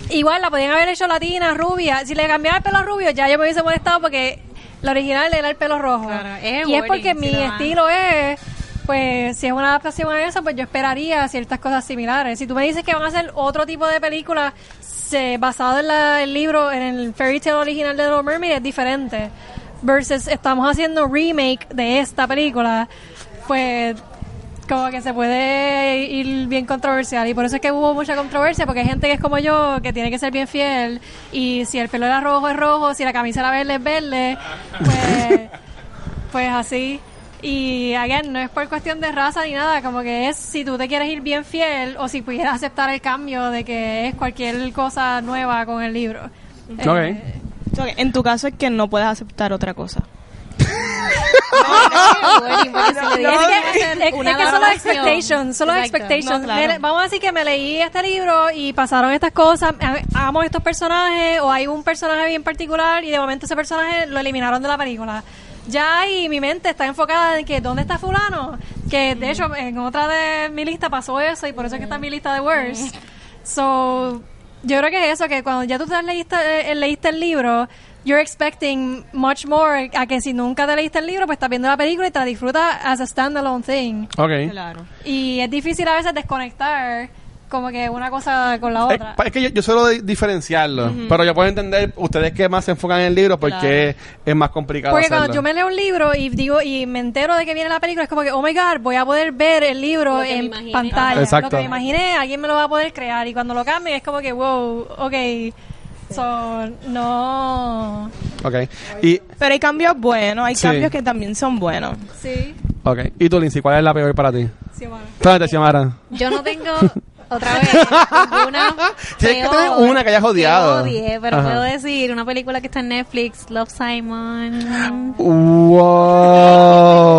Igual 0.10 0.42
la 0.42 0.50
podían 0.50 0.72
haber 0.72 0.90
hecho 0.90 1.08
latina, 1.08 1.54
rubia. 1.54 2.06
Si 2.06 2.14
le 2.16 2.28
cambiara 2.28 2.58
el 2.58 2.64
pelo 2.64 2.84
rubio, 2.84 3.10
ya 3.12 3.28
yo 3.28 3.38
me 3.38 3.46
hubiese 3.46 3.64
molestado 3.64 4.00
porque 4.02 4.40
la 4.82 4.92
original 4.92 5.34
era 5.34 5.50
el 5.50 5.56
pelo 5.56 5.80
rojo. 5.80 6.08
Claro, 6.08 6.36
es 6.44 6.64
el 6.64 6.70
y 6.70 6.76
es 6.76 6.84
porque 6.88 7.10
si 7.14 7.16
mi 7.16 7.28
estilo 7.44 7.90
es 7.90 8.40
pues 8.86 9.36
si 9.38 9.48
es 9.48 9.52
una 9.54 9.70
adaptación 9.70 10.14
a 10.14 10.28
eso, 10.28 10.44
pues 10.44 10.56
yo 10.56 10.62
esperaría 10.62 11.28
ciertas 11.28 11.58
cosas 11.60 11.84
similares. 11.84 12.38
Si 12.38 12.46
tú 12.46 12.54
me 12.54 12.64
dices 12.66 12.84
que 12.84 12.94
van 12.94 13.02
a 13.02 13.08
hacer 13.08 13.32
otro 13.34 13.66
tipo 13.66 13.88
de 13.88 14.00
película 14.00 14.54
se- 14.80 15.38
basado 15.40 15.80
en 15.80 15.88
la- 15.88 16.22
el 16.22 16.34
libro, 16.36 16.72
en 16.72 16.84
el 16.84 17.14
fairy 17.16 17.40
tale 17.40 17.56
original 17.56 17.98
de 17.98 18.04
Little 18.04 18.22
Mermaid, 18.22 18.52
es 18.52 18.62
diferente. 18.64 19.30
Versus 19.86 20.28
estamos 20.28 20.70
haciendo 20.70 21.08
remake 21.08 21.68
de 21.70 22.00
esta 22.00 22.28
película, 22.28 22.90
pues 23.48 23.96
como 24.68 24.90
que 24.90 25.02
se 25.02 25.14
puede 25.14 26.08
ir 26.08 26.48
bien 26.48 26.66
controversial 26.66 27.28
y 27.28 27.36
por 27.36 27.46
eso 27.46 27.58
es 27.58 27.62
que 27.62 27.72
hubo 27.72 27.94
mucha 27.94 28.16
controversia 28.16 28.66
porque 28.66 28.80
hay 28.80 28.88
gente 28.88 29.06
que 29.06 29.14
es 29.14 29.20
como 29.20 29.38
yo 29.38 29.78
que 29.84 29.94
tiene 29.94 30.10
que 30.10 30.18
ser 30.18 30.32
bien 30.32 30.48
fiel 30.48 31.02
y 31.32 31.66
si 31.66 31.78
el 31.78 31.88
pelo 31.88 32.08
era 32.08 32.20
rojo 32.20 32.50
es 32.50 32.58
rojo 32.58 32.96
si 32.96 33.04
la 33.04 33.14
camisa 33.14 33.42
era 33.42 33.52
verde 33.52 33.76
es 33.76 33.84
verde 33.84 34.38
pues 34.80 35.50
pues 36.36 36.52
así. 36.52 37.00
Y 37.42 37.94
again, 37.94 38.34
no 38.34 38.40
es 38.40 38.50
por 38.50 38.68
cuestión 38.68 39.00
de 39.00 39.10
raza 39.10 39.46
ni 39.46 39.54
nada, 39.54 39.82
como 39.82 40.02
que 40.02 40.28
es 40.28 40.36
si 40.36 40.66
tú 40.66 40.78
te 40.78 40.90
quieres 40.90 41.08
ir 41.08 41.22
bien 41.22 41.46
fiel 41.46 41.96
o 41.98 42.10
si 42.10 42.22
pudieras 42.22 42.56
aceptar 42.56 42.90
el 42.90 43.00
cambio 43.00 43.52
de 43.52 43.64
que 43.64 44.08
es 44.10 44.16
cualquier 44.16 44.74
cosa 44.74 45.22
nueva 45.22 45.66
con 45.66 45.82
el 45.82 45.94
libro. 45.94 46.30
Eh, 46.78 47.36
En 47.98 48.12
tu 48.14 48.24
caso 48.24 48.48
es 48.48 48.54
que 48.56 48.70
no 48.70 48.90
puedes 48.90 49.08
aceptar 49.08 49.54
otra 49.54 49.74
cosa. 49.74 50.04
es 54.00 54.12
que, 54.12 54.12
son 54.12 54.26
los 54.26 54.36
adaptación. 54.36 54.64
expectations, 54.74 55.58
son 55.58 55.70
Exacto. 55.70 55.84
expectations. 55.98 56.40
No, 56.42 56.46
claro. 56.46 56.68
Me- 56.68 56.80
vamos 56.80 57.00
a 57.00 57.04
decir 57.04 57.20
que 57.20 57.32
me 57.32 57.44
leí 57.44 57.78
este 57.82 58.02
libro 58.04 58.52
y 58.54 58.74
pasaron 58.74 59.12
estas 59.12 59.32
cosas, 59.32 59.74
amo 60.14 60.44
estos 60.44 60.62
personajes 60.62 61.40
o 61.42 61.52
hay 61.52 61.68
un 61.68 61.84
personaje 61.84 62.28
bien 62.28 62.44
particular 62.44 63.04
y 63.04 63.10
de 63.12 63.20
momento 63.20 63.46
ese 63.46 63.56
personaje 63.56 64.08
lo 64.08 64.20
eliminaron 64.20 64.62
de 64.62 64.68
la 64.68 64.78
película. 64.78 65.24
Ya 65.68 66.00
ahí 66.02 66.30
mi 66.30 66.40
mente 66.40 66.70
está 66.70 66.86
enfocada 66.86 67.40
en 67.40 67.46
que 67.46 67.60
¿dónde 67.60 67.82
está 67.82 67.98
fulano? 67.98 68.58
Que 68.90 69.16
de 69.16 69.32
hecho 69.32 69.54
en 69.56 69.78
otra 69.80 70.08
de 70.08 70.50
mi 70.50 70.64
lista 70.64 70.90
pasó 70.90 71.20
eso 71.20 71.48
y 71.48 71.54
por 71.54 71.66
eso 71.66 71.76
es 71.76 71.80
que 71.80 71.84
está 71.86 71.96
en 71.96 72.02
mi 72.02 72.10
lista 72.12 72.34
de 72.34 72.42
worst. 72.42 72.96
So, 73.44 74.22
yo 74.66 74.80
creo 74.80 74.90
que 74.90 75.12
es 75.12 75.20
eso, 75.20 75.30
que 75.30 75.44
cuando 75.44 75.64
ya 75.64 75.78
tú 75.78 75.86
te 75.86 76.02
leíste, 76.04 76.72
eh, 76.72 76.76
leíste 76.76 77.10
el 77.10 77.20
libro, 77.20 77.68
you're 78.04 78.22
expecting 78.22 79.06
much 79.14 79.46
more 79.46 79.90
a 79.94 80.06
que 80.06 80.22
si 80.22 80.34
nunca 80.34 80.68
te 80.68 80.76
leíste 80.76 81.00
el 81.00 81.08
libro, 81.08 81.26
pues 81.26 81.36
estás 81.38 81.50
viendo 81.50 81.68
la 81.68 81.78
película 81.78 82.08
y 82.08 82.12
te 82.12 82.20
la 82.20 82.26
disfrutas 82.26 82.76
as 82.84 83.00
a 83.00 83.08
standalone 83.08 83.64
thing. 83.64 84.08
ok. 84.18 84.52
Claro. 84.52 84.86
Y 85.04 85.40
es 85.40 85.50
difícil 85.50 85.88
a 85.88 85.96
veces 85.96 86.14
desconectar 86.14 87.10
como 87.56 87.70
que 87.70 87.90
una 87.90 88.10
cosa 88.10 88.58
con 88.60 88.74
la 88.74 88.86
otra. 88.86 89.16
Es 89.26 89.32
que 89.32 89.42
yo, 89.42 89.50
yo 89.50 89.62
suelo 89.62 89.88
di- 89.88 90.02
diferenciarlo, 90.02 90.92
pero 91.10 91.24
yo 91.24 91.34
puedo 91.34 91.48
entender 91.50 91.94
ustedes 91.96 92.34
que 92.34 92.48
más 92.50 92.66
se 92.66 92.72
enfocan 92.72 93.00
en 93.00 93.06
el 93.08 93.16
libro 93.16 93.40
porque 93.40 93.96
es 94.26 94.36
más 94.36 94.50
complicado 94.50 94.94
Porque 94.94 95.06
hacerlo. 95.06 95.22
cuando 95.24 95.36
yo 95.36 95.42
me 95.42 95.54
leo 95.54 95.68
un 95.68 95.76
libro 95.76 96.14
y 96.16 96.30
digo 96.30 96.62
y 96.62 96.86
me 96.86 97.00
entero 97.00 97.36
de 97.36 97.46
que 97.46 97.54
viene 97.54 97.70
la 97.70 97.80
película, 97.80 98.04
es 98.04 98.10
como 98.10 98.22
que, 98.22 98.32
oh 98.32 98.42
my 98.42 98.54
god, 98.54 98.80
voy 98.82 98.96
a 98.96 99.06
poder 99.06 99.32
ver 99.32 99.64
el 99.64 99.82
libro 99.82 100.22
en 100.24 100.52
pantalla. 100.72 101.22
Exacto. 101.22 101.46
Lo 101.48 101.50
que 101.52 101.58
me 101.58 101.64
imaginé, 101.64 102.14
alguien 102.16 102.40
me 102.42 102.48
lo 102.48 102.56
va 102.56 102.64
a 102.66 102.70
poder 102.70 102.94
crear. 102.94 103.28
Y 103.28 103.34
cuando 103.34 103.54
lo 103.54 103.64
cambien, 103.66 103.98
es 103.98 104.04
como 104.04 104.20
que, 104.20 104.32
wow, 104.34 104.88
ok. 104.98 105.14
So, 106.14 106.68
no. 106.88 108.12
Ok. 108.44 108.56
Y, 109.02 109.20
Pero 109.40 109.54
hay 109.54 109.60
cambios 109.60 109.98
buenos, 110.00 110.46
hay 110.46 110.56
Sí. 110.56 110.64
cambios 110.68 110.92
que 110.92 111.02
también 111.02 111.34
son 111.36 111.58
buenos. 111.60 111.98
Sí, 112.22 112.54
ok. 112.84 113.00
¿Y 113.20 113.28
tú, 113.30 113.40
Lindsay, 113.40 113.62
cuál 113.62 113.78
es 113.78 113.84
la 113.84 113.94
peor 113.94 114.14
para 114.14 114.32
ti? 114.32 114.48
sí, 114.78 114.86
Xiomara. 115.48 115.92
Yo 116.12 116.30
no 116.30 116.44
tengo 116.44 116.66
otra 117.30 117.54
vez. 117.56 117.70
Tienes 119.18 119.44
que 119.44 119.50
tener 119.50 119.72
una 119.78 120.04
que 120.04 120.10
hayas 120.10 120.24
odiado. 120.24 120.84
Que 120.84 120.90
odie, 120.90 121.20
pero 121.22 121.38
Ajá. 121.38 121.48
puedo 121.50 121.62
decir 121.62 122.12
una 122.12 122.26
película 122.26 122.62
que 122.62 122.68
está 122.68 122.80
en 122.82 122.90
Netflix, 122.90 123.50
Love 123.50 123.70
Simon. 123.70 125.16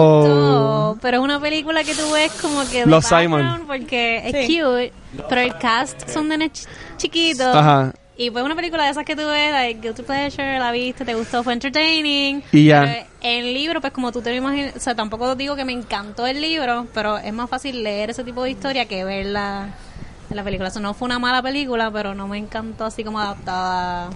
Wow. 0.07 0.99
Pero 1.03 1.19
es 1.19 1.23
una 1.23 1.39
película 1.41 1.85
que 1.85 1.95
tú 1.95 2.11
ves 2.13 2.33
como 2.41 2.61
que 2.69 2.85
background 2.85 3.05
Simon. 3.05 3.65
porque 3.67 4.23
es 4.25 4.47
Sí. 4.47 4.59
cute, 4.61 4.93
pero 5.29 5.41
el 5.41 5.57
cast 5.59 6.09
son 6.09 6.29
de 6.29 6.37
ch- 6.37 6.67
chiquitos. 6.97 7.55
Ajá. 7.55 7.93
Y 8.17 8.31
pues 8.31 8.43
una 8.45 8.55
película 8.57 8.85
de 8.85 8.91
esas 8.91 9.05
que 9.05 9.15
tú 9.15 9.23
ves, 9.27 9.53
like 9.53 9.81
Guilty 9.81 10.03
Pleasure, 10.03 10.59
la 10.59 10.73
viste, 10.73 11.05
te 11.05 11.15
gustó, 11.15 11.45
fue 11.45 11.53
entertaining. 11.53 12.43
Y 12.51 12.65
ya. 12.65 12.81
Pero 12.83 13.07
el 13.21 13.53
libro, 13.55 13.81
pues 13.83 13.93
como 13.93 14.11
tú 14.11 14.23
te 14.23 14.31
lo 14.31 14.37
imaginas, 14.37 14.75
o 14.77 14.81
sea, 14.81 14.95
tampoco 14.95 15.35
digo 15.35 15.55
que 15.55 15.65
me 15.67 15.73
encantó 15.73 16.27
el 16.27 16.41
libro, 16.41 16.87
pero 16.95 17.19
es 17.19 17.33
más 17.33 17.49
fácil 17.51 17.83
leer 17.85 18.11
ese 18.11 18.25
tipo 18.25 18.43
de 18.43 18.51
historia 18.53 18.87
que 18.87 19.05
verla 19.05 19.69
la 20.35 20.45
película. 20.45 20.69
Eso 20.69 20.81
no 20.81 20.95
fue 20.95 21.07
una 21.07 21.19
mala 21.19 21.43
película, 21.43 21.91
pero 21.91 22.15
no 22.15 22.27
me 22.27 22.39
encantó 22.39 22.85
así 22.85 23.05
como 23.05 23.21
adaptada, 23.21 24.11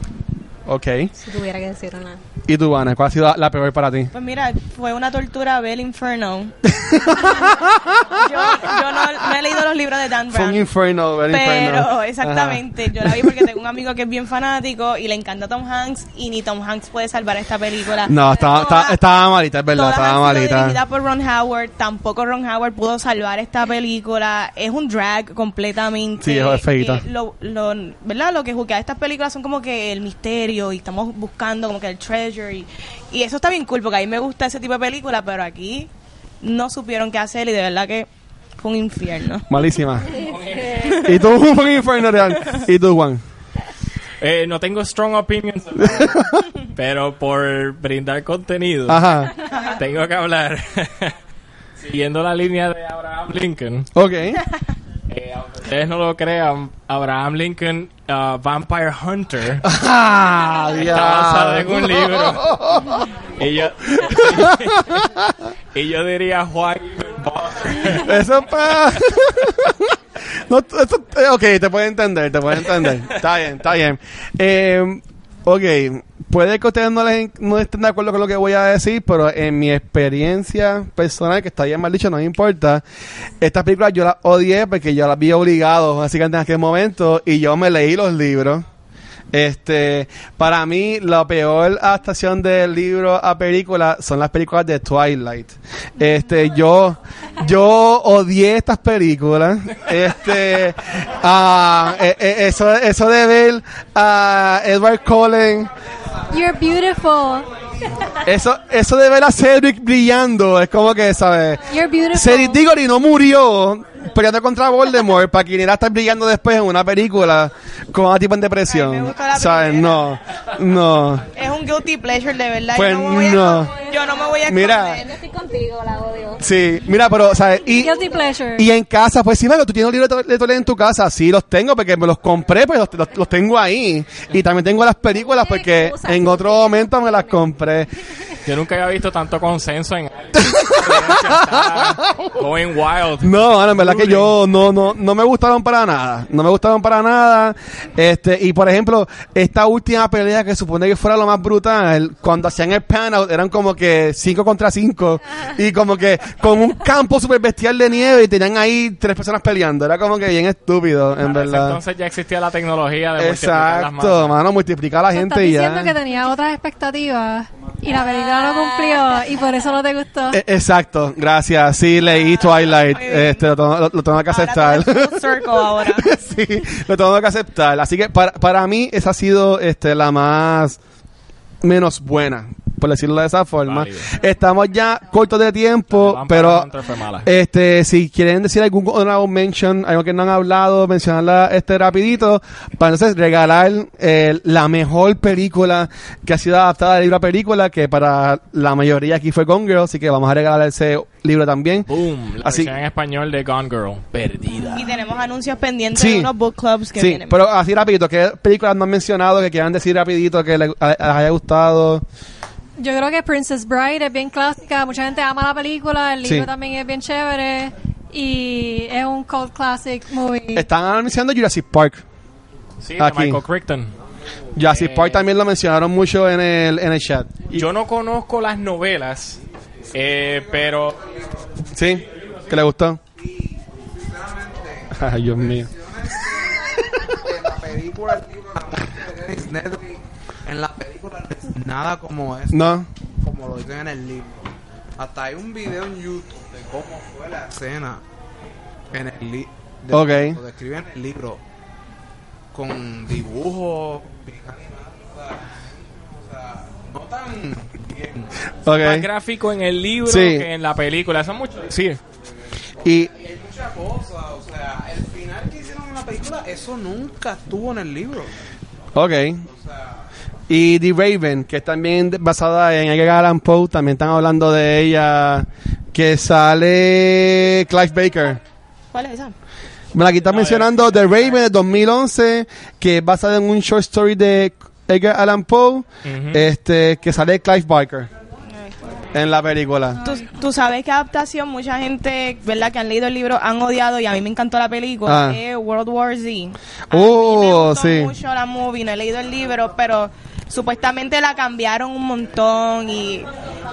Ok. 0.72 0.86
si 1.12 1.30
tuviera 1.32 1.58
que 1.58 1.66
decir 1.68 1.94
una. 1.96 2.14
¿Y 2.46 2.56
tú, 2.56 2.76
Ana? 2.76 2.94
¿Cuál 2.94 3.08
ha 3.08 3.10
sido 3.10 3.24
la, 3.26 3.36
la 3.36 3.50
peor 3.50 3.72
para 3.72 3.90
ti? 3.90 4.04
Pues 4.10 4.22
mira, 4.22 4.52
fue 4.76 4.92
una 4.94 5.10
tortura 5.10 5.60
ver 5.60 5.80
Inferno. 5.80 6.46
yo 6.62 8.28
yo 8.30 8.92
no, 8.92 9.28
no 9.28 9.34
he 9.36 9.42
leído 9.42 9.60
los 9.64 9.76
libros 9.76 9.98
de 9.98 10.08
Dan 10.08 10.30
Fue 10.30 10.40
un 10.44 10.50
Brown. 10.50 10.60
infierno, 10.60 11.16
ver 11.16 11.30
infierno. 11.30 11.82
Pero 11.88 12.02
exactamente, 12.02 12.90
yo 12.92 13.02
la 13.02 13.14
vi 13.14 13.22
porque 13.22 13.44
tengo 13.44 13.60
un 13.60 13.66
amigo 13.66 13.94
que 13.94 14.02
es 14.02 14.08
bien 14.08 14.26
fanático 14.26 14.96
y 14.96 15.08
le 15.08 15.14
encanta 15.14 15.48
Tom 15.48 15.64
Hanks 15.68 16.06
y 16.16 16.30
ni 16.30 16.42
Tom 16.42 16.62
Hanks 16.62 16.88
puede 16.90 17.08
salvar 17.08 17.36
esta 17.36 17.58
película. 17.58 18.06
No, 18.08 18.32
estaba, 18.32 18.64
Todas- 18.64 18.82
estaba, 18.92 18.94
estaba 18.94 19.30
malita, 19.30 19.58
es 19.60 19.64
verdad, 19.64 19.90
estaba 19.90 20.20
malita. 20.20 20.56
dirigida 20.62 20.86
por 20.86 21.02
Ron 21.02 21.20
Howard, 21.28 21.70
tampoco 21.76 22.24
Ron 22.26 22.48
Howard 22.48 22.72
pudo 22.74 22.98
salvar 22.98 23.38
esta 23.38 23.66
película. 23.66 24.52
Es 24.56 24.70
un 24.70 24.88
drag 24.88 25.34
completamente. 25.34 26.24
Sí, 26.24 26.38
es 26.38 26.60
feíta. 26.62 26.96
Eh, 26.96 27.02
lo, 27.08 27.34
lo, 27.40 27.74
¿Verdad? 28.04 28.32
Lo 28.32 28.44
que 28.44 28.52
juzga 28.54 28.78
estas 28.78 28.98
películas 28.98 29.32
son 29.32 29.42
como 29.42 29.60
que 29.62 29.92
el 29.92 30.00
misterio 30.00 30.59
y 30.72 30.76
estamos 30.76 31.14
buscando 31.16 31.66
como 31.68 31.80
que 31.80 31.88
el 31.88 31.98
treasure 31.98 32.54
y, 32.54 32.66
y 33.12 33.22
eso 33.22 33.36
está 33.36 33.48
bien 33.50 33.64
cool 33.64 33.82
porque 33.82 33.96
a 33.96 34.00
mí 34.00 34.06
me 34.06 34.18
gusta 34.18 34.46
ese 34.46 34.60
tipo 34.60 34.72
de 34.74 34.78
película, 34.78 35.22
pero 35.24 35.42
aquí 35.42 35.88
no 36.42 36.68
supieron 36.70 37.10
qué 37.10 37.18
hacer 37.18 37.48
y 37.48 37.52
de 37.52 37.62
verdad 37.62 37.86
que 37.88 38.06
fue 38.56 38.72
un 38.72 38.76
infierno. 38.76 39.40
Malísima. 39.50 40.02
¿Y 41.08 41.18
tú, 41.18 41.28
un 41.58 41.70
infierno 41.70 42.10
real? 42.10 42.38
¿Y 42.68 42.78
tú, 42.78 42.94
Juan? 42.94 43.18
Eh, 44.22 44.44
no 44.46 44.60
tengo 44.60 44.84
strong 44.84 45.14
opinions, 45.14 45.64
pero 46.76 47.18
por 47.18 47.72
brindar 47.72 48.22
contenido, 48.22 48.90
Ajá. 48.90 49.32
tengo 49.78 50.06
que 50.06 50.14
hablar. 50.14 50.58
Siguiendo 51.74 52.22
la 52.22 52.34
línea 52.34 52.68
de 52.68 52.84
Abraham 52.86 53.30
Lincoln, 53.32 53.84
Ok. 53.94 54.12
Ustedes 55.70 55.88
no 55.88 55.98
lo 55.98 56.16
crean, 56.16 56.68
Abraham 56.88 57.34
Lincoln, 57.34 57.88
uh, 58.08 58.38
Vampire 58.42 58.90
Hunter, 59.06 59.60
Ah, 59.84 60.72
está 60.76 60.94
basado 61.00 61.58
en 61.58 61.70
un 61.70 61.86
libro. 61.86 63.06
y, 63.40 63.54
yo, 63.54 63.68
y 65.76 65.88
yo 65.88 66.04
diría, 66.04 66.42
bother? 66.42 66.82
Eso 68.08 68.42
pa... 68.46 68.90
no, 70.48 70.58
esto- 70.58 71.06
eh, 71.16 71.28
ok, 71.30 71.40
te 71.60 71.70
puedo 71.70 71.86
entender, 71.86 72.32
te 72.32 72.40
puedo 72.40 72.56
entender. 72.58 73.00
Está 73.14 73.36
bien, 73.36 73.52
está 73.56 73.72
bien. 73.74 74.00
Eh, 74.40 75.00
ok, 75.44 75.62
puede 76.30 76.58
que 76.58 76.66
ustedes 76.66 76.90
no, 76.90 77.04
les, 77.04 77.30
no 77.40 77.58
estén 77.58 77.82
de 77.82 77.88
acuerdo 77.88 78.12
con 78.12 78.20
lo 78.20 78.26
que 78.26 78.36
voy 78.36 78.52
a 78.52 78.64
decir, 78.64 79.02
pero 79.02 79.34
en 79.34 79.58
mi 79.58 79.70
experiencia 79.70 80.84
personal, 80.94 81.42
que 81.42 81.48
está 81.48 81.64
bien 81.64 81.80
mal 81.80 81.92
dicho, 81.92 82.10
no 82.10 82.20
importa, 82.20 82.84
estas 83.40 83.64
películas 83.64 83.92
yo 83.92 84.04
las 84.04 84.16
odié 84.22 84.66
porque 84.66 84.94
yo 84.94 85.06
las 85.06 85.18
vi 85.18 85.32
obligado, 85.32 85.96
básicamente 85.96 86.36
en 86.36 86.42
aquel 86.42 86.58
momento, 86.58 87.22
y 87.24 87.40
yo 87.40 87.56
me 87.56 87.70
leí 87.70 87.96
los 87.96 88.12
libros. 88.12 88.64
Este, 89.32 90.08
para 90.36 90.66
mí, 90.66 90.98
la 91.00 91.26
peor 91.26 91.78
adaptación 91.80 92.42
del 92.42 92.74
libro 92.74 93.14
a 93.14 93.38
película 93.38 93.96
son 94.00 94.18
las 94.18 94.30
películas 94.30 94.66
de 94.66 94.80
Twilight. 94.80 95.46
Este, 95.98 96.50
yo, 96.50 96.96
yo 97.46 98.02
odié 98.02 98.56
estas 98.56 98.78
películas. 98.78 99.58
Este, 99.88 100.68
eh, 100.68 102.14
eso, 102.38 102.72
eso 102.74 103.08
de 103.08 103.26
ver 103.26 103.62
a 103.94 104.62
Edward 104.64 105.00
Cullen, 105.04 105.68
You're 106.34 106.58
beautiful. 106.58 107.42
eso, 108.26 108.58
eso 108.70 108.96
de 108.96 109.08
ver 109.08 109.24
a 109.24 109.32
Cedric 109.32 109.82
brillando, 109.82 110.60
es 110.60 110.68
como 110.68 110.94
que, 110.94 111.12
¿sabes? 111.14 111.58
You're 111.72 111.88
beautiful. 111.88 112.18
Cedric 112.18 112.52
Diggory 112.52 112.86
no 112.86 113.00
murió 113.00 113.84
peleando 114.14 114.40
contra 114.42 114.68
Voldemort 114.70 115.30
para 115.30 115.44
que 115.44 115.50
viniera 115.52 115.72
a 115.72 115.74
estar 115.74 115.90
brillando 115.90 116.26
después 116.26 116.56
en 116.56 116.62
una 116.62 116.82
película 116.84 117.50
con 117.92 118.06
una 118.06 118.18
tipo 118.18 118.34
en 118.34 118.38
Ay, 118.38 118.40
me 118.40 118.48
depresión. 118.48 119.04
gustó 119.04 119.22
la 119.26 119.38
¿Sabes? 119.38 119.74
No, 119.74 120.18
no. 120.58 121.20
Es 121.36 121.48
un 121.50 121.64
guilty 121.66 121.96
pleasure 121.96 122.34
de 122.34 122.50
verdad. 122.50 122.74
Pues 122.76 122.92
yo 122.92 122.98
no. 122.98 123.08
Me 123.10 123.14
voy 123.16 123.26
a 123.26 123.32
no. 123.32 123.62
esconder- 123.64 123.90
yo 123.92 124.06
no 124.06 124.16
me 124.16 124.24
voy 124.26 124.42
a 124.42 124.50
Mira. 124.50 124.94
esconder. 124.96 125.14
Estoy 125.16 125.28
contigo, 125.30 125.78
la 125.84 125.98
odio. 125.98 126.36
Sí, 126.40 126.80
mira, 126.86 127.10
pero, 127.10 127.34
¿sabes? 127.34 127.62
Y, 127.66 127.82
Guilty 127.82 128.08
pleasure. 128.08 128.56
y 128.58 128.70
en 128.70 128.84
casa, 128.84 129.22
pues 129.22 129.38
sí, 129.38 129.46
bueno, 129.48 129.66
tú 129.66 129.72
tienes 129.72 129.86
un 129.88 129.92
libro 129.92 130.08
de, 130.08 130.22
to- 130.22 130.28
de 130.28 130.38
Tolkien 130.38 130.58
en 130.58 130.64
tu 130.64 130.74
casa. 130.76 131.10
Sí, 131.10 131.30
los 131.30 131.44
tengo 131.46 131.74
porque 131.76 131.96
me 131.96 132.06
los 132.06 132.18
compré, 132.18 132.66
pues 132.66 132.78
los, 132.78 132.88
los- 132.94 133.08
los 133.16 133.28
tengo 133.28 133.58
ahí. 133.58 134.04
Y 134.32 134.42
también 134.42 134.64
tengo 134.64 134.84
las 134.84 134.94
películas 134.94 135.46
porque 135.48 135.92
en 136.08 136.26
otro 136.28 136.50
momento 136.54 137.00
me 137.00 137.10
las 137.10 137.24
compré. 137.24 137.88
Yo 138.46 138.56
nunca 138.56 138.74
había 138.76 138.86
visto 138.88 139.12
tanto 139.12 139.38
consenso 139.38 139.96
en 139.96 140.06
algo. 142.16 142.40
Going 142.40 142.74
wild. 142.76 143.20
No, 143.22 143.56
bueno, 143.56 143.72
en 143.72 143.76
verdad 143.90 144.04
que 144.04 144.10
yo 144.10 144.46
no, 144.48 144.72
no, 144.72 144.94
no 144.94 145.14
me 145.14 145.24
gustaron 145.24 145.62
para 145.62 145.86
nada. 145.86 146.26
No 146.30 146.42
me 146.42 146.50
gustaron 146.50 146.80
para 146.82 147.02
nada. 147.02 147.54
Este, 147.96 148.38
y 148.40 148.52
por 148.52 148.68
ejemplo, 148.68 149.06
esta 149.34 149.66
última 149.66 150.08
pelea 150.10 150.44
que 150.44 150.56
supone 150.56 150.88
que 150.88 150.96
fuera 150.96 151.16
lo 151.16 151.26
más 151.26 151.40
brutal, 151.40 152.16
cuando 152.20 152.48
hacían 152.48 152.72
el 152.72 152.82
pan 152.82 153.14
out, 153.14 153.30
eran 153.30 153.48
como 153.48 153.74
que 153.74 154.12
5 154.14 154.44
contra 154.44 154.70
5. 154.70 155.20
Y 155.58 155.72
como 155.72 155.96
que 155.96 156.18
con 156.40 156.60
un 156.60 156.72
campo 156.72 157.20
super 157.20 157.40
bestial 157.40 157.76
de 157.78 157.90
nieve 157.90 158.24
y 158.24 158.28
tenían 158.28 158.56
ahí 158.56 158.96
tres 158.98 159.16
personas 159.16 159.40
peleando. 159.42 159.84
Era 159.84 159.98
como 159.98 160.18
que 160.18 160.28
bien 160.28 160.46
estúpido, 160.46 161.18
en 161.18 161.32
verdad. 161.32 161.68
Entonces 161.68 161.96
ya 161.96 162.06
existía 162.06 162.40
la 162.40 162.50
tecnología 162.50 163.14
de 163.14 163.28
multiplicar 163.28 163.82
las 163.82 163.92
Exacto, 163.92 164.28
mano, 164.28 164.52
multiplicar 164.52 165.04
a 165.04 165.08
la 165.08 165.12
gente 165.12 165.34
estás 165.34 165.42
y 165.42 165.52
diciendo 165.52 165.80
que 165.80 165.86
ya. 165.86 165.94
tenía 165.94 166.28
otras 166.28 166.52
expectativas 166.52 167.48
y 167.82 167.92
la 167.92 168.04
película 168.04 168.52
no 168.52 168.60
cumplió 168.60 169.32
y 169.32 169.36
por 169.36 169.54
eso 169.54 169.72
no 169.72 169.82
te 169.82 169.94
gustó. 169.94 170.32
Eh, 170.32 170.44
Exacto, 170.46 171.14
gracias. 171.16 171.76
Sí, 171.76 172.00
leí 172.00 172.36
Twilight. 172.36 172.98
Este, 173.00 173.54
lo- 173.80 173.90
lo 173.92 174.02
tengo 174.02 174.22
que 174.22 174.30
aceptar. 174.30 174.84
Ahora 175.46 175.94
sí, 176.18 176.62
lo 176.88 176.96
tengo 176.96 177.20
que 177.20 177.26
aceptar. 177.26 177.80
Así 177.80 177.96
que 177.96 178.08
para, 178.08 178.32
para 178.32 178.66
mí 178.66 178.88
esa 178.92 179.10
ha 179.10 179.14
sido 179.14 179.58
este, 179.60 179.94
la 179.94 180.12
más 180.12 180.80
menos 181.62 182.00
buena, 182.00 182.48
por 182.80 182.90
decirlo 182.90 183.20
de 183.20 183.26
esa 183.26 183.44
forma. 183.44 183.80
Válido. 183.80 183.98
Estamos 184.22 184.68
ya 184.72 185.00
cortos 185.12 185.38
de 185.38 185.52
tiempo, 185.52 186.24
pero 186.28 186.66
este, 187.26 187.84
si 187.84 188.10
quieren 188.10 188.42
decir 188.42 188.62
algún 188.62 188.86
honorable 188.88 189.28
mention, 189.28 189.84
algo 189.86 190.02
que 190.02 190.12
no 190.12 190.22
han 190.22 190.28
hablado, 190.30 190.88
mencionarla 190.88 191.48
este 191.52 191.78
rapidito, 191.78 192.42
para 192.78 192.94
entonces 192.94 193.16
regalar 193.16 193.70
eh, 193.98 194.40
la 194.44 194.68
mejor 194.68 195.16
película 195.18 195.88
que 196.24 196.34
ha 196.34 196.38
sido 196.38 196.56
adaptada 196.60 196.96
de 196.96 197.02
libro 197.02 197.16
a 197.16 197.20
película, 197.20 197.70
que 197.70 197.88
para 197.88 198.40
la 198.52 198.74
mayoría 198.74 199.16
aquí 199.16 199.30
fue 199.32 199.44
Gone 199.44 199.66
Girl, 199.66 199.80
así 199.82 199.98
que 199.98 200.10
vamos 200.10 200.30
a 200.30 200.34
regalar 200.34 200.66
ese 200.68 200.98
libro 201.22 201.44
también. 201.44 201.84
Boom. 201.86 202.36
La 202.36 202.44
Así- 202.48 202.62
versión 202.62 202.78
en 202.78 202.84
español 202.86 203.30
de 203.30 203.42
Gone 203.44 203.68
Girl. 203.68 203.94
Perdida. 204.10 204.76
Y 204.80 204.84
tenemos 204.86 205.18
anuncios 205.18 205.58
pendientes 205.58 206.00
Sí. 206.00 206.14
de 206.14 206.20
unos 206.20 206.36
book 206.36 206.54
clubs 206.56 206.92
que 206.92 207.00
Sí, 207.00 207.08
vienen. 207.08 207.28
pero 207.28 207.48
así 207.48 207.74
rapidito, 207.74 208.08
¿qué 208.08 208.30
películas 208.40 208.74
no 208.76 208.84
han 208.84 208.90
mencionado 208.90 209.40
que 209.40 209.50
quieran 209.50 209.72
decir 209.72 209.94
rapidito 209.94 210.42
que 210.42 210.56
les, 210.56 210.68
les 210.68 210.76
haya 210.98 211.28
gustado? 211.28 212.00
Yo 212.80 212.96
creo 212.96 213.10
que 213.10 213.22
Princess 213.22 213.66
Bride 213.66 214.06
es 214.06 214.12
bien 214.12 214.30
clásica, 214.30 214.86
mucha 214.86 215.04
gente 215.04 215.20
ama 215.20 215.42
la 215.42 215.54
película, 215.54 216.14
el 216.14 216.22
libro 216.22 216.40
Sí. 216.42 216.46
también 216.46 216.74
es 216.74 216.86
bien 216.86 217.00
chévere 217.00 217.72
y 218.12 218.86
es 218.90 219.04
un 219.04 219.24
cult 219.24 219.52
classic 219.52 220.04
movie. 220.12 220.58
Están 220.58 220.84
anunciando 220.84 221.32
Jurassic 221.34 221.64
Park. 221.66 222.02
Sí, 222.80 222.94
de 222.94 223.02
Aquí. 223.02 223.24
Michael 223.24 223.42
Crichton. 223.42 223.86
Jurassic 224.56 224.90
Eh. 224.90 224.94
Park 224.94 225.12
también 225.12 225.36
lo 225.36 225.44
mencionaron 225.44 225.90
mucho 225.90 226.28
en 226.30 226.40
el, 226.40 226.78
en 226.78 226.92
el 226.92 227.00
chat. 227.00 227.26
Y- 227.50 227.58
Yo 227.58 227.72
no 227.72 227.86
conozco 227.86 228.40
las 228.40 228.58
novelas, 228.58 229.40
eh, 229.94 230.46
pero 230.50 230.96
¿Sí? 231.74 232.04
¿Que 232.48 232.56
le 232.56 232.62
gustó? 232.62 232.98
Ay, 235.00 235.22
Dios 235.22 235.36
mío. 235.36 235.66
en 237.36 237.42
la 237.42 237.56
película 237.56 238.14
el 238.14 238.34
libro 238.34 238.50
la 238.54 238.60
música 238.66 239.12
de 239.14 239.22
Dennis 239.26 239.52
Nedry, 239.52 239.96
en 240.48 240.60
la 240.60 240.74
película 240.74 241.18
nada 241.64 241.98
como 241.98 242.36
es 242.38 242.52
No. 242.52 242.84
como 243.24 243.48
lo 243.48 243.56
dicen 243.56 243.80
en 243.80 243.88
el 243.88 244.08
libro 244.08 244.24
hasta 244.98 245.24
hay 245.24 245.34
un 245.34 245.52
video 245.54 245.84
en 245.84 245.96
YouTube 245.96 246.24
de 246.52 246.60
cómo 246.70 247.00
fue 247.16 247.28
la 247.28 247.46
escena 247.48 247.98
en 248.92 249.08
el 249.08 249.30
libro 249.30 249.50
Ok. 249.90 250.08
lo 250.36 250.42
describen 250.42 250.84
en 250.84 250.92
el 250.96 251.02
libro 251.02 251.38
con 252.52 253.06
dibujos 253.06 254.02
bien 254.26 254.40
animados, 254.46 255.40
o 256.20 256.30
sea, 256.30 256.66
no 256.92 257.00
tan 257.02 257.54
bien 257.94 258.26
más 258.66 259.00
gráfico 259.02 259.52
en 259.52 259.62
el 259.62 259.80
libro 259.80 260.08
Sí. 260.10 260.18
que 260.18 260.54
en 260.54 260.60
la 260.62 260.74
película. 260.74 261.20
Eso 261.20 261.32
es 261.32 261.38
mucho 261.38 261.60
decir. 261.62 261.98
Y, 262.84 263.08
hay 263.08 263.40
muchas 263.48 263.70
cosas 263.72 264.24
o 264.32 264.42
sea 264.42 264.84
el 264.94 265.04
final 265.06 265.48
que 265.50 265.58
hicieron 265.60 265.88
en 265.88 265.94
la 265.94 266.04
película 266.04 266.42
eso 266.46 266.76
nunca 266.76 267.32
estuvo 267.34 267.72
en 267.72 267.78
el 267.78 267.94
libro 267.94 268.22
ok. 268.94 269.12
Y 270.52 270.80
The 270.80 270.92
Raven, 270.92 271.44
que 271.44 271.58
es 271.58 271.64
también 271.64 272.10
basada 272.18 272.74
en 272.74 272.88
Edgar 272.90 273.20
Allan 273.24 273.38
Poe, 273.38 273.68
también 273.68 273.94
están 273.94 274.08
hablando 274.08 274.50
de 274.50 274.80
ella 274.80 275.46
que 275.92 276.16
sale 276.16 277.64
Clive 277.70 277.92
Baker. 277.94 278.40
¿Cuál 278.90 279.06
es 279.06 279.12
esa? 279.12 279.30
Bueno, 279.94 280.08
aquí 280.08 280.18
está 280.18 280.32
mencionando 280.32 280.90
The 280.90 281.04
Raven 281.04 281.34
de 281.34 281.50
2011, 281.50 282.48
que 282.80 282.96
es 282.98 283.04
basada 283.04 283.36
en 283.36 283.44
un 283.48 283.60
short 283.60 283.82
story 283.82 284.16
de 284.16 284.52
Edgar 284.88 285.20
Allan 285.20 285.44
Poe, 285.44 285.84
este, 286.34 286.96
que 287.00 287.12
sale 287.12 287.38
Clive 287.40 287.62
Barker 287.68 288.08
en 289.14 289.30
la 289.30 289.42
película. 289.42 290.02
Tú, 290.04 290.12
tú 290.40 290.52
sabes 290.52 290.84
que 290.84 290.90
adaptación, 290.90 291.48
mucha 291.48 291.78
gente, 291.78 292.38
¿verdad? 292.44 292.72
Que 292.72 292.78
han 292.78 292.88
leído 292.88 293.06
el 293.08 293.14
libro 293.14 293.38
han 293.40 293.60
odiado 293.62 293.98
y 294.00 294.06
a 294.06 294.12
mí 294.12 294.20
me 294.20 294.30
encantó 294.30 294.58
la 294.58 294.68
película. 294.68 295.30
Ah. 295.30 295.58
World 295.58 295.88
War 295.88 296.16
Z. 296.16 296.26
A 296.28 296.30
mí 296.32 296.52
Oh, 296.92 297.40
me 297.40 297.68
gustó 297.70 297.82
sí. 297.82 298.00
mucho 298.04 298.34
la 298.34 298.46
movie, 298.46 298.84
no 298.84 298.92
he 298.92 298.96
leído 298.96 299.18
el 299.18 299.30
libro, 299.30 299.74
pero 299.76 300.10
supuestamente 300.50 301.20
la 301.20 301.34
cambiaron 301.34 301.90
un 301.92 302.06
montón 302.06 302.88
y 302.90 303.24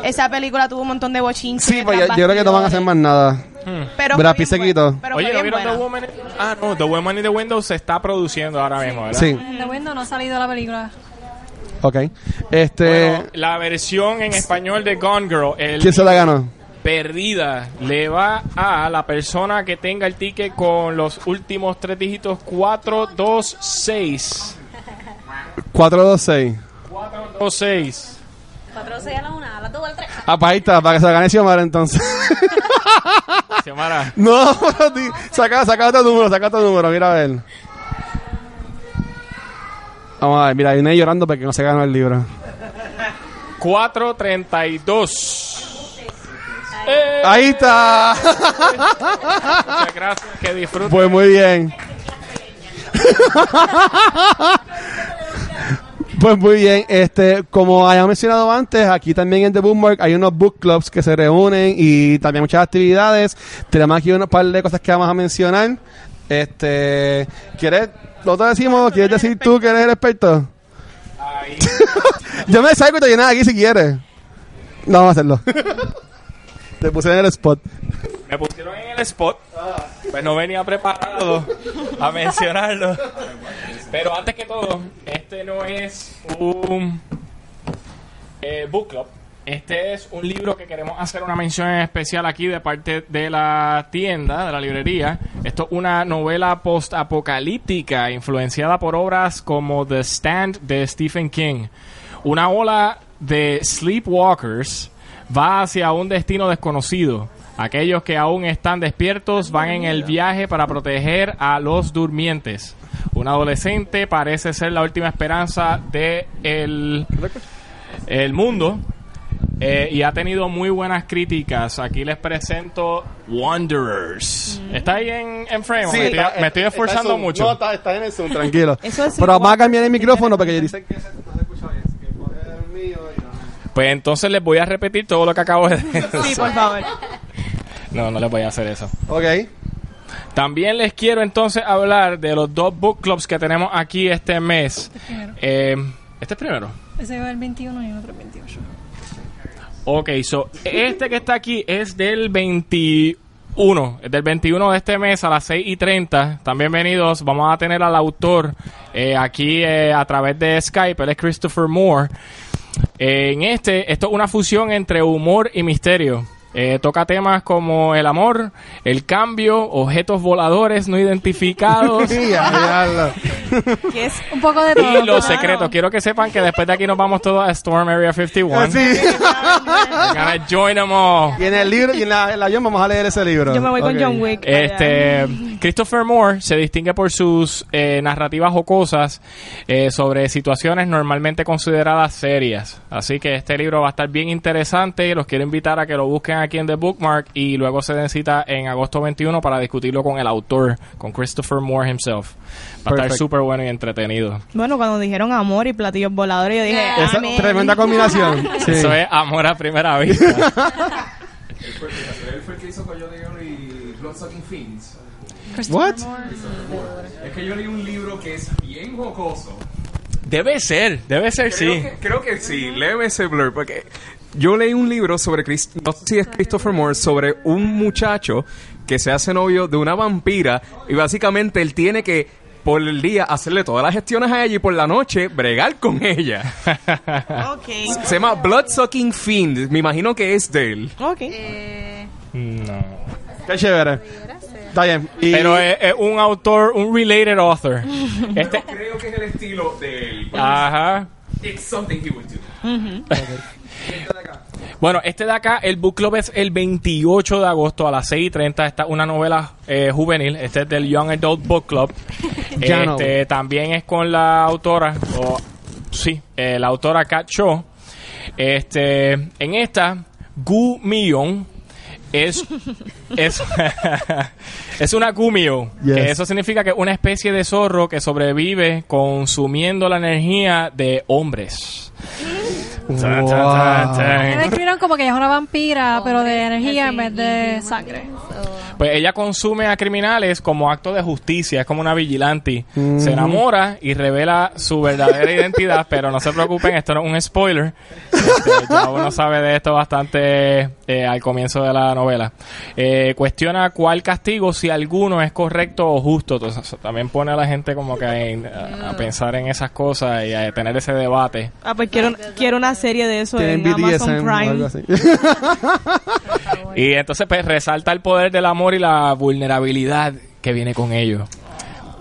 esa 0.03 0.29
película 0.29 0.69
tuvo 0.69 0.81
un 0.83 0.89
montón 0.89 1.11
de 1.11 1.19
bochinches. 1.21 1.65
Sí, 1.65 1.81
pues 1.83 1.99
yo, 1.99 2.05
yo 2.07 2.13
creo 2.25 2.35
que 2.35 2.43
no 2.43 2.53
van 2.53 2.63
a 2.63 2.67
hacer 2.67 2.81
más 2.81 2.95
nada. 2.95 3.43
Pero 3.97 4.15
Brad 4.15 4.35
Pitt 4.37 4.47
se 4.47 4.57
quitó. 4.59 4.95
Oye, 5.13 5.33
¿no 5.33 5.41
vieron 5.41 5.61
The. 5.61 5.75
Woman? 5.75 6.03
in- 6.05 6.09
Ah, 6.39 6.55
no, 6.61 6.77
The 6.77 6.83
Woman 6.85 7.17
in 7.17 7.23
the 7.23 7.29
Window 7.29 7.61
se 7.61 7.75
está 7.75 8.01
produciendo 8.01 8.61
ahora 8.61 8.79
mismo, 8.79 9.03
¿verdad? 9.03 9.19
Sí, 9.19 9.37
The 9.57 9.65
Window 9.65 9.93
no 9.93 9.99
ha 10.01 10.05
salido 10.05 10.39
la 10.39 10.47
película. 10.47 10.89
ok. 11.81 11.95
Este, 12.49 13.09
Bueno, 13.09 13.25
la 13.33 13.57
versión 13.57 14.21
en 14.21 14.31
español 14.33 14.85
de 14.85 14.95
Gone 14.95 15.27
Girl, 15.27 15.53
el 15.57 15.81
¿quién 15.81 15.91
se 15.93 16.01
la 16.03 16.13
ganó? 16.13 16.47
perdida, 16.81 17.67
le 17.81 18.07
va 18.07 18.41
a 18.55 18.89
la 18.89 19.05
persona 19.05 19.65
que 19.65 19.75
tenga 19.75 20.07
el 20.07 20.15
ticket 20.15 20.55
con 20.55 20.95
los 20.95 21.19
últimos 21.27 21.77
tres 21.81 21.99
dígitos 21.99 22.39
426. 22.45 24.56
426. 25.77 26.57
426. 26.89 28.17
4 28.73 28.95
6 29.01 29.17
a 29.17 29.21
la 29.21 29.29
1, 29.31 29.45
a 29.45 29.61
las 29.61 29.71
2 29.71 29.85
al 29.87 29.95
3. 29.95 30.09
Ah, 30.25 30.37
pues 30.37 30.51
ahí 30.51 30.57
está, 30.57 30.81
para 30.81 30.97
que 30.97 31.05
se 31.05 31.11
gane 31.11 31.29
Xiomara 31.29 31.61
entonces. 31.61 32.01
Xiomara. 33.63 34.11
no, 34.15 34.57
pero 34.59 34.89
di- 34.89 35.09
saca, 35.31 35.63
saca 35.65 35.87
otro 35.87 36.01
número, 36.03 36.29
saca 36.29 36.47
otro 36.47 36.61
número, 36.61 36.89
mira 36.89 37.11
a 37.11 37.15
ver. 37.15 37.39
Vamos 40.19 40.41
a 40.43 40.47
ver, 40.47 40.55
mira, 40.55 40.73
viene 40.73 40.97
llorando 40.97 41.27
porque 41.27 41.43
no 41.45 41.53
se 41.53 41.61
ganó 41.63 41.83
el 41.83 41.93
libro. 41.93 42.25
432. 43.59 45.63
Eh, 46.87 47.21
Ahí 47.25 47.45
está. 47.49 48.15
muchas 48.23 49.93
gracias, 49.93 50.27
que 50.39 50.53
disfruten. 50.55 50.89
Pues 50.89 51.07
muy 51.09 51.27
bien. 51.29 51.73
Pues 56.19 56.35
muy 56.35 56.55
bien, 56.55 56.83
este, 56.89 57.43
como 57.49 57.87
había 57.87 58.07
mencionado 58.07 58.51
antes, 58.51 58.87
aquí 58.87 59.13
también 59.13 59.43
en 59.43 59.53
The 59.53 59.59
Bookmark 59.59 60.01
hay 60.01 60.15
unos 60.15 60.33
book 60.33 60.57
clubs 60.59 60.89
que 60.89 61.03
se 61.03 61.15
reúnen 61.15 61.75
y 61.77 62.17
también 62.17 62.41
muchas 62.41 62.63
actividades. 62.63 63.37
Tenemos 63.69 63.97
aquí 63.97 64.11
un 64.11 64.25
par 64.27 64.45
de 64.45 64.63
cosas 64.63 64.81
que 64.81 64.91
vamos 64.91 65.07
a 65.07 65.13
mencionar. 65.13 65.77
Este, 66.27 67.27
¿quieres, 67.59 67.89
lo 68.25 68.35
te 68.35 68.45
decimos? 68.45 68.91
¿Quieres 68.91 69.11
decir 69.11 69.37
tú 69.37 69.59
que 69.59 69.67
eres 69.67 69.83
el 69.83 69.91
experto? 69.91 70.47
Yo 72.47 72.63
me 72.63 72.73
salgo 72.73 72.97
y 72.97 73.01
te 73.01 73.09
llenas 73.09 73.31
aquí 73.31 73.45
si 73.45 73.53
quieres. 73.53 73.97
No, 74.87 74.99
vamos 74.99 75.09
a 75.09 75.11
hacerlo. 75.11 75.39
te 76.79 76.91
puse 76.91 77.11
en 77.11 77.19
el 77.19 77.25
spot. 77.27 77.59
Me 78.27 78.39
pusieron 78.39 78.73
en 78.73 78.89
el 78.91 78.99
spot. 79.01 79.37
Pues 80.09 80.23
no 80.23 80.35
venía 80.35 80.63
preparado 80.63 81.45
a 81.99 82.11
mencionarlo. 82.11 82.97
Pero 83.91 84.15
antes 84.15 84.35
que 84.35 84.45
todo, 84.45 84.81
este 85.05 85.43
no 85.43 85.63
es 85.63 86.21
un 86.39 86.99
eh, 88.41 88.67
book 88.69 88.89
club. 88.89 89.05
Este 89.45 89.93
es 89.93 90.09
un 90.11 90.27
libro 90.27 90.57
que 90.57 90.65
queremos 90.65 90.95
hacer 90.99 91.23
una 91.23 91.33
mención 91.33 91.69
en 91.69 91.79
especial 91.79 92.25
aquí 92.25 92.47
de 92.47 92.59
parte 92.59 93.05
de 93.07 93.29
la 93.29 93.87
tienda, 93.89 94.45
de 94.45 94.51
la 94.51 94.59
librería. 94.59 95.19
Esto 95.45 95.63
es 95.63 95.69
una 95.71 96.03
novela 96.03 96.61
post-apocalíptica 96.61 98.11
influenciada 98.11 98.77
por 98.77 98.93
obras 98.93 99.41
como 99.41 99.87
The 99.87 100.01
Stand 100.01 100.59
de 100.63 100.85
Stephen 100.85 101.29
King. 101.29 101.67
Una 102.25 102.49
ola 102.49 102.99
de 103.21 103.59
sleepwalkers 103.63 104.91
va 105.35 105.61
hacia 105.61 105.93
un 105.93 106.09
destino 106.09 106.49
desconocido. 106.49 107.29
Aquellos 107.57 108.03
que 108.03 108.17
aún 108.17 108.43
están 108.43 108.81
despiertos 108.81 109.49
van 109.49 109.69
en 109.69 109.83
el 109.85 110.03
viaje 110.03 110.49
para 110.49 110.67
proteger 110.67 111.35
a 111.39 111.59
los 111.61 111.93
durmientes. 111.93 112.76
Un 113.13 113.27
adolescente 113.27 114.07
parece 114.07 114.53
ser 114.53 114.71
la 114.71 114.81
última 114.83 115.07
esperanza 115.09 115.79
de 115.91 116.27
el, 116.43 117.05
el 118.07 118.33
mundo 118.33 118.79
eh, 119.59 119.89
y 119.91 120.03
ha 120.03 120.11
tenido 120.11 120.49
muy 120.49 120.69
buenas 120.69 121.05
críticas. 121.05 121.79
Aquí 121.79 122.05
les 122.05 122.17
presento 122.17 123.03
Wanderers. 123.27 124.61
¿Está 124.71 124.95
ahí 124.95 125.09
en, 125.09 125.45
en 125.49 125.63
frame? 125.63 125.91
me, 125.91 126.05
estoy, 126.07 126.41
me 126.41 126.47
estoy 126.47 126.63
esforzando 126.63 127.17
mucho. 127.17 127.43
No, 127.43 127.51
está, 127.53 127.73
está 127.73 127.95
en 127.95 128.03
el 128.03 128.11
Zoom, 128.11 128.31
tranquilo. 128.31 128.77
Eso 128.83 129.05
es 129.05 129.15
Pero 129.19 129.33
vamos 129.33 129.51
a 129.51 129.57
cambiar 129.57 129.83
el 129.83 129.89
micrófono 129.89 130.37
porque 130.37 130.61
dicen 130.61 130.85
que 130.87 130.93
se, 130.95 131.09
no 131.13 131.33
se 131.33 131.41
escucha 131.41 131.67
bien. 131.67 131.83
así 131.85 131.97
que 131.97 132.07
coge 132.17 132.35
el 132.65 132.71
mío 132.71 132.99
y 133.17 133.21
no. 133.21 133.29
Pues 133.73 133.91
entonces 133.91 134.29
les 134.29 134.43
voy 134.43 134.59
a 134.59 134.65
repetir 134.65 135.07
todo 135.07 135.25
lo 135.25 135.33
que 135.33 135.41
acabo 135.41 135.69
de 135.69 135.77
decir. 135.77 136.05
Sí, 136.23 136.35
por 136.35 136.51
favor. 136.53 136.81
No, 137.91 138.11
no 138.11 138.19
les 138.19 138.29
voy 138.29 138.41
a 138.43 138.49
hacer 138.49 138.67
eso. 138.67 138.89
Ok. 139.07 139.23
También 140.33 140.77
les 140.77 140.93
quiero 140.93 141.21
entonces 141.21 141.63
hablar 141.65 142.19
de 142.19 142.35
los 142.35 142.53
dos 142.53 142.77
book 142.77 143.01
clubs 143.01 143.27
que 143.27 143.39
tenemos 143.39 143.69
aquí 143.73 144.07
este 144.07 144.39
mes. 144.39 144.91
primero. 145.07 145.33
Eh, 145.41 145.75
¿Este 146.19 146.33
es 146.33 146.37
primero? 146.37 146.69
Ese 146.99 147.19
va 147.19 147.29
el 147.29 147.37
21 147.37 147.83
y 147.83 147.91
otro 147.93 148.11
el 148.11 148.17
28. 148.17 148.59
Ok, 149.89 150.09
so, 150.23 150.49
este 150.65 151.09
que 151.09 151.15
está 151.15 151.35
aquí 151.35 151.63
es 151.65 151.95
del 151.95 152.27
21. 152.29 153.99
Es 154.01 154.11
del 154.11 154.21
21 154.21 154.71
de 154.71 154.77
este 154.77 154.97
mes 154.97 155.23
a 155.23 155.29
las 155.29 155.45
6 155.45 155.65
y 155.65 155.77
30. 155.77 156.41
También 156.43 156.71
bienvenidos. 156.71 157.23
Vamos 157.23 157.53
a 157.53 157.57
tener 157.57 157.81
al 157.81 157.95
autor 157.95 158.53
eh, 158.93 159.15
aquí 159.15 159.63
eh, 159.63 159.93
a 159.93 160.03
través 160.05 160.37
de 160.37 160.59
Skype. 160.59 161.01
Él 161.01 161.09
es 161.09 161.17
Christopher 161.17 161.67
Moore. 161.67 162.09
Eh, 162.97 163.31
en 163.33 163.43
este, 163.43 163.91
esto 163.91 164.07
es 164.07 164.13
una 164.13 164.27
fusión 164.27 164.71
entre 164.71 165.01
humor 165.01 165.49
y 165.53 165.63
misterio. 165.63 166.25
Eh, 166.59 166.79
toca 166.79 167.05
temas 167.05 167.43
como 167.43 167.93
el 167.93 168.07
amor, 168.07 168.51
el 168.83 169.05
cambio, 169.05 169.61
objetos 169.61 170.23
voladores 170.23 170.87
no 170.87 170.97
identificados 170.97 172.09
Sí, 172.09 172.33
Que 173.93 174.05
es 174.05 174.13
Un 174.33 174.41
poco 174.41 174.63
de 174.63 174.73
todo. 174.73 174.91
y 174.91 175.05
los 175.05 175.23
claro. 175.23 175.41
secretos. 175.41 175.69
Quiero 175.69 175.91
que 175.91 176.01
sepan 176.01 176.31
que 176.31 176.41
después 176.41 176.65
de 176.65 176.73
aquí 176.73 176.87
nos 176.87 176.97
vamos 176.97 177.21
todos 177.21 177.47
a 177.47 177.51
Storm 177.51 177.87
Area 177.89 178.11
51. 178.11 178.71
Sí. 178.71 178.79
We're 178.79 180.13
gonna 180.15 180.47
join 180.49 180.73
them 180.73 180.91
all. 180.91 181.39
Y 181.39 181.45
en 181.45 181.53
el 181.53 181.69
libro, 181.69 181.93
y 181.93 182.01
en 182.01 182.09
la, 182.09 182.33
en 182.33 182.39
la 182.39 182.49
vamos 182.49 182.81
a 182.81 182.87
leer 182.87 183.05
ese 183.05 183.23
libro. 183.23 183.53
Yo 183.53 183.61
me 183.61 183.69
voy 183.69 183.81
con 183.81 183.99
John 183.99 184.19
Wick. 184.19 184.41
Este, 184.43 185.27
Christopher 185.59 186.05
Moore 186.05 186.41
se 186.41 186.55
distingue 186.55 186.95
por 186.95 187.11
sus 187.11 187.67
eh, 187.71 188.01
narrativas 188.01 188.51
jocosas 188.51 189.21
eh, 189.67 189.91
sobre 189.91 190.27
situaciones 190.27 190.87
normalmente 190.87 191.43
consideradas 191.43 192.15
serias. 192.15 192.81
Así 192.89 193.19
que 193.19 193.35
este 193.35 193.59
libro 193.59 193.81
va 193.81 193.87
a 193.87 193.89
estar 193.91 194.09
bien 194.09 194.29
interesante. 194.29 195.13
Los 195.13 195.27
quiero 195.27 195.43
invitar 195.43 195.79
a 195.79 195.85
que 195.85 195.93
lo 195.93 196.07
busquen 196.07 196.37
aquí 196.37 196.46
en 196.53 196.67
The 196.67 196.75
Bookmark 196.75 197.27
y 197.33 197.57
luego 197.57 197.81
se 197.81 197.93
den 197.93 198.07
cita 198.09 198.43
en 198.47 198.67
agosto 198.67 199.01
21 199.01 199.41
para 199.41 199.59
discutirlo 199.59 200.03
con 200.03 200.17
el 200.19 200.27
autor, 200.27 200.77
con 200.97 201.11
Christopher 201.11 201.59
Moore 201.59 201.89
himself. 201.89 202.35
Va 202.87 202.91
a 202.91 202.95
estar 202.95 203.11
súper 203.13 203.41
bueno 203.41 203.63
y 203.65 203.67
entretenido. 203.67 204.39
Bueno, 204.53 204.77
cuando 204.77 204.99
dijeron 204.99 205.33
amor 205.33 205.67
y 205.67 205.73
platillos 205.73 206.13
voladores, 206.13 206.57
yo 206.59 206.63
dije, 206.63 207.03
Esa 207.03 207.17
amén. 207.17 207.35
tremenda 207.37 207.75
combinación. 207.75 208.47
Sí. 208.65 208.71
Eso 208.71 208.93
es 208.93 209.07
amor 209.11 209.45
a 209.47 209.55
primera 209.55 209.99
vista. 209.99 210.25
Él 211.59 211.73
fue 212.45 212.55
el 212.55 212.61
que 212.61 212.67
hizo 212.69 212.85
Coyote 212.85 213.17
y 213.43 213.93
Bloodsucking 213.99 214.43
Fiends. 214.43 214.97
What? 215.69 215.95
Es 217.25 217.31
que 217.33 217.45
yo 217.45 217.55
leí 217.55 217.65
un 217.67 217.83
libro 217.83 218.19
que 218.19 218.35
es 218.35 218.49
bien 218.61 218.95
jocoso. 218.95 219.57
debe 220.25 220.59
ser, 220.59 220.99
debe 221.07 221.31
ser 221.31 221.51
Creo, 221.53 221.73
sí. 221.75 221.81
que, 221.81 221.93
creo 221.99 222.21
que 222.21 222.37
sí, 222.37 222.69
léeme 222.71 223.05
ese 223.05 223.25
blur, 223.27 223.53
porque 223.53 223.83
yo 224.37 224.55
leí 224.57 224.73
un 224.73 224.87
libro 224.89 225.17
sobre, 225.17 225.43
Chris- 225.43 225.69
no 225.83 225.91
sé 225.91 226.05
si 226.05 226.19
es 226.19 226.27
Christopher 226.27 226.73
Moore, 226.73 226.95
sobre 226.95 227.35
un 227.43 227.65
muchacho 227.75 228.45
que 228.85 228.99
se 228.99 229.11
hace 229.11 229.33
novio 229.33 229.67
de 229.67 229.77
una 229.77 229.95
vampira 229.95 230.61
y 230.87 230.93
básicamente 230.95 231.61
él 231.61 231.73
tiene 231.73 232.03
que 232.03 232.27
por 232.63 232.81
el 232.81 233.01
día 233.01 233.23
hacerle 233.23 233.63
todas 233.63 233.83
las 233.83 233.93
gestiones 233.93 234.29
a 234.31 234.43
ella 234.43 234.55
y 234.55 234.59
por 234.59 234.73
la 234.73 234.87
noche 234.87 235.27
bregar 235.29 235.77
con 235.77 236.03
ella. 236.03 236.53
Ok. 237.53 237.67
Se 238.05 238.15
llama 238.15 238.33
Bloodsucking 238.35 239.13
Fiend, 239.13 239.69
me 239.71 239.79
imagino 239.79 240.13
que 240.15 240.35
es 240.35 240.51
de 240.51 240.71
él. 240.73 240.91
Ok. 240.99 241.21
No. 242.33 242.85
Qué 243.47 243.57
chévere. 243.57 243.99
Está 244.69 244.83
bien. 244.83 245.09
Y- 245.21 245.31
Pero 245.31 245.57
es, 245.57 245.77
es 245.81 245.93
un 245.97 246.19
autor, 246.19 246.73
un 246.75 246.93
related 246.95 247.37
author. 247.39 247.81
Este, 248.35 248.61
Creo 248.63 248.97
que 248.97 249.07
es 249.09 249.13
el 249.15 249.23
estilo 249.23 249.77
de 249.79 250.09
él. 250.09 250.31
ajá. 250.33 251.07
It's 251.43 251.63
something 251.63 251.99
he 252.03 252.09
would 252.09 252.25
do. 252.25 252.37
Bueno, 254.79 255.01
este 255.03 255.25
de 255.25 255.31
acá, 255.31 255.57
el 255.57 255.77
book 255.77 255.95
club 255.95 256.15
es 256.15 256.31
el 256.35 256.51
28 256.51 257.39
de 257.39 257.47
agosto 257.47 257.87
a 257.87 257.91
las 257.91 258.07
6 258.09 258.27
y 258.27 258.29
30. 258.29 258.65
Esta 258.67 258.83
es 258.83 258.89
una 258.89 259.05
novela 259.05 259.53
eh, 259.67 259.89
juvenil. 259.91 260.35
Este 260.35 260.61
es 260.61 260.69
del 260.69 260.87
Young 260.87 261.11
Adult 261.11 261.45
Book 261.45 261.65
Club. 261.67 261.93
No. 262.57 262.95
este, 262.95 263.27
también 263.27 263.73
es 263.73 263.83
con 263.83 264.11
la 264.11 264.43
autora, 264.43 264.95
o 265.19 265.37
sí, 265.91 266.19
eh, 266.35 266.57
la 266.57 266.67
autora 266.67 267.05
Kat 267.05 267.29
Shaw. 267.29 267.63
Este, 268.35 269.11
en 269.11 269.53
esta, 269.53 270.03
Gu 270.35 270.79
Mion 270.81 271.45
es 272.11 272.43
es, 273.15 273.41
es 274.79 274.93
una 274.93 275.13
kumio. 275.13 275.71
Yes. 275.83 275.95
Que 275.95 276.11
eso 276.11 276.25
significa 276.25 276.63
que 276.63 276.71
es 276.71 276.75
una 276.77 276.91
especie 276.91 277.31
de 277.31 277.43
zorro 277.43 277.87
que 277.87 278.01
sobrevive 278.01 278.83
consumiendo 278.87 279.89
la 279.89 279.97
energía 279.97 280.71
de 280.73 281.03
hombres. 281.07 281.91
Tan, 282.87 282.97
tan, 282.97 283.25
tan, 283.25 283.97
tan. 283.97 284.29
Me 284.29 284.37
describieron 284.37 284.79
como 284.79 284.95
que 284.95 285.03
ella 285.03 285.11
es 285.11 285.17
una 285.17 285.27
vampira, 285.27 286.01
pero 286.03 286.23
de 286.23 286.45
energía 286.45 286.87
en 286.87 286.97
vez 286.97 287.15
de 287.15 287.61
sangre. 287.61 288.03
Pues 288.77 288.91
ella 288.93 289.11
consume 289.11 289.65
a 289.65 289.75
criminales 289.75 290.39
como 290.39 290.71
acto 290.71 290.93
de 290.93 291.01
justicia, 291.01 291.61
es 291.61 291.67
como 291.67 291.81
una 291.81 291.95
vigilante. 291.95 292.65
Se 292.73 293.11
enamora 293.11 293.77
y 293.81 293.93
revela 293.95 294.51
su 294.55 294.81
verdadera 294.81 295.31
identidad, 295.31 295.87
pero 295.89 296.11
no 296.11 296.19
se 296.19 296.31
preocupen, 296.31 296.75
esto 296.75 296.93
no 296.93 297.03
es 297.03 297.11
un 297.11 297.21
spoiler. 297.21 297.73
Este, 298.11 298.51
ya 298.69 298.89
uno 298.89 299.09
sabe 299.09 299.41
de 299.41 299.55
esto 299.55 299.73
bastante 299.73 300.69
eh, 300.85 301.05
al 301.05 301.19
comienzo 301.21 301.63
de 301.63 301.73
la 301.73 301.95
novela. 301.95 302.31
Eh, 302.75 302.96
cuestiona 303.15 303.69
cuál 303.71 304.03
castigo, 304.03 304.53
si 304.53 304.69
alguno 304.69 305.21
es 305.21 305.31
correcto 305.31 305.87
o 305.87 306.01
justo. 306.01 306.35
Entonces, 306.35 306.75
también 306.81 307.09
pone 307.09 307.31
a 307.31 307.35
la 307.35 307.47
gente 307.47 307.75
como 307.75 307.97
que 307.97 308.05
a, 308.05 308.89
a 308.89 308.97
pensar 308.97 309.35
en 309.35 309.47
esas 309.47 309.71
cosas 309.71 310.25
y 310.25 310.33
a 310.33 310.51
tener 310.51 310.75
ese 310.77 310.93
debate. 310.93 311.51
Ah, 311.63 311.73
pues 311.75 311.89
quiero, 311.89 312.13
quiero 312.35 312.57
una 312.57 312.75
serie 312.75 313.07
de 313.07 313.21
eso 313.21 313.39
en 313.39 313.65
Amazon 313.67 314.23
Prime. 314.23 314.65
así. 314.65 314.79
Y 316.75 316.93
entonces 316.93 317.25
pues 317.27 317.43
resalta 317.43 317.91
el 317.91 318.01
poder 318.01 318.31
del 318.31 318.45
amor 318.45 318.75
y 318.75 318.79
la 318.79 319.13
vulnerabilidad 319.13 320.13
que 320.41 320.53
viene 320.53 320.73
con 320.73 320.93
ello. 320.93 321.25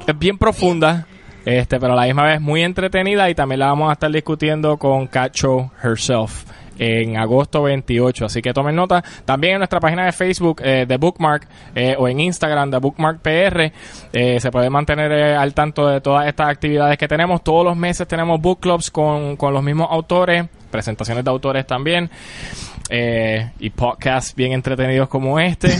Es 0.06 0.18
bien 0.18 0.38
profunda, 0.38 1.06
este, 1.44 1.80
pero 1.80 1.94
a 1.94 1.96
la 1.96 2.04
misma 2.04 2.24
vez 2.24 2.40
muy 2.40 2.62
entretenida 2.62 3.28
y 3.30 3.34
también 3.34 3.60
la 3.60 3.66
vamos 3.66 3.90
a 3.90 3.94
estar 3.94 4.10
discutiendo 4.10 4.76
con 4.76 5.06
Cacho 5.06 5.70
herself 5.82 6.44
en 6.78 7.16
agosto 7.16 7.62
28, 7.62 8.26
así 8.26 8.42
que 8.42 8.52
tomen 8.52 8.76
nota. 8.76 9.02
También 9.24 9.54
en 9.54 9.58
nuestra 9.58 9.80
página 9.80 10.04
de 10.06 10.12
Facebook 10.12 10.60
eh, 10.64 10.86
de 10.86 10.96
Bookmark 10.96 11.48
eh, 11.74 11.94
o 11.98 12.08
en 12.08 12.20
Instagram 12.20 12.70
de 12.70 12.78
Bookmark 12.78 13.20
PR 13.20 13.72
eh, 14.12 14.40
se 14.40 14.50
puede 14.50 14.70
mantener 14.70 15.12
eh, 15.12 15.36
al 15.36 15.54
tanto 15.54 15.86
de 15.88 16.00
todas 16.00 16.26
estas 16.26 16.48
actividades 16.48 16.98
que 16.98 17.08
tenemos. 17.08 17.42
Todos 17.42 17.64
los 17.64 17.76
meses 17.76 18.06
tenemos 18.06 18.40
book 18.40 18.60
clubs 18.60 18.90
con, 18.90 19.36
con 19.36 19.52
los 19.52 19.62
mismos 19.62 19.88
autores, 19.90 20.46
presentaciones 20.76 21.24
de 21.24 21.30
autores 21.30 21.66
también 21.66 22.10
eh, 22.90 23.50
y 23.58 23.70
podcasts 23.70 24.34
bien 24.34 24.52
entretenidos 24.52 25.08
como 25.08 25.40
este. 25.40 25.74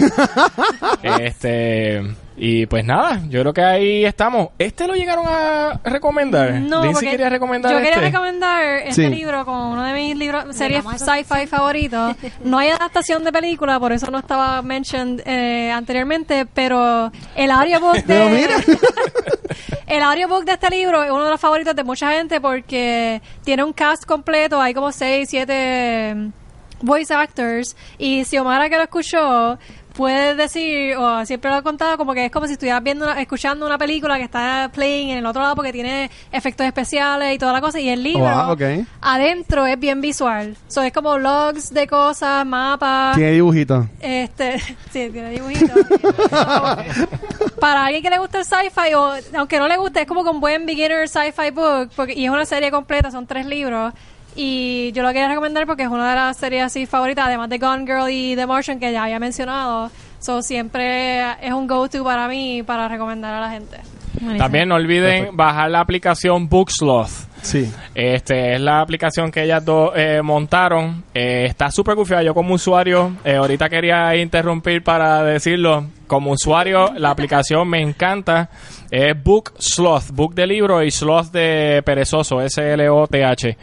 este 1.02 2.02
y 2.38 2.66
pues 2.66 2.84
nada, 2.84 3.22
yo 3.30 3.40
creo 3.40 3.54
que 3.54 3.62
ahí 3.62 4.04
estamos. 4.04 4.48
¿Este 4.58 4.86
lo 4.86 4.94
llegaron 4.94 5.24
a 5.26 5.80
recomendar? 5.84 6.52
No, 6.52 6.82
Lindsay 6.82 6.92
porque 6.92 7.10
quería 7.10 7.30
recomendar 7.30 7.72
yo 7.72 7.78
quería 7.78 7.94
este. 7.94 8.06
recomendar 8.10 8.64
este 8.84 9.04
Sí. 9.04 9.08
libro 9.08 9.44
como 9.46 9.72
uno 9.72 9.82
de 9.84 9.94
mis 9.94 10.16
libros 10.16 10.54
series 10.54 10.84
sci-fi 10.98 11.46
favoritos. 11.46 12.14
No 12.44 12.58
hay 12.58 12.68
adaptación 12.70 13.24
de 13.24 13.32
película, 13.32 13.80
por 13.80 13.92
eso 13.92 14.10
no 14.10 14.18
estaba 14.18 14.60
mentioned 14.62 15.22
eh, 15.26 15.70
anteriormente, 15.72 16.46
pero 16.52 17.10
el 17.34 17.50
audiobook 17.50 17.96
Pero 18.06 18.26
de 18.26 18.30
mira. 18.30 18.56
El 19.86 20.02
audiobook 20.02 20.44
de 20.44 20.52
este 20.52 20.68
libro 20.68 21.04
es 21.04 21.10
uno 21.10 21.24
de 21.24 21.30
los 21.30 21.40
favoritos 21.40 21.74
de 21.76 21.84
mucha 21.84 22.12
gente 22.12 22.40
porque 22.40 23.22
tiene 23.44 23.62
un 23.62 23.72
cast 23.72 24.04
completo, 24.04 24.60
hay 24.60 24.74
como 24.74 24.90
seis, 24.90 25.28
siete 25.30 26.14
mm, 26.14 26.30
voice 26.82 27.14
actors. 27.14 27.76
Y 27.96 28.24
Xiomara 28.24 28.68
que 28.68 28.76
lo 28.76 28.82
escuchó 28.82 29.58
puede 29.96 30.34
decir, 30.34 30.94
o 30.96 31.24
siempre 31.24 31.50
lo 31.50 31.58
he 31.58 31.62
contado, 31.62 31.96
como 31.96 32.12
que 32.14 32.26
es 32.26 32.30
como 32.30 32.46
si 32.46 32.52
estuvieras 32.52 32.82
viendo, 32.82 33.04
una- 33.06 33.20
escuchando 33.20 33.64
una 33.66 33.78
película 33.78 34.16
que 34.18 34.24
está 34.24 34.70
playing 34.72 35.10
en 35.10 35.18
el 35.18 35.26
otro 35.26 35.42
lado 35.42 35.56
porque 35.56 35.72
tiene 35.72 36.10
efectos 36.30 36.66
especiales 36.66 37.34
y 37.34 37.38
toda 37.38 37.52
la 37.52 37.60
cosa. 37.60 37.80
Y 37.80 37.88
el 37.88 38.02
libro, 38.02 38.26
adentro 39.00 39.66
es 39.66 39.78
bien 39.78 40.00
visual. 40.00 40.56
So, 40.68 40.82
es 40.82 40.92
como 40.92 41.18
logs 41.18 41.72
de 41.72 41.86
cosas, 41.86 42.44
mapas. 42.44 43.16
Tiene 43.16 43.32
dibujitos. 43.32 43.86
Este, 44.00 44.58
sí, 44.90 45.08
tiene 45.10 45.30
dibujitos. 45.30 45.76
Para 47.60 47.86
alguien 47.86 48.02
que 48.02 48.10
le 48.10 48.18
gusta 48.18 48.38
el 48.38 48.44
sci-fi, 48.44 48.94
o 48.94 49.12
aunque 49.36 49.58
no 49.58 49.66
le 49.68 49.76
guste, 49.76 50.02
es 50.02 50.06
como 50.06 50.24
con 50.24 50.40
buen 50.40 50.66
beginner 50.66 51.08
sci-fi 51.08 51.50
book, 51.50 51.90
porque, 51.96 52.12
y 52.14 52.24
es 52.26 52.30
una 52.30 52.44
serie 52.44 52.70
completa, 52.70 53.10
son 53.10 53.26
tres 53.26 53.46
libros. 53.46 53.92
Y 54.36 54.92
yo 54.92 55.02
lo 55.02 55.08
quería 55.08 55.28
recomendar 55.28 55.66
porque 55.66 55.84
es 55.84 55.88
una 55.88 56.10
de 56.10 56.16
las 56.16 56.36
series 56.36 56.64
así 56.64 56.86
favoritas, 56.86 57.26
además 57.26 57.48
de 57.48 57.58
Gone 57.58 57.86
Girl 57.86 58.10
y 58.10 58.36
The 58.36 58.46
Martian, 58.46 58.78
que 58.78 58.92
ya 58.92 59.04
había 59.04 59.18
mencionado. 59.18 59.90
So, 60.20 60.42
siempre 60.42 61.22
es 61.40 61.52
un 61.52 61.66
go-to 61.66 62.04
para 62.04 62.28
mí 62.28 62.62
para 62.62 62.86
recomendar 62.88 63.34
a 63.34 63.40
la 63.40 63.50
gente. 63.50 63.78
También 64.38 64.68
no 64.68 64.76
olviden 64.76 65.36
bajar 65.36 65.70
la 65.70 65.80
aplicación 65.80 66.48
Booksloth. 66.48 67.26
Sí. 67.42 67.70
Este 67.94 68.54
es 68.54 68.60
la 68.60 68.80
aplicación 68.80 69.30
que 69.30 69.44
ellas 69.44 69.64
dos 69.64 69.92
eh, 69.94 70.20
montaron. 70.22 71.04
Eh, 71.14 71.46
está 71.48 71.70
súper 71.70 71.94
confiada. 71.94 72.22
Yo 72.22 72.34
como 72.34 72.54
usuario, 72.54 73.12
eh, 73.24 73.36
ahorita 73.36 73.68
quería 73.68 74.16
interrumpir 74.16 74.82
para 74.82 75.22
decirlo. 75.22 75.86
Como 76.06 76.30
usuario, 76.32 76.92
la 76.96 77.10
aplicación 77.10 77.68
me 77.68 77.80
encanta. 77.80 78.48
Es 78.96 79.22
Book 79.22 79.52
Sloth, 79.58 80.10
Book 80.10 80.34
de 80.34 80.46
libro 80.46 80.82
y 80.82 80.90
Sloth 80.90 81.26
de 81.26 81.82
perezoso, 81.84 82.40
S-L-O-T-H. 82.40 83.58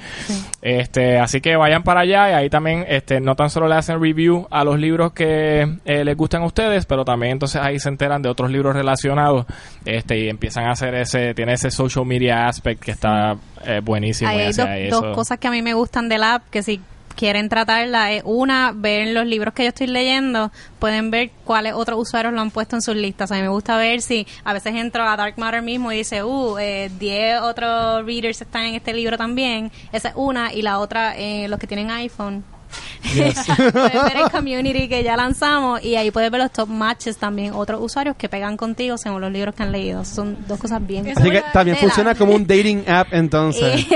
Este, 0.61 1.17
así 1.17 1.41
que 1.41 1.55
vayan 1.55 1.81
para 1.81 2.01
allá 2.01 2.29
y 2.29 2.33
ahí 2.33 2.49
también, 2.51 2.85
este, 2.87 3.19
no 3.19 3.35
tan 3.35 3.49
solo 3.49 3.67
le 3.67 3.73
hacen 3.73 3.99
review 3.99 4.47
a 4.51 4.63
los 4.63 4.77
libros 4.77 5.11
que 5.11 5.61
eh, 5.85 6.05
les 6.05 6.15
gustan 6.15 6.43
a 6.43 6.45
ustedes, 6.45 6.85
pero 6.85 7.03
también 7.03 7.31
entonces 7.31 7.59
ahí 7.59 7.79
se 7.79 7.89
enteran 7.89 8.21
de 8.21 8.29
otros 8.29 8.51
libros 8.51 8.75
relacionados, 8.75 9.47
este, 9.85 10.19
y 10.19 10.29
empiezan 10.29 10.65
a 10.65 10.73
hacer 10.73 10.93
ese, 10.93 11.33
tiene 11.33 11.53
ese 11.53 11.71
social 11.71 12.05
media 12.05 12.47
aspect 12.47 12.83
que 12.83 12.91
está 12.91 13.35
eh, 13.65 13.81
buenísimo. 13.83 14.29
Hay 14.29 14.51
dos 14.89 15.15
cosas 15.15 15.39
que 15.39 15.47
a 15.47 15.51
mí 15.51 15.63
me 15.63 15.73
gustan 15.73 16.09
del 16.09 16.21
app, 16.21 16.43
que 16.51 16.61
si 16.61 16.79
quieren 17.13 17.49
tratarla, 17.49 18.11
es 18.11 18.23
una, 18.25 18.71
ver 18.73 19.07
los 19.09 19.25
libros 19.25 19.53
que 19.53 19.63
yo 19.63 19.69
estoy 19.69 19.87
leyendo, 19.87 20.51
pueden 20.79 21.11
ver 21.11 21.31
cuáles 21.43 21.73
otros 21.73 21.99
usuarios 21.99 22.33
lo 22.33 22.41
han 22.41 22.51
puesto 22.51 22.75
en 22.75 22.81
sus 22.81 22.95
listas. 22.95 23.31
A 23.31 23.35
mí 23.35 23.41
me 23.41 23.47
gusta 23.49 23.77
ver 23.77 24.01
si 24.01 24.27
a 24.43 24.53
veces 24.53 24.75
entro 24.75 25.03
a 25.07 25.15
Dark 25.15 25.35
Matter 25.37 25.61
mismo 25.61 25.91
y 25.91 25.97
dice, 25.97 26.23
uh, 26.23 26.57
eh, 26.57 26.91
10 26.99 27.41
otros 27.41 28.05
readers 28.05 28.41
están 28.41 28.63
en 28.63 28.75
este 28.75 28.93
libro 28.93 29.17
también. 29.17 29.71
Esa 29.91 30.09
es 30.09 30.15
una, 30.15 30.53
y 30.53 30.61
la 30.61 30.79
otra, 30.79 31.17
eh, 31.17 31.47
los 31.47 31.59
que 31.59 31.67
tienen 31.67 31.91
iPhone. 31.91 32.43
puedes 33.71 34.03
ver 34.03 34.17
el 34.17 34.31
community 34.31 34.87
que 34.87 35.03
ya 35.03 35.15
lanzamos 35.15 35.83
y 35.83 35.95
ahí 35.95 36.11
puedes 36.11 36.31
ver 36.31 36.41
los 36.41 36.51
top 36.51 36.69
matches 36.69 37.17
también, 37.17 37.53
otros 37.53 37.81
usuarios 37.81 38.15
que 38.15 38.29
pegan 38.29 38.57
contigo 38.57 38.97
según 38.97 39.21
los 39.21 39.31
libros 39.31 39.53
que 39.55 39.63
han 39.63 39.71
leído. 39.71 40.03
Son 40.05 40.37
dos 40.47 40.59
cosas 40.59 40.85
bien. 40.85 41.11
Así 41.15 41.29
que 41.29 41.43
también 41.53 41.77
funciona 41.77 42.11
la- 42.11 42.15
como 42.17 42.33
un 42.33 42.45
dating 42.47 42.83
app 42.87 43.07
entonces. 43.13 43.85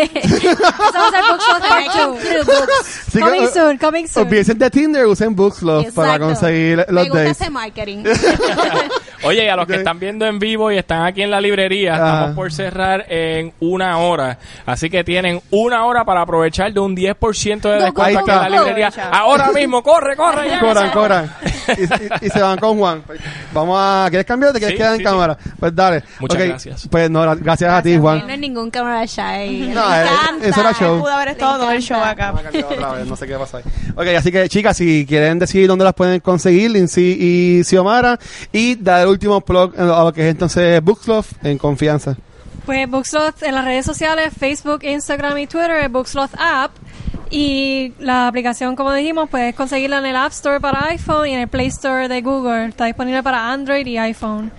Eso 3.08 3.20
Coming 3.20 3.48
soon, 3.54 3.78
coming 3.78 4.08
soon. 4.08 4.26
Olvídense 4.28 4.54
de 4.54 4.70
Tinder, 4.70 5.06
usen 5.06 5.36
Booksloft 5.36 5.94
para 5.94 6.20
conseguir 6.20 6.78
Me 6.78 6.94
los 6.94 7.04
gusta 7.06 7.20
dates. 7.24 7.42
ese 7.42 7.50
marketing. 7.50 8.04
Oye, 9.24 9.46
y 9.46 9.48
a 9.50 9.56
los 9.56 9.66
que 9.66 9.76
están 9.78 10.00
viendo 10.00 10.26
en 10.26 10.38
vivo 10.38 10.72
y 10.72 10.78
están 10.78 11.04
aquí 11.06 11.24
en 11.24 11.32
la 11.32 11.42
librería, 11.42 11.96
Ajá. 11.96 12.06
estamos 12.06 12.36
por 12.36 12.54
cerrar 12.54 13.06
en 13.10 13.52
una 13.60 13.98
hora. 13.98 14.38
Así 14.66 14.90
que 14.90 15.04
tienen 15.04 15.42
una 15.50 15.86
hora 15.86 16.06
para 16.06 16.22
aprovechar 16.22 16.72
de 16.72 16.80
un 16.80 16.96
10% 16.96 17.62
de 17.62 17.84
descuento 17.84 18.20
aquí 18.20 18.32
en 18.32 18.52
la 18.52 18.62
go. 18.62 18.67
Librería. 18.68 19.10
Ahora 19.12 19.52
mismo, 19.52 19.82
corre, 19.84 20.16
corre, 20.16 20.50
ya. 20.50 20.60
Corran, 20.60 20.92
corran. 20.92 21.32
Y, 21.78 21.82
y- 21.84 22.28
y 22.28 22.30
se 22.30 22.42
van 22.42 22.58
con 22.58 22.78
Juan. 22.78 23.04
Vamos 23.54 23.78
a... 23.80 24.06
¿Quieres 24.10 24.26
cambiar 24.26 24.52
o 24.52 24.54
te 24.54 24.60
quieres 24.60 24.76
Sí, 24.76 24.78
quedar 24.78 24.92
en 24.94 24.98
sí, 25.00 25.04
cámara? 25.04 25.38
Pues 25.60 25.76
dale. 25.76 26.04
Muchas 26.20 26.40
Ok, 26.42 26.48
gracias. 26.48 26.88
Pues 26.90 27.10
no, 27.10 27.36
gracias, 27.38 27.72
a 27.74 27.82
ti, 27.82 27.92
Él 27.92 27.98
no 27.98 28.02
Juan. 28.04 28.30
es 28.30 28.40
ningún 28.40 28.70
camera 28.72 29.06
shy. 29.06 29.72
No, 29.74 29.94
eh, 29.94 30.02
encanta. 30.04 30.48
eso 30.48 30.60
era 30.62 30.74
show. 30.74 31.00
Pudo 31.00 31.12
haber 31.12 31.28
estado 31.30 31.58
todo 31.60 31.72
el 31.72 31.82
show 31.82 32.00
acá. 32.02 32.34
No 33.06 33.16
sé 33.16 33.28
qué 33.28 33.36
pasa 33.36 33.58
ahí. 33.58 33.64
Ok, 33.96 34.08
así 34.18 34.32
que 34.32 34.48
chicas, 34.50 34.78
si 34.78 35.06
quieren 35.08 35.40
decir 35.40 35.68
dónde 35.68 35.84
las 35.86 35.94
pueden 35.94 36.20
conseguir, 36.20 36.72
Lindsay 36.72 37.18
y 37.20 37.64
Xiomara, 37.64 38.18
y 38.52 38.76
dar 38.76 39.02
el 39.02 39.08
último 39.08 39.42
plug 39.42 39.74
a 39.80 40.04
lo 40.04 40.14
que 40.14 40.22
es 40.22 40.32
entonces 40.32 40.82
Booksloft 40.84 41.34
en 41.44 41.58
confianza. 41.58 42.16
Pues 42.66 42.90
Booksloth 42.90 43.44
en 43.44 43.56
las 43.56 43.64
redes 43.66 43.86
sociales, 43.86 44.34
Facebook, 44.38 44.84
Instagram 44.84 45.38
y 45.38 45.48
Twitter, 45.48 45.72
es 45.84 45.92
Booksloth 45.92 46.32
App. 46.38 46.72
Y 47.30 47.94
la 48.00 48.28
aplicación, 48.28 48.76
como 48.76 48.94
dijimos, 48.94 49.30
puedes 49.30 49.54
conseguirla 49.54 49.98
en 50.00 50.06
el 50.06 50.16
App 50.16 50.32
Store 50.32 50.60
para 50.60 50.86
iPhone 50.86 51.28
y 51.28 51.34
en 51.34 51.42
el 51.42 51.48
Play 51.48 51.68
Store 51.68 52.08
de 52.08 52.22
Google. 52.22 52.68
Está 52.68 52.86
disponible 52.86 53.22
para 53.22 53.52
Android 53.52 53.86
y 53.86 53.98
iPhone. 53.98 54.52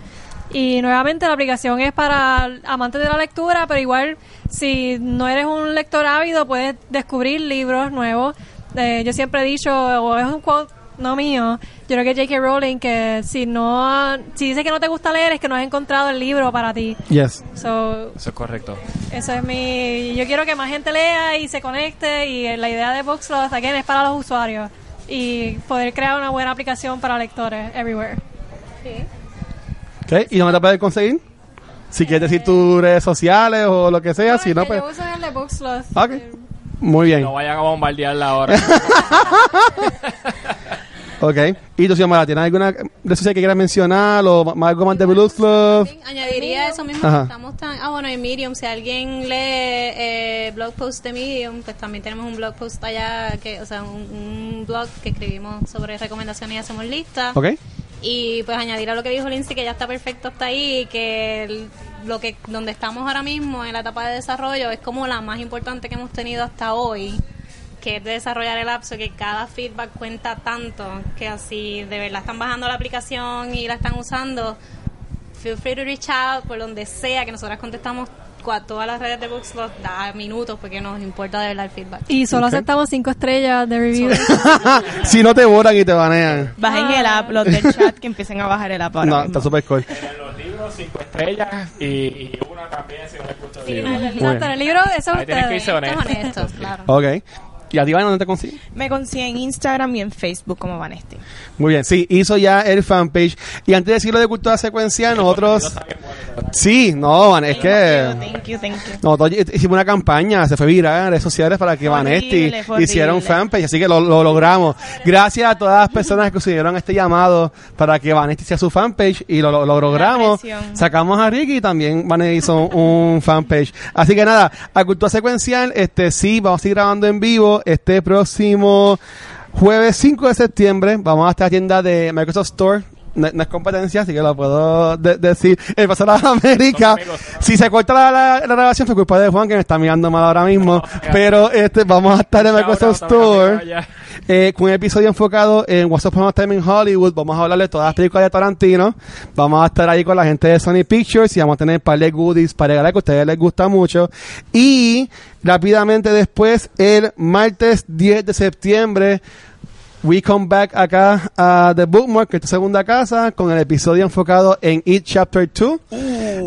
Y 0.52 0.80
nuevamente 0.80 1.26
la 1.26 1.34
aplicación 1.34 1.80
es 1.80 1.92
para 1.92 2.48
amantes 2.64 3.02
de 3.02 3.08
la 3.08 3.18
lectura, 3.18 3.66
pero 3.66 3.80
igual 3.80 4.16
si 4.48 4.98
no 4.98 5.28
eres 5.28 5.44
un 5.44 5.74
lector 5.74 6.06
ávido 6.06 6.46
puedes 6.46 6.76
descubrir 6.88 7.40
libros 7.40 7.92
nuevos. 7.92 8.34
Eh, 8.74 9.02
yo 9.04 9.12
siempre 9.12 9.42
he 9.42 9.44
dicho, 9.44 9.70
o 9.70 10.16
es 10.16 10.26
un 10.26 10.40
quote 10.40 10.72
no 10.98 11.16
mío, 11.16 11.58
yo 11.88 11.96
creo 11.96 12.04
que 12.04 12.14
J.K. 12.14 12.38
Rowling 12.40 12.78
que 12.78 13.22
si 13.24 13.46
no, 13.46 14.16
si 14.34 14.48
dice 14.48 14.62
que 14.64 14.70
no 14.70 14.80
te 14.80 14.88
gusta 14.88 15.12
leer 15.12 15.32
es 15.32 15.40
que 15.40 15.48
no 15.48 15.54
has 15.54 15.62
encontrado 15.64 16.08
el 16.10 16.18
libro 16.18 16.50
para 16.52 16.72
ti. 16.74 16.96
Yes. 17.08 17.44
So, 17.54 18.12
Eso 18.16 18.28
es 18.30 18.34
correcto. 18.34 18.76
eso 19.12 19.32
es 19.32 19.42
mi... 19.44 20.14
Yo 20.14 20.26
quiero 20.26 20.44
que 20.44 20.54
más 20.54 20.68
gente 20.68 20.92
lea 20.92 21.36
y 21.38 21.48
se 21.48 21.60
conecte 21.60 22.26
y 22.26 22.56
la 22.56 22.68
idea 22.68 22.92
de 22.92 23.02
Booksloth, 23.02 23.52
again, 23.52 23.74
es 23.76 23.84
para 23.84 24.04
los 24.08 24.18
usuarios 24.20 24.70
y 25.08 25.52
poder 25.68 25.92
crear 25.94 26.18
una 26.18 26.30
buena 26.30 26.50
aplicación 26.50 27.00
para 27.00 27.16
lectores 27.18 27.74
everywhere. 27.74 28.16
Ok, 30.04 30.26
¿y 30.30 30.38
dónde 30.38 30.54
te 30.54 30.60
pueden 30.60 30.78
conseguir? 30.78 31.20
Si 31.90 32.04
quieres 32.06 32.30
decir 32.30 32.44
tus 32.44 32.80
redes 32.82 33.02
sociales 33.02 33.66
o 33.66 33.90
lo 33.90 34.02
que 34.02 34.12
sea, 34.12 34.32
No, 34.34 34.38
si 34.38 34.52
no, 34.54 34.62
que 34.62 34.68
pues... 34.68 34.80
yo 34.82 34.88
uso 34.90 35.02
el 35.14 35.20
de 35.22 35.30
Booksloth. 35.30 35.84
Ok. 35.94 36.10
Eh, 36.12 36.30
Muy 36.80 37.06
bien. 37.06 37.22
No 37.22 37.32
vayan 37.32 37.56
a 37.56 37.60
bombardearla 37.60 38.28
ahora. 38.28 38.56
Ok. 41.20 41.36
¿Y 41.76 41.88
tú, 41.88 41.96
Xiomara, 41.96 42.24
tienes 42.26 42.44
alguna 42.44 42.70
red 42.70 43.16
social 43.16 43.34
que 43.34 43.40
quieras 43.40 43.56
mencionar 43.56 44.24
o 44.26 44.44
ma- 44.54 44.68
algo 44.68 44.84
más 44.86 44.96
de 44.98 45.06
Blues 45.06 45.32
Club? 45.34 45.88
Añadiría 46.06 46.68
eso 46.68 46.84
mismo. 46.84 47.06
Ajá. 47.06 47.22
Estamos 47.22 47.56
tan, 47.56 47.76
ah, 47.80 47.90
bueno, 47.90 48.08
en 48.08 48.20
Medium. 48.22 48.54
Si 48.54 48.66
alguien 48.66 49.28
lee 49.28 49.34
eh, 49.34 50.52
blog 50.54 50.72
post 50.74 51.02
de 51.04 51.12
Medium, 51.12 51.62
pues 51.62 51.76
también 51.76 52.02
tenemos 52.04 52.26
un 52.26 52.36
blog 52.36 52.54
post 52.54 52.82
allá, 52.84 53.36
que, 53.42 53.60
o 53.60 53.66
sea, 53.66 53.82
un, 53.82 54.02
un 54.02 54.64
blog 54.66 54.88
que 55.02 55.08
escribimos 55.10 55.68
sobre 55.70 55.98
recomendaciones 55.98 56.54
y 56.54 56.58
hacemos 56.58 56.84
listas. 56.84 57.36
Ok. 57.36 57.46
Y 58.00 58.44
pues 58.44 58.56
añadir 58.56 58.88
a 58.90 58.94
lo 58.94 59.02
que 59.02 59.10
dijo 59.10 59.28
Lindsay, 59.28 59.56
que 59.56 59.64
ya 59.64 59.72
está 59.72 59.88
perfecto 59.88 60.28
hasta 60.28 60.44
ahí, 60.44 60.86
que 60.86 61.44
el- 61.44 61.68
lo 62.06 62.20
que 62.20 62.36
donde 62.46 62.70
estamos 62.70 63.08
ahora 63.08 63.24
mismo 63.24 63.64
en 63.64 63.72
la 63.72 63.80
etapa 63.80 64.06
de 64.06 64.14
desarrollo 64.14 64.70
es 64.70 64.78
como 64.78 65.08
la 65.08 65.20
más 65.20 65.40
importante 65.40 65.88
que 65.88 65.96
hemos 65.96 66.12
tenido 66.12 66.44
hasta 66.44 66.74
hoy, 66.74 67.12
que 67.80 67.96
es 67.96 68.04
de 68.04 68.12
desarrollar 68.12 68.58
el 68.58 68.68
app, 68.68 68.82
so 68.82 68.96
que 68.96 69.10
cada 69.10 69.46
feedback 69.46 69.90
cuenta 69.98 70.36
tanto, 70.36 70.84
que 71.16 71.28
así 71.28 71.84
de 71.84 71.98
verdad 71.98 72.20
están 72.20 72.38
bajando 72.38 72.66
la 72.68 72.74
aplicación 72.74 73.54
y 73.54 73.66
la 73.68 73.74
están 73.74 73.94
usando, 73.98 74.56
feel 75.42 75.56
free 75.56 75.74
to 75.76 75.84
reach 75.84 76.08
out 76.10 76.44
por 76.46 76.58
donde 76.58 76.84
sea, 76.86 77.24
que 77.24 77.32
nosotras 77.32 77.58
contestamos 77.58 78.08
a 78.50 78.62
todas 78.62 78.86
las 78.86 78.98
redes 78.98 79.20
de 79.20 79.28
Bookslot 79.28 79.76
da 79.82 80.10
minutos 80.14 80.56
porque 80.58 80.80
nos 80.80 81.02
importa 81.02 81.38
de 81.42 81.48
verdad 81.48 81.66
el 81.66 81.70
feedback. 81.70 82.00
Y 82.08 82.26
solo 82.26 82.46
Ok. 82.46 82.54
aceptamos 82.54 82.88
cinco 82.88 83.10
estrellas 83.10 83.68
de 83.68 83.78
review. 83.78 84.10
si 85.04 85.22
no 85.22 85.34
te 85.34 85.44
borran 85.44 85.76
y 85.76 85.84
te 85.84 85.92
banean. 85.92 86.54
Bajen 86.56 86.86
el 86.92 87.04
app, 87.04 87.30
los 87.30 87.44
del 87.44 87.62
chat 87.74 87.98
que 87.98 88.06
empiecen 88.06 88.40
a 88.40 88.46
bajar 88.46 88.70
el 88.70 88.80
app 88.80 88.96
ahora 88.96 89.10
No, 89.10 89.16
mismo. 89.16 89.26
está 89.26 89.40
súper 89.42 89.64
cool. 89.64 89.84
En 89.88 90.18
los 90.18 90.38
libros, 90.38 90.72
cinco 90.74 90.98
estrellas 90.98 91.72
y, 91.78 91.84
y 91.84 92.38
una 92.50 92.70
también 92.70 93.02
si 93.10 93.18
no 93.18 93.24
el 93.24 93.66
Sí, 93.66 93.72
libro. 93.74 93.92
Exacto, 93.92 94.44
en 94.46 94.50
el 94.52 94.58
libro, 94.58 94.80
eso 94.96 95.12
que 95.12 95.54
irse 95.54 95.74
ustedes. 95.74 95.96
honesto. 95.96 96.00
honestos, 96.00 96.52
claro. 96.58 96.82
Ok. 96.86 97.04
¿Y 97.70 97.78
a 97.78 97.84
ti, 97.84 97.92
dónde 97.92 98.18
te 98.18 98.26
consigues? 98.26 98.60
Me 98.74 98.88
consiguen 98.88 99.28
en 99.30 99.36
Instagram 99.38 99.94
y 99.96 100.00
en 100.00 100.10
Facebook 100.10 100.58
como 100.58 100.78
Vanesti. 100.78 101.16
Muy 101.58 101.72
bien, 101.72 101.84
sí, 101.84 102.06
hizo 102.10 102.36
ya 102.36 102.62
el 102.62 102.82
fanpage. 102.82 103.36
Y 103.66 103.74
antes 103.74 103.86
de 103.86 103.92
decirlo 103.94 104.18
de 104.20 104.26
cultura 104.26 104.56
secuencial, 104.56 105.16
nosotros... 105.16 105.72
Sí, 106.52 106.92
no, 106.94 107.30
Van, 107.30 107.44
es 107.44 107.58
que... 107.58 108.14
Thank 108.18 108.44
you, 108.44 108.58
thank 108.58 108.74
you. 108.74 108.92
Nosotros 109.02 109.32
hicimos 109.52 109.74
una 109.74 109.84
campaña, 109.84 110.46
se 110.46 110.56
fue 110.56 110.66
viral 110.66 111.04
en 111.06 111.10
redes 111.10 111.22
sociales 111.22 111.58
para 111.58 111.76
que 111.76 111.88
Vanesti 111.88 112.52
hiciera 112.78 113.12
un 113.12 113.20
fanpage, 113.22 113.64
así 113.64 113.78
que 113.78 113.88
lo, 113.88 114.00
lo 114.00 114.22
logramos. 114.22 114.76
Gracias 115.04 115.50
a 115.50 115.58
todas 115.58 115.80
las 115.80 115.88
personas 115.90 116.30
que 116.32 116.40
subieron 116.40 116.76
este 116.76 116.94
llamado 116.94 117.52
para 117.76 117.98
que 117.98 118.12
Vanesti 118.12 118.44
sea 118.44 118.56
su 118.56 118.70
fanpage 118.70 119.24
y 119.28 119.40
lo, 119.42 119.50
lo- 119.50 119.66
lo 119.66 119.80
logramos. 119.80 120.40
Sacamos 120.74 121.18
a 121.18 121.28
Ricky 121.28 121.56
y 121.56 121.60
también 121.60 122.06
Vanesti 122.08 122.36
hizo 122.38 122.56
un 122.68 123.20
fanpage. 123.20 123.74
Así 123.92 124.14
que 124.14 124.24
nada, 124.24 124.50
a 124.72 124.84
Cultura 124.84 125.10
Secuencial, 125.10 125.72
este 125.74 126.10
sí, 126.10 126.40
vamos 126.40 126.60
a 126.60 126.62
seguir 126.62 126.76
grabando 126.76 127.06
en 127.06 127.20
vivo 127.20 127.57
este 127.64 128.02
próximo 128.02 128.98
jueves 129.52 129.96
5 129.96 130.28
de 130.28 130.34
septiembre. 130.34 130.96
Vamos 130.98 131.26
a 131.26 131.30
estar 131.30 131.46
a 131.46 131.50
tienda 131.50 131.82
de 131.82 132.12
Microsoft 132.12 132.46
Store. 132.46 132.84
No, 133.18 133.28
no 133.32 133.42
es 133.42 133.48
competencia, 133.48 134.02
así 134.02 134.12
que 134.12 134.20
lo 134.22 134.34
puedo 134.34 134.96
de- 134.96 135.18
decir. 135.18 135.58
El 135.76 135.88
pasar 135.88 136.08
a 136.10 136.16
América. 136.16 136.96
Si 137.40 137.56
se 137.56 137.68
corta 137.70 137.92
la, 137.94 138.10
la, 138.10 138.40
la 138.46 138.54
grabación 138.54 138.86
fue 138.86 138.94
culpa 138.94 139.18
de 139.18 139.28
Juan 139.28 139.48
que 139.48 139.54
me 139.54 139.60
está 139.60 139.78
mirando 139.78 140.10
mal 140.10 140.24
ahora 140.24 140.44
mismo. 140.44 140.82
pero 141.12 141.50
este 141.50 141.84
vamos 141.84 142.18
a 142.18 142.22
estar 142.22 142.46
en 142.46 142.54
Microsoft 142.54 143.02
Store 143.02 143.60
eh, 144.26 144.52
con 144.54 144.66
un 144.66 144.72
episodio 144.72 145.08
enfocado 145.08 145.64
en 145.68 145.90
What's 145.90 146.04
Up 146.06 146.18
a 146.22 146.32
Time 146.32 146.54
in 146.56 146.62
Hollywood. 146.66 147.12
Vamos 147.14 147.36
a 147.38 147.42
hablar 147.42 147.58
de 147.58 147.68
todas 147.68 147.86
las 147.88 147.94
películas 147.94 148.24
de 148.24 148.30
Tarantino. 148.30 148.94
Vamos 149.34 149.62
a 149.62 149.66
estar 149.66 149.88
ahí 149.88 150.04
con 150.04 150.16
la 150.16 150.24
gente 150.24 150.48
de 150.48 150.60
Sony 150.60 150.84
Pictures 150.86 151.36
y 151.36 151.40
vamos 151.40 151.54
a 151.54 151.56
tener 151.58 151.76
un 151.76 151.80
par 151.80 151.98
de 151.98 152.10
goodies 152.10 152.54
para 152.54 152.72
regalar 152.74 152.92
que 152.92 152.98
a 152.98 153.00
ustedes 153.00 153.26
les 153.26 153.38
gusta 153.38 153.68
mucho. 153.68 154.10
Y 154.52 155.08
rápidamente 155.42 156.10
después, 156.10 156.70
el 156.78 157.12
martes 157.16 157.84
10 157.88 158.26
de 158.26 158.34
septiembre, 158.34 159.22
We 160.08 160.22
come 160.22 160.46
back 160.46 160.74
acá 160.74 161.30
a 161.36 161.74
The 161.76 161.84
Bookmark, 161.84 162.30
que 162.30 162.38
es 162.38 162.40
tu 162.40 162.48
segunda 162.48 162.82
casa, 162.82 163.30
con 163.32 163.52
el 163.52 163.58
episodio 163.58 164.04
enfocado 164.04 164.56
en 164.62 164.82
It 164.86 165.04
Chapter 165.04 165.50
2. 165.52 165.80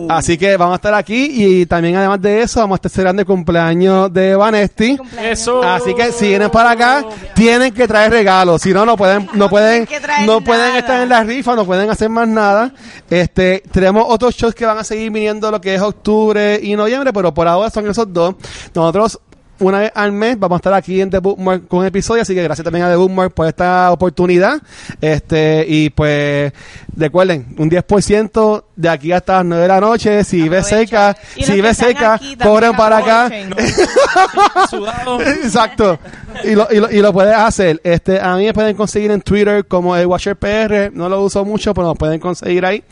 Así 0.09 0.35
que 0.35 0.57
vamos 0.57 0.73
a 0.73 0.75
estar 0.77 0.95
aquí 0.95 1.29
y 1.29 1.67
también 1.67 1.95
además 1.95 2.19
de 2.23 2.41
eso 2.41 2.59
vamos 2.59 2.73
a 2.73 2.77
estar 2.77 2.91
celebrando 2.91 3.21
el 3.21 3.27
cumpleaños 3.27 4.11
de 4.11 4.35
Vanesti. 4.35 4.97
Eso. 5.21 5.61
Así 5.61 5.93
que 5.93 6.11
si 6.11 6.29
vienen 6.29 6.49
para 6.49 6.71
acá, 6.71 7.05
tienen 7.35 7.71
que 7.71 7.87
traer 7.87 8.11
regalos. 8.11 8.63
Si 8.63 8.73
no, 8.73 8.83
no 8.83 8.97
pueden, 8.97 9.29
no 9.35 9.47
pueden, 9.47 9.87
no 10.25 10.41
pueden 10.41 10.77
estar 10.77 11.03
en 11.03 11.09
la 11.09 11.23
rifa, 11.23 11.55
no 11.55 11.63
pueden 11.63 11.87
hacer 11.87 12.09
más 12.09 12.27
nada. 12.27 12.73
Este, 13.11 13.61
tenemos 13.71 14.05
otros 14.07 14.35
shows 14.35 14.55
que 14.55 14.65
van 14.65 14.79
a 14.79 14.83
seguir 14.83 15.11
viniendo 15.11 15.51
lo 15.51 15.61
que 15.61 15.75
es 15.75 15.81
octubre 15.81 16.59
y 16.63 16.75
noviembre, 16.75 17.13
pero 17.13 17.31
por 17.31 17.47
ahora 17.47 17.69
son 17.69 17.87
esos 17.87 18.11
dos. 18.11 18.33
Nosotros 18.73 19.19
una 19.61 19.79
vez 19.79 19.91
al 19.95 20.11
mes 20.11 20.37
vamos 20.37 20.57
a 20.57 20.59
estar 20.59 20.73
aquí 20.73 20.99
en 20.99 21.09
The 21.09 21.19
Bookmark 21.19 21.67
con 21.67 21.79
un 21.79 21.85
episodio, 21.85 22.21
así 22.21 22.35
que 22.35 22.43
gracias 22.43 22.63
también 22.63 22.85
a 22.85 22.89
The 22.89 22.95
Bookmark 22.95 23.33
por 23.33 23.47
esta 23.47 23.91
oportunidad. 23.91 24.61
Este, 24.99 25.65
y 25.67 25.89
pues, 25.89 26.51
recuerden, 26.95 27.55
un 27.57 27.69
10% 27.69 28.63
de 28.75 28.89
aquí 28.89 29.11
hasta 29.11 29.37
las 29.37 29.45
9 29.45 29.61
de 29.61 29.67
la 29.67 29.79
noche, 29.79 30.23
si 30.23 30.49
ves 30.49 30.71
los 30.71 31.15
si 31.45 31.61
ves 31.61 31.81
aquí 31.81 32.35
también 32.35 32.37
corren 32.37 32.75
para 32.75 32.97
acá. 32.97 33.29
Exacto. 35.43 35.99
Y 36.43 36.55
lo, 36.55 36.67
y, 36.71 36.79
lo, 36.79 36.91
y 36.91 37.01
lo 37.01 37.13
puedes 37.13 37.35
hacer. 37.35 37.79
Este, 37.83 38.19
a 38.19 38.35
mí 38.35 38.45
me 38.45 38.53
pueden 38.53 38.75
conseguir 38.75 39.11
en 39.11 39.21
Twitter 39.21 39.65
como 39.65 39.95
el 39.95 40.05
Watcher 40.05 40.35
PR. 40.35 40.91
No 40.93 41.09
lo 41.09 41.21
uso 41.23 41.45
mucho, 41.45 41.73
pero 41.73 41.87
nos 41.87 41.97
pueden 41.97 42.19
conseguir 42.19 42.65
ahí. 42.65 42.83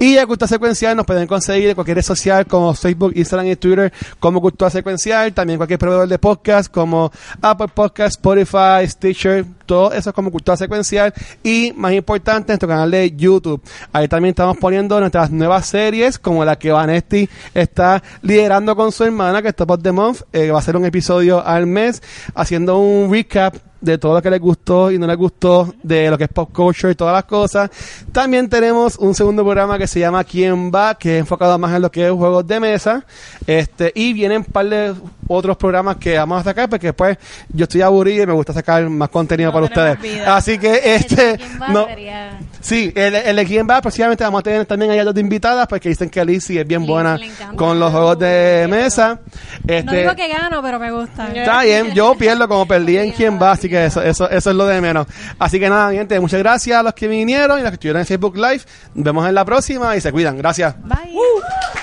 Y 0.00 0.18
a 0.18 0.26
Cultura 0.26 0.48
Secuencial 0.48 0.96
nos 0.96 1.06
pueden 1.06 1.26
conseguir 1.26 1.70
en 1.70 1.74
cualquier 1.74 1.96
red 1.96 2.04
social 2.04 2.46
como 2.46 2.74
Facebook, 2.74 3.12
Instagram 3.14 3.46
y 3.48 3.56
Twitter 3.56 3.92
como 4.20 4.40
Cultura 4.40 4.70
Secuencial. 4.70 5.32
También 5.32 5.58
cualquier 5.58 5.78
proveedor 5.78 6.08
de 6.08 6.17
podcast 6.18 6.70
como 6.72 7.10
Apple 7.40 7.68
Podcast, 7.68 8.16
Spotify, 8.18 8.86
Stitcher. 8.86 9.44
Todo 9.66 9.92
eso 9.92 10.10
es 10.10 10.14
como 10.14 10.30
Cultura 10.30 10.56
Secuencial. 10.56 11.12
Y 11.42 11.72
más 11.76 11.92
importante, 11.92 12.52
nuestro 12.52 12.68
canal 12.68 12.90
de 12.90 13.14
YouTube. 13.14 13.62
Ahí 13.92 14.08
también 14.08 14.30
estamos 14.30 14.56
poniendo 14.58 14.98
nuestras 15.00 15.30
nuevas 15.30 15.66
series 15.66 16.18
como 16.18 16.44
la 16.44 16.58
que 16.58 16.72
Vanesti 16.72 17.28
está 17.54 18.02
liderando 18.22 18.74
con 18.76 18.92
su 18.92 19.04
hermana, 19.04 19.42
que 19.42 19.48
es 19.48 19.56
Top 19.56 19.70
of 19.70 19.82
the 19.82 19.92
Month. 19.92 20.22
Eh, 20.32 20.50
va 20.50 20.58
a 20.58 20.62
ser 20.62 20.76
un 20.76 20.84
episodio 20.84 21.44
al 21.44 21.66
mes 21.66 22.02
haciendo 22.34 22.78
un 22.78 23.12
recap 23.12 23.56
de 23.80 23.96
todo 23.98 24.14
lo 24.14 24.22
que 24.22 24.30
les 24.30 24.40
gustó 24.40 24.90
y 24.90 24.98
no 24.98 25.06
les 25.06 25.16
gustó, 25.16 25.74
de 25.82 26.10
lo 26.10 26.18
que 26.18 26.24
es 26.24 26.30
pop 26.30 26.50
culture 26.52 26.92
y 26.92 26.94
todas 26.96 27.14
las 27.14 27.24
cosas. 27.24 27.70
También 28.12 28.48
tenemos 28.48 28.96
un 28.96 29.14
segundo 29.14 29.42
programa 29.44 29.78
que 29.78 29.86
se 29.86 30.00
llama 30.00 30.24
¿Quién 30.24 30.70
va? 30.72 30.96
que 30.96 31.14
es 31.16 31.20
enfocado 31.20 31.58
más 31.58 31.74
en 31.74 31.82
lo 31.82 31.90
que 31.90 32.06
es 32.06 32.12
juegos 32.12 32.46
de 32.46 32.58
mesa. 32.60 33.04
Este, 33.46 33.92
y 33.94 34.12
vienen 34.12 34.38
un 34.38 34.44
par 34.44 34.66
de 34.68 34.94
otros 35.26 35.56
programas 35.56 35.96
que 35.96 36.16
vamos 36.18 36.40
a 36.40 36.44
sacar 36.44 36.68
porque 36.68 36.92
pues 36.92 37.18
yo 37.50 37.64
estoy 37.64 37.82
aburrido 37.82 38.24
y 38.24 38.26
me 38.26 38.32
gusta 38.32 38.52
sacar 38.52 38.88
más 38.88 39.08
contenido 39.10 39.50
No 39.50 39.54
para 39.54 39.66
ustedes. 39.66 40.00
vida. 40.00 40.36
Así 40.36 40.58
que 40.58 40.80
este 40.94 41.36
¿Quién 41.36 41.60
va? 41.60 41.68
no, 41.68 41.80
Debería- 41.86 42.38
Sí, 42.60 42.92
el, 42.96 43.14
el 43.14 43.36
de 43.36 43.44
quién 43.46 43.66
va, 43.70 43.80
próximamente 43.80 44.24
vamos 44.24 44.40
a 44.40 44.42
tener 44.42 44.66
también 44.66 44.90
allá 44.90 45.04
dos 45.04 45.16
invitadas, 45.16 45.66
porque 45.68 45.88
dicen 45.90 46.10
que 46.10 46.24
Lizzie 46.24 46.60
es 46.60 46.66
bien 46.66 46.84
buena 46.84 47.18
con 47.56 47.78
los 47.78 47.90
juegos 47.92 48.18
de 48.18 48.66
mesa. 48.68 49.20
No 49.64 49.72
Este, 49.74 49.96
digo 49.98 50.14
que 50.16 50.28
gano, 50.28 50.60
pero 50.60 50.78
me 50.80 50.90
gusta. 50.90 51.28
Está 51.32 51.62
bien, 51.62 51.92
yo 51.94 52.14
pierdo 52.16 52.48
como 52.48 52.66
perdí 52.66 52.96
en 52.98 53.12
quién 53.12 53.38
va, 53.40 53.52
así 53.52 53.67
que 53.68 53.86
eso, 53.86 54.02
eso, 54.02 54.28
eso 54.28 54.50
es 54.50 54.56
lo 54.56 54.66
de 54.66 54.80
menos. 54.80 55.06
Así 55.38 55.58
que 55.60 55.68
nada, 55.68 55.90
mi 55.90 55.96
gente, 55.96 56.18
muchas 56.20 56.40
gracias 56.40 56.78
a 56.78 56.82
los 56.82 56.94
que 56.94 57.08
vinieron 57.08 57.58
y 57.58 57.60
a 57.60 57.64
los 57.64 57.70
que 57.70 57.74
estuvieron 57.74 58.00
en 58.00 58.06
Facebook 58.06 58.36
Live. 58.36 58.62
Nos 58.94 59.04
vemos 59.04 59.28
en 59.28 59.34
la 59.34 59.44
próxima 59.44 59.96
y 59.96 60.00
se 60.00 60.12
cuidan. 60.12 60.36
Gracias. 60.38 60.74
Bye. 60.82 61.77